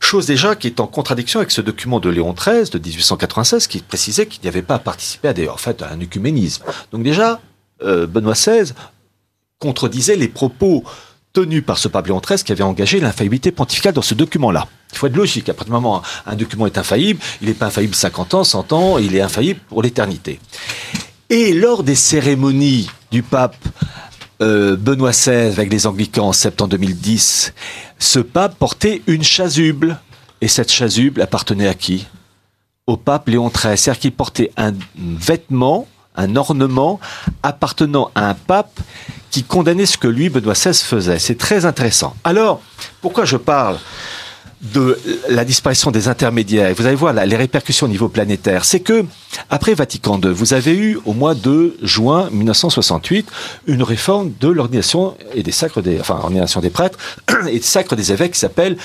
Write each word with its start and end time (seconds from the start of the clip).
Chose 0.00 0.26
déjà 0.26 0.56
qui 0.56 0.66
est 0.66 0.80
en 0.80 0.86
contradiction 0.86 1.40
avec 1.40 1.50
ce 1.50 1.60
document 1.60 2.00
de 2.00 2.08
Léon 2.08 2.32
XIII 2.32 2.70
de 2.70 2.78
1896 2.78 3.66
qui 3.66 3.80
précisait 3.80 4.26
qu'il 4.26 4.42
n'y 4.42 4.48
avait 4.48 4.62
pas 4.62 4.76
à 4.76 4.78
participer 4.78 5.28
à, 5.28 5.32
des, 5.32 5.48
en 5.48 5.56
fait, 5.56 5.82
à 5.82 5.90
un 5.90 6.00
œcuménisme. 6.00 6.64
Donc 6.92 7.02
déjà, 7.02 7.40
euh, 7.82 8.06
Benoît 8.06 8.34
XVI 8.34 8.72
contredisait 9.58 10.16
les 10.16 10.28
propos 10.28 10.84
tenus 11.32 11.64
par 11.64 11.78
ce 11.78 11.88
pape 11.88 12.06
Léon 12.06 12.20
XIII 12.20 12.42
qui 12.42 12.52
avait 12.52 12.62
engagé 12.62 13.00
l'infaillibilité 13.00 13.50
pontificale 13.50 13.92
dans 13.92 14.02
ce 14.02 14.14
document-là. 14.14 14.68
Il 14.92 14.98
faut 14.98 15.08
être 15.08 15.16
logique. 15.16 15.48
À 15.48 15.54
partir 15.54 15.66
du 15.66 15.72
moment 15.72 15.98
où 15.98 16.30
un 16.30 16.36
document 16.36 16.66
est 16.66 16.78
infaillible, 16.78 17.20
il 17.42 17.48
n'est 17.48 17.54
pas 17.54 17.66
infaillible 17.66 17.94
50 17.94 18.34
ans, 18.34 18.44
100 18.44 18.72
ans, 18.72 18.98
il 18.98 19.14
est 19.16 19.20
infaillible 19.20 19.60
pour 19.68 19.82
l'éternité. 19.82 20.38
Et 21.30 21.52
lors 21.52 21.82
des 21.82 21.96
cérémonies 21.96 22.88
du 23.10 23.22
pape 23.22 23.56
euh, 24.40 24.76
Benoît 24.76 25.10
XVI 25.10 25.52
avec 25.52 25.70
les 25.70 25.86
Anglicans 25.86 26.28
en 26.28 26.32
septembre 26.32 26.70
2010, 26.70 27.52
ce 27.98 28.18
pape 28.18 28.56
portait 28.56 29.02
une 29.06 29.22
chasuble. 29.22 29.98
Et 30.40 30.48
cette 30.48 30.70
chasuble 30.70 31.22
appartenait 31.22 31.68
à 31.68 31.74
qui? 31.74 32.06
Au 32.86 32.96
pape 32.96 33.28
Léon 33.28 33.48
XIII. 33.48 33.78
C'est-à-dire 33.78 34.00
qu'il 34.00 34.12
portait 34.12 34.50
un 34.56 34.72
vêtement, 34.96 35.86
un 36.16 36.36
ornement 36.36 37.00
appartenant 37.42 38.10
à 38.14 38.28
un 38.28 38.34
pape 38.34 38.78
qui 39.30 39.42
condamnait 39.42 39.86
ce 39.86 39.98
que 39.98 40.08
lui, 40.08 40.28
Benoît 40.28 40.52
XVI, 40.52 40.74
faisait. 40.74 41.18
C'est 41.18 41.38
très 41.38 41.64
intéressant. 41.64 42.14
Alors, 42.24 42.60
pourquoi 43.00 43.24
je 43.24 43.36
parle 43.36 43.78
de 44.72 44.98
la 45.28 45.44
disparition 45.44 45.90
des 45.90 46.08
intermédiaires, 46.08 46.74
vous 46.74 46.86
allez 46.86 46.96
voir 46.96 47.12
les 47.12 47.36
répercussions 47.36 47.86
au 47.86 47.90
niveau 47.90 48.08
planétaire, 48.08 48.64
c'est 48.64 48.80
que 48.80 49.04
après 49.50 49.74
Vatican 49.74 50.18
II, 50.20 50.30
vous 50.30 50.54
avez 50.54 50.74
eu 50.74 50.98
au 51.04 51.12
mois 51.12 51.34
de 51.34 51.76
juin 51.82 52.30
1968 52.30 53.28
une 53.66 53.82
réforme 53.82 54.32
de 54.40 54.48
l'ordination 54.48 55.16
et 55.34 55.42
des 55.42 55.52
sacres 55.52 55.82
des, 55.82 56.00
enfin 56.00 56.18
ordination 56.22 56.60
des 56.60 56.70
prêtres 56.70 56.98
et 57.48 57.58
des 57.58 57.62
sacres 57.62 57.96
des 57.96 58.12
évêques 58.12 58.32
qui 58.32 58.38
s'appelle 58.38 58.76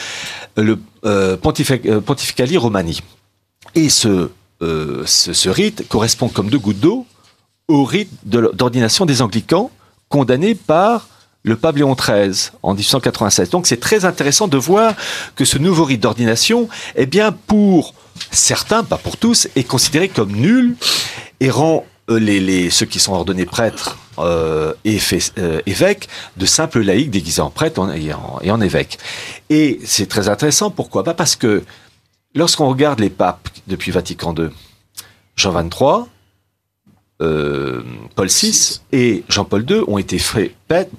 le 0.57 0.79
euh, 1.05 1.37
euh, 1.37 2.01
Pontificali 2.01 2.57
Romani. 2.57 3.01
Et 3.75 3.89
ce, 3.89 4.29
euh, 4.61 5.03
ce, 5.05 5.33
ce 5.33 5.49
rite 5.49 5.87
correspond 5.87 6.27
comme 6.27 6.49
deux 6.49 6.59
gouttes 6.59 6.79
d'eau 6.79 7.05
au 7.67 7.83
rite 7.85 8.09
d'ordination 8.25 9.05
des 9.05 9.21
anglicans 9.21 9.71
condamnés 10.09 10.55
par 10.55 11.07
le 11.43 11.57
Léon 11.75 11.95
XIII 11.95 12.51
en 12.63 12.73
1896. 12.73 13.49
Donc 13.49 13.67
c'est 13.67 13.79
très 13.79 14.05
intéressant 14.05 14.47
de 14.47 14.57
voir 14.57 14.93
que 15.35 15.45
ce 15.45 15.57
nouveau 15.57 15.85
rite 15.85 16.01
d'ordination, 16.01 16.67
eh 16.95 17.05
bien 17.05 17.31
pour 17.31 17.93
certains, 18.31 18.83
pas 18.83 18.97
pour 18.97 19.17
tous, 19.17 19.47
est 19.55 19.63
considéré 19.63 20.09
comme 20.09 20.31
nul 20.31 20.75
et 21.39 21.49
rend 21.49 21.85
euh, 22.09 22.19
les, 22.19 22.69
ceux 22.69 22.85
qui 22.85 22.99
sont 22.99 23.13
ordonnés 23.13 23.45
prêtres 23.45 23.97
euh, 24.17 24.73
et 24.83 24.99
euh, 25.37 25.61
évêques 25.65 26.09
de 26.37 26.45
simples 26.45 26.81
laïcs 26.81 27.09
déguisés 27.09 27.41
en 27.41 27.49
prêtres 27.49 27.89
et, 27.95 28.13
en, 28.13 28.39
et 28.41 28.51
en 28.51 28.59
évêques. 28.61 28.97
Et 29.49 29.79
c'est 29.85 30.07
très 30.07 30.27
intéressant, 30.27 30.71
pourquoi? 30.71 31.03
Pas 31.03 31.13
Parce 31.13 31.35
que 31.35 31.63
lorsqu'on 32.35 32.67
regarde 32.67 32.99
les 32.99 33.09
papes 33.09 33.49
depuis 33.67 33.91
Vatican 33.91 34.35
II, 34.35 34.49
Jean 35.35 35.53
XXIII, 35.53 36.05
euh, 37.21 37.83
Paul 38.15 38.27
VI 38.27 38.81
et 38.91 39.23
Jean-Paul 39.27 39.69
II 39.69 39.83
ont 39.87 39.97
été 39.97 40.17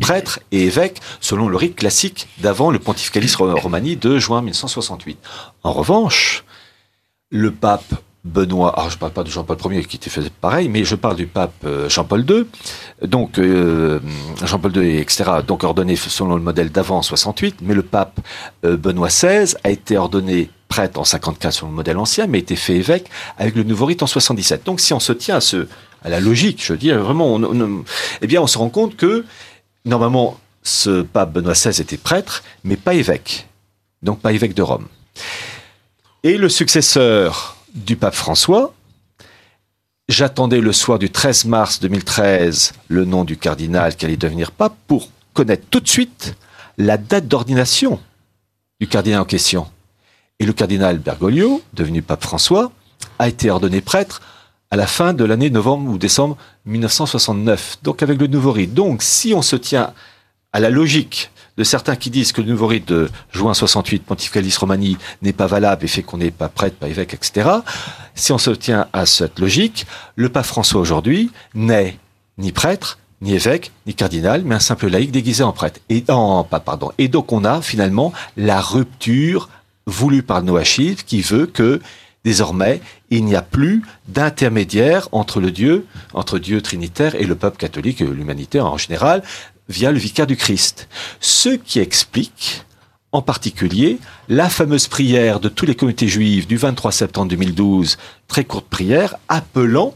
prêtres 0.00 0.40
et 0.52 0.64
évêques 0.64 1.00
selon 1.20 1.48
le 1.48 1.56
rite 1.56 1.76
classique 1.76 2.28
d'avant 2.38 2.70
le 2.70 2.78
Pontificalis 2.78 3.34
Romani 3.38 3.96
de 3.96 4.18
juin 4.18 4.42
1968. 4.42 5.18
En 5.62 5.72
revanche, 5.72 6.44
le 7.30 7.50
pape 7.52 7.94
Benoît, 8.24 8.74
alors 8.76 8.90
je 8.90 8.96
ne 8.96 9.00
parle 9.00 9.12
pas 9.12 9.22
de 9.22 9.30
Jean-Paul 9.30 9.72
Ier 9.72 9.84
qui 9.84 9.96
était 9.96 10.10
fait 10.10 10.28
pareil, 10.30 10.68
mais 10.68 10.84
je 10.84 10.94
parle 10.94 11.16
du 11.16 11.26
pape 11.26 11.54
euh, 11.64 11.88
Jean-Paul 11.88 12.24
II, 12.28 12.46
donc 13.06 13.38
euh, 13.38 13.98
Jean-Paul 14.44 14.76
II, 14.76 14.98
etc., 14.98 15.24
donc 15.46 15.64
ordonné 15.64 15.96
selon 15.96 16.34
le 16.34 16.42
modèle 16.42 16.70
d'avant 16.70 17.00
68, 17.00 17.56
mais 17.62 17.74
le 17.74 17.82
pape 17.82 18.20
Benoît 18.62 19.08
XVI 19.08 19.54
a 19.64 19.70
été 19.70 19.96
ordonné 19.96 20.50
prêtre 20.70 20.98
en 20.98 21.04
54 21.04 21.52
selon 21.52 21.70
le 21.70 21.76
modèle 21.76 21.98
ancien, 21.98 22.26
mais 22.26 22.38
a 22.38 22.40
été 22.40 22.56
fait 22.56 22.76
évêque 22.76 23.10
avec 23.36 23.54
le 23.54 23.64
nouveau 23.64 23.84
rite 23.84 24.02
en 24.02 24.06
77. 24.06 24.64
Donc 24.64 24.80
si 24.80 24.94
on 24.94 25.00
se 25.00 25.12
tient 25.12 25.38
à 26.02 26.08
la 26.08 26.20
logique, 26.20 26.64
je 26.64 26.72
dis 26.72 26.90
vraiment, 26.90 27.34
on, 27.34 27.84
eh 28.22 28.26
bien, 28.26 28.40
on 28.40 28.46
se 28.46 28.56
rend 28.56 28.70
compte 28.70 28.96
que 28.96 29.26
normalement, 29.84 30.38
ce 30.62 31.02
pape 31.02 31.32
Benoît 31.32 31.52
XVI 31.52 31.80
était 31.80 31.96
prêtre, 31.96 32.42
mais 32.64 32.76
pas 32.76 32.94
évêque, 32.94 33.48
donc 34.02 34.20
pas 34.20 34.32
évêque 34.32 34.54
de 34.54 34.62
Rome. 34.62 34.86
Et 36.22 36.36
le 36.36 36.48
successeur 36.48 37.56
du 37.74 37.96
pape 37.96 38.14
François, 38.14 38.74
j'attendais 40.08 40.60
le 40.60 40.72
soir 40.72 40.98
du 40.98 41.10
13 41.10 41.44
mars 41.46 41.80
2013 41.80 42.72
le 42.88 43.04
nom 43.04 43.24
du 43.24 43.36
cardinal 43.36 43.96
qui 43.96 44.04
allait 44.04 44.16
devenir 44.16 44.50
pape 44.52 44.76
pour 44.86 45.08
connaître 45.34 45.66
tout 45.70 45.80
de 45.80 45.88
suite 45.88 46.34
la 46.78 46.96
date 46.96 47.28
d'ordination 47.28 48.00
du 48.80 48.86
cardinal 48.86 49.20
en 49.20 49.24
question. 49.24 49.68
Et 50.38 50.46
le 50.46 50.52
cardinal 50.52 50.98
Bergoglio, 50.98 51.62
devenu 51.74 52.02
pape 52.02 52.22
François, 52.22 52.72
a 53.18 53.28
été 53.28 53.50
ordonné 53.50 53.80
prêtre 53.80 54.22
à 54.70 54.76
la 54.76 54.86
fin 54.86 55.12
de 55.12 55.24
l'année 55.24 55.50
novembre 55.50 55.90
ou 55.90 55.98
décembre 55.98 56.36
1969. 56.64 57.78
Donc 57.82 58.02
avec 58.02 58.18
le 58.18 58.26
nouveau 58.26 58.52
rite. 58.52 58.72
Donc 58.72 59.02
si 59.02 59.34
on 59.34 59.42
se 59.42 59.56
tient 59.56 59.92
à 60.52 60.60
la 60.60 60.70
logique 60.70 61.30
de 61.56 61.64
certains 61.64 61.96
qui 61.96 62.10
disent 62.10 62.32
que 62.32 62.40
le 62.40 62.48
nouveau 62.48 62.66
rite 62.66 62.88
de 62.88 63.10
juin 63.32 63.54
68, 63.54 64.04
Pontificalis 64.04 64.56
Romani, 64.58 64.96
n'est 65.22 65.32
pas 65.32 65.46
valable 65.46 65.84
et 65.84 65.88
fait 65.88 66.02
qu'on 66.02 66.18
n'est 66.18 66.30
pas 66.30 66.48
prêtre, 66.48 66.76
pas 66.76 66.88
évêque, 66.88 67.14
etc. 67.14 67.48
Si 68.14 68.32
on 68.32 68.38
se 68.38 68.50
tient 68.50 68.88
à 68.92 69.06
cette 69.06 69.38
logique, 69.38 69.86
le 70.16 70.28
pape 70.28 70.46
François 70.46 70.80
aujourd'hui 70.80 71.30
n'est 71.54 71.98
ni 72.38 72.52
prêtre, 72.52 72.98
ni 73.20 73.34
évêque, 73.34 73.72
ni 73.86 73.94
cardinal, 73.94 74.42
mais 74.44 74.54
un 74.54 74.60
simple 74.60 74.88
laïc 74.88 75.10
déguisé 75.10 75.42
en 75.42 75.52
prêtre. 75.52 75.80
Et, 75.88 76.00
donc 76.00 77.32
on 77.32 77.44
a 77.44 77.62
finalement 77.62 78.12
la 78.36 78.60
rupture 78.60 79.48
voulue 79.86 80.22
par 80.22 80.42
Noachide 80.42 81.02
qui 81.04 81.20
veut 81.20 81.46
que 81.46 81.80
Désormais, 82.22 82.82
il 83.08 83.24
n'y 83.24 83.34
a 83.34 83.40
plus 83.40 83.82
d'intermédiaire 84.08 85.08
entre 85.10 85.40
le 85.40 85.50
Dieu, 85.50 85.86
entre 86.12 86.38
Dieu 86.38 86.60
trinitaire 86.60 87.14
et 87.14 87.24
le 87.24 87.34
peuple 87.34 87.56
catholique 87.56 88.02
et 88.02 88.04
l'humanité 88.04 88.60
en 88.60 88.76
général, 88.76 89.22
via 89.70 89.92
le 89.92 89.98
vicaire 89.98 90.26
du 90.26 90.36
Christ. 90.36 90.88
Ce 91.20 91.48
qui 91.48 91.78
explique, 91.78 92.64
en 93.12 93.22
particulier, 93.22 93.98
la 94.28 94.50
fameuse 94.50 94.88
prière 94.88 95.40
de 95.40 95.48
tous 95.48 95.64
les 95.64 95.74
communautés 95.74 96.08
juives 96.08 96.46
du 96.46 96.56
23 96.56 96.92
septembre 96.92 97.28
2012, 97.28 97.96
très 98.28 98.44
courte 98.44 98.66
prière, 98.66 99.16
appelant 99.28 99.94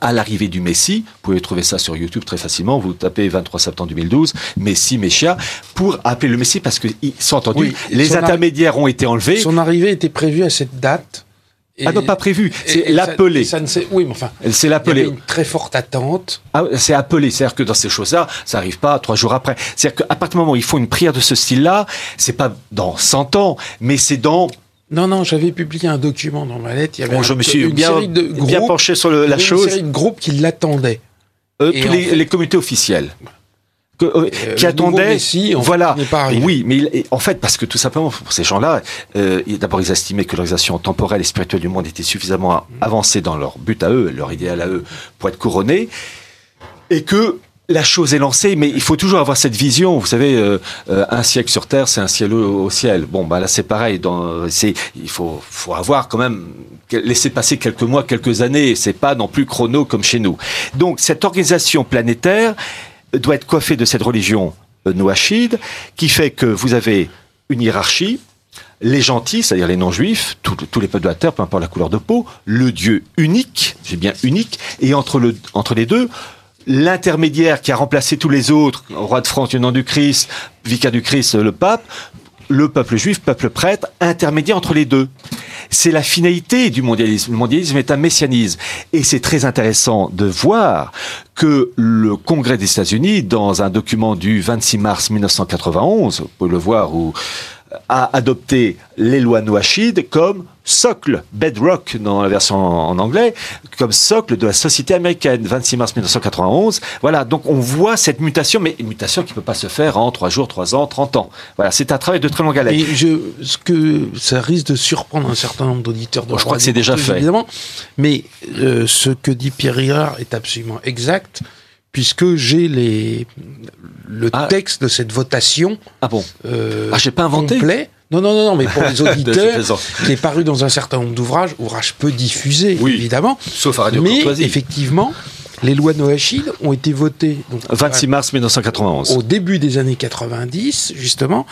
à 0.00 0.12
l'arrivée 0.12 0.46
du 0.46 0.60
Messie, 0.60 1.04
vous 1.06 1.18
pouvez 1.22 1.40
trouver 1.40 1.64
ça 1.64 1.78
sur 1.78 1.96
YouTube 1.96 2.24
très 2.24 2.36
facilement, 2.36 2.78
vous 2.78 2.92
tapez 2.92 3.28
23 3.28 3.58
septembre 3.58 3.88
2012, 3.88 4.34
Messie, 4.56 4.98
Messia, 4.98 5.36
pour 5.74 5.98
appeler 6.04 6.30
le 6.30 6.36
Messie 6.36 6.60
parce 6.60 6.78
que, 6.78 6.86
sont 7.18 7.38
entendus, 7.38 7.74
les 7.90 8.14
intermédiaires 8.14 8.78
ont 8.78 8.86
été 8.86 9.06
enlevés. 9.06 9.38
Son 9.38 9.58
arrivée 9.58 9.90
était 9.90 10.08
prévue 10.08 10.44
à 10.44 10.50
cette 10.50 10.78
date 10.78 11.26
ah 11.86 11.92
non, 11.92 12.02
pas 12.02 12.16
prévu. 12.16 12.52
C'est 12.66 12.88
l'appelé. 12.90 13.46
Oui, 13.90 14.04
mais 14.04 14.12
enfin. 14.12 14.30
C'est 14.50 14.70
avait 14.72 15.04
une 15.04 15.20
très 15.20 15.44
forte 15.44 15.74
attente. 15.76 16.42
Ah, 16.54 16.64
c'est 16.76 16.94
appelé. 16.94 17.30
C'est-à-dire 17.30 17.54
que 17.54 17.62
dans 17.62 17.74
ces 17.74 17.88
choses-là, 17.88 18.26
ça 18.44 18.58
n'arrive 18.58 18.78
pas 18.78 18.98
trois 18.98 19.16
jours 19.16 19.32
après. 19.32 19.56
C'est-à-dire 19.76 20.06
qu'à 20.06 20.14
partir 20.14 20.30
du 20.30 20.36
moment 20.38 20.52
où 20.52 20.56
il 20.56 20.62
faut 20.62 20.78
une 20.78 20.88
prière 20.88 21.12
de 21.12 21.20
ce 21.20 21.34
style-là, 21.34 21.86
c'est 22.16 22.32
pas 22.32 22.54
dans 22.72 22.96
100 22.96 23.36
ans, 23.36 23.56
mais 23.80 23.96
c'est 23.96 24.16
dans 24.16 24.48
non, 24.92 25.06
non, 25.06 25.22
j'avais 25.22 25.52
publié 25.52 25.88
un 25.88 25.98
document 25.98 26.46
dans 26.46 26.58
ma 26.58 26.74
lettre. 26.74 26.98
Il 26.98 27.02
y 27.02 27.04
avait 27.04 27.14
bon, 27.14 27.22
je 27.22 27.34
me 27.34 27.44
suis 27.44 27.60
une 27.60 27.70
bien, 27.70 27.90
série 27.90 28.08
de 28.08 28.22
groupes, 28.22 28.48
bien 28.48 28.60
penché 28.66 28.96
sur 28.96 29.10
la 29.10 29.38
chose. 29.38 29.64
Une 29.64 29.70
série 29.70 29.82
de 29.84 29.92
groupes 29.92 30.18
qui 30.18 30.32
l'attendaient. 30.32 31.00
Euh, 31.62 31.70
les, 31.70 32.16
les, 32.16 32.26
comités 34.08 34.36
officiels 34.36 34.54
qui 34.56 34.66
attendaient. 34.66 35.18
voilà. 35.56 35.96
oui, 36.42 36.62
mais 36.66 37.04
en 37.10 37.18
fait, 37.18 37.40
parce 37.40 37.56
que 37.56 37.66
tout 37.66 37.78
simplement, 37.78 38.10
pour 38.10 38.32
ces 38.32 38.44
gens-là, 38.44 38.82
d'abord, 39.14 39.80
ils 39.80 39.90
estimaient 39.90 40.24
que 40.24 40.36
l'organisation 40.36 40.78
temporelle 40.78 41.20
et 41.20 41.24
spirituelle 41.24 41.60
du 41.60 41.68
monde 41.68 41.86
était 41.86 42.02
suffisamment 42.02 42.66
avancée 42.80 43.20
dans 43.20 43.36
leur 43.36 43.58
but 43.58 43.82
à 43.82 43.90
eux, 43.90 44.12
leur 44.14 44.32
idéal 44.32 44.60
à 44.60 44.68
eux, 44.68 44.84
pour 45.18 45.28
être 45.28 45.38
couronnés, 45.38 45.88
et 46.90 47.02
que 47.02 47.38
la 47.70 47.84
chose 47.84 48.14
est 48.14 48.18
lancée, 48.18 48.56
mais 48.56 48.68
il 48.68 48.80
faut 48.80 48.96
toujours 48.96 49.20
avoir 49.20 49.36
cette 49.36 49.54
vision. 49.54 49.96
Vous 49.96 50.06
savez, 50.06 50.34
euh, 50.34 50.58
euh, 50.90 51.06
un 51.08 51.22
siècle 51.22 51.50
sur 51.50 51.66
Terre, 51.66 51.86
c'est 51.86 52.00
un 52.00 52.08
ciel 52.08 52.34
au, 52.34 52.68
ciel. 52.68 53.06
Bon, 53.06 53.24
bah 53.24 53.38
là, 53.38 53.46
c'est 53.46 53.62
pareil. 53.62 54.00
Dans, 54.00 54.46
il 54.46 55.08
faut, 55.08 55.40
faut 55.48 55.74
avoir 55.74 56.08
quand 56.08 56.18
même 56.18 56.48
laisser 56.90 57.30
passer 57.30 57.58
quelques 57.58 57.82
mois, 57.82 58.02
quelques 58.02 58.42
années. 58.42 58.74
C'est 58.74 58.92
pas 58.92 59.14
non 59.14 59.28
plus 59.28 59.46
chrono 59.46 59.84
comme 59.84 60.02
chez 60.02 60.18
nous. 60.18 60.36
Donc, 60.74 60.98
cette 60.98 61.24
organisation 61.24 61.84
planétaire 61.84 62.56
doit 63.12 63.34
être 63.34 63.46
coiffée 63.46 63.76
de 63.76 63.84
cette 63.84 64.02
religion 64.02 64.54
euh, 64.86 64.92
noachide, 64.92 65.58
qui 65.96 66.08
fait 66.08 66.30
que 66.30 66.46
vous 66.46 66.74
avez 66.74 67.10
une 67.48 67.62
hiérarchie, 67.62 68.20
les 68.80 69.02
gentils, 69.02 69.42
c'est-à-dire 69.42 69.68
les 69.68 69.76
non-juifs, 69.76 70.38
tous 70.42 70.80
les 70.80 70.88
peuples 70.88 71.04
de 71.04 71.08
la 71.08 71.14
terre, 71.14 71.32
peu 71.32 71.42
importe 71.42 71.62
la 71.62 71.68
couleur 71.68 71.90
de 71.90 71.98
peau, 71.98 72.26
le 72.44 72.72
Dieu 72.72 73.04
unique, 73.16 73.76
j'ai 73.84 73.96
bien 73.96 74.12
unique, 74.22 74.58
et 74.80 74.94
entre, 74.94 75.18
le, 75.18 75.36
entre 75.52 75.74
les 75.74 75.86
deux, 75.86 76.08
l'intermédiaire 76.66 77.60
qui 77.60 77.72
a 77.72 77.76
remplacé 77.76 78.16
tous 78.16 78.28
les 78.28 78.50
autres, 78.50 78.84
roi 78.90 79.20
de 79.20 79.26
France, 79.26 79.54
nom 79.54 79.72
du 79.72 79.84
Christ, 79.84 80.30
vicaire 80.64 80.92
du 80.92 81.02
Christ, 81.02 81.34
le 81.34 81.52
pape, 81.52 81.84
le 82.50 82.68
peuple 82.68 82.96
juif, 82.96 83.20
peuple 83.20 83.48
prêtre, 83.48 83.86
intermédiaire 84.00 84.56
entre 84.56 84.74
les 84.74 84.84
deux. 84.84 85.08
C'est 85.70 85.92
la 85.92 86.02
finalité 86.02 86.68
du 86.70 86.82
mondialisme. 86.82 87.30
Le 87.30 87.38
mondialisme 87.38 87.76
est 87.76 87.92
un 87.92 87.96
messianisme. 87.96 88.58
Et 88.92 89.04
c'est 89.04 89.20
très 89.20 89.44
intéressant 89.44 90.10
de 90.12 90.26
voir 90.26 90.90
que 91.36 91.70
le 91.76 92.16
Congrès 92.16 92.58
des 92.58 92.70
États-Unis, 92.70 93.22
dans 93.22 93.62
un 93.62 93.70
document 93.70 94.16
du 94.16 94.40
26 94.40 94.78
mars 94.78 95.10
1991, 95.10 96.22
vous 96.22 96.30
pouvez 96.38 96.50
le 96.50 96.58
voir 96.58 96.94
où 96.94 97.14
a 97.88 98.10
adopté 98.16 98.76
les 98.96 99.20
lois 99.20 99.42
Noachid 99.42 100.08
comme 100.08 100.44
socle, 100.70 101.22
bedrock 101.32 101.96
dans 101.98 102.22
la 102.22 102.28
version 102.28 102.56
en 102.56 102.98
anglais, 102.98 103.34
comme 103.78 103.92
socle 103.92 104.36
de 104.36 104.46
la 104.46 104.52
société 104.52 104.94
américaine, 104.94 105.42
26 105.42 105.76
mars 105.76 105.96
1991. 105.96 106.80
Voilà, 107.02 107.24
donc 107.24 107.46
on 107.46 107.54
voit 107.54 107.96
cette 107.96 108.20
mutation, 108.20 108.60
mais 108.60 108.76
une 108.78 108.88
mutation 108.88 109.22
qui 109.22 109.32
ne 109.32 109.34
peut 109.34 109.40
pas 109.40 109.54
se 109.54 109.66
faire 109.66 109.96
en 109.96 110.10
3 110.10 110.28
jours, 110.28 110.48
3 110.48 110.74
ans, 110.74 110.86
30 110.86 111.16
ans. 111.16 111.30
Voilà, 111.56 111.70
c'est 111.70 111.92
un 111.92 111.98
travail 111.98 112.20
de 112.20 112.28
très 112.28 112.44
longue 112.44 112.58
haleine. 112.58 112.74
Et 112.74 112.84
je, 112.94 113.18
ce 113.42 113.58
que 113.58 114.08
ça 114.18 114.40
risque 114.40 114.66
de 114.68 114.76
surprendre 114.76 115.28
un 115.28 115.34
certain 115.34 115.66
nombre 115.66 115.82
d'auditeurs 115.82 116.26
de 116.26 116.36
Je 116.36 116.44
crois 116.44 116.56
que 116.56 116.62
c'est 116.62 116.72
déjà 116.72 116.96
fait. 116.96 117.16
Évidemment, 117.16 117.46
mais 117.98 118.24
euh, 118.58 118.86
ce 118.86 119.10
que 119.10 119.30
dit 119.30 119.50
Pierre 119.50 119.74
Rillard 119.74 120.16
est 120.20 120.34
absolument 120.34 120.80
exact 120.84 121.42
puisque 121.92 122.36
j'ai 122.36 122.68
les 122.68 123.26
le 124.06 124.30
ah. 124.32 124.46
texte 124.48 124.82
de 124.82 124.88
cette 124.88 125.12
votation. 125.12 125.78
Ah 126.02 126.08
bon 126.08 126.24
euh, 126.44 126.90
Ah, 126.92 126.98
j'ai 126.98 127.10
pas 127.10 127.24
inventé. 127.24 127.58
Complet. 127.58 127.90
Non, 128.10 128.20
non, 128.20 128.34
non, 128.34 128.44
non, 128.50 128.56
mais 128.56 128.66
pour 128.66 128.82
les 128.82 129.00
auditeurs, 129.08 129.80
qui 130.04 130.12
est 130.12 130.20
paru 130.20 130.42
dans 130.42 130.64
un 130.64 130.68
certain 130.68 130.98
nombre 130.98 131.14
d'ouvrages, 131.14 131.54
ouvrages 131.58 131.94
peu 131.94 132.10
diffusés, 132.10 132.72
évidemment. 132.72 133.38
Sauf 133.40 133.78
à 133.78 133.84
Radio 133.84 134.02
Mais 134.02 134.22
effectivement, 134.40 135.12
les 135.62 135.74
lois 135.74 135.92
Noachid 135.92 136.52
ont 136.62 136.72
été 136.72 136.92
votées. 136.92 137.38
Donc, 137.50 137.62
26 137.70 138.06
mars 138.08 138.32
1991. 138.32 139.12
Au 139.12 139.22
début 139.22 139.58
des 139.58 139.78
années 139.78 139.94
90, 139.94 140.94
justement, 140.96 141.46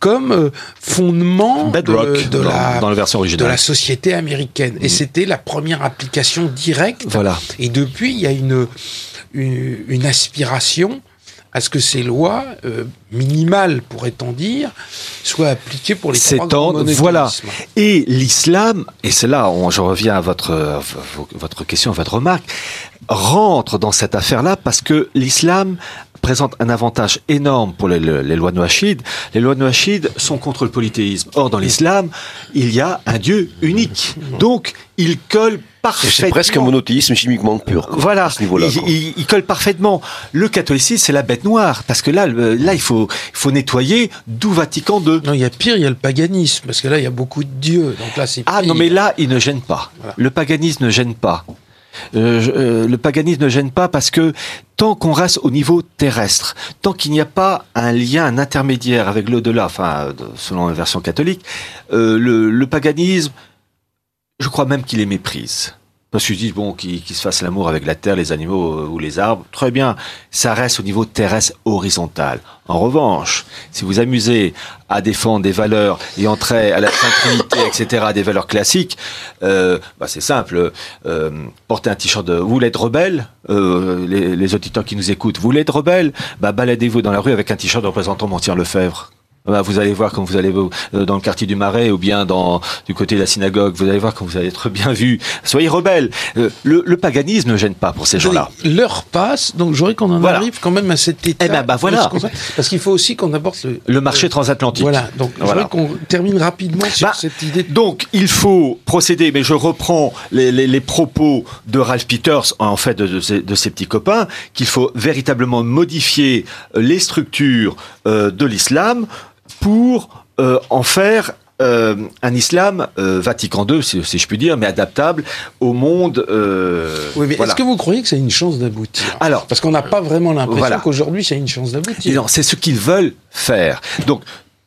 comme 0.00 0.32
euh, 0.32 0.50
fondement 0.80 1.70
de, 1.70 2.42
la, 2.42 2.80
dans 2.80 2.88
la 2.88 2.94
version 2.94 3.20
originale. 3.20 3.46
de 3.46 3.50
la 3.50 3.56
société 3.56 4.12
américaine. 4.12 4.76
Et 4.80 4.86
mm. 4.86 4.90
c'était 4.90 5.24
la 5.24 5.38
première 5.38 5.82
application 5.82 6.44
directe. 6.44 7.04
Voilà. 7.06 7.38
Et 7.58 7.68
depuis, 7.68 8.12
il 8.12 8.20
y 8.20 8.26
a 8.26 8.32
une, 8.32 8.66
une 9.32 10.06
aspiration 10.06 11.00
à 11.52 11.60
ce 11.60 11.70
que 11.70 11.78
ces 11.78 12.02
lois 12.02 12.44
euh, 12.64 12.84
minimales, 13.12 13.82
pourrait-on 13.82 14.32
dire, 14.32 14.70
soient 15.22 15.50
appliquées 15.50 15.94
pour 15.94 16.12
les 16.12 16.18
trois 16.18 16.82
Voilà. 16.96 17.30
Et 17.76 18.04
l'islam, 18.08 18.84
et 19.02 19.10
c'est 19.10 19.28
là 19.28 19.50
où 19.50 19.70
je 19.70 19.80
reviens 19.80 20.16
à 20.16 20.20
votre, 20.20 20.80
votre 21.34 21.64
question, 21.64 21.90
à 21.90 21.94
votre 21.94 22.14
remarque, 22.14 22.44
rentre 23.08 23.78
dans 23.78 23.92
cette 23.92 24.14
affaire-là 24.14 24.56
parce 24.56 24.80
que 24.80 25.10
l'islam 25.14 25.76
présente 26.22 26.54
un 26.60 26.70
avantage 26.70 27.18
énorme 27.28 27.74
pour 27.74 27.88
les, 27.88 27.98
lois 27.98 28.52
noachides. 28.52 29.02
Les 29.34 29.40
lois 29.40 29.56
noachides 29.56 30.10
sont 30.16 30.38
contre 30.38 30.64
le 30.64 30.70
polythéisme. 30.70 31.30
Or, 31.34 31.50
dans 31.50 31.58
l'islam, 31.58 32.08
il 32.54 32.72
y 32.72 32.80
a 32.80 33.00
un 33.06 33.18
Dieu 33.18 33.50
unique. 33.60 34.14
Donc, 34.38 34.72
il 34.96 35.18
colle 35.18 35.58
parfaitement. 35.82 36.12
C'est 36.12 36.30
presque 36.30 36.56
un 36.56 36.60
monothéisme 36.60 37.14
chimiquement 37.14 37.58
pur. 37.58 37.88
Voilà, 37.90 38.30
il, 38.86 39.26
colle 39.26 39.42
parfaitement. 39.42 40.00
Le 40.30 40.48
catholicisme, 40.48 41.04
c'est 41.04 41.12
la 41.12 41.22
bête 41.22 41.44
noire, 41.44 41.82
parce 41.84 42.02
que 42.02 42.12
là, 42.12 42.26
là, 42.28 42.72
il 42.72 42.80
faut, 42.80 43.01
il 43.10 43.36
faut 43.36 43.50
nettoyer 43.50 44.10
d'où 44.26 44.50
Vatican 44.50 45.00
II. 45.00 45.20
Non, 45.24 45.32
il 45.32 45.40
y 45.40 45.44
a 45.44 45.50
pire, 45.50 45.76
il 45.76 45.82
y 45.82 45.86
a 45.86 45.90
le 45.90 45.94
paganisme, 45.94 46.66
parce 46.66 46.80
que 46.80 46.88
là, 46.88 46.98
il 46.98 47.04
y 47.04 47.06
a 47.06 47.10
beaucoup 47.10 47.44
de 47.44 47.50
dieux. 47.50 47.96
Donc 47.98 48.16
là, 48.16 48.26
c'est 48.26 48.42
ah 48.46 48.62
non, 48.62 48.74
mais 48.74 48.88
là, 48.88 49.14
il 49.18 49.28
ne 49.28 49.38
gêne 49.38 49.60
pas. 49.60 49.92
Le 50.16 50.30
paganisme 50.30 50.84
ne 50.84 50.90
gêne 50.90 51.14
pas. 51.14 51.44
Euh, 52.14 52.40
euh, 52.56 52.88
le 52.88 52.98
paganisme 52.98 53.44
ne 53.44 53.48
gêne 53.48 53.70
pas 53.70 53.88
parce 53.88 54.10
que 54.10 54.32
tant 54.76 54.94
qu'on 54.94 55.12
reste 55.12 55.38
au 55.42 55.50
niveau 55.50 55.82
terrestre, 55.82 56.54
tant 56.80 56.92
qu'il 56.92 57.12
n'y 57.12 57.20
a 57.20 57.26
pas 57.26 57.66
un 57.74 57.92
lien, 57.92 58.24
un 58.24 58.38
intermédiaire 58.38 59.08
avec 59.08 59.28
l'au-delà, 59.28 59.66
enfin, 59.66 60.12
selon 60.36 60.68
la 60.68 60.74
version 60.74 61.00
catholique, 61.00 61.44
euh, 61.92 62.18
le, 62.18 62.66
paganisme, 62.66 63.32
je 64.40 64.48
crois 64.48 64.64
même 64.64 64.82
qu'il 64.84 65.00
est 65.00 65.06
méprise. 65.06 65.74
Parce 66.12 66.26
qu'ils 66.26 66.36
disent, 66.36 66.54
bon, 66.54 66.74
qu'ils 66.74 67.02
se 67.04 67.22
fassent 67.22 67.42
l'amour 67.42 67.68
avec 67.68 67.84
la 67.86 67.94
terre, 67.94 68.16
les 68.16 68.30
animaux 68.30 68.78
euh, 68.78 68.86
ou 68.86 68.98
les 68.98 69.18
arbres, 69.18 69.44
très 69.50 69.70
bien, 69.70 69.96
ça 70.30 70.54
reste 70.54 70.78
au 70.78 70.82
niveau 70.84 71.04
terrestre 71.04 71.54
horizontal. 71.64 72.40
En 72.68 72.78
revanche, 72.78 73.44
si 73.72 73.84
vous 73.84 73.98
amusez 73.98 74.54
à 74.88 75.00
défendre 75.00 75.42
des 75.42 75.52
valeurs 75.52 75.98
et 76.18 76.28
entrer 76.28 76.70
à 76.70 76.80
la 76.80 76.90
Sainte 76.90 77.56
etc., 77.66 78.06
des 78.14 78.22
valeurs 78.22 78.46
classiques, 78.46 78.96
euh, 79.42 79.78
bah 79.98 80.06
c'est 80.06 80.20
simple. 80.20 80.72
Euh, 81.06 81.30
porter 81.66 81.90
un 81.90 81.94
t-shirt 81.94 82.26
de... 82.26 82.34
Vous 82.34 82.48
voulez 82.48 82.68
être 82.68 82.82
rebelle 82.82 83.26
euh, 83.50 84.06
les, 84.06 84.54
auditeurs 84.54 84.84
qui 84.84 84.96
nous 84.96 85.10
écoutent, 85.10 85.38
vous 85.38 85.42
voulez 85.42 85.60
être 85.60 85.74
rebelle 85.74 86.12
bah, 86.40 86.52
Baladez-vous 86.52 87.02
dans 87.02 87.10
la 87.10 87.20
rue 87.20 87.32
avec 87.32 87.50
un 87.50 87.56
t-shirt 87.56 87.84
représentant 87.84 88.28
Montier 88.28 88.54
Lefebvre. 88.54 89.10
Bah, 89.44 89.60
vous 89.60 89.80
allez 89.80 89.92
voir 89.92 90.12
quand 90.12 90.22
vous 90.22 90.36
allez 90.36 90.52
euh, 90.94 91.04
dans 91.04 91.16
le 91.16 91.20
quartier 91.20 91.48
du 91.48 91.56
Marais 91.56 91.90
ou 91.90 91.98
bien 91.98 92.24
dans 92.24 92.60
du 92.86 92.94
côté 92.94 93.16
de 93.16 93.20
la 93.20 93.26
synagogue, 93.26 93.74
vous 93.74 93.88
allez 93.88 93.98
voir 93.98 94.14
quand 94.14 94.24
vous 94.24 94.36
allez 94.36 94.46
être 94.46 94.68
bien 94.68 94.92
vu. 94.92 95.18
Soyez 95.42 95.68
rebelles. 95.68 96.10
Euh, 96.36 96.48
le, 96.62 96.96
paganisme 96.96 97.50
ne 97.50 97.56
gêne 97.56 97.74
pas 97.74 97.92
pour 97.92 98.06
ces 98.06 98.20
gens-là. 98.20 98.50
L'heure 98.64 99.02
passe, 99.02 99.56
donc 99.56 99.74
j'aurais 99.74 99.96
qu'on 99.96 100.12
en 100.12 100.22
arrive 100.22 100.60
quand 100.60 100.70
même 100.70 100.88
à 100.92 100.96
cet 100.96 101.26
état. 101.26 101.44
Eh 101.44 101.48
ben, 101.48 101.64
bah 101.64 101.74
voilà. 101.74 102.08
Parce 102.54 102.68
qu'il 102.68 102.78
faut 102.78 102.92
aussi 102.92 103.16
qu'on 103.16 103.34
aborde 103.34 103.56
le, 103.86 104.00
marché 104.00 104.28
transatlantique. 104.28 104.84
Voilà. 104.84 105.08
Donc 105.18 105.32
j'aurais 105.40 105.68
qu'on 105.68 105.90
termine 106.06 106.38
rapidement 106.38 106.86
sur 106.88 107.08
bah, 107.08 107.14
cette 107.18 107.42
idée. 107.42 107.64
Donc 107.64 108.06
il 108.12 108.28
faut 108.28 108.78
procéder, 108.84 109.32
mais 109.32 109.42
je 109.42 109.54
reprends 109.54 110.12
les, 110.30 110.80
propos 110.80 111.44
de 111.66 111.80
Ralph 111.80 112.06
Peters, 112.06 112.54
en 112.60 112.76
fait 112.76 112.94
de, 112.94 113.06
de 113.06 113.54
ses 113.54 113.70
petits 113.70 113.86
copains, 113.86 114.28
qu'il 114.54 114.66
faut 114.66 114.92
véritablement 114.94 115.64
modifier 115.64 116.44
les 116.76 117.00
structures 117.00 117.76
euh, 118.06 118.30
de 118.30 118.46
l'islam 118.46 119.06
pour 119.62 120.26
euh, 120.40 120.58
en 120.68 120.82
faire 120.82 121.32
euh, 121.62 121.94
un 122.22 122.34
islam 122.34 122.88
euh, 122.98 123.20
Vatican 123.20 123.64
II, 123.66 123.82
si, 123.82 124.02
je 124.02 124.26
puis 124.26 124.36
dire, 124.36 124.56
mais 124.56 124.66
adaptable 124.66 125.24
au 125.60 125.72
monde. 125.72 126.26
oui, 127.16 127.26
mais 127.28 127.36
est-ce 127.36 127.54
que 127.54 127.62
vous 127.62 127.76
croyez 127.76 128.02
que 128.02 128.08
ça 128.08 128.16
a 128.16 128.18
une 128.18 128.30
chance 128.30 128.58
d'aboutir? 128.58 129.16
Alors, 129.20 129.46
parce 129.46 129.60
qu'on 129.60 129.70
n'a 129.70 129.82
pas 129.82 130.00
vraiment 130.00 130.32
l'impression 130.32 130.80
qu'aujourd'hui 130.80 131.24
ça 131.24 131.36
a 131.36 131.38
une 131.38 131.48
chance 131.48 131.72
d'aboutir. 131.72 132.24
c'est 132.28 132.42
ce 132.42 132.56
qu'ils 132.56 132.76
veulent 132.76 133.14
faire. 133.30 133.80
Donc, 134.06 134.22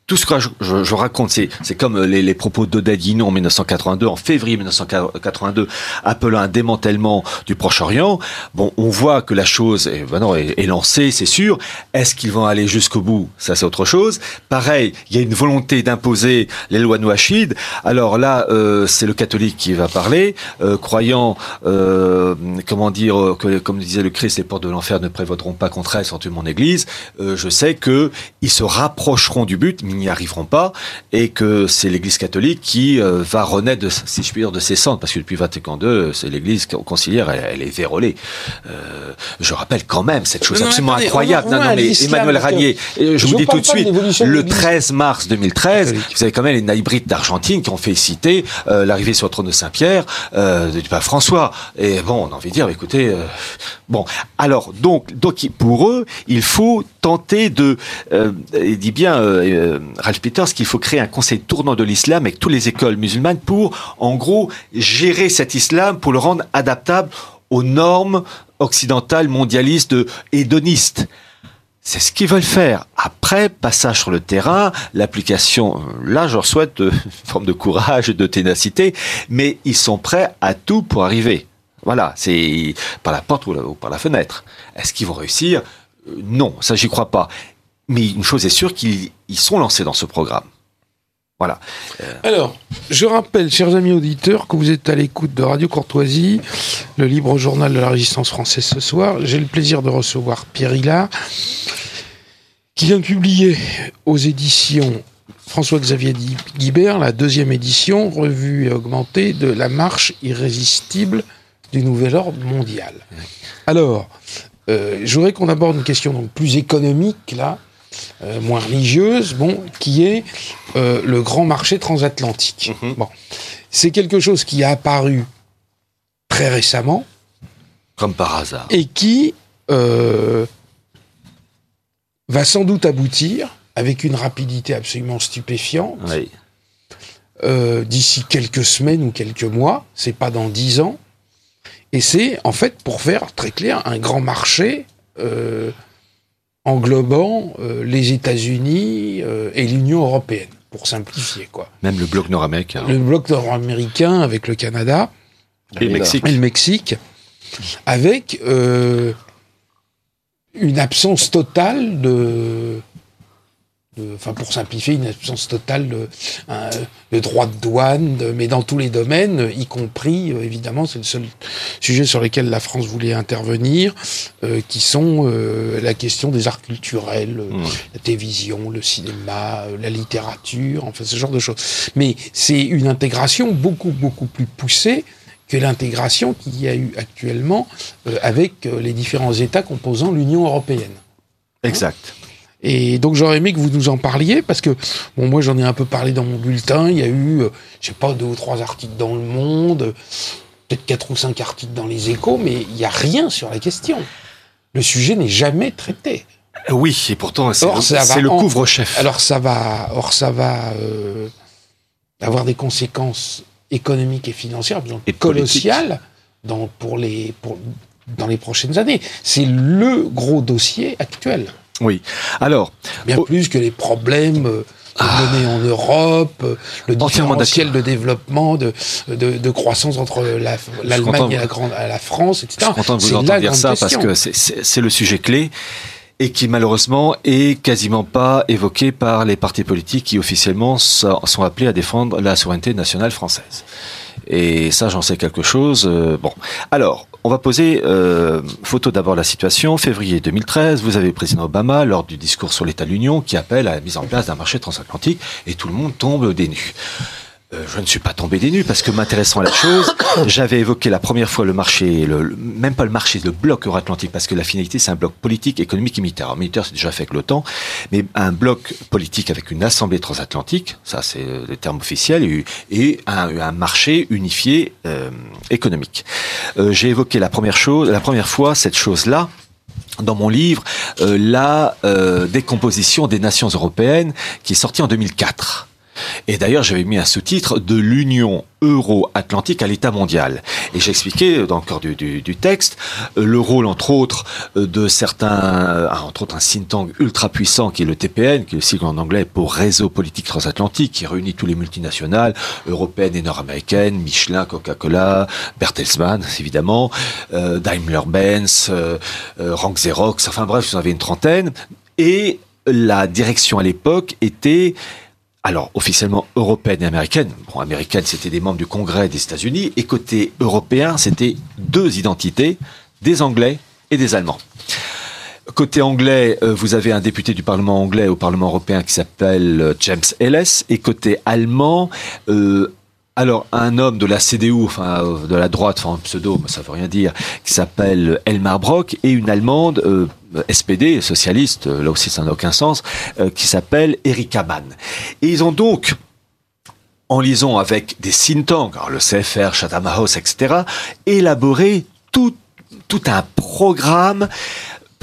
tout 0.08 0.18
ce 0.18 0.28
que 0.28 0.36
je, 0.40 0.94
raconte, 0.94 1.32
c'est 1.32 1.76
comme 1.76 2.04
les, 2.04 2.34
propos 2.36 2.68
d'Odadino 2.68 3.26
en 3.26 3.32
1982, 3.32 4.06
en 4.06 4.16
février 4.16 4.56
1982, 4.56 5.68
appelant 6.04 6.40
un 6.40 6.48
démantèlement 6.48 7.24
du 7.48 7.56
Proche-Orient. 7.56 8.20
Bon, 8.54 8.72
on 8.78 8.90
voit 8.90 9.24
que 9.24 9.34
la 9.34 9.46
chose 9.46 9.88
est, 9.88 10.06
ben 10.06 10.22
est, 10.36 10.68
lancée, 10.68 11.10
c'est 11.10 11.26
sûr. 11.26 11.58
Est-ce 11.96 12.14
qu'ils 12.14 12.32
vont 12.32 12.46
aller 12.46 12.68
jusqu'au 12.68 13.02
bout? 13.02 13.30
Ça, 13.40 13.56
c'est 13.56 13.66
autre 13.66 13.84
chose. 13.84 14.20
Pareil, 14.48 14.94
il 15.10 15.16
y 15.16 15.20
a 15.20 15.24
une 15.24 15.34
volonté 15.34 15.82
d'imposer 15.82 16.50
les 16.70 16.78
lois 16.78 17.00
nouachides. 17.00 17.56
Alors 17.84 18.20
là, 18.20 18.46
euh, 18.52 18.86
c'est 18.86 19.08
le 19.08 19.16
catholique 19.16 19.58
qui 19.58 19.74
va 19.74 19.88
parler, 19.88 20.36
euh, 20.62 20.78
croyant, 20.78 21.36
euh, 21.66 22.36
comment 22.68 22.92
dire, 22.92 23.38
que 23.40 23.58
comme 23.58 23.80
disait 23.80 24.04
le 24.04 24.12
Christ, 24.12 24.38
les 24.38 24.44
portes 24.44 24.62
de 24.62 24.70
l'enfer 24.70 25.00
ne 25.00 25.08
prévaudront 25.08 25.54
pas 25.54 25.70
contre 25.70 25.96
elles, 25.96 26.06
sans 26.06 26.20
mon 26.30 26.46
Église. 26.46 26.86
je 27.20 27.50
sais 27.50 27.76
que 27.76 28.12
ils 28.42 28.50
se 28.50 28.64
rapprocheront 28.64 29.46
du 29.46 29.58
but 29.58 29.82
n'y 29.96 30.10
arriveront 30.10 30.46
pas 30.46 30.74
et 31.12 31.30
que 31.30 31.68
c'est 31.68 31.90
l'Église 31.90 32.18
catholique 32.18 32.62
qui 32.62 33.02
euh, 33.02 33.24
va 33.24 33.44
renaître, 33.44 33.82
de, 33.82 33.90
si 33.90 34.24
je 34.24 34.32
puis 34.32 34.42
dire, 34.42 34.52
de 34.52 34.60
ses 34.60 34.76
cendres, 34.76 35.00
parce 35.00 35.14
que 35.14 35.20
depuis 35.20 35.36
Vatican 35.36 35.80
II, 35.82 36.12
c'est 36.14 36.30
l'Église 36.30 36.66
conciliaire, 36.66 37.30
elle, 37.30 37.62
est 37.62 37.76
vérolée. 37.76 38.16
Euh, 38.68 39.14
je 39.40 39.54
rappelle 39.54 39.86
quand 39.86 40.04
même 40.04 40.26
cette 40.26 40.44
chose 40.44 40.62
absolument 40.62 40.96
incroyable. 40.96 41.50
non, 41.50 41.64
non, 41.64 41.76
mais 41.76 41.92
Emmanuel 42.04 42.38
Ranier, 42.38 42.78
je 42.98 43.26
vous 43.26 43.36
dis 43.36 43.48
tout 43.48 43.60
de 43.60 43.66
suite, 43.66 43.88
le 44.24 44.46
13 44.46 44.92
mars 44.92 45.28
2013, 45.28 45.94
vous 45.94 46.24
avez 46.24 46.32
quand 46.32 46.44
même 46.44 46.56
les 46.56 46.62
naïbrites 46.62 47.08
d'Argentine 47.08 47.62
qui 47.62 47.70
ont 47.70 47.78
félicité 47.78 48.46
euh, 48.68 48.86
l'arrivée 48.86 49.14
sur 49.14 49.28
le 49.28 49.32
trône 49.32 49.48
de 49.48 49.52
Saint-Pierre 49.52 50.06
euh, 50.34 50.72
du 50.72 50.90
pape 50.90 51.04
François. 51.04 51.52
Et 51.78 52.02
bon, 52.02 52.28
on 52.28 52.34
a 52.34 52.36
envie 52.36 52.50
de 52.50 52.54
dire, 52.54 52.70
écoutez, 52.70 53.10
euh, 53.10 53.26
bon, 53.90 54.06
alors 54.38 54.74
donc, 54.74 55.14
donc 55.14 55.48
pour 55.58 55.90
eux, 55.90 56.06
il 56.28 56.42
faut 56.42 56.84
tenter 57.02 57.50
de, 57.50 57.78
euh, 58.14 58.32
il 58.54 58.80
dit 58.80 58.92
bien 58.92 59.16
euh, 59.16 59.80
Ralph 59.98 60.20
Peters 60.20 60.54
qu'il 60.54 60.66
faut 60.66 60.80
créer 60.80 61.00
un 61.00 61.08
conseil 61.08 61.40
tournant 61.40 61.76
de 61.76 61.84
l'islam 61.84 62.24
avec 62.24 62.40
toutes 62.40 62.52
les 62.52 62.68
écoles 62.68 62.98
musulmanes 62.98 63.40
pour, 63.40 63.78
en 64.00 64.16
gros, 64.16 64.52
gérer 64.74 65.30
cet 65.30 65.56
islam 65.56 66.00
pour 66.00 66.14
le 66.14 66.20
rendre 66.20 66.46
adaptable 66.54 67.10
aux 67.50 67.64
normes 67.64 68.24
occidentales, 68.60 69.28
mondialistes, 69.28 69.96
hédonistes. 70.32 71.08
C'est 71.82 72.00
ce 72.00 72.12
qu'ils 72.12 72.28
veulent 72.28 72.42
faire. 72.42 72.88
Après, 72.98 73.48
passage 73.48 74.02
sur 74.02 74.10
le 74.10 74.20
terrain, 74.20 74.72
l'application, 74.96 75.84
là, 76.04 76.28
je 76.28 76.34
leur 76.34 76.46
souhaite 76.46 76.80
une 76.80 76.92
forme 77.26 77.46
de 77.46 77.54
courage, 77.54 78.08
de 78.08 78.26
ténacité, 78.28 78.96
mais 79.30 79.60
ils 79.66 79.76
sont 79.76 80.00
prêts 80.00 80.34
à 80.42 80.56
tout 80.56 80.82
pour 80.82 81.06
arriver. 81.06 81.48
Voilà, 81.84 82.14
c'est 82.16 82.74
par 83.04 83.14
la 83.14 83.22
porte 83.22 83.46
ou 83.46 83.76
par 83.76 83.92
la 83.92 84.00
fenêtre. 84.00 84.44
Est-ce 84.76 84.94
qu'ils 84.94 85.06
vont 85.06 85.14
réussir? 85.14 85.62
Euh, 86.10 86.16
Non, 86.24 86.56
ça, 86.60 86.74
j'y 86.74 86.90
crois 86.90 87.12
pas. 87.12 87.28
Mais 87.88 88.10
une 88.10 88.24
chose 88.24 88.46
est 88.46 88.50
sûre, 88.50 88.74
qu'ils 88.74 89.12
sont 89.34 89.60
lancés 89.60 89.84
dans 89.84 89.94
ce 89.94 90.06
programme. 90.06 90.46
Voilà. 91.38 91.60
Euh, 92.02 92.14
Alors, 92.24 92.56
je 92.90 93.06
rappelle, 93.06 93.52
chers 93.52 93.76
amis 93.76 93.92
auditeurs, 93.92 94.48
que 94.48 94.56
vous 94.56 94.72
êtes 94.72 94.88
à 94.88 94.96
l'écoute 94.96 95.34
de 95.34 95.44
Radio 95.44 95.68
Courtoisie, 95.68 96.40
le 96.98 97.08
libre 97.08 97.38
journal 97.38 97.74
de 97.74 97.80
la 97.80 97.90
résistance 97.90 98.30
française 98.30 98.64
ce 98.64 98.80
soir. 98.80 99.18
J'ai 99.22 99.40
le 99.40 99.46
plaisir 99.46 99.82
de 99.82 99.90
recevoir 99.90 100.46
Pierre 100.46 100.74
Hillard, 100.74 101.10
qui 102.74 102.86
vient 102.86 103.00
de 103.00 103.04
publier 103.06 103.58
aux 104.06 104.18
éditions 104.18 105.04
François-Xavier 105.48 106.14
Guibert, 106.58 107.00
la 107.00 107.12
deuxième 107.12 107.52
édition, 107.52 108.10
revue 108.10 108.68
et 108.68 108.72
augmentée 108.72 109.34
de 109.34 109.48
La 109.48 109.70
marche 109.70 110.14
irrésistible 110.24 111.24
du 111.74 111.84
nouvel 111.84 112.16
ordre 112.16 112.44
mondial. 112.46 112.94
Alors, 113.68 114.08
euh, 114.70 115.02
je 115.04 115.16
voudrais 115.16 115.34
qu'on 115.34 115.50
aborde 115.50 115.76
une 115.76 115.84
question 115.84 116.14
donc 116.14 116.30
plus 116.30 116.56
économique, 116.56 117.34
là, 117.36 117.60
euh, 118.24 118.42
moins 118.42 118.60
religieuse, 118.60 119.34
bon, 119.34 119.64
qui 119.80 120.06
est 120.06 120.24
euh, 120.76 121.02
le 121.04 121.22
grand 121.22 121.46
marché 121.46 121.80
transatlantique. 121.80 122.72
Mhm. 122.82 122.94
Bon, 122.96 123.08
c'est 123.70 123.92
quelque 123.92 124.20
chose 124.20 124.44
qui 124.44 124.64
a 124.64 124.72
apparu 124.72 125.26
très 126.30 126.50
récemment. 126.50 127.06
Comme 127.96 128.14
par 128.14 128.36
hasard. 128.36 128.68
Et 128.70 128.86
qui 128.86 129.34
va 132.28 132.44
sans 132.44 132.64
doute 132.64 132.86
aboutir 132.86 133.56
avec 133.76 134.04
une 134.04 134.16
rapidité 134.16 134.74
absolument 134.74 135.20
stupéfiante. 135.20 135.98
D'ici 137.44 138.24
quelques 138.28 138.66
semaines 138.66 139.04
ou 139.04 139.12
quelques 139.12 139.44
mois, 139.44 139.86
c'est 139.94 140.16
pas 140.16 140.32
dans 140.32 140.50
dix 140.50 140.80
ans, 140.80 140.98
et 141.96 142.02
c'est, 142.02 142.40
en 142.44 142.52
fait, 142.52 142.84
pour 142.84 143.00
faire 143.00 143.34
très 143.36 143.52
clair, 143.52 143.82
un 143.88 143.98
grand 144.00 144.20
marché 144.20 144.86
euh, 145.18 145.72
englobant 146.66 147.54
euh, 147.60 147.84
les 147.84 148.12
États-Unis 148.12 149.22
euh, 149.22 149.52
et 149.54 149.66
l'Union 149.68 150.02
européenne, 150.02 150.50
pour 150.72 150.88
simplifier. 150.88 151.48
quoi. 151.52 151.70
Même 151.84 152.00
le 152.00 152.06
bloc 152.06 152.30
nord-américain. 152.30 152.84
Le 152.88 152.98
bloc 152.98 153.30
nord-américain 153.30 154.22
avec 154.22 154.48
le 154.48 154.56
Canada. 154.56 155.12
Et, 155.80 155.86
le 155.86 155.92
Mexique. 155.92 156.26
Et 156.28 156.32
le 156.32 156.40
Mexique. 156.40 156.96
Avec 157.86 158.42
une 160.56 160.80
absence 160.80 161.32
totale 161.32 162.02
de 162.02 162.82
enfin 164.16 164.34
pour 164.34 164.52
simplifier, 164.52 164.96
une 164.96 165.08
absence 165.08 165.48
totale 165.48 165.88
de, 165.88 166.08
de 167.12 167.20
droit 167.20 167.46
de 167.46 167.56
douane, 167.62 168.18
mais 168.36 168.48
dans 168.48 168.62
tous 168.62 168.78
les 168.78 168.90
domaines, 168.90 169.52
y 169.56 169.66
compris, 169.66 170.32
euh, 170.32 170.44
évidemment, 170.44 170.86
c'est 170.86 171.00
le 171.00 171.04
seul 171.04 171.24
sujet 171.80 172.06
sur 172.06 172.20
lequel 172.20 172.50
la 172.50 172.60
France 172.60 172.86
voulait 172.86 173.14
intervenir, 173.14 173.96
euh, 174.44 174.62
qui 174.68 174.80
sont 174.80 175.26
euh, 175.26 175.80
la 175.82 175.94
question 175.94 176.30
des 176.30 176.48
arts 176.48 176.62
culturels, 176.62 177.42
la 177.94 178.00
télévision, 178.00 178.70
le 178.70 178.82
cinéma, 178.82 179.66
la 179.80 179.90
littérature, 179.90 180.86
enfin 180.86 181.04
ce 181.04 181.16
genre 181.16 181.32
de 181.32 181.40
choses. 181.40 181.56
Mais 181.96 182.16
c'est 182.34 182.62
une 182.62 182.88
intégration 182.88 183.52
beaucoup, 183.52 183.92
beaucoup 183.92 184.26
plus 184.26 184.46
poussée 184.46 185.04
que 185.48 185.58
l'intégration 185.58 186.34
qu'il 186.34 186.60
y 186.60 186.68
a 186.68 186.76
eu 186.76 186.92
actuellement 186.98 187.68
avec 188.24 188.66
les 188.66 188.94
différents 188.94 189.34
États 189.34 189.62
composant 189.62 190.12
l'Union 190.12 190.46
européenne. 190.46 190.96
Exact. 191.64 192.16
Et 192.68 192.98
donc 192.98 193.14
j'aurais 193.14 193.38
aimé 193.38 193.54
que 193.54 193.60
vous 193.60 193.70
nous 193.70 193.90
en 193.90 193.98
parliez 193.98 194.42
parce 194.42 194.60
que 194.60 194.76
bon 195.16 195.30
moi 195.30 195.40
j'en 195.42 195.56
ai 195.60 195.62
un 195.62 195.74
peu 195.74 195.86
parlé 195.86 196.14
dans 196.14 196.24
mon 196.24 196.38
bulletin. 196.38 196.90
Il 196.90 196.98
y 196.98 197.04
a 197.04 197.06
eu 197.06 197.44
euh, 197.44 197.50
je 197.80 197.88
sais 197.88 197.94
pas 197.94 198.12
deux 198.14 198.26
ou 198.26 198.34
trois 198.34 198.64
articles 198.64 198.96
dans 198.98 199.14
Le 199.14 199.22
Monde, 199.22 199.94
peut-être 200.68 200.84
quatre 200.84 201.12
ou 201.12 201.16
cinq 201.16 201.40
articles 201.42 201.74
dans 201.74 201.86
Les 201.86 202.10
Échos, 202.10 202.40
mais 202.44 202.54
il 202.54 202.74
n'y 202.74 202.84
a 202.84 202.90
rien 202.90 203.30
sur 203.30 203.52
la 203.52 203.60
question. 203.60 204.00
Le 204.74 204.82
sujet 204.82 205.16
n'est 205.16 205.28
jamais 205.28 205.70
traité. 205.70 206.26
Euh, 206.72 206.74
oui, 206.74 207.00
et 207.10 207.16
pourtant 207.16 207.54
c'est 207.54 207.68
le, 208.20 208.30
couvre-chef. 208.30 208.98
Alors 208.98 209.20
ça 209.20 209.38
va, 209.38 209.92
or 209.94 210.12
ça 210.12 210.32
va 210.32 210.72
euh, 210.82 211.28
avoir 212.20 212.46
des 212.46 212.56
conséquences 212.56 213.44
économiques 213.70 214.28
et 214.28 214.34
financières 214.34 214.82
et 215.06 215.14
colossales 215.14 216.00
dans, 216.44 216.68
pour 216.80 216.98
les, 216.98 217.32
pour, 217.44 217.60
dans 218.18 218.26
les 218.26 218.38
prochaines 218.38 218.80
années. 218.80 219.02
C'est 219.22 219.46
le 219.46 220.10
gros 220.10 220.42
dossier 220.42 220.96
actuel. 220.98 221.54
Oui. 221.82 222.02
Alors. 222.40 222.72
Bien 223.06 223.22
plus 223.22 223.50
que 223.50 223.58
les 223.58 223.72
problèmes 223.72 224.46
euh, 224.46 224.66
ah. 224.98 225.24
menés 225.34 225.46
en 225.46 225.60
Europe, 225.60 226.42
euh, 226.44 226.56
le 226.88 226.96
différentiel 226.96 227.72
de 227.72 227.82
développement, 227.82 228.56
de, 228.56 228.74
de, 229.08 229.50
croissance 229.52 229.98
entre 229.98 230.24
l'Allemagne 230.84 231.32
et 231.32 231.38
la, 231.38 231.48
grande, 231.48 231.72
la 231.72 232.00
France, 232.00 232.44
etc. 232.44 232.58
Je 232.62 232.66
suis 232.66 232.74
content 232.74 232.98
de 232.98 233.02
vous 233.02 233.16
entendre 233.16 233.40
dire 233.40 233.56
ça 233.56 233.76
parce 233.80 233.98
que 233.98 234.14
c'est 234.14 234.82
le 234.82 234.90
sujet 234.90 235.20
clé 235.20 235.52
et 236.20 236.32
qui 236.32 236.48
malheureusement 236.48 237.16
est 237.26 237.62
quasiment 237.62 238.04
pas 238.04 238.46
évoqué 238.48 238.92
par 238.94 239.26
les 239.26 239.36
partis 239.36 239.66
politiques 239.66 240.06
qui 240.06 240.20
officiellement 240.20 240.78
sont 240.78 241.44
appelés 241.44 241.68
à 241.68 241.74
défendre 241.74 242.22
la 242.22 242.36
souveraineté 242.36 242.74
nationale 242.74 243.12
française. 243.12 243.66
Et 244.28 244.72
ça, 244.72 244.90
j'en 244.90 245.02
sais 245.02 245.18
quelque 245.18 245.44
chose. 245.44 245.86
Euh, 245.86 246.18
bon, 246.18 246.32
alors, 246.72 247.08
on 247.26 247.30
va 247.30 247.40
poser 247.40 247.82
euh, 247.84 248.44
photo 248.62 248.92
d'abord 248.92 249.16
la 249.16 249.24
situation. 249.24 249.78
Février 249.78 250.20
2013, 250.20 250.84
vous 250.84 250.96
avez 250.96 251.08
le 251.08 251.14
président 251.14 251.46
Obama 251.46 251.84
lors 251.84 252.04
du 252.04 252.18
discours 252.18 252.54
sur 252.54 252.66
l'état 252.66 252.86
de 252.86 252.92
l'Union 252.92 253.20
qui 253.20 253.36
appelle 253.36 253.68
à 253.68 253.74
la 253.74 253.82
mise 253.82 253.98
en 253.98 254.06
place 254.06 254.28
d'un 254.28 254.36
marché 254.36 254.60
transatlantique 254.60 255.20
et 255.48 255.56
tout 255.56 255.68
le 255.68 255.74
monde 255.74 255.98
tombe 255.98 256.34
des 256.34 256.48
nues. 256.48 256.76
Euh, 257.56 257.66
je 257.74 257.80
ne 257.80 257.86
suis 257.86 258.00
pas 258.00 258.14
tombé 258.14 258.40
des 258.40 258.52
nues 258.52 258.64
parce 258.64 258.82
que 258.82 258.92
m'intéressant 258.92 259.42
à 259.42 259.44
la 259.44 259.52
chose, 259.52 259.96
j'avais 260.28 260.60
évoqué 260.60 260.90
la 260.90 261.00
première 261.00 261.30
fois 261.30 261.46
le 261.46 261.54
marché, 261.54 262.06
le, 262.06 262.36
même 262.38 262.76
pas 262.76 262.86
le 262.86 262.92
marché, 262.92 263.22
le 263.24 263.32
bloc 263.32 263.68
euro-atlantique 263.68 264.12
parce 264.12 264.28
que 264.28 264.36
la 264.36 264.44
finalité 264.44 264.80
c'est 264.80 264.92
un 264.92 264.96
bloc 264.96 265.14
politique, 265.14 265.60
économique 265.60 265.98
et 265.98 266.02
militaire. 266.02 266.28
Alors, 266.28 266.38
militaire 266.38 266.66
c'est 266.66 266.74
déjà 266.74 266.92
fait 266.92 267.04
avec 267.04 267.14
l'OTAN, 267.14 267.44
mais 267.92 268.06
un 268.16 268.32
bloc 268.32 268.74
politique 268.90 269.30
avec 269.30 269.52
une 269.52 269.64
assemblée 269.64 270.00
transatlantique, 270.00 270.78
ça 270.84 271.02
c'est 271.02 271.24
euh, 271.24 271.46
le 271.48 271.58
terme 271.58 271.78
officiel, 271.78 272.44
et, 272.72 273.00
un, 273.08 273.52
marché 273.52 274.08
unifié 274.10 274.74
euh, 274.86 275.10
économique. 275.50 276.06
J'ai 276.58 276.90
évoqué 276.90 277.20
la 277.20 277.30
première 277.30 277.58
chose, 277.58 277.90
la 277.90 278.00
première 278.00 278.28
fois 278.28 278.56
cette 278.56 278.76
chose-là 278.76 279.30
dans 280.02 280.16
mon 280.16 280.30
livre 280.30 280.64
la 281.00 281.76
décomposition 282.30 283.08
des 283.08 283.20
nations 283.20 283.48
européennes 283.48 284.14
qui 284.44 284.54
est 284.54 284.56
sortie 284.56 284.82
en 284.82 284.88
2004. 284.88 285.68
Et 286.28 286.38
d'ailleurs, 286.38 286.64
j'avais 286.64 286.84
mis 286.84 286.98
un 286.98 287.06
sous-titre 287.06 287.60
de 287.60 287.76
l'Union 287.76 288.44
euro-atlantique 288.62 289.62
à 289.62 289.68
l'état 289.68 289.92
mondial. 289.92 290.42
Et 290.74 290.80
j'expliquais 290.80 291.46
dans 291.46 291.58
le 291.58 291.62
corps 291.62 291.80
du, 291.80 292.36
texte 292.36 292.78
euh, 293.18 293.26
le 293.26 293.40
rôle, 293.40 293.66
entre 293.66 293.92
autres, 293.92 294.26
euh, 294.58 294.66
de 294.66 294.88
certains, 294.88 295.42
euh, 295.42 295.90
entre 295.90 296.24
autres 296.24 296.36
un 296.36 296.40
think 296.40 296.68
tank 296.68 296.92
ultra 297.00 297.30
puissant 297.30 297.70
qui 297.70 297.84
est 297.84 297.86
le 297.86 297.96
TPN, 297.96 298.46
qui 298.46 298.56
est 298.56 298.58
le 298.58 298.62
sigle 298.62 298.86
en 298.86 298.98
anglais 298.98 299.26
pour 299.26 299.54
Réseau 299.54 299.90
politique 299.90 300.26
transatlantique, 300.26 300.92
qui 300.92 301.06
réunit 301.06 301.34
tous 301.34 301.46
les 301.46 301.56
multinationales 301.56 302.34
européennes 302.68 303.16
et 303.16 303.22
nord-américaines, 303.22 303.96
Michelin, 303.96 304.46
Coca-Cola, 304.46 305.28
Bertelsmann, 305.60 306.24
évidemment, 306.40 306.92
Daimler-Benz, 307.32 308.72
Rank 309.40 309.76
Xerox, 309.76 310.28
enfin 310.28 310.46
bref, 310.46 310.70
vous 310.70 310.76
en 310.76 310.80
avez 310.80 310.92
une 310.92 310.98
trentaine. 310.98 311.52
Et 311.98 312.40
la 312.66 313.08
direction 313.08 313.60
à 313.60 313.64
l'époque 313.64 314.16
était 314.22 314.76
alors 315.46 315.70
officiellement 315.76 316.26
européenne 316.36 316.82
et 316.82 316.86
américaine. 316.88 317.30
Bon, 317.54 317.60
américaine, 317.60 318.04
c'était 318.04 318.32
des 318.32 318.42
membres 318.42 318.58
du 318.58 318.66
Congrès 318.66 319.08
des 319.08 319.24
États-Unis, 319.24 319.72
et 319.78 319.84
côté 319.84 320.34
européen, 320.40 320.98
c'était 320.98 321.38
deux 321.60 322.00
identités, 322.00 322.58
des 323.04 323.22
Anglais 323.22 323.60
et 323.92 323.98
des 323.98 324.16
Allemands. 324.16 324.40
Côté 325.54 325.84
anglais, 325.84 326.40
euh, 326.42 326.56
vous 326.56 326.74
avez 326.74 326.92
un 326.92 327.00
député 327.00 327.36
du 327.36 327.44
Parlement 327.44 327.80
anglais 327.80 328.08
au 328.08 328.16
Parlement 328.16 328.48
européen 328.48 328.82
qui 328.82 328.92
s'appelle 328.92 329.62
euh, 329.62 329.74
James 329.80 330.02
Ellis. 330.20 330.64
Et 330.70 330.80
côté 330.80 331.20
allemand, 331.28 331.92
euh, 332.28 332.74
alors, 333.18 333.46
un 333.54 333.78
homme 333.78 333.98
de 333.98 334.06
la 334.06 334.20
CDU, 334.20 334.66
enfin 334.66 335.02
de 335.30 335.36
la 335.36 335.48
droite, 335.48 335.82
enfin 335.84 335.98
pseudo, 336.04 336.42
ça 336.48 336.62
veut 336.62 336.74
rien 336.74 336.90
dire, 336.90 337.14
qui 337.46 337.54
s'appelle 337.54 338.20
Elmar 338.26 338.60
Brock, 338.60 338.98
et 339.04 339.12
une 339.12 339.30
Allemande, 339.30 340.10
SPD, 340.50 341.00
socialiste, 341.00 341.68
là 341.68 341.90
aussi 341.92 342.10
ça 342.10 342.24
n'a 342.24 342.34
aucun 342.34 342.52
sens, 342.52 342.84
qui 343.34 343.48
s'appelle 343.48 343.98
Erika 344.04 344.44
Mann. 344.44 344.66
Et 345.22 345.30
ils 345.30 345.46
ont 345.46 345.54
donc 345.54 345.96
en 347.08 347.22
liaison 347.22 347.58
avec 347.58 347.96
des 348.02 348.12
think 348.12 348.48
tanks, 348.48 348.76
le 348.90 348.98
CFR, 348.98 349.54
Chatham 349.54 349.88
House, 349.88 350.18
etc., 350.18 350.64
élaboré 351.06 351.86
tout, 352.12 352.36
tout 352.88 353.02
un 353.06 353.24
programme 353.36 354.28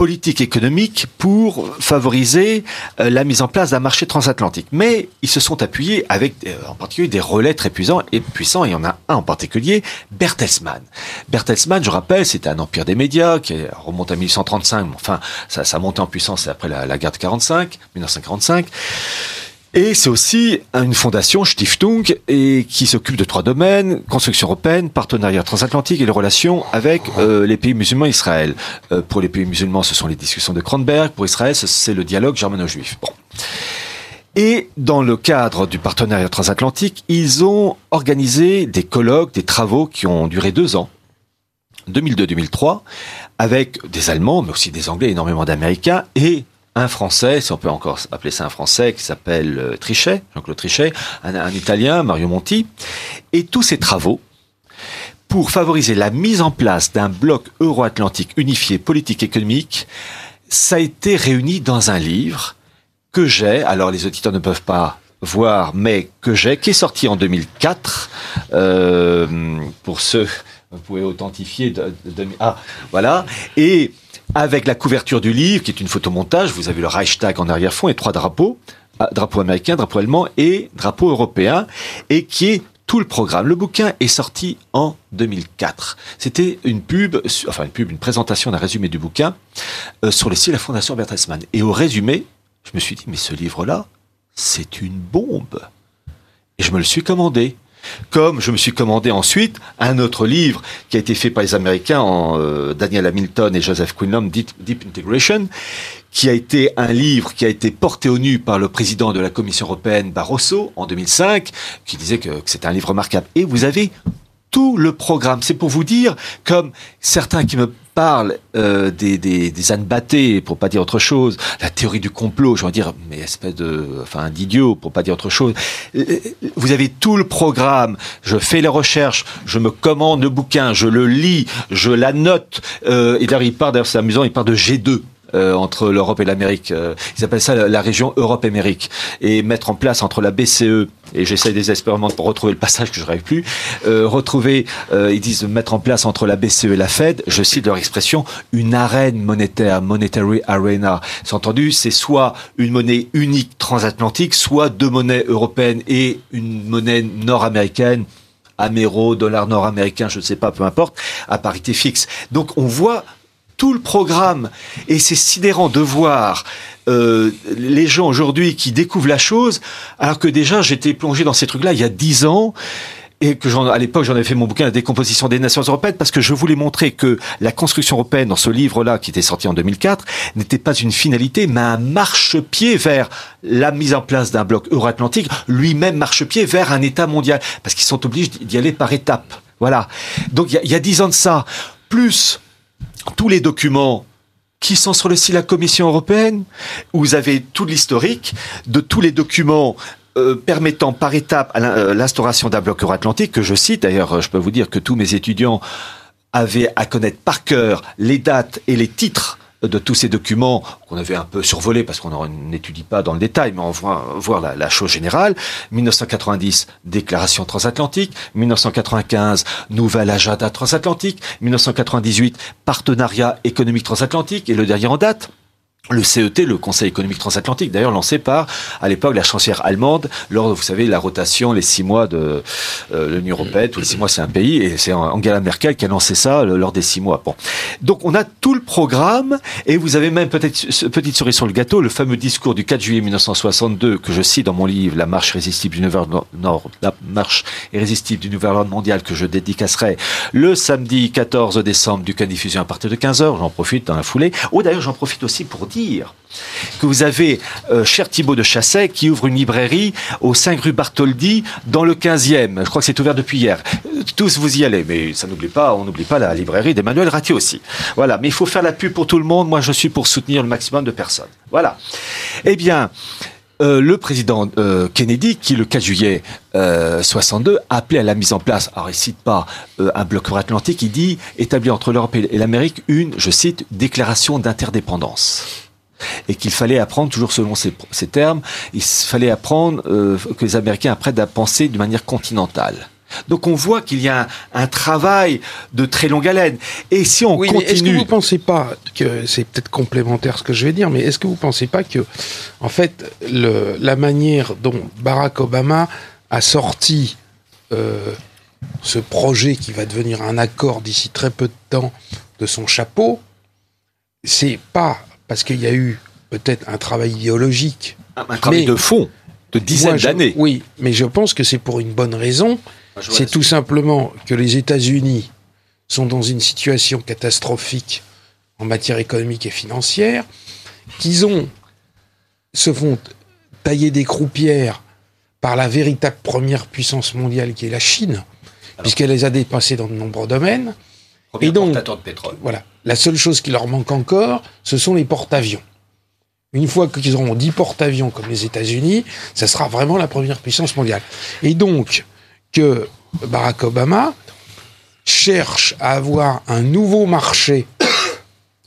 politique 0.02 0.40
économique 0.40 1.06
pour 1.16 1.76
favoriser 1.78 2.64
euh, 2.98 3.08
la 3.08 3.22
mise 3.22 3.40
en 3.40 3.46
place 3.46 3.70
d'un 3.70 3.78
marché 3.78 4.04
transatlantique. 4.04 4.66
Mais 4.72 5.08
ils 5.22 5.28
se 5.28 5.38
sont 5.38 5.62
appuyés 5.62 6.04
avec 6.08 6.34
euh, 6.44 6.56
en 6.66 6.74
particulier 6.74 7.06
des 7.06 7.20
relais 7.20 7.54
très 7.54 7.70
puissants 7.70 8.02
et 8.10 8.18
puissants. 8.18 8.64
Il 8.64 8.72
y 8.72 8.74
en 8.74 8.82
a 8.82 8.98
un 9.06 9.14
en 9.14 9.22
particulier, 9.22 9.84
Bertelsmann. 10.10 10.82
Bertelsmann, 11.28 11.84
je 11.84 11.90
rappelle, 11.90 12.26
c'était 12.26 12.48
un 12.48 12.58
empire 12.58 12.84
des 12.84 12.96
médias 12.96 13.38
qui 13.38 13.54
remonte 13.76 14.10
à 14.10 14.16
1835. 14.16 14.88
Enfin, 14.92 15.20
ça, 15.48 15.62
ça 15.62 15.76
a 15.76 15.80
en 15.80 16.06
puissance 16.06 16.48
après 16.48 16.68
la, 16.68 16.84
la 16.84 16.98
guerre 16.98 17.12
de 17.12 17.18
45, 17.18 17.78
1945. 17.94 18.66
Et 19.74 19.94
c'est 19.94 20.10
aussi 20.10 20.60
une 20.74 20.92
fondation, 20.92 21.46
Stiftung, 21.46 22.14
et 22.28 22.66
qui 22.68 22.86
s'occupe 22.86 23.16
de 23.16 23.24
trois 23.24 23.42
domaines, 23.42 24.02
construction 24.02 24.46
européenne, 24.48 24.90
partenariat 24.90 25.42
transatlantique 25.42 26.02
et 26.02 26.04
les 26.04 26.12
relations 26.12 26.64
avec 26.72 27.00
euh, 27.16 27.46
les 27.46 27.56
pays 27.56 27.72
musulmans 27.72 28.04
et 28.04 28.10
Israël. 28.10 28.54
Euh, 28.90 29.00
pour 29.00 29.22
les 29.22 29.30
pays 29.30 29.46
musulmans, 29.46 29.82
ce 29.82 29.94
sont 29.94 30.08
les 30.08 30.14
discussions 30.14 30.52
de 30.52 30.60
Kronberg. 30.60 31.12
Pour 31.12 31.24
Israël, 31.24 31.54
c'est 31.54 31.94
le 31.94 32.04
dialogue 32.04 32.36
germano-juif. 32.36 32.98
Bon. 33.00 33.08
Et 34.36 34.68
dans 34.76 35.02
le 35.02 35.16
cadre 35.16 35.66
du 35.66 35.78
partenariat 35.78 36.28
transatlantique, 36.28 37.04
ils 37.08 37.42
ont 37.42 37.76
organisé 37.90 38.66
des 38.66 38.82
colloques, 38.82 39.32
des 39.32 39.42
travaux 39.42 39.86
qui 39.86 40.06
ont 40.06 40.26
duré 40.26 40.52
deux 40.52 40.76
ans, 40.76 40.90
2002-2003, 41.90 42.82
avec 43.38 43.78
des 43.90 44.10
Allemands, 44.10 44.42
mais 44.42 44.50
aussi 44.50 44.70
des 44.70 44.90
Anglais, 44.90 45.10
énormément 45.10 45.46
d'Américains, 45.46 46.04
et 46.14 46.44
un 46.74 46.88
Français, 46.88 47.40
si 47.40 47.52
on 47.52 47.58
peut 47.58 47.68
encore 47.68 47.98
appeler 48.10 48.30
ça 48.30 48.46
un 48.46 48.48
Français, 48.48 48.92
qui 48.94 49.02
s'appelle 49.02 49.58
euh, 49.58 49.76
Trichet, 49.76 50.22
Jean-Claude 50.34 50.56
Trichet, 50.56 50.92
un, 51.22 51.50
Italien, 51.50 52.02
Mario 52.02 52.28
Monti, 52.28 52.66
et 53.32 53.44
tous 53.44 53.62
ces 53.62 53.78
travaux 53.78 54.20
pour 55.28 55.50
favoriser 55.50 55.94
la 55.94 56.10
mise 56.10 56.42
en 56.42 56.50
place 56.50 56.92
d'un 56.92 57.08
bloc 57.08 57.46
euro-atlantique 57.60 58.32
unifié 58.36 58.78
politique 58.78 59.22
économique, 59.22 59.86
ça 60.48 60.76
a 60.76 60.78
été 60.78 61.16
réuni 61.16 61.60
dans 61.60 61.90
un 61.90 61.98
livre 61.98 62.56
que 63.12 63.26
j'ai, 63.26 63.62
alors 63.62 63.90
les 63.90 64.06
auditeurs 64.06 64.32
ne 64.32 64.38
peuvent 64.38 64.62
pas 64.62 64.98
voir, 65.22 65.74
mais 65.74 66.10
que 66.20 66.34
j'ai, 66.34 66.56
qui 66.56 66.70
est 66.70 66.74
sorti 66.74 67.08
en 67.08 67.16
2004, 67.16 68.10
euh, 68.52 69.58
pour 69.82 70.00
ceux, 70.00 70.28
vous 70.70 70.78
pouvez 70.78 71.02
authentifier, 71.02 71.70
de, 71.70 71.94
ah, 72.40 72.56
voilà, 72.90 73.24
et 73.56 73.92
avec 74.34 74.66
la 74.66 74.74
couverture 74.74 75.20
du 75.20 75.32
livre, 75.32 75.62
qui 75.62 75.70
est 75.70 75.80
une 75.80 75.88
photomontage. 75.88 76.52
Vous 76.52 76.68
avez 76.68 76.80
le 76.80 76.86
Reichstag 76.86 77.40
en 77.40 77.48
arrière-fond 77.48 77.88
et 77.88 77.94
trois 77.94 78.12
drapeaux, 78.12 78.58
ah, 78.98 79.08
drapeau 79.12 79.40
américain, 79.40 79.76
drapeau 79.76 79.98
allemand 79.98 80.26
et 80.36 80.70
drapeau 80.74 81.10
européen, 81.10 81.66
et 82.08 82.24
qui 82.24 82.48
est 82.48 82.62
tout 82.86 82.98
le 82.98 83.06
programme. 83.06 83.46
Le 83.46 83.54
bouquin 83.54 83.92
est 84.00 84.08
sorti 84.08 84.56
en 84.72 84.96
2004. 85.12 85.96
C'était 86.18 86.58
une 86.64 86.80
pub, 86.80 87.16
enfin 87.48 87.64
une 87.64 87.70
pub, 87.70 87.90
une 87.90 87.98
présentation 87.98 88.50
d'un 88.50 88.58
résumé 88.58 88.88
du 88.88 88.98
bouquin 88.98 89.34
euh, 90.04 90.10
sur 90.10 90.28
le 90.28 90.36
site 90.36 90.48
de 90.48 90.52
la 90.52 90.58
Fondation 90.58 90.96
Bertelsmann. 90.96 91.42
Et 91.52 91.62
au 91.62 91.72
résumé, 91.72 92.24
je 92.64 92.70
me 92.74 92.80
suis 92.80 92.94
dit, 92.94 93.04
mais 93.06 93.16
ce 93.16 93.34
livre-là, 93.34 93.86
c'est 94.34 94.80
une 94.80 94.98
bombe. 94.98 95.60
Et 96.58 96.62
je 96.62 96.72
me 96.72 96.78
le 96.78 96.84
suis 96.84 97.02
commandé. 97.02 97.56
Comme 98.10 98.40
je 98.40 98.50
me 98.50 98.56
suis 98.56 98.72
commandé 98.72 99.10
ensuite 99.10 99.58
un 99.78 99.98
autre 99.98 100.26
livre 100.26 100.62
qui 100.88 100.96
a 100.96 101.00
été 101.00 101.14
fait 101.14 101.30
par 101.30 101.42
les 101.42 101.54
Américains, 101.54 102.00
en, 102.00 102.38
euh, 102.38 102.74
Daniel 102.74 103.06
Hamilton 103.06 103.54
et 103.54 103.60
Joseph 103.60 103.94
Quinlan, 103.94 104.22
Deep, 104.22 104.50
Integration, 104.86 105.48
qui 106.10 106.28
a 106.28 106.32
été 106.32 106.70
un 106.76 106.92
livre 106.92 107.34
qui 107.34 107.44
a 107.44 107.48
été 107.48 107.70
porté 107.70 108.08
au 108.08 108.18
nu 108.18 108.38
par 108.38 108.58
le 108.58 108.68
président 108.68 109.12
de 109.12 109.20
la 109.20 109.30
Commission 109.30 109.66
européenne 109.66 110.12
Barroso 110.12 110.72
en 110.76 110.86
2005, 110.86 111.50
qui 111.84 111.96
disait 111.96 112.18
que, 112.18 112.28
que 112.28 112.50
c'était 112.50 112.66
un 112.66 112.72
livre 112.72 112.88
remarquable. 112.88 113.26
Et 113.34 113.44
vous 113.44 113.64
avez 113.64 113.90
tout 114.52 114.76
le 114.76 114.92
programme. 114.92 115.42
C'est 115.42 115.54
pour 115.54 115.70
vous 115.70 115.82
dire, 115.82 116.14
comme 116.44 116.70
certains 117.00 117.44
qui 117.44 117.56
me 117.56 117.72
parle 117.94 118.38
euh, 118.56 118.90
des, 118.90 119.18
des, 119.18 119.50
des 119.50 119.72
ânes 119.72 119.84
battés, 119.84 120.40
pour 120.40 120.56
pas 120.56 120.68
dire 120.68 120.80
autre 120.80 120.98
chose, 120.98 121.36
la 121.60 121.68
théorie 121.68 122.00
du 122.00 122.10
complot, 122.10 122.56
je 122.56 122.64
veux 122.64 122.70
dire, 122.70 122.94
mais 123.10 123.18
espèce 123.18 123.54
de, 123.54 123.86
enfin, 124.02 124.30
d'idiot, 124.30 124.74
pour 124.74 124.92
pas 124.92 125.02
dire 125.02 125.14
autre 125.14 125.30
chose. 125.30 125.54
Euh, 125.94 126.18
vous 126.56 126.72
avez 126.72 126.88
tout 126.88 127.16
le 127.16 127.24
programme, 127.24 127.96
je 128.22 128.38
fais 128.38 128.60
les 128.60 128.68
recherches, 128.68 129.24
je 129.44 129.58
me 129.58 129.70
commande 129.70 130.22
le 130.22 130.28
bouquin, 130.28 130.72
je 130.72 130.86
le 130.86 131.06
lis, 131.06 131.46
je 131.70 131.90
la 131.90 132.12
note, 132.12 132.62
euh, 132.86 133.18
et 133.20 133.26
d'ailleurs 133.26 133.42
il 133.42 133.54
part, 133.54 133.72
d'ailleurs 133.72 133.86
c'est 133.86 133.98
amusant, 133.98 134.24
il 134.24 134.32
part 134.32 134.44
de 134.44 134.54
G2, 134.54 135.02
euh, 135.34 135.54
entre 135.54 135.90
l'Europe 135.90 136.20
et 136.20 136.24
l'Amérique. 136.24 136.70
Euh, 136.70 136.94
ils 137.18 137.24
appellent 137.24 137.40
ça 137.40 137.54
la, 137.54 137.82
région 137.82 138.12
Europe-Amérique. 138.16 138.90
Et 139.20 139.42
mettre 139.42 139.70
en 139.70 139.74
place 139.74 140.02
entre 140.02 140.20
la 140.20 140.30
BCE, 140.30 140.88
et 141.14 141.24
j'essaie 141.24 141.52
désespérément 141.52 142.08
de 142.08 142.14
retrouver 142.18 142.52
le 142.52 142.58
passage 142.58 142.90
que 142.90 142.96
je 143.00 143.04
n'arrive 143.04 143.22
plus, 143.22 143.44
euh, 143.86 144.06
retrouver, 144.06 144.66
ils 144.92 145.20
disent 145.20 145.44
mettre 145.44 145.74
en 145.74 145.78
place 145.78 146.06
entre 146.06 146.26
la 146.26 146.36
BCE 146.36 146.64
et 146.64 146.76
la 146.76 146.88
Fed, 146.88 147.22
je 147.26 147.42
cite 147.42 147.66
leur 147.66 147.76
expression, 147.76 148.24
une 148.52 148.74
arène 148.74 149.22
monétaire, 149.22 149.82
monetary 149.82 150.40
arena. 150.46 151.00
C'est 151.24 151.34
entendu, 151.34 151.72
c'est 151.72 151.90
soit 151.90 152.34
une 152.56 152.72
monnaie 152.72 153.08
unique 153.12 153.58
transatlantique, 153.58 154.34
soit 154.34 154.68
deux 154.68 154.90
monnaies 154.90 155.24
européennes 155.26 155.82
et 155.88 156.20
une 156.32 156.68
monnaie 156.68 157.02
nord-américaine 157.02 158.04
améro, 158.58 159.16
dollar 159.16 159.46
nord-américain, 159.46 160.08
je 160.08 160.18
ne 160.18 160.22
sais 160.22 160.36
pas, 160.36 160.52
peu 160.52 160.64
importe, 160.64 160.96
à 161.28 161.38
parité 161.38 161.72
fixe. 161.72 162.06
Donc 162.30 162.56
on 162.56 162.66
voit 162.66 163.04
tout 163.62 163.72
le 163.72 163.78
programme. 163.78 164.50
Et 164.88 164.98
c'est 164.98 165.14
sidérant 165.14 165.68
de 165.68 165.78
voir 165.78 166.42
euh, 166.88 167.30
les 167.56 167.86
gens 167.86 168.08
aujourd'hui 168.08 168.56
qui 168.56 168.72
découvrent 168.72 169.06
la 169.06 169.18
chose, 169.18 169.60
alors 170.00 170.18
que 170.18 170.26
déjà 170.26 170.62
j'étais 170.62 170.94
plongé 170.94 171.22
dans 171.22 171.32
ces 171.32 171.46
trucs-là 171.46 171.72
il 171.72 171.78
y 171.78 171.84
a 171.84 171.88
dix 171.88 172.24
ans 172.24 172.54
et 173.20 173.36
que 173.36 173.48
à 173.70 173.78
l'époque 173.78 174.02
j'en 174.02 174.14
avais 174.14 174.24
fait 174.24 174.34
mon 174.34 174.48
bouquin 174.48 174.64
La 174.64 174.72
décomposition 174.72 175.28
des 175.28 175.38
nations 175.38 175.62
européennes 175.62 175.94
parce 175.96 176.10
que 176.10 176.20
je 176.20 176.34
voulais 176.34 176.56
montrer 176.56 176.90
que 176.90 177.20
la 177.40 177.52
construction 177.52 177.94
européenne 177.98 178.30
dans 178.30 178.34
ce 178.34 178.50
livre-là 178.50 178.98
qui 178.98 179.10
était 179.10 179.22
sorti 179.22 179.46
en 179.46 179.54
2004 179.54 180.06
n'était 180.34 180.58
pas 180.58 180.74
une 180.74 180.90
finalité 180.90 181.46
mais 181.46 181.60
un 181.60 181.78
marchepied 181.78 182.76
vers 182.76 183.08
la 183.44 183.70
mise 183.70 183.94
en 183.94 184.00
place 184.00 184.32
d'un 184.32 184.42
bloc 184.42 184.66
euro-atlantique, 184.72 185.28
lui-même 185.46 185.98
marchepied 185.98 186.46
vers 186.46 186.72
un 186.72 186.82
État 186.82 187.06
mondial 187.06 187.38
parce 187.62 187.76
qu'ils 187.76 187.86
sont 187.86 188.04
obligés 188.06 188.32
d'y 188.40 188.58
aller 188.58 188.72
par 188.72 188.92
étapes. 188.92 189.34
Voilà. 189.60 189.86
Donc 190.32 190.52
il 190.52 190.68
y 190.68 190.74
a 190.74 190.80
dix 190.80 191.00
ans 191.00 191.06
de 191.06 191.14
ça, 191.14 191.44
plus 191.88 192.40
tous 193.16 193.28
les 193.28 193.40
documents 193.40 194.04
qui 194.60 194.76
sont 194.76 194.92
sur 194.92 195.08
le 195.08 195.16
site 195.16 195.32
de 195.32 195.38
la 195.38 195.42
Commission 195.42 195.88
européenne, 195.88 196.44
vous 196.92 197.14
avez 197.14 197.42
tout 197.42 197.64
l'historique 197.64 198.34
de 198.66 198.80
tous 198.80 199.00
les 199.00 199.10
documents 199.10 199.76
euh, 200.16 200.36
permettant 200.36 200.92
par 200.92 201.14
étape 201.14 201.52
euh, 201.56 201.94
l'instauration 201.94 202.48
d'un 202.48 202.60
bloc 202.60 202.82
euro-atlantique, 202.82 203.32
que 203.32 203.42
je 203.42 203.54
cite, 203.54 203.82
d'ailleurs 203.82 204.20
je 204.20 204.30
peux 204.30 204.38
vous 204.38 204.50
dire 204.50 204.70
que 204.70 204.78
tous 204.78 204.94
mes 204.94 205.14
étudiants 205.14 205.60
avaient 206.32 206.70
à 206.76 206.86
connaître 206.86 207.18
par 207.18 207.44
cœur 207.44 207.82
les 207.98 208.18
dates 208.18 208.60
et 208.66 208.76
les 208.76 208.88
titres 208.88 209.38
de 209.62 209.78
tous 209.78 209.94
ces 209.94 210.08
documents 210.08 210.62
qu'on 210.88 210.96
avait 210.96 211.14
un 211.14 211.24
peu 211.24 211.42
survolés 211.42 211.84
parce 211.84 212.00
qu'on 212.00 212.28
n'étudie 212.28 212.82
pas 212.82 213.02
dans 213.02 213.12
le 213.12 213.18
détail, 213.18 213.52
mais 213.52 213.60
on 213.60 213.70
voit 213.70 214.14
voir 214.16 214.40
la, 214.40 214.56
la, 214.56 214.68
chose 214.68 214.90
générale. 214.90 215.34
1990, 215.70 216.66
déclaration 216.84 217.44
transatlantique. 217.44 218.12
1995, 218.34 219.44
nouvel 219.70 220.10
agenda 220.10 220.50
transatlantique. 220.50 221.22
1998, 221.40 222.38
partenariat 222.64 223.38
économique 223.44 223.84
transatlantique. 223.84 224.50
Et 224.50 224.54
le 224.54 224.66
dernier 224.66 224.86
en 224.86 224.96
date, 224.96 225.30
le 225.90 226.04
CET, 226.04 226.46
le 226.46 226.58
Conseil 226.58 226.86
économique 226.86 227.18
transatlantique, 227.18 227.72
d'ailleurs 227.72 227.90
lancé 227.90 228.20
par, 228.20 228.46
à 228.80 228.88
l'époque, 228.88 229.16
la 229.16 229.24
chancelière 229.24 229.66
allemande, 229.66 230.08
lors, 230.30 230.54
vous 230.54 230.62
savez, 230.62 230.86
la 230.86 231.00
rotation, 231.00 231.52
les 231.52 231.60
six 231.60 231.82
mois 231.82 232.06
de 232.06 232.44
euh, 232.92 233.18
l'Union 233.18 233.34
européenne, 233.34 233.68
tous 233.68 233.80
les 233.80 233.86
six 233.86 233.96
mois 233.96 234.08
c'est 234.08 234.20
un 234.20 234.28
pays, 234.28 234.58
et 234.58 234.78
c'est 234.78 234.92
Angela 234.92 235.40
Merkel 235.40 235.74
qui 235.74 235.84
a 235.84 235.88
lancé 235.88 236.14
ça 236.14 236.44
lors 236.44 236.70
des 236.70 236.82
six 236.82 237.00
mois. 237.00 237.24
Donc 237.80 238.04
on 238.04 238.14
a 238.14 238.22
tout 238.22 238.54
le 238.54 238.60
programme, 238.60 239.40
et 239.66 239.76
vous 239.76 239.96
avez 239.96 240.12
même 240.12 240.28
peut-être 240.28 240.88
petite 240.88 241.16
cerise 241.16 241.34
sur 241.34 241.46
le 241.46 241.52
gâteau, 241.52 241.80
le 241.80 241.88
fameux 241.88 242.16
discours 242.16 242.54
du 242.54 242.64
4 242.64 242.80
juillet 242.80 243.00
1962 243.00 243.98
que 243.98 244.12
je 244.12 244.22
cite 244.22 244.46
dans 244.46 244.52
mon 244.52 244.66
livre, 244.66 244.96
La 244.96 245.06
marche 245.06 245.30
irrésistible 245.30 245.74
du 245.74 245.82
nouvel 245.82 246.04
nord, 246.38 246.62
la 246.80 246.94
marche 247.08 247.42
irrésistible 247.72 248.22
du 248.22 248.30
nouvel 248.30 248.52
ordre 248.52 248.70
mondial 248.70 249.02
que 249.02 249.16
je 249.16 249.26
dédicacerai 249.26 249.96
le 250.32 250.54
samedi 250.54 251.10
14 251.10 251.58
décembre 251.64 252.04
du 252.04 252.14
cas 252.14 252.26
diffusion 252.26 252.60
à 252.60 252.64
partir 252.64 252.88
de 252.88 252.94
15h. 252.94 253.38
J'en 253.38 253.50
profite 253.50 253.88
dans 253.88 253.96
la 253.96 254.04
foulée. 254.04 254.30
Oh 254.52 254.62
d'ailleurs 254.62 254.80
j'en 254.80 254.92
profite 254.92 255.24
aussi 255.24 255.44
pour 255.44 255.66
que 255.72 256.86
vous 256.86 257.02
avez 257.02 257.40
euh, 257.70 257.84
cher 257.84 258.08
Thibault 258.08 258.36
de 258.36 258.42
Chasset 258.42 258.88
qui 258.88 259.10
ouvre 259.10 259.26
une 259.26 259.34
librairie 259.34 259.92
au 260.20 260.34
5 260.34 260.60
rue 260.60 260.72
Bartholdi 260.72 261.44
dans 261.66 261.84
le 261.84 261.94
15e. 261.94 262.60
Je 262.64 262.68
crois 262.68 262.80
que 262.80 262.86
c'est 262.86 262.98
ouvert 263.00 263.14
depuis 263.14 263.38
hier. 263.38 263.62
Tous 264.16 264.38
vous 264.38 264.58
y 264.58 264.64
allez, 264.64 264.84
mais 264.86 265.14
ça 265.14 265.26
n'oublie 265.26 265.48
pas, 265.48 265.74
on 265.74 265.84
n'oublie 265.84 266.04
pas 266.04 266.18
la 266.18 266.34
librairie 266.34 266.74
d'Emmanuel 266.74 267.08
Ratti 267.08 267.32
aussi. 267.32 267.60
Voilà, 267.96 268.18
mais 268.18 268.28
il 268.28 268.32
faut 268.32 268.46
faire 268.46 268.62
la 268.62 268.72
pub 268.72 268.92
pour 268.92 269.06
tout 269.06 269.18
le 269.18 269.24
monde. 269.24 269.48
Moi, 269.48 269.60
je 269.60 269.72
suis 269.72 269.88
pour 269.88 270.06
soutenir 270.06 270.42
le 270.42 270.48
maximum 270.48 270.84
de 270.84 270.90
personnes. 270.90 271.28
Voilà. 271.50 271.78
Eh 272.44 272.56
bien, 272.56 272.90
euh, 273.62 273.80
le 273.80 273.96
président 273.96 274.50
euh, 274.58 274.88
Kennedy, 274.92 275.36
qui 275.36 275.56
le 275.56 275.64
4 275.64 275.82
juillet 275.82 276.22
62 276.54 277.58
a 277.70 277.76
appelé 277.78 278.00
à 278.00 278.02
la 278.02 278.14
mise 278.14 278.32
en 278.34 278.38
place, 278.38 278.70
alors 278.74 278.90
il 278.90 278.94
cite 278.94 279.16
pas 279.16 279.46
un 279.78 280.04
bloc 280.04 280.28
atlantique, 280.36 280.82
il 280.82 280.90
dit 280.90 281.18
établi 281.38 281.70
entre 281.70 281.92
l'Europe 281.92 282.14
et 282.14 282.36
l'Amérique 282.36 282.82
une, 282.88 283.14
je 283.16 283.30
cite, 283.30 283.64
déclaration 283.70 284.38
d'interdépendance 284.38 285.62
et 286.28 286.34
qu'il 286.34 286.50
fallait 286.50 286.78
apprendre, 286.78 287.10
toujours 287.10 287.32
selon 287.32 287.54
ces, 287.54 287.72
termes, 288.06 288.40
il 288.72 288.82
fallait 288.82 289.30
apprendre 289.30 289.82
euh, 289.86 290.18
que 290.36 290.44
les 290.44 290.56
Américains 290.56 290.92
apprennent 290.92 291.20
à 291.20 291.26
penser 291.26 291.68
d'une 291.68 291.78
manière 291.78 292.04
continentale. 292.04 292.88
Donc 293.28 293.46
on 293.46 293.54
voit 293.54 293.82
qu'il 293.82 294.00
y 294.00 294.08
a 294.08 294.28
un, 294.54 294.66
travail 294.66 295.40
de 295.72 295.86
très 295.86 296.08
longue 296.08 296.26
haleine. 296.26 296.56
Et 296.90 297.04
si 297.04 297.24
on 297.24 297.36
continue... 297.36 297.62
Est-ce 297.64 297.82
que 297.82 297.90
vous 297.90 298.00
ne 298.00 298.04
pensez 298.04 298.38
pas 298.38 298.72
que 298.94 299.26
c'est 299.26 299.44
peut-être 299.44 299.68
complémentaire 299.68 300.38
ce 300.38 300.42
que 300.42 300.52
je 300.52 300.66
vais 300.66 300.72
dire, 300.72 300.90
mais 300.90 301.00
est-ce 301.00 301.18
que 301.18 301.26
vous 301.26 301.34
ne 301.34 301.38
pensez 301.38 301.66
pas 301.66 301.84
que, 301.84 302.04
en 302.60 302.68
fait, 302.68 303.10
le, 303.30 303.76
la 303.80 303.96
manière 303.96 304.54
dont 304.54 304.88
Barack 305.00 305.40
Obama 305.40 305.88
a 306.30 306.40
sorti 306.40 307.16
euh, 307.72 308.12
ce 308.82 308.98
projet 308.98 309.56
qui 309.56 309.72
va 309.72 309.86
devenir 309.86 310.22
un 310.22 310.38
accord 310.38 310.80
d'ici 310.80 311.08
très 311.08 311.30
peu 311.30 311.48
de 311.48 311.52
temps 311.70 311.92
de 312.38 312.46
son 312.46 312.66
chapeau, 312.66 313.20
c'est 314.24 314.58
pas 314.72 314.98
parce 315.28 315.44
qu'il 315.44 315.60
y 315.60 315.66
a 315.66 315.72
eu 315.72 315.98
peut-être 316.30 316.68
un 316.68 316.78
travail 316.78 317.12
idéologique. 317.12 317.96
Un, 318.16 318.24
travail 318.36 318.64
de 318.64 318.76
fond, 318.76 319.08
de 319.52 319.58
dizaines 319.58 319.96
d'années. 319.96 320.34
Oui, 320.36 320.62
mais 320.78 320.92
je 320.92 321.04
pense 321.04 321.34
que 321.34 321.44
c'est 321.44 321.58
pour 321.58 321.80
une 321.80 321.92
bonne 321.92 322.14
raison. 322.14 322.58
C'est 323.00 323.30
tout 323.30 323.42
simplement 323.42 324.12
que 324.26 324.34
les 324.34 324.56
États-Unis 324.56 325.30
sont 325.88 326.06
dans 326.06 326.22
une 326.22 326.40
situation 326.40 327.00
catastrophique 327.00 328.02
en 328.58 328.64
matière 328.64 328.98
économique 328.98 329.46
et 329.46 329.50
financière, 329.50 330.24
qu'ils 330.98 331.26
ont 331.26 331.48
se 332.54 332.72
font 332.72 332.98
tailler 333.62 333.90
des 333.90 334.04
croupières 334.04 334.82
par 335.40 335.56
la 335.56 335.68
véritable 335.68 336.16
première 336.22 336.66
puissance 336.66 337.14
mondiale 337.14 337.54
qui 337.54 337.66
est 337.66 337.70
la 337.70 337.78
Chine, 337.78 338.24
puisqu'elle 338.78 339.10
les 339.10 339.24
a 339.24 339.30
dépassés 339.30 339.76
dans 339.76 339.88
de 339.88 339.94
nombreux 339.94 340.26
domaines. 340.26 340.74
et 341.40 341.50
donc, 341.50 341.72
de 341.72 341.94
pétrole. 341.96 342.36
Voilà. 342.42 342.62
La 342.84 342.96
seule 342.96 343.16
chose 343.16 343.40
qui 343.40 343.50
leur 343.50 343.66
manque 343.66 343.90
encore, 343.90 344.42
ce 344.62 344.76
sont 344.76 344.94
les 344.94 345.04
porte-avions. 345.04 345.62
Une 346.52 346.68
fois 346.68 346.86
qu'ils 346.88 347.16
auront 347.16 347.34
10 347.34 347.52
porte-avions 347.52 348.10
comme 348.10 348.28
les 348.28 348.44
États-Unis, 348.44 349.04
ça 349.34 349.46
sera 349.46 349.68
vraiment 349.68 349.96
la 349.96 350.06
première 350.06 350.38
puissance 350.38 350.76
mondiale. 350.76 351.00
Et 351.42 351.54
donc, 351.54 352.04
que 352.52 352.88
Barack 353.26 353.64
Obama 353.64 354.14
cherche 355.04 355.74
à 355.80 355.92
avoir 355.92 356.42
un 356.46 356.62
nouveau 356.62 357.06
marché, 357.06 357.66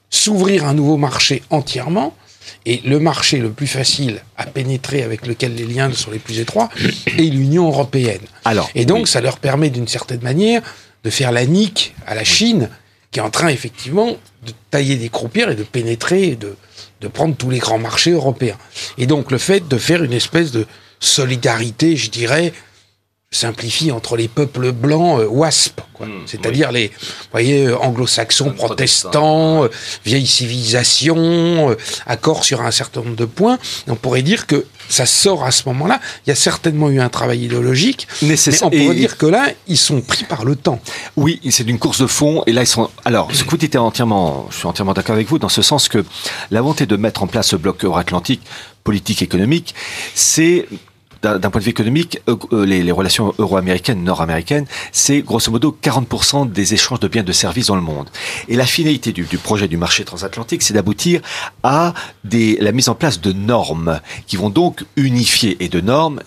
s'ouvrir 0.09 0.65
un 0.65 0.73
nouveau 0.73 0.97
marché 0.97 1.43
entièrement, 1.49 2.15
et 2.65 2.81
le 2.83 2.99
marché 2.99 3.37
le 3.37 3.51
plus 3.51 3.67
facile 3.67 4.21
à 4.37 4.45
pénétrer 4.45 5.03
avec 5.03 5.27
lequel 5.27 5.55
les 5.55 5.65
liens 5.65 5.91
sont 5.93 6.11
les 6.11 6.19
plus 6.19 6.39
étroits 6.39 6.69
est 7.07 7.21
l'Union 7.21 7.67
européenne. 7.67 8.21
Alors, 8.43 8.69
et 8.75 8.85
donc, 8.85 9.07
ça 9.07 9.21
leur 9.21 9.37
permet 9.37 9.69
d'une 9.69 9.87
certaine 9.87 10.21
manière 10.21 10.61
de 11.03 11.09
faire 11.09 11.31
la 11.31 11.45
nique 11.45 11.93
à 12.07 12.15
la 12.15 12.23
Chine 12.23 12.69
qui 13.11 13.19
est 13.19 13.23
en 13.23 13.29
train 13.29 13.47
effectivement 13.47 14.17
de 14.45 14.51
tailler 14.71 14.97
des 14.97 15.09
croupières 15.09 15.49
et 15.49 15.55
de 15.55 15.63
pénétrer, 15.63 16.35
de, 16.35 16.57
de 16.99 17.07
prendre 17.07 17.35
tous 17.35 17.49
les 17.49 17.59
grands 17.59 17.77
marchés 17.77 18.11
européens. 18.11 18.57
Et 18.97 19.07
donc 19.07 19.31
le 19.31 19.37
fait 19.37 19.67
de 19.67 19.77
faire 19.77 20.03
une 20.03 20.11
espèce 20.11 20.51
de 20.51 20.65
solidarité, 20.99 21.95
je 21.95 22.09
dirais, 22.09 22.51
simplifie 23.31 23.91
entre 23.91 24.15
les 24.15 24.27
peuples 24.27 24.71
blancs 24.71 25.19
euh, 25.19 25.27
WASP, 25.27 25.81
mmh, 25.99 26.05
c'est-à-dire 26.25 26.71
les, 26.71 26.91
voyez, 27.31 27.67
euh, 27.67 27.77
anglo-saxons, 27.77 28.51
protestants, 28.51 29.65
euh, 29.65 29.69
vieille 30.05 30.27
civilisation, 30.27 31.75
accord 32.05 32.45
sur 32.45 32.61
un 32.61 32.71
certain 32.71 33.01
nombre 33.01 33.15
de 33.15 33.25
points. 33.25 33.57
On 33.87 33.95
pourrait 33.95 34.21
dire 34.21 34.47
que 34.47 34.65
ça 34.87 35.05
sort 35.05 35.43
à 35.43 35.51
ce 35.51 35.63
moment-là. 35.67 35.99
Il 36.25 36.29
y 36.29 36.31
a 36.31 36.35
certainement 36.35 36.89
eu 36.89 36.99
un 36.99 37.09
travail 37.09 37.43
idéologique, 37.43 38.07
mais 38.21 38.35
on 38.61 38.69
pourrait 38.69 38.95
dire 38.95 39.17
que 39.17 39.25
là, 39.25 39.49
ils 39.67 39.77
sont 39.77 40.01
pris 40.01 40.23
par 40.23 40.45
le 40.45 40.55
temps. 40.55 40.79
Oui, 41.17 41.41
c'est 41.49 41.63
d'une 41.63 41.79
course 41.79 41.99
de 41.99 42.07
fond, 42.07 42.43
et 42.45 42.53
là, 42.53 42.61
ils 42.61 42.67
sont. 42.67 42.89
Alors, 43.03 43.29
ce 43.33 43.43
dites 43.55 43.75
est 43.75 43.79
entièrement, 43.79 44.47
je 44.51 44.57
suis 44.57 44.67
entièrement 44.67 44.93
d'accord 44.93 45.15
avec 45.15 45.27
vous, 45.27 45.39
dans 45.39 45.49
ce 45.49 45.61
sens 45.61 45.89
que 45.89 46.05
la 46.51 46.61
volonté 46.61 46.85
de 46.85 46.95
mettre 46.95 47.23
en 47.23 47.27
place 47.27 47.47
ce 47.47 47.55
bloc 47.55 47.83
euro-atlantique, 47.83 48.41
politique, 48.83 49.21
économique, 49.21 49.73
c'est 50.13 50.67
d'un 51.25 51.49
point 51.49 51.59
de 51.59 51.65
vue 51.65 51.71
économique, 51.71 52.21
euh, 52.29 52.35
euh, 52.53 52.65
les, 52.65 52.91
relations 52.91 53.33
euro-américaines, 53.39 54.03
nord-américaines, 54.03 54.65
c'est 54.91 55.21
grosso 55.21 55.51
modo 55.51 55.77
40% 55.81 56.51
des 56.51 56.73
échanges 56.73 56.99
de 56.99 57.07
biens 57.07 57.21
et 57.21 57.25
de 57.25 57.31
services 57.31 57.67
dans 57.67 57.75
le 57.75 57.81
monde. 57.81 58.09
Et 58.47 58.55
la 58.55 58.65
finalité 58.65 59.11
du, 59.11 59.25
projet 59.37 59.67
du 59.67 59.77
marché 59.77 60.05
transatlantique, 60.05 60.61
c'est 60.61 60.73
d'aboutir 60.73 61.21
à 61.63 61.93
la 62.23 62.71
mise 62.71 62.89
en 62.89 62.95
place 62.95 63.19
de 63.19 63.31
normes 63.33 63.99
qui 64.27 64.37
vont 64.37 64.49
donc 64.49 64.85
unifier 64.95 65.57
et 65.59 65.69
de 65.69 65.81
normes 65.81 66.21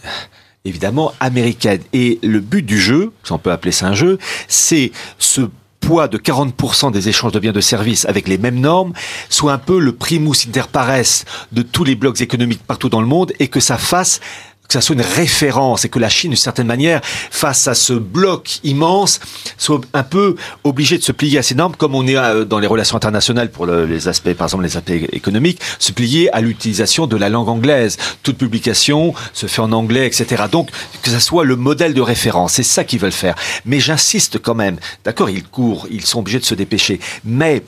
évidemment 0.65 1.13
américaines. 1.21 1.83
Et 1.93 2.19
le 2.23 2.41
but 2.41 2.65
du 2.65 2.81
jeu, 2.81 3.13
si 3.25 3.33
on 3.33 3.39
peut 3.39 3.53
appeler 3.53 3.73
ça 3.73 3.87
un 3.87 3.95
jeu, 3.95 4.19
c'est 4.49 4.93
ce 5.19 5.49
poids 5.81 6.09
de 6.09 6.19
40% 6.19 6.93
des 6.93 7.09
échanges 7.09 7.33
de 7.33 7.39
biens 7.39 7.53
de 7.53 7.61
services 7.61 8.05
avec 8.07 8.29
les 8.29 8.37
mêmes 8.37 8.61
normes 8.61 8.93
soit 9.29 9.53
un 9.53 9.59
peu 9.59 9.79
le 9.79 9.93
primus 9.93 10.47
inter 10.47 10.65
pares 10.71 11.25
de 11.53 11.63
tous 11.63 11.85
les 11.85 11.95
blocs 11.95 12.21
économiques 12.21 12.63
partout 12.67 12.89
dans 12.89 13.01
le 13.01 13.07
monde 13.07 13.33
et 13.39 13.49
que 13.49 13.61
ça 13.61 13.79
fasse 13.79 14.21
que 14.69 14.75
ça 14.75 14.83
soit 14.83 14.95
une 14.95 15.03
référence 15.03 15.87
et 15.87 15.89
que 15.89 15.99
la 15.99 16.11
Chine, 16.11 16.31
d'une 16.31 16.37
certaine 16.37 16.67
manière, 16.67 17.01
face 17.03 17.67
à 17.69 17.75
ce 17.75 17.95
bloc 17.95 18.61
immense, 18.65 19.19
soit 19.57 19.81
un 19.95 20.03
peu 20.03 20.37
obligée 20.63 20.99
de 20.99 21.03
se 21.03 21.13
plier 21.13 21.39
à 21.39 21.43
ces 21.43 21.55
normes, 21.55 21.75
comme 21.75 21.95
on 21.95 22.07
est 22.07 22.17
euh, 22.17 22.45
dans 22.45 22.59
les 22.59 22.67
relations 22.67 22.97
internationales 22.97 23.51
pour 23.51 23.67
les 23.67 24.09
aspects, 24.09 24.33
par 24.35 24.47
exemple 24.47 24.65
les 24.65 24.77
aspects 24.77 24.93
économiques, 25.13 25.61
se 25.79 25.93
plier 25.93 26.31
à 26.35 26.43
l'utilisation 26.43 27.07
de 27.07 27.17
la 27.17 27.31
langue 27.31 27.49
anglaise. 27.49 27.97
Toute 28.23 28.37
publication 28.37 29.15
se 29.33 29.47
fait 29.47 29.63
en 29.63 29.73
anglais, 29.73 30.07
etc. 30.07 30.45
Donc, 30.53 30.71
que 31.03 31.11
ça 31.11 31.21
soit 31.21 31.45
le 31.45 31.57
modèle 31.57 31.95
de 31.95 32.03
référence, 32.03 32.55
c'est 32.55 32.63
ça 32.63 32.85
qu'ils 32.85 33.01
veulent 33.01 33.13
faire. 33.13 33.37
Mais 33.65 33.81
j'insiste 33.81 34.39
quand 34.39 34.55
même, 34.55 34.77
d'accord, 35.05 35.31
ils 35.31 35.45
courent, 35.45 35.87
ils 35.91 36.05
sont 36.05 36.19
obligés 36.19 36.41
de 36.41 36.45
se 36.45 36.55
dépêcher, 36.55 37.01
mais 37.25 37.63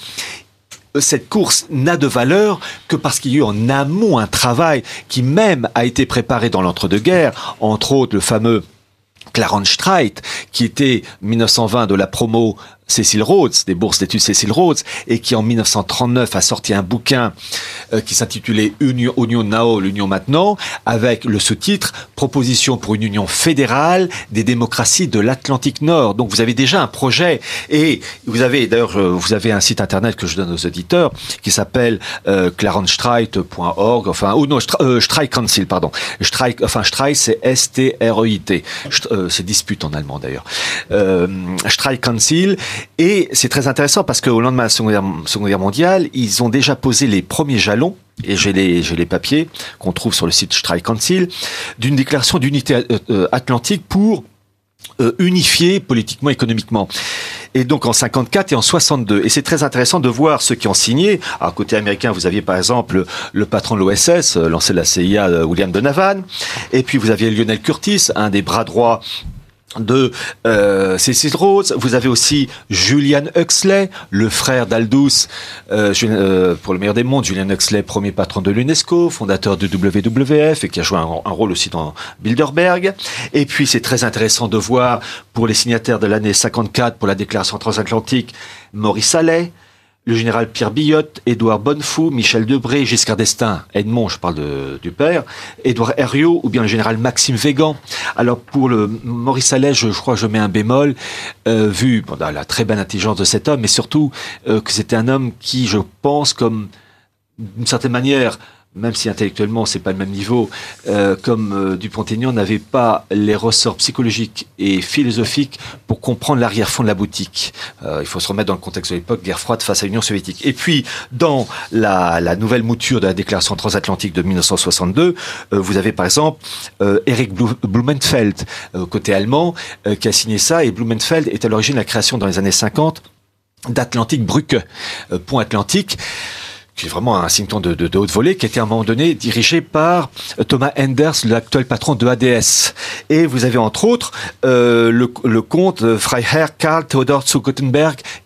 cette 0.99 1.29
course 1.29 1.67
n'a 1.71 1.97
de 1.97 2.07
valeur 2.07 2.61
que 2.89 2.97
parce 2.97 3.21
qu'il 3.21 3.33
y 3.33 3.37
a 3.37 3.39
eu 3.39 3.43
en 3.43 3.69
amont 3.69 4.19
un 4.19 4.27
travail 4.27 4.83
qui 5.09 5.23
même 5.23 5.69
a 5.75 5.85
été 5.85 6.07
préparé 6.07 6.51
dans 6.51 6.62
l'entre-deux-guerres, 6.62 7.57
entre 7.61 7.93
autres 7.93 8.15
le 8.15 8.21
fameux 8.21 8.65
Clarence 9.33 9.71
Streit, 9.71 10.15
qui 10.51 10.65
était 10.65 11.03
1920 11.23 11.87
de 11.87 11.95
la 11.95 12.07
promo 12.07 12.57
Cécile 12.91 13.23
Rhodes, 13.23 13.55
des 13.67 13.75
bourses 13.75 13.99
d'études 13.99 14.21
Cécile 14.21 14.53
Rhodes, 14.53 14.79
et 15.07 15.21
qui 15.21 15.35
en 15.35 15.43
1939 15.43 16.37
a 16.37 16.41
sorti 16.41 16.75
un 16.75 16.83
bouquin 16.83 17.33
euh, 17.93 18.01
qui 18.01 18.15
s'intitulait 18.15 18.73
Union, 18.81 19.15
Union 19.17 19.45
Now, 19.45 19.81
l'Union 19.81 20.07
maintenant, 20.07 20.57
avec 20.87 21.25
le 21.25 21.39
sous-titre 21.39 21.93
Proposition 22.17 22.77
pour 22.77 22.95
une 22.95 23.03
union 23.03 23.27
fédérale 23.27 24.09
des 24.31 24.45
démocraties 24.45 25.09
de 25.09 25.21
l'Atlantique 25.21 25.81
Nord. 25.81 26.15
Donc 26.15 26.31
vous 26.31 26.41
avez 26.41 26.55
déjà 26.55 26.83
un 26.83 26.87
projet, 26.87 27.41
et 27.71 28.01
vous 28.27 28.43
avez 28.43 28.67
d'ailleurs 28.67 28.99
vous 28.99 29.33
avez 29.33 29.53
un 29.53 29.61
site 29.61 29.81
internet 29.81 30.17
que 30.17 30.27
je 30.27 30.37
donne 30.37 30.53
aux 30.53 30.67
auditeurs 30.67 31.12
qui 31.43 31.51
s'appelle 31.51 32.01
euh, 32.27 32.51
clarenstreit.org, 32.51 34.09
enfin 34.09 34.35
ou 34.35 34.47
non 34.47 34.59
euh, 34.81 35.01
Streik 35.01 35.33
Council, 35.33 35.67
pardon. 35.67 35.91
Streik, 36.21 36.62
enfin 36.62 36.83
Streik 36.83 37.17
c'est 37.17 37.39
S-T-R-E-I-T, 37.43 38.65
euh, 39.11 39.29
c'est 39.29 39.45
dispute 39.45 39.85
en 39.85 39.93
allemand 39.93 40.19
d'ailleurs. 40.19 40.45
Euh, 40.91 41.27
Streik 41.67 42.01
Council 42.01 42.57
et 42.98 43.28
c'est 43.32 43.48
très 43.48 43.69
intéressant 43.69 44.05
parce 44.05 44.20
qu'au 44.20 44.40
lendemain 44.40 44.65
de 44.65 44.93
la 44.93 45.02
Seconde 45.27 45.48
Guerre, 45.48 45.59
mondiale, 45.59 46.09
ils 46.12 46.43
ont 46.43 46.48
déjà 46.48 46.77
posé 46.77 47.07
les 47.07 47.23
premiers 47.23 47.59
jalons 47.59 47.97
et 48.24 48.36
j'ai 48.36 48.52
les, 48.52 49.07
papiers 49.07 49.48
qu'on 49.78 49.93
trouve 49.93 50.15
sur 50.15 50.27
le 50.27 50.32
site 50.32 50.52
Strike 50.52 50.85
Council, 50.85 51.28
d'une 51.78 51.97
déclaration 51.97 52.39
d'unité 52.39 52.74
euh, 52.74 52.98
euh, 53.11 53.28
atlantique 53.32 53.82
pour 53.89 54.24
euh, 55.01 55.12
unifier 55.19 55.81
politiquement, 55.81 56.31
économiquement. 56.31 56.89
Et 57.55 57.65
donc 57.65 57.86
en 57.86 57.93
54 57.93 58.52
et 58.52 58.55
en 58.55 58.62
62. 58.62 59.23
Et 59.24 59.28
c'est 59.28 59.43
très 59.43 59.62
intéressant 59.62 60.01
de 60.01 60.09
voir 60.09 60.43
ceux 60.43 60.55
qui 60.55 60.69
ont 60.69 60.74
signé. 60.74 61.20
À 61.40 61.51
côté 61.51 61.77
américain, 61.77 62.12
vous 62.12 62.27
aviez 62.27 62.43
par 62.43 62.57
exemple 62.57 63.05
le, 63.32 63.47
patron 63.47 63.74
de 63.74 63.81
l'OSS, 63.81 64.36
lancé 64.36 64.73
la 64.73 64.85
CIA, 64.85 65.44
William 65.47 65.73
Donovan. 65.73 66.23
Et 66.73 66.82
puis 66.82 66.98
vous 66.98 67.11
aviez 67.11 67.31
Lionel 67.31 67.61
Curtis, 67.61 68.09
un 68.15 68.31
des 68.31 68.43
bras 68.43 68.65
droits 68.65 69.01
de 69.79 70.11
euh, 70.47 70.99
Cécile 70.99 71.37
Rhodes. 71.37 71.73
Vous 71.77 71.95
avez 71.95 72.09
aussi 72.09 72.49
Julian 72.71 73.25
Huxley, 73.37 73.91
le 74.11 74.29
frère 74.29 74.67
d'Aldous, 74.67 75.29
euh, 75.71 75.95
euh, 76.03 76.55
pour 76.61 76.73
le 76.73 76.81
meilleur 76.81 76.95
des 76.95 77.05
mondes. 77.05 77.25
Julian 77.25 77.49
Huxley, 77.49 77.83
premier 77.83 78.11
patron 78.11 78.41
de 78.41 78.51
l'UNESCO, 78.51 79.11
fondateur 79.11 79.57
de 79.57 79.67
WWF 79.69 80.65
et 80.65 80.69
qui 80.69 80.81
a 80.81 80.83
joué 80.83 80.99
un, 80.99 81.31
rôle 81.31 81.53
aussi 81.53 81.71
dans 81.71 81.95
Bilderberg. 82.21 82.95
Et 83.33 83.47
puis 83.47 83.67
c'est 83.67 83.81
très 83.81 84.03
intéressant 84.03 84.49
de 84.49 84.57
voir 84.57 85.01
pour 85.33 85.47
les 85.47 85.55
signataires 85.55 86.01
de 86.01 86.07
l'année 86.07 86.33
54 86.33 86.97
pour 86.97 87.07
la 87.07 87.15
déclaration 87.15 87.59
transatlantique, 87.59 88.35
Maurice 88.73 89.15
Allais, 89.15 89.53
le 90.06 90.14
général 90.14 90.51
Pierre 90.51 90.70
Billotte, 90.70 91.20
Édouard 91.27 91.59
Bonnefou, 91.59 92.10
Michel 92.10 92.47
Debré, 92.47 92.86
Giscard 92.86 93.16
d'Estaing, 93.16 93.62
Edmond, 93.74 94.09
je 94.09 94.18
parle 94.18 94.78
du 94.81 94.90
père, 94.93 95.24
Édouard 95.62 95.93
Herriot 95.97 96.40
ou 96.43 96.48
bien 96.48 96.62
le 96.62 96.68
général 96.68 96.97
Maxime 96.97 97.36
Végan. 97.36 97.77
Alors 98.16 98.40
pour 98.40 98.68
le 98.68 98.90
Maurice 99.05 99.52
Allais, 99.52 99.74
je, 99.74 99.89
crois 99.89 100.14
que 100.14 100.20
je 100.20 100.27
mets 100.27 100.39
un 100.39 100.48
bémol, 100.48 100.94
euh, 101.47 101.68
vu 101.68 102.02
la 102.18 102.44
très 102.44 102.64
belle 102.64 102.78
intelligence 102.78 103.18
de 103.18 103.24
cet 103.24 103.47
homme, 103.47 103.60
mais 103.60 103.68
surtout 103.68 104.10
euh, 104.48 104.60
que 104.60 104.72
c'était 104.72 104.97
un 104.97 105.06
homme 105.06 105.32
qui, 105.39 105.66
je 105.66 105.78
pense, 106.01 106.32
comme 106.32 106.68
d'une 107.39 107.66
certaine 107.66 107.93
manière, 107.93 108.39
même 108.77 108.95
si 108.95 109.09
intellectuellement 109.09 109.67
c'est 109.67 109.81
pas 109.81 109.91
le 109.91 109.99
même 109.99 110.11
niveau, 110.11 110.49
euh, 110.87 111.17
comme 111.21 111.53
euh, 111.53 111.77
Dupont-Aignan 111.77 112.33
n'avait 112.33 112.61
pas 112.61 113.05
les 113.11 113.35
ressorts 113.35 113.77
psychologiques 113.77 114.47
et 114.59 114.81
philosophiques 114.81 115.59
pour 115.89 116.01
comprendre 116.01 116.41
l'arrière-fond 116.41 116.85
de 116.85 116.89
la 116.89 116.95
boutique. 116.95 117.53
Euh, 117.83 117.99
il 118.01 118.07
faut 118.07 118.21
se 118.21 118.29
remettre 118.29 118.47
dans 118.47 118.55
le 118.55 118.61
contexte 118.61 118.93
de 118.93 118.97
l'époque, 118.97 119.25
guerre 119.25 119.41
froide 119.41 119.63
face 119.63 119.83
à 119.83 119.87
l'Union 119.87 120.03
soviétique. 120.03 120.47
Et 120.47 120.53
puis, 120.53 120.85
dans 121.11 121.49
la, 121.73 122.21
la, 122.21 122.37
nouvelle 122.37 122.63
mouture 122.63 123.01
de 123.01 123.09
la 123.09 123.15
déclaration 123.15 123.57
transatlantique 123.57 124.13
de 124.13 124.23
1962, 124.23 125.15
euh, 125.53 125.59
vous 125.59 125.77
avez 125.77 125.93
par 125.93 126.07
exemple 126.07 126.41
Eric 127.07 127.33
Blumenfeld, 127.35 128.45
côté 128.89 129.13
allemand, 129.13 129.55
qui 129.99 130.09
a 130.09 130.13
signé 130.13 130.39
ça, 130.39 130.65
et 130.65 130.71
Blumenfeld 130.71 131.29
est 131.29 131.45
à 131.45 131.49
l'origine 131.49 131.75
de 131.75 131.81
la 131.81 131.85
création 131.85 132.19
dans 132.19 132.27
les 132.27 132.39
années 132.39 132.53
50 132.53 133.03
d'Atlantique 133.69 134.25
Brücke, 134.25 134.57
pont 135.27 135.39
atlantique 135.39 135.99
qui 136.81 136.86
est 136.86 136.90
vraiment 136.90 137.23
un 137.23 137.28
signe 137.28 137.47
de, 137.47 137.74
de, 137.74 137.98
haute 137.98 138.11
volée, 138.11 138.36
qui 138.36 138.47
était 138.47 138.59
à 138.59 138.62
un 138.62 138.66
moment 138.66 138.85
donné 138.85 139.15
dirigé 139.15 139.61
par 139.61 140.11
Thomas 140.48 140.73
Enders, 140.78 141.12
l'actuel 141.27 141.66
patron 141.66 141.94
de 141.94 142.07
ADS. 142.07 142.73
Et 143.11 143.27
vous 143.27 143.44
avez 143.44 143.59
entre 143.59 143.85
autres 143.85 144.12
euh, 144.47 144.90
le, 144.90 145.12
le, 145.24 145.43
comte 145.43 145.98
Freiherr 145.98 146.57
Karl 146.57 146.86
Theodor 146.86 147.23
zu 147.27 147.40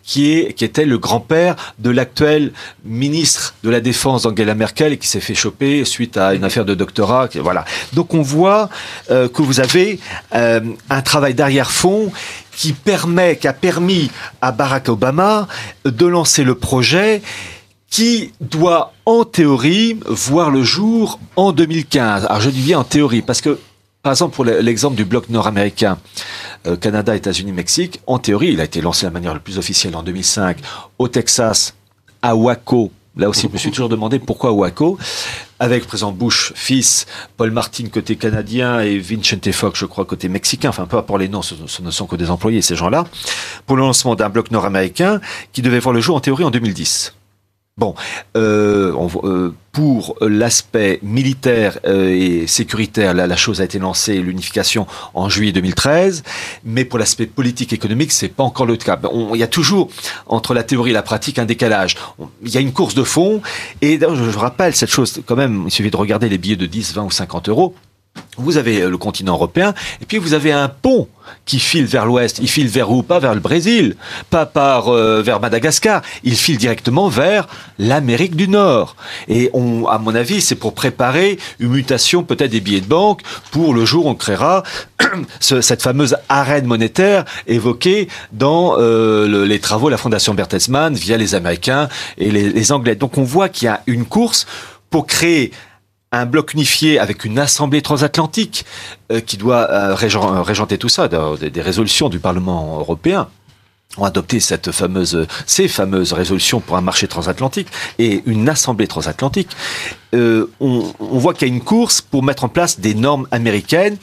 qui, 0.05 0.32
est, 0.32 0.52
qui 0.52 0.64
était 0.64 0.85
le 0.85 0.98
grand-père 0.98 1.56
de 1.81 1.90
l'actuel 1.90 2.52
ministre 2.85 3.55
de 3.64 3.70
la 3.70 3.81
Défense 3.81 4.22
d'Angela 4.22 4.55
Merkel 4.55 4.93
et 4.93 4.98
qui 4.98 5.09
s'est 5.09 5.20
fait 5.20 5.35
choper 5.35 5.85
suite 5.85 6.16
à 6.16 6.35
une 6.35 6.44
affaire 6.44 6.64
de 6.64 6.74
doctorat. 6.74 7.28
Voilà. 7.36 7.64
Donc 7.93 8.14
on 8.14 8.22
voit 8.22 8.68
euh, 9.10 9.28
que 9.28 9.43
vous 9.43 9.59
avez 9.59 9.98
euh, 10.35 10.60
un 10.90 11.02
travail 11.02 11.35
d'arrière-fond 11.35 12.12
qui 12.56 12.72
permet, 12.72 13.36
qui 13.36 13.48
a 13.48 13.52
permis 13.52 14.10
à 14.40 14.52
Barack 14.52 14.89
Obama 14.89 15.48
de 15.85 16.06
lancer 16.06 16.44
le 16.44 16.55
projet 16.55 17.20
qui 17.95 18.33
doit 18.41 18.93
en 19.07 19.25
théorie 19.25 20.01
voir 20.05 20.51
le 20.51 20.65
jour 20.65 21.21
en 21.37 21.53
2015. 21.53 22.25
Alors 22.25 22.41
je 22.41 22.51
dis 22.51 22.61
bien 22.61 22.81
en 22.81 22.83
théorie 22.83 23.23
parce 23.23 23.41
que 23.41 23.61
par 24.03 24.12
exemple, 24.12 24.35
pour 24.35 24.45
l'exemple 24.45 24.97
du 24.97 25.05
bloc 25.05 25.29
nord-américain, 25.29 25.99
euh, 26.66 26.75
Canada, 26.77 27.15
États-Unis, 27.15 27.53
Mexique, 27.53 28.01
en 28.09 28.19
théorie, 28.19 28.49
il 28.49 28.61
a 28.61 28.65
été 28.65 28.81
lancé 28.81 29.03
de 29.03 29.07
la 29.07 29.12
manière 29.12 29.33
la 29.33 29.39
plus 29.39 29.59
officielle 29.59 29.95
en 29.95 30.03
2005 30.03 30.59
au 30.99 31.07
Texas, 31.07 31.77
à 32.21 32.35
Waco. 32.35 32.91
Là 33.16 33.29
aussi, 33.29 33.47
je 33.47 33.53
me 33.53 33.59
suis 33.59 33.71
toujours 33.71 33.89
demandé 33.89 34.19
pourquoi 34.19 34.51
Waco, 34.51 34.99
avec 35.61 35.87
président 35.87 36.11
Bush, 36.11 36.53
fils, 36.57 37.07
Paul 37.37 37.53
Martin 37.53 37.87
côté 37.93 38.16
canadien 38.16 38.81
et 38.81 38.99
Vincente 38.99 39.53
Fox, 39.53 39.79
je 39.79 39.87
crois, 39.87 40.05
côté 40.05 40.29
mexicain. 40.29 40.71
Enfin, 40.71 40.87
peu 40.87 40.97
importe 40.97 41.21
les 41.21 41.29
noms, 41.29 41.43
ce, 41.43 41.55
ne 41.81 41.91
sont 41.93 42.07
que 42.07 42.16
des 42.16 42.29
employés, 42.29 42.61
ces 42.61 42.75
gens-là, 42.75 43.05
pour 43.66 43.77
le 43.77 43.83
lancement 43.83 44.16
d'un 44.16 44.31
bloc 44.31 44.51
nord-américain 44.51 45.21
qui 45.53 45.62
devait 45.62 45.79
voir 45.79 45.93
le 45.93 46.01
jour 46.01 46.16
en 46.16 46.21
théorie 46.21 46.43
en 46.43 46.51
2010. 46.51 47.15
Bon, 47.76 47.96
euh, 48.36 48.94
euh, 49.24 49.52
pour 49.72 50.16
l'aspect 50.20 51.01
militaire 51.02 51.80
euh, 51.86 52.09
et 52.09 52.46
sécuritaire, 52.46 53.14
la, 53.14 53.36
chose 53.36 53.60
a 53.60 53.64
été 53.64 53.80
lancée, 53.80 54.20
l'unification 54.20 54.86
en 55.12 55.28
juillet 55.28 55.51
2013, 55.51 56.22
mais 56.64 56.84
pour 56.84 57.01
l'aspect 57.01 57.26
politique 57.26 57.72
et 57.72 57.74
économique, 57.74 58.12
c'est 58.12 58.28
pas 58.28 58.44
encore 58.44 58.66
le 58.66 58.76
cas. 58.76 58.96
Il 59.32 59.40
y 59.40 59.42
a 59.42 59.48
toujours 59.48 59.90
entre 60.28 60.55
la 60.55 60.62
théorie 60.62 60.92
et 60.92 60.94
la 60.94 61.02
pratique 61.02 61.40
un 61.40 61.46
décalage. 61.46 61.96
Il 62.44 62.51
y 62.55 62.59
a 62.59 62.60
une 62.60 62.72
course 62.72 62.94
de 62.94 63.02
fond, 63.02 63.42
et 63.82 63.98
je, 63.98 64.30
je 64.30 64.38
rappelle 64.38 64.76
cette 64.76 64.90
chose 64.90 65.20
quand 65.26 65.34
même. 65.34 65.64
Il 65.66 65.72
suffit 65.72 65.90
de 65.90 65.96
regarder 65.96 66.28
les 66.28 66.38
billets 66.38 66.55
de 66.55 66.66
10, 66.66 66.94
20 66.94 67.02
ou 67.02 67.10
50 67.10 67.48
euros 67.48 67.74
vous 68.36 68.57
avez 68.57 68.82
euh, 68.82 68.91
le 68.91 68.99
continent 68.99 69.35
européen, 69.35 69.74
et 70.01 70.07
puis 70.07 70.19
vous 70.19 70.35
avez 70.35 70.53
un 70.53 70.69
pont 70.69 71.09
qui 71.45 71.59
file 71.59 71.86
vers 71.86 72.07
l'ouest. 72.07 72.39
Il 72.41 72.49
file 72.49 72.69
vers 72.69 72.91
où? 72.91 73.03
Pas 73.03 73.19
vers 73.19 73.35
le 73.35 73.41
Brésil, 73.41 73.97
pas 74.31 74.47
par 74.47 74.89
euh, 74.89 75.23
vers 75.23 75.41
Madagascar. 75.41 76.03
Il 76.23 76.36
file 76.36 76.59
directement 76.59 77.09
vers 77.09 77.47
l'Amérique 77.78 78.36
du 78.36 78.49
Nord. 78.49 78.97
Et 79.28 79.51
on, 79.53 79.86
à 79.86 79.99
mon 79.99 80.15
avis, 80.15 80.41
c'est 80.41 80.55
pour 80.55 80.74
préparer 80.74 81.39
une 81.59 81.70
mutation 81.70 82.24
peut-être 82.24 82.51
des 82.51 82.61
billets 82.61 82.81
de 82.81 82.86
banque 82.86 83.23
pour 83.51 83.74
le 83.74 83.85
jour 83.85 84.07
où 84.07 84.11
on 84.11 84.15
créera 84.15 84.62
cette 85.41 85.82
fameuse 85.82 86.16
arène 86.28 86.66
monétaire 86.66 87.24
évoquée 87.47 88.09
dans 88.32 88.77
euh, 88.78 89.47
les 89.47 89.61
travaux 89.61 89.86
de 89.86 89.93
la 89.93 89.99
Fondation 89.99 90.35
Bertelsmann 90.35 90.95
via 90.95 91.16
les 91.16 91.35
Américains 91.35 91.89
et 92.19 92.31
les 92.31 92.73
Anglais. 92.73 92.97
Donc 92.97 93.19
on 93.19 93.24
voit 93.24 93.49
qu'il 93.49 93.66
y 93.66 93.69
a 93.69 93.82
une 93.86 94.05
course 94.05 94.47
pour 94.91 95.07
créer 95.07 95.53
un 96.19 96.27
bloc 96.27 96.55
unifié 96.55 96.99
avec 96.99 97.24
une 97.24 97.39
assemblée 97.39 97.82
transatlantique 97.82 98.65
euh, 99.11 99.20
qui 99.20 99.36
doit 99.36 99.70
euh, 99.70 99.95
régenter 99.95 100.78
tout 100.78 100.89
ça, 100.89 101.09
des, 101.09 101.61
résolutions 101.61 102.09
du 102.09 102.19
Parlement 102.19 102.78
européen 102.78 103.28
ont 103.97 104.05
adopté 104.05 104.41
cette 104.41 104.73
fameuse, 104.73 105.27
ces 105.47 105.69
fameuses 105.69 106.12
résolutions 106.12 106.61
pour 106.61 106.77
un 106.77 106.81
marché 106.81 107.07
transatlantique 107.07 107.69
et 108.01 108.23
une 108.27 108.49
assemblée 108.49 108.89
transatlantique. 108.89 109.51
Euh, 110.15 110.51
on, 110.59 110.93
on, 110.99 111.19
voit 111.19 111.32
qu'il 111.32 111.47
y 111.47 111.51
a 111.51 111.55
une 111.55 111.62
course 111.62 112.01
pour 112.01 112.23
mettre 112.24 112.43
en 112.43 112.49
place 112.49 112.81
des 112.81 112.95
normes 112.95 113.28
américaines, 113.31 113.97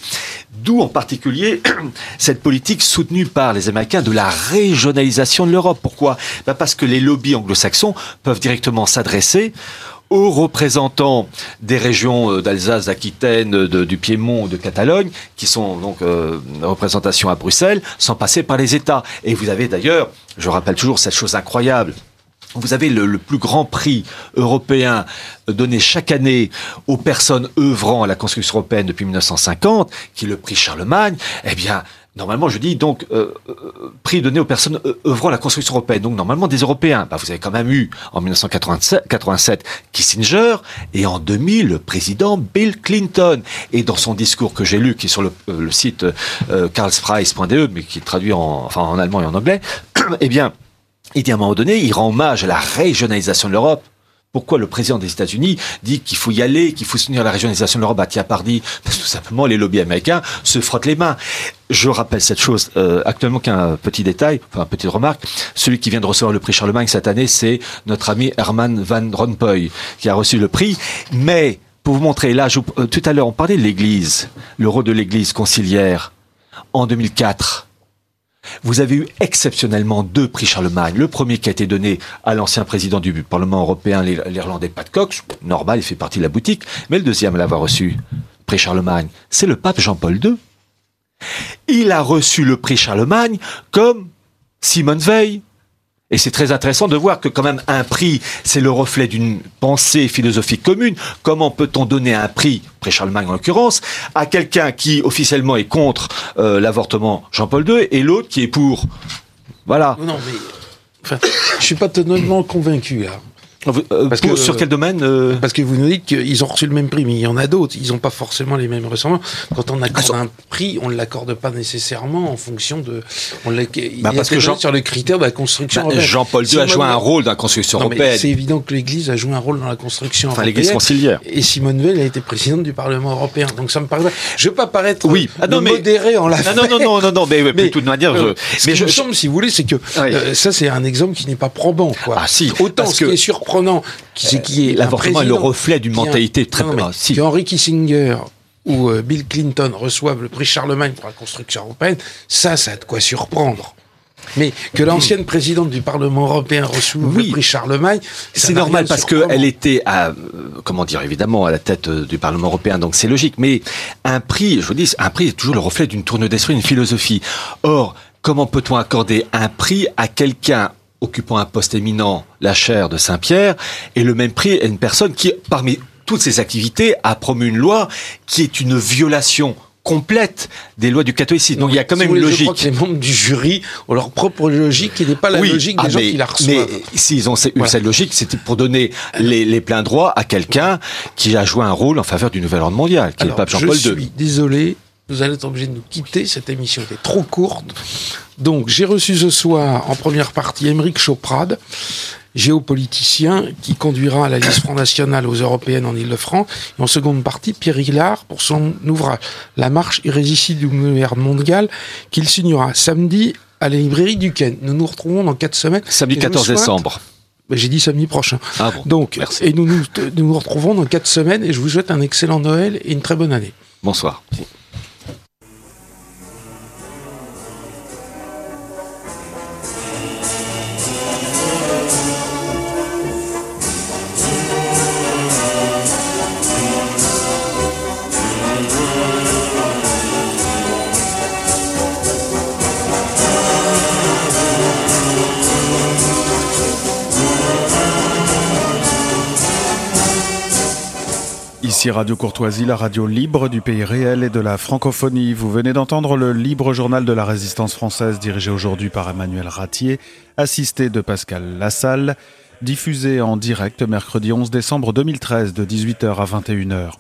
d'où 0.64 0.82
en 0.82 0.88
particulier 0.88 1.62
cette 2.18 2.42
politique 2.42 2.82
soutenue 2.82 3.26
par 3.26 3.54
les 3.54 3.70
Américains 3.70 4.02
de 4.02 4.12
la 4.12 4.30
régionalisation 4.30 5.46
de 5.46 5.52
l'Europe. 5.52 5.80
Pourquoi? 5.82 6.18
Ben 6.46 6.54
Parce 6.54 6.76
que 6.76 6.86
les 6.86 7.00
lobbies 7.00 7.36
anglo-saxons 7.36 7.94
peuvent 8.24 8.40
directement 8.40 8.86
s'adresser 8.86 9.52
aux 10.12 10.30
représentants 10.30 11.28
des 11.62 11.78
régions 11.78 12.32
euh, 12.32 12.42
d'Alsace, 12.42 12.86
d'Aquitaine, 12.86 13.66
du 13.66 13.98
Piémont, 13.98 14.46
de 14.46 14.58
Catalogne, 14.58 15.10
qui 15.36 15.48
sont 15.48 15.78
donc 15.78 16.02
euh, 16.04 16.40
représentation 16.62 17.30
à 17.30 17.36
Bruxelles, 17.36 17.82
sans 17.98 18.14
passer 18.14 18.44
par 18.44 18.58
les 18.58 18.76
États. 18.76 19.02
Et 19.24 19.34
vous 19.34 19.50
avez 19.50 19.68
d'ailleurs, 19.68 20.10
je 20.38 20.50
rappelle 20.50 20.76
toujours 20.76 21.00
cette 21.00 21.16
chose 21.16 21.34
incroyable, 21.34 21.96
vous 22.54 22.74
avez 22.74 22.90
le, 22.90 23.06
le, 23.06 23.18
plus 23.18 23.38
grand 23.38 23.64
prix 23.64 24.04
européen 24.36 25.06
donné 25.48 25.80
chaque 25.80 26.12
année 26.12 26.50
aux 26.86 26.98
personnes 26.98 27.48
œuvrant 27.58 28.04
à 28.04 28.08
la 28.08 28.16
construction 28.16 28.60
européenne 28.60 28.86
depuis 28.86 29.06
1950, 29.06 29.90
qui 30.14 30.26
est 30.26 30.28
le 30.28 30.36
prix 30.36 30.56
Charlemagne. 30.56 31.16
Eh 31.46 31.56
bien, 31.56 31.84
Normalement, 32.18 32.50
je 32.50 32.58
dis 32.58 32.76
donc 32.76 33.06
euh, 33.14 33.34
euh, 33.48 33.94
prix 34.04 34.22
donné 34.22 34.42
aux 34.42 34.46
personnes 34.46 34.82
euh, 34.86 35.00
œuvrant 35.08 35.30
à 35.30 35.32
la 35.32 35.38
construction 35.38 35.76
européenne. 35.76 36.02
Donc 36.02 36.18
normalement 36.18 36.50
des 36.50 36.58
Européens. 36.58 37.08
Bah, 37.10 37.16
vous 37.16 37.30
avez 37.32 37.40
quand 37.40 37.52
même 37.52 37.72
eu 37.72 37.90
en 38.12 38.20
1987 38.20 39.64
Kissinger 39.94 40.58
et 40.94 41.06
en 41.06 41.20
2000 41.20 41.70
le 41.70 41.80
président 41.80 42.38
Bill 42.38 42.82
Clinton. 42.82 43.42
Et 43.72 43.84
dans 43.84 43.96
son 43.96 44.14
discours 44.14 44.54
que 44.54 44.66
j'ai 44.66 44.78
lu, 44.78 44.96
qui 44.96 45.06
est 45.06 45.10
sur 45.10 45.22
le, 45.22 45.32
le 45.48 45.72
site 45.72 46.06
euh, 46.50 46.68
carlsprice.de, 46.68 47.70
mais 47.72 47.84
qui 47.84 48.02
traduit 48.02 48.34
en, 48.34 48.66
enfin, 48.66 48.82
en 48.82 49.00
allemand 49.00 49.22
et 49.22 49.26
en 49.26 49.34
anglais, 49.34 49.62
eh 50.20 50.28
bien, 50.28 50.52
il 51.16 51.24
dit 51.24 51.32
à 51.32 51.36
un 51.36 51.38
moment 51.38 51.56
donné, 51.56 51.78
il 51.78 51.94
rend 51.94 52.10
hommage 52.10 52.44
à 52.44 52.48
la 52.48 52.60
régionalisation 52.60 53.48
de 53.48 53.54
l'Europe 53.54 53.84
pourquoi 54.34 54.58
le 54.58 54.68
président 54.68 54.98
des 54.98 55.12
États-Unis 55.12 55.58
dit 55.84 56.00
qu'il 56.00 56.18
faut 56.18 56.32
y 56.32 56.42
aller, 56.42 56.72
qu'il 56.72 56.88
faut 56.88 56.98
soutenir 56.98 57.24
la 57.24 57.32
régionalisation 57.32 57.80
de 57.80 57.82
l'Europe 57.82 58.00
à 58.00 58.06
Tiapardi 58.06 58.62
Parce 58.84 58.96
que 58.96 59.02
tout 59.02 59.08
simplement, 59.08 59.46
les 59.46 59.58
lobbies 59.58 59.82
américains 59.82 60.22
se 60.44 60.62
frottent 60.62 60.86
les 60.86 60.96
mains. 60.96 61.18
Je 61.70 61.90
rappelle 61.90 62.22
cette 62.22 62.40
chose 62.40 62.72
euh, 62.78 63.02
actuellement 63.06 63.40
qu'un 63.40 63.76
petit 63.76 64.04
détail, 64.04 64.40
enfin, 64.52 64.62
une 64.62 64.70
petite 64.70 64.90
remarque. 64.90 65.24
Celui 65.54 65.80
qui 65.80 65.90
vient 65.90 66.00
de 66.00 66.06
recevoir 66.06 66.32
le 66.32 66.40
prix 66.40 66.54
Charlemagne 66.54 66.88
cette 66.88 67.08
année, 67.08 67.28
c'est 67.28 67.60
notre 67.88 68.10
ami 68.10 68.32
Herman 68.38 68.82
Van 68.82 69.10
Rompuy, 69.12 69.70
qui 70.00 70.08
a 70.08 70.14
reçu 70.14 70.38
le 70.38 70.48
prix. 70.48 70.78
Mais, 71.12 71.60
pour 71.84 71.96
vous 71.96 72.02
montrer, 72.02 72.34
là, 72.34 72.48
je, 72.48 72.60
euh, 72.78 72.88
tout 72.88 73.02
à 73.04 73.12
l'heure, 73.12 73.28
on 73.28 73.34
parlait 73.34 73.58
de 73.58 73.64
l'Église, 73.64 74.30
le 74.58 74.70
rôle 74.70 74.86
de 74.86 74.94
l'Église 74.94 75.34
conciliaire. 75.34 76.14
En 76.72 76.88
2004, 76.88 77.68
vous 78.64 78.80
avez 78.80 78.96
eu 78.96 79.08
exceptionnellement 79.20 80.04
deux 80.04 80.28
prix 80.28 80.46
Charlemagne. 80.46 80.96
Le 80.96 81.08
premier 81.08 81.38
qui 81.38 81.50
a 81.50 81.52
été 81.52 81.68
donné 81.68 82.00
à 82.24 82.34
l'ancien 82.36 82.66
président 82.66 83.00
du 83.00 83.24
Parlement 83.24 83.62
européen, 83.62 84.04
l'Irlandais 84.04 84.70
Pat 84.70 84.90
Cox. 84.90 85.24
Normal, 85.44 85.80
il 85.80 85.84
fait 85.84 85.96
partie 85.96 86.20
de 86.20 86.24
la 86.24 86.30
boutique. 86.30 86.64
Mais 86.90 86.98
le 86.98 87.04
deuxième 87.04 87.36
à 87.36 87.38
l'avoir 87.38 87.62
reçu, 87.62 87.98
prix 88.46 88.58
Charlemagne, 88.58 89.08
c'est 89.30 89.48
le 89.48 89.56
pape 89.56 89.80
Jean-Paul 89.80 90.20
II. 90.24 90.38
Il 91.68 91.92
a 91.92 92.02
reçu 92.02 92.44
le 92.44 92.58
prix 92.58 92.78
Charlemagne 92.78 93.38
comme 93.72 94.10
Simone 94.60 95.00
Veil, 95.00 95.42
et 96.12 96.18
c'est 96.18 96.32
très 96.32 96.52
intéressant 96.52 96.88
de 96.88 96.96
voir 96.96 97.20
que 97.20 97.30
quand 97.30 97.44
même 97.44 97.62
un 97.68 97.84
prix, 97.84 98.22
c'est 98.44 98.62
le 98.62 98.70
reflet 98.70 99.08
d'une 99.08 99.40
pensée 99.60 100.08
philosophique 100.08 100.62
commune. 100.62 100.96
Comment 101.24 101.52
peut-on 101.52 101.86
donner 101.86 102.14
un 102.14 102.28
prix, 102.28 102.62
pré 102.80 102.92
Charlemagne 102.92 103.28
en 103.28 103.34
l'occurrence, 103.34 103.82
à 104.14 104.26
quelqu'un 104.26 104.72
qui 104.72 105.02
officiellement 105.04 105.56
est 105.56 105.66
contre 105.66 106.10
euh, 106.38 106.60
l'avortement, 106.60 107.24
Jean-Paul 107.32 107.68
II, 107.68 107.88
et 107.92 108.04
l'autre 108.04 108.28
qui 108.28 108.44
est 108.44 108.48
pour? 108.48 108.86
Voilà. 109.66 109.98
Non, 110.02 110.18
mais 110.26 111.18
je 111.60 111.66
suis 111.66 111.76
pas 111.76 111.90
totalement 111.90 112.44
convaincu 112.44 113.04
là. 113.04 113.20
Euh, 113.68 114.10
parce 114.10 114.22
que, 114.22 114.36
sur 114.36 114.58
quel 114.58 114.70
domaine 114.70 115.02
euh 115.04 115.36
Parce 115.40 115.54
que 115.54 115.62
vous 115.62 115.76
nous 115.76 115.88
dites 115.88 116.06
qu'ils 116.06 116.44
ont 116.44 116.48
reçu 116.48 116.66
le 116.66 116.74
même 116.74 116.90
prix, 116.90 117.06
mais 117.06 117.14
il 117.14 117.20
y 117.20 117.28
en 117.28 117.38
a 117.38 117.48
d'autres. 117.48 117.76
Ils 117.80 117.90
n'ont 117.90 118.00
pas 118.00 118.10
forcément 118.10 118.56
les 118.56 118.68
mêmes 118.68 118.88
ressemblances. 118.88 119.22
Quand 119.56 119.70
on 119.72 119.82
accorde 119.82 120.16
un 120.16 120.28
prix, 120.50 120.80
on 120.82 120.90
ne 120.90 120.96
l'accorde 120.96 121.34
pas 121.36 121.52
nécessairement 121.52 122.32
en 122.32 122.38
fonction 122.38 122.80
de. 122.80 123.04
On 123.46 123.52
bah 123.52 124.12
parce 124.16 124.30
que 124.30 124.40
Jean... 124.40 124.58
sur 124.58 124.72
le 124.72 124.82
critère 124.82 125.20
de 125.20 125.26
la 125.26 125.32
construction 125.32 125.88
bah, 125.88 126.00
Jean-Paul 126.00 126.48
II 126.48 126.60
a 126.60 126.66
joué 126.66 126.86
un 126.86 126.96
rôle 126.96 127.24
dans 127.24 127.32
la 127.32 127.36
construction 127.36 127.80
européenne. 127.80 128.18
C'est 128.18 128.30
évident 128.30 128.60
que 128.60 128.74
l'Église 128.74 129.10
a 129.10 129.16
joué 129.16 129.34
un 129.34 129.40
rôle 129.40 129.60
dans 129.60 129.68
la 129.68 129.76
construction 129.76 130.30
enfin, 130.30 130.44
l'Église 130.44 130.72
conciliaire. 130.72 131.20
Et 131.26 131.42
Simone 131.42 131.82
Veil 131.82 132.02
a 132.02 132.06
été 132.06 132.22
présidente 132.22 132.64
du 132.64 132.74
Parlement 132.74 133.12
européen. 133.12 133.48
Donc 133.58 133.72
ça 133.72 133.80
me 133.80 133.88
paraît. 133.88 134.12
Je 134.38 134.48
ne 134.48 134.52
veux 134.52 134.56
pas 134.56 134.68
paraître 134.68 135.06
oui. 135.08 135.30
Ah, 135.40 135.48
non, 135.48 135.62
modéré 135.62 136.18
en 136.18 136.28
la. 136.28 136.38
Non, 136.42 136.68
non, 136.70 136.80
non, 136.80 137.02
non, 137.02 137.12
non, 137.12 137.26
mais, 137.28 137.44
mais, 137.44 137.66
de 137.66 137.68
toute 137.68 137.86
manière. 137.86 138.16
je... 138.16 138.34
mais 138.66 138.76
je, 138.76 138.86
me 138.86 138.90
semble, 138.90 139.16
si 139.16 139.28
vous 139.28 139.34
voulez, 139.34 139.50
c'est 139.50 139.64
que 139.64 139.76
euh, 139.98 140.34
ça, 140.34 140.52
c'est 140.52 140.70
un 140.70 140.84
exemple 140.84 141.16
qui 141.16 141.28
n'est 141.28 141.36
pas 141.36 141.50
probant. 141.50 141.92
Quoi. 142.04 142.18
Ah 142.20 142.28
si. 142.28 142.52
Autant 142.60 142.86
ce 142.86 143.06
qui 143.06 143.12
est 143.12 143.18
surprenant, 143.18 143.51
c'est 144.16 144.42
qui 144.42 144.70
est 144.70 144.74
l'avortement 144.74 145.22
est 145.22 145.26
le 145.26 145.34
reflet 145.34 145.80
d'une 145.80 145.94
mentalité 145.94 146.46
très. 146.46 146.64
Non, 146.64 146.92
si. 146.94 147.20
Henry 147.20 147.44
Kissinger 147.44 148.18
ou 148.66 148.90
euh, 148.90 149.02
Bill 149.02 149.26
Clinton 149.26 149.72
reçoivent 149.74 150.22
le 150.22 150.30
prix 150.30 150.46
Charlemagne 150.46 150.94
pour 150.94 151.06
la 151.06 151.14
construction 151.14 151.64
européenne, 151.64 151.98
ça, 152.28 152.58
ça 152.58 152.72
a 152.72 152.76
de 152.76 152.86
quoi 152.86 153.00
surprendre. 153.00 153.76
Mais 154.38 154.54
que 154.76 154.84
l'ancienne 154.84 155.26
présidente 155.26 155.72
du 155.72 155.82
Parlement 155.82 156.26
européen 156.28 156.64
reçoive 156.64 157.18
le 157.18 157.30
prix 157.32 157.42
Charlemagne, 157.42 158.00
c'est 158.34 158.54
normal 158.54 158.86
parce 158.88 159.04
qu'elle 159.04 159.44
était, 159.44 159.82
à, 159.86 160.10
euh, 160.10 160.14
comment 160.64 160.86
dire, 160.86 161.02
évidemment, 161.02 161.46
à 161.46 161.52
la 161.52 161.58
tête 161.58 161.88
euh, 161.88 162.06
du 162.06 162.20
Parlement 162.20 162.48
européen, 162.48 162.78
donc 162.78 162.94
c'est 162.94 163.08
logique. 163.08 163.36
Mais 163.40 163.62
un 164.04 164.20
prix, 164.20 164.62
je 164.62 164.68
vous 164.68 164.74
dis, 164.76 164.94
un 165.00 165.10
prix 165.10 165.30
est 165.30 165.32
toujours 165.32 165.56
le 165.56 165.62
reflet 165.62 165.88
d'une 165.88 166.04
tourne 166.04 166.28
d'esprit, 166.28 166.54
une 166.54 166.62
philosophie. 166.62 167.22
Or, 167.64 167.96
comment 168.22 168.46
peut-on 168.46 168.76
accorder 168.76 169.26
un 169.34 169.50
prix 169.50 169.88
à 169.98 170.08
quelqu'un 170.08 170.72
occupant 171.02 171.38
un 171.38 171.46
poste 171.46 171.76
éminent, 171.76 172.26
la 172.40 172.54
chaire 172.54 172.90
de 172.90 172.98
Saint-Pierre, 172.98 173.56
et 173.96 174.04
le 174.04 174.14
même 174.14 174.32
prix 174.32 174.60
à 174.60 174.66
une 174.66 174.78
personne 174.78 175.14
qui, 175.14 175.34
parmi 175.50 175.80
toutes 176.06 176.22
ses 176.22 176.40
activités, 176.40 176.96
a 177.04 177.16
promu 177.16 177.48
une 177.48 177.58
loi 177.58 177.88
qui 178.26 178.42
est 178.44 178.60
une 178.60 178.78
violation 178.78 179.56
complète 179.84 180.50
des 180.78 180.92
lois 180.92 181.04
du 181.04 181.14
catholicisme. 181.14 181.60
Donc 181.60 181.72
il 181.72 181.76
y 181.76 181.80
a 181.80 181.84
quand 181.84 181.96
même 181.96 182.16
une 182.16 182.22
logique. 182.22 182.40
Je 182.40 182.44
crois 182.44 182.56
que 182.56 182.64
les 182.64 182.72
membres 182.72 183.00
du 183.00 183.12
jury 183.12 183.62
ont 183.88 183.94
leur 183.94 184.12
propre 184.12 184.50
logique 184.50 184.94
qui 184.94 185.06
n'est 185.06 185.16
pas 185.16 185.30
la 185.30 185.40
logique 185.40 185.78
des 185.78 185.86
ah, 185.86 185.90
gens 185.90 186.00
qui 186.00 186.18
la 186.18 186.26
reçoivent. 186.26 186.68
Mais 186.70 186.82
s'ils 186.96 187.30
ont 187.30 187.36
eu 187.36 187.68
cette 187.68 187.84
logique, 187.84 188.14
c'était 188.14 188.38
pour 188.38 188.58
donner 188.58 188.92
les, 189.20 189.46
les, 189.46 189.62
pleins 189.62 189.84
droits 189.84 190.14
à 190.16 190.24
quelqu'un 190.24 190.80
qui 191.16 191.36
a 191.36 191.46
joué 191.46 191.66
un 191.66 191.72
rôle 191.72 191.98
en 191.98 192.04
faveur 192.04 192.30
du 192.30 192.42
nouvel 192.42 192.62
ordre 192.62 192.78
mondial, 192.78 193.14
qui 193.16 193.24
est 193.24 193.28
le 193.28 193.34
pape 193.34 193.50
Jean-Paul 193.50 193.76
II. 193.76 193.82
Je 193.82 193.94
suis 193.94 194.12
désolé, 194.16 194.76
vous 195.10 195.22
allez 195.24 195.34
être 195.34 195.46
obligé 195.46 195.68
de 195.68 195.74
nous 195.74 195.84
quitter. 195.90 196.26
Cette 196.26 196.50
émission 196.50 196.82
était 196.84 196.98
trop 197.02 197.24
courte. 197.24 197.74
Donc, 198.42 198.70
j'ai 198.70 198.86
reçu 198.86 199.16
ce 199.16 199.30
soir, 199.30 199.90
en 199.90 199.96
première 199.96 200.32
partie, 200.32 200.68
Émeric 200.68 200.98
Choprade, 200.98 201.60
géopoliticien, 202.34 203.46
qui 203.62 203.76
conduira 203.76 204.30
la 204.30 204.40
liste 204.40 204.62
Front 204.62 204.74
National 204.74 205.28
aux 205.28 205.36
Européennes 205.36 205.86
en 205.86 205.96
Ile-de-France. 205.96 206.48
Et 206.80 206.82
en 206.82 206.88
seconde 206.88 207.24
partie, 207.24 207.54
Pierre 207.54 207.80
Hillard, 207.80 208.26
pour 208.26 208.42
son 208.42 208.74
ouvrage 208.88 209.20
La 209.58 209.70
marche 209.70 210.02
irrésistible 210.06 210.60
du 210.60 210.68
gouvernement 210.68 211.34
mondial, 211.34 211.70
qu'il 212.10 212.28
signera 212.28 212.74
samedi 212.74 213.34
à 213.60 213.70
la 213.70 213.76
librairie 213.76 214.18
du 214.18 214.34
Ken. 214.34 214.58
Nous 214.64 214.74
nous 214.74 214.88
retrouvons 214.88 215.24
dans 215.24 215.36
quatre 215.36 215.56
semaines. 215.56 215.84
Samedi 215.88 216.18
14 216.18 216.48
décembre. 216.48 217.00
Ben, 217.48 217.58
j'ai 217.58 217.68
dit 217.68 217.80
samedi 217.80 218.08
prochain. 218.08 218.40
Ah 218.60 218.72
bon, 218.72 218.82
Donc, 218.88 219.20
et 219.42 219.54
nous 219.54 219.66
nous, 219.66 219.84
nous 220.16 220.26
nous 220.26 220.34
retrouvons 220.34 220.74
dans 220.74 220.86
quatre 220.86 221.06
semaines 221.06 221.44
et 221.44 221.54
je 221.54 221.60
vous 221.60 221.70
souhaite 221.70 221.92
un 221.92 222.02
excellent 222.02 222.40
Noël 222.40 222.80
et 222.84 222.94
une 222.94 223.02
très 223.02 223.16
bonne 223.16 223.34
année. 223.34 223.54
Bonsoir. 223.84 224.24
Ici 251.82 251.90
Radio 251.90 252.16
Courtoisie, 252.16 252.66
la 252.66 252.76
radio 252.76 253.08
libre 253.08 253.50
du 253.50 253.60
pays 253.60 253.84
réel 253.84 254.24
et 254.24 254.30
de 254.30 254.40
la 254.40 254.60
francophonie. 254.60 255.34
Vous 255.34 255.50
venez 255.50 255.74
d'entendre 255.74 256.16
le 256.16 256.32
libre 256.32 256.74
journal 256.74 257.06
de 257.06 257.12
la 257.12 257.26
résistance 257.26 257.74
française 257.74 258.20
dirigé 258.20 258.52
aujourd'hui 258.52 258.92
par 258.92 259.10
Emmanuel 259.10 259.48
Ratier, 259.48 260.00
assisté 260.38 260.92
de 260.92 261.02
Pascal 261.02 261.58
Lassalle, 261.58 262.18
diffusé 262.62 263.20
en 263.20 263.36
direct 263.36 263.82
mercredi 263.82 264.32
11 264.32 264.52
décembre 264.52 264.94
2013 264.94 265.56
de 265.56 265.66
18h 265.66 266.18
à 266.18 266.26
21h. 266.26 266.92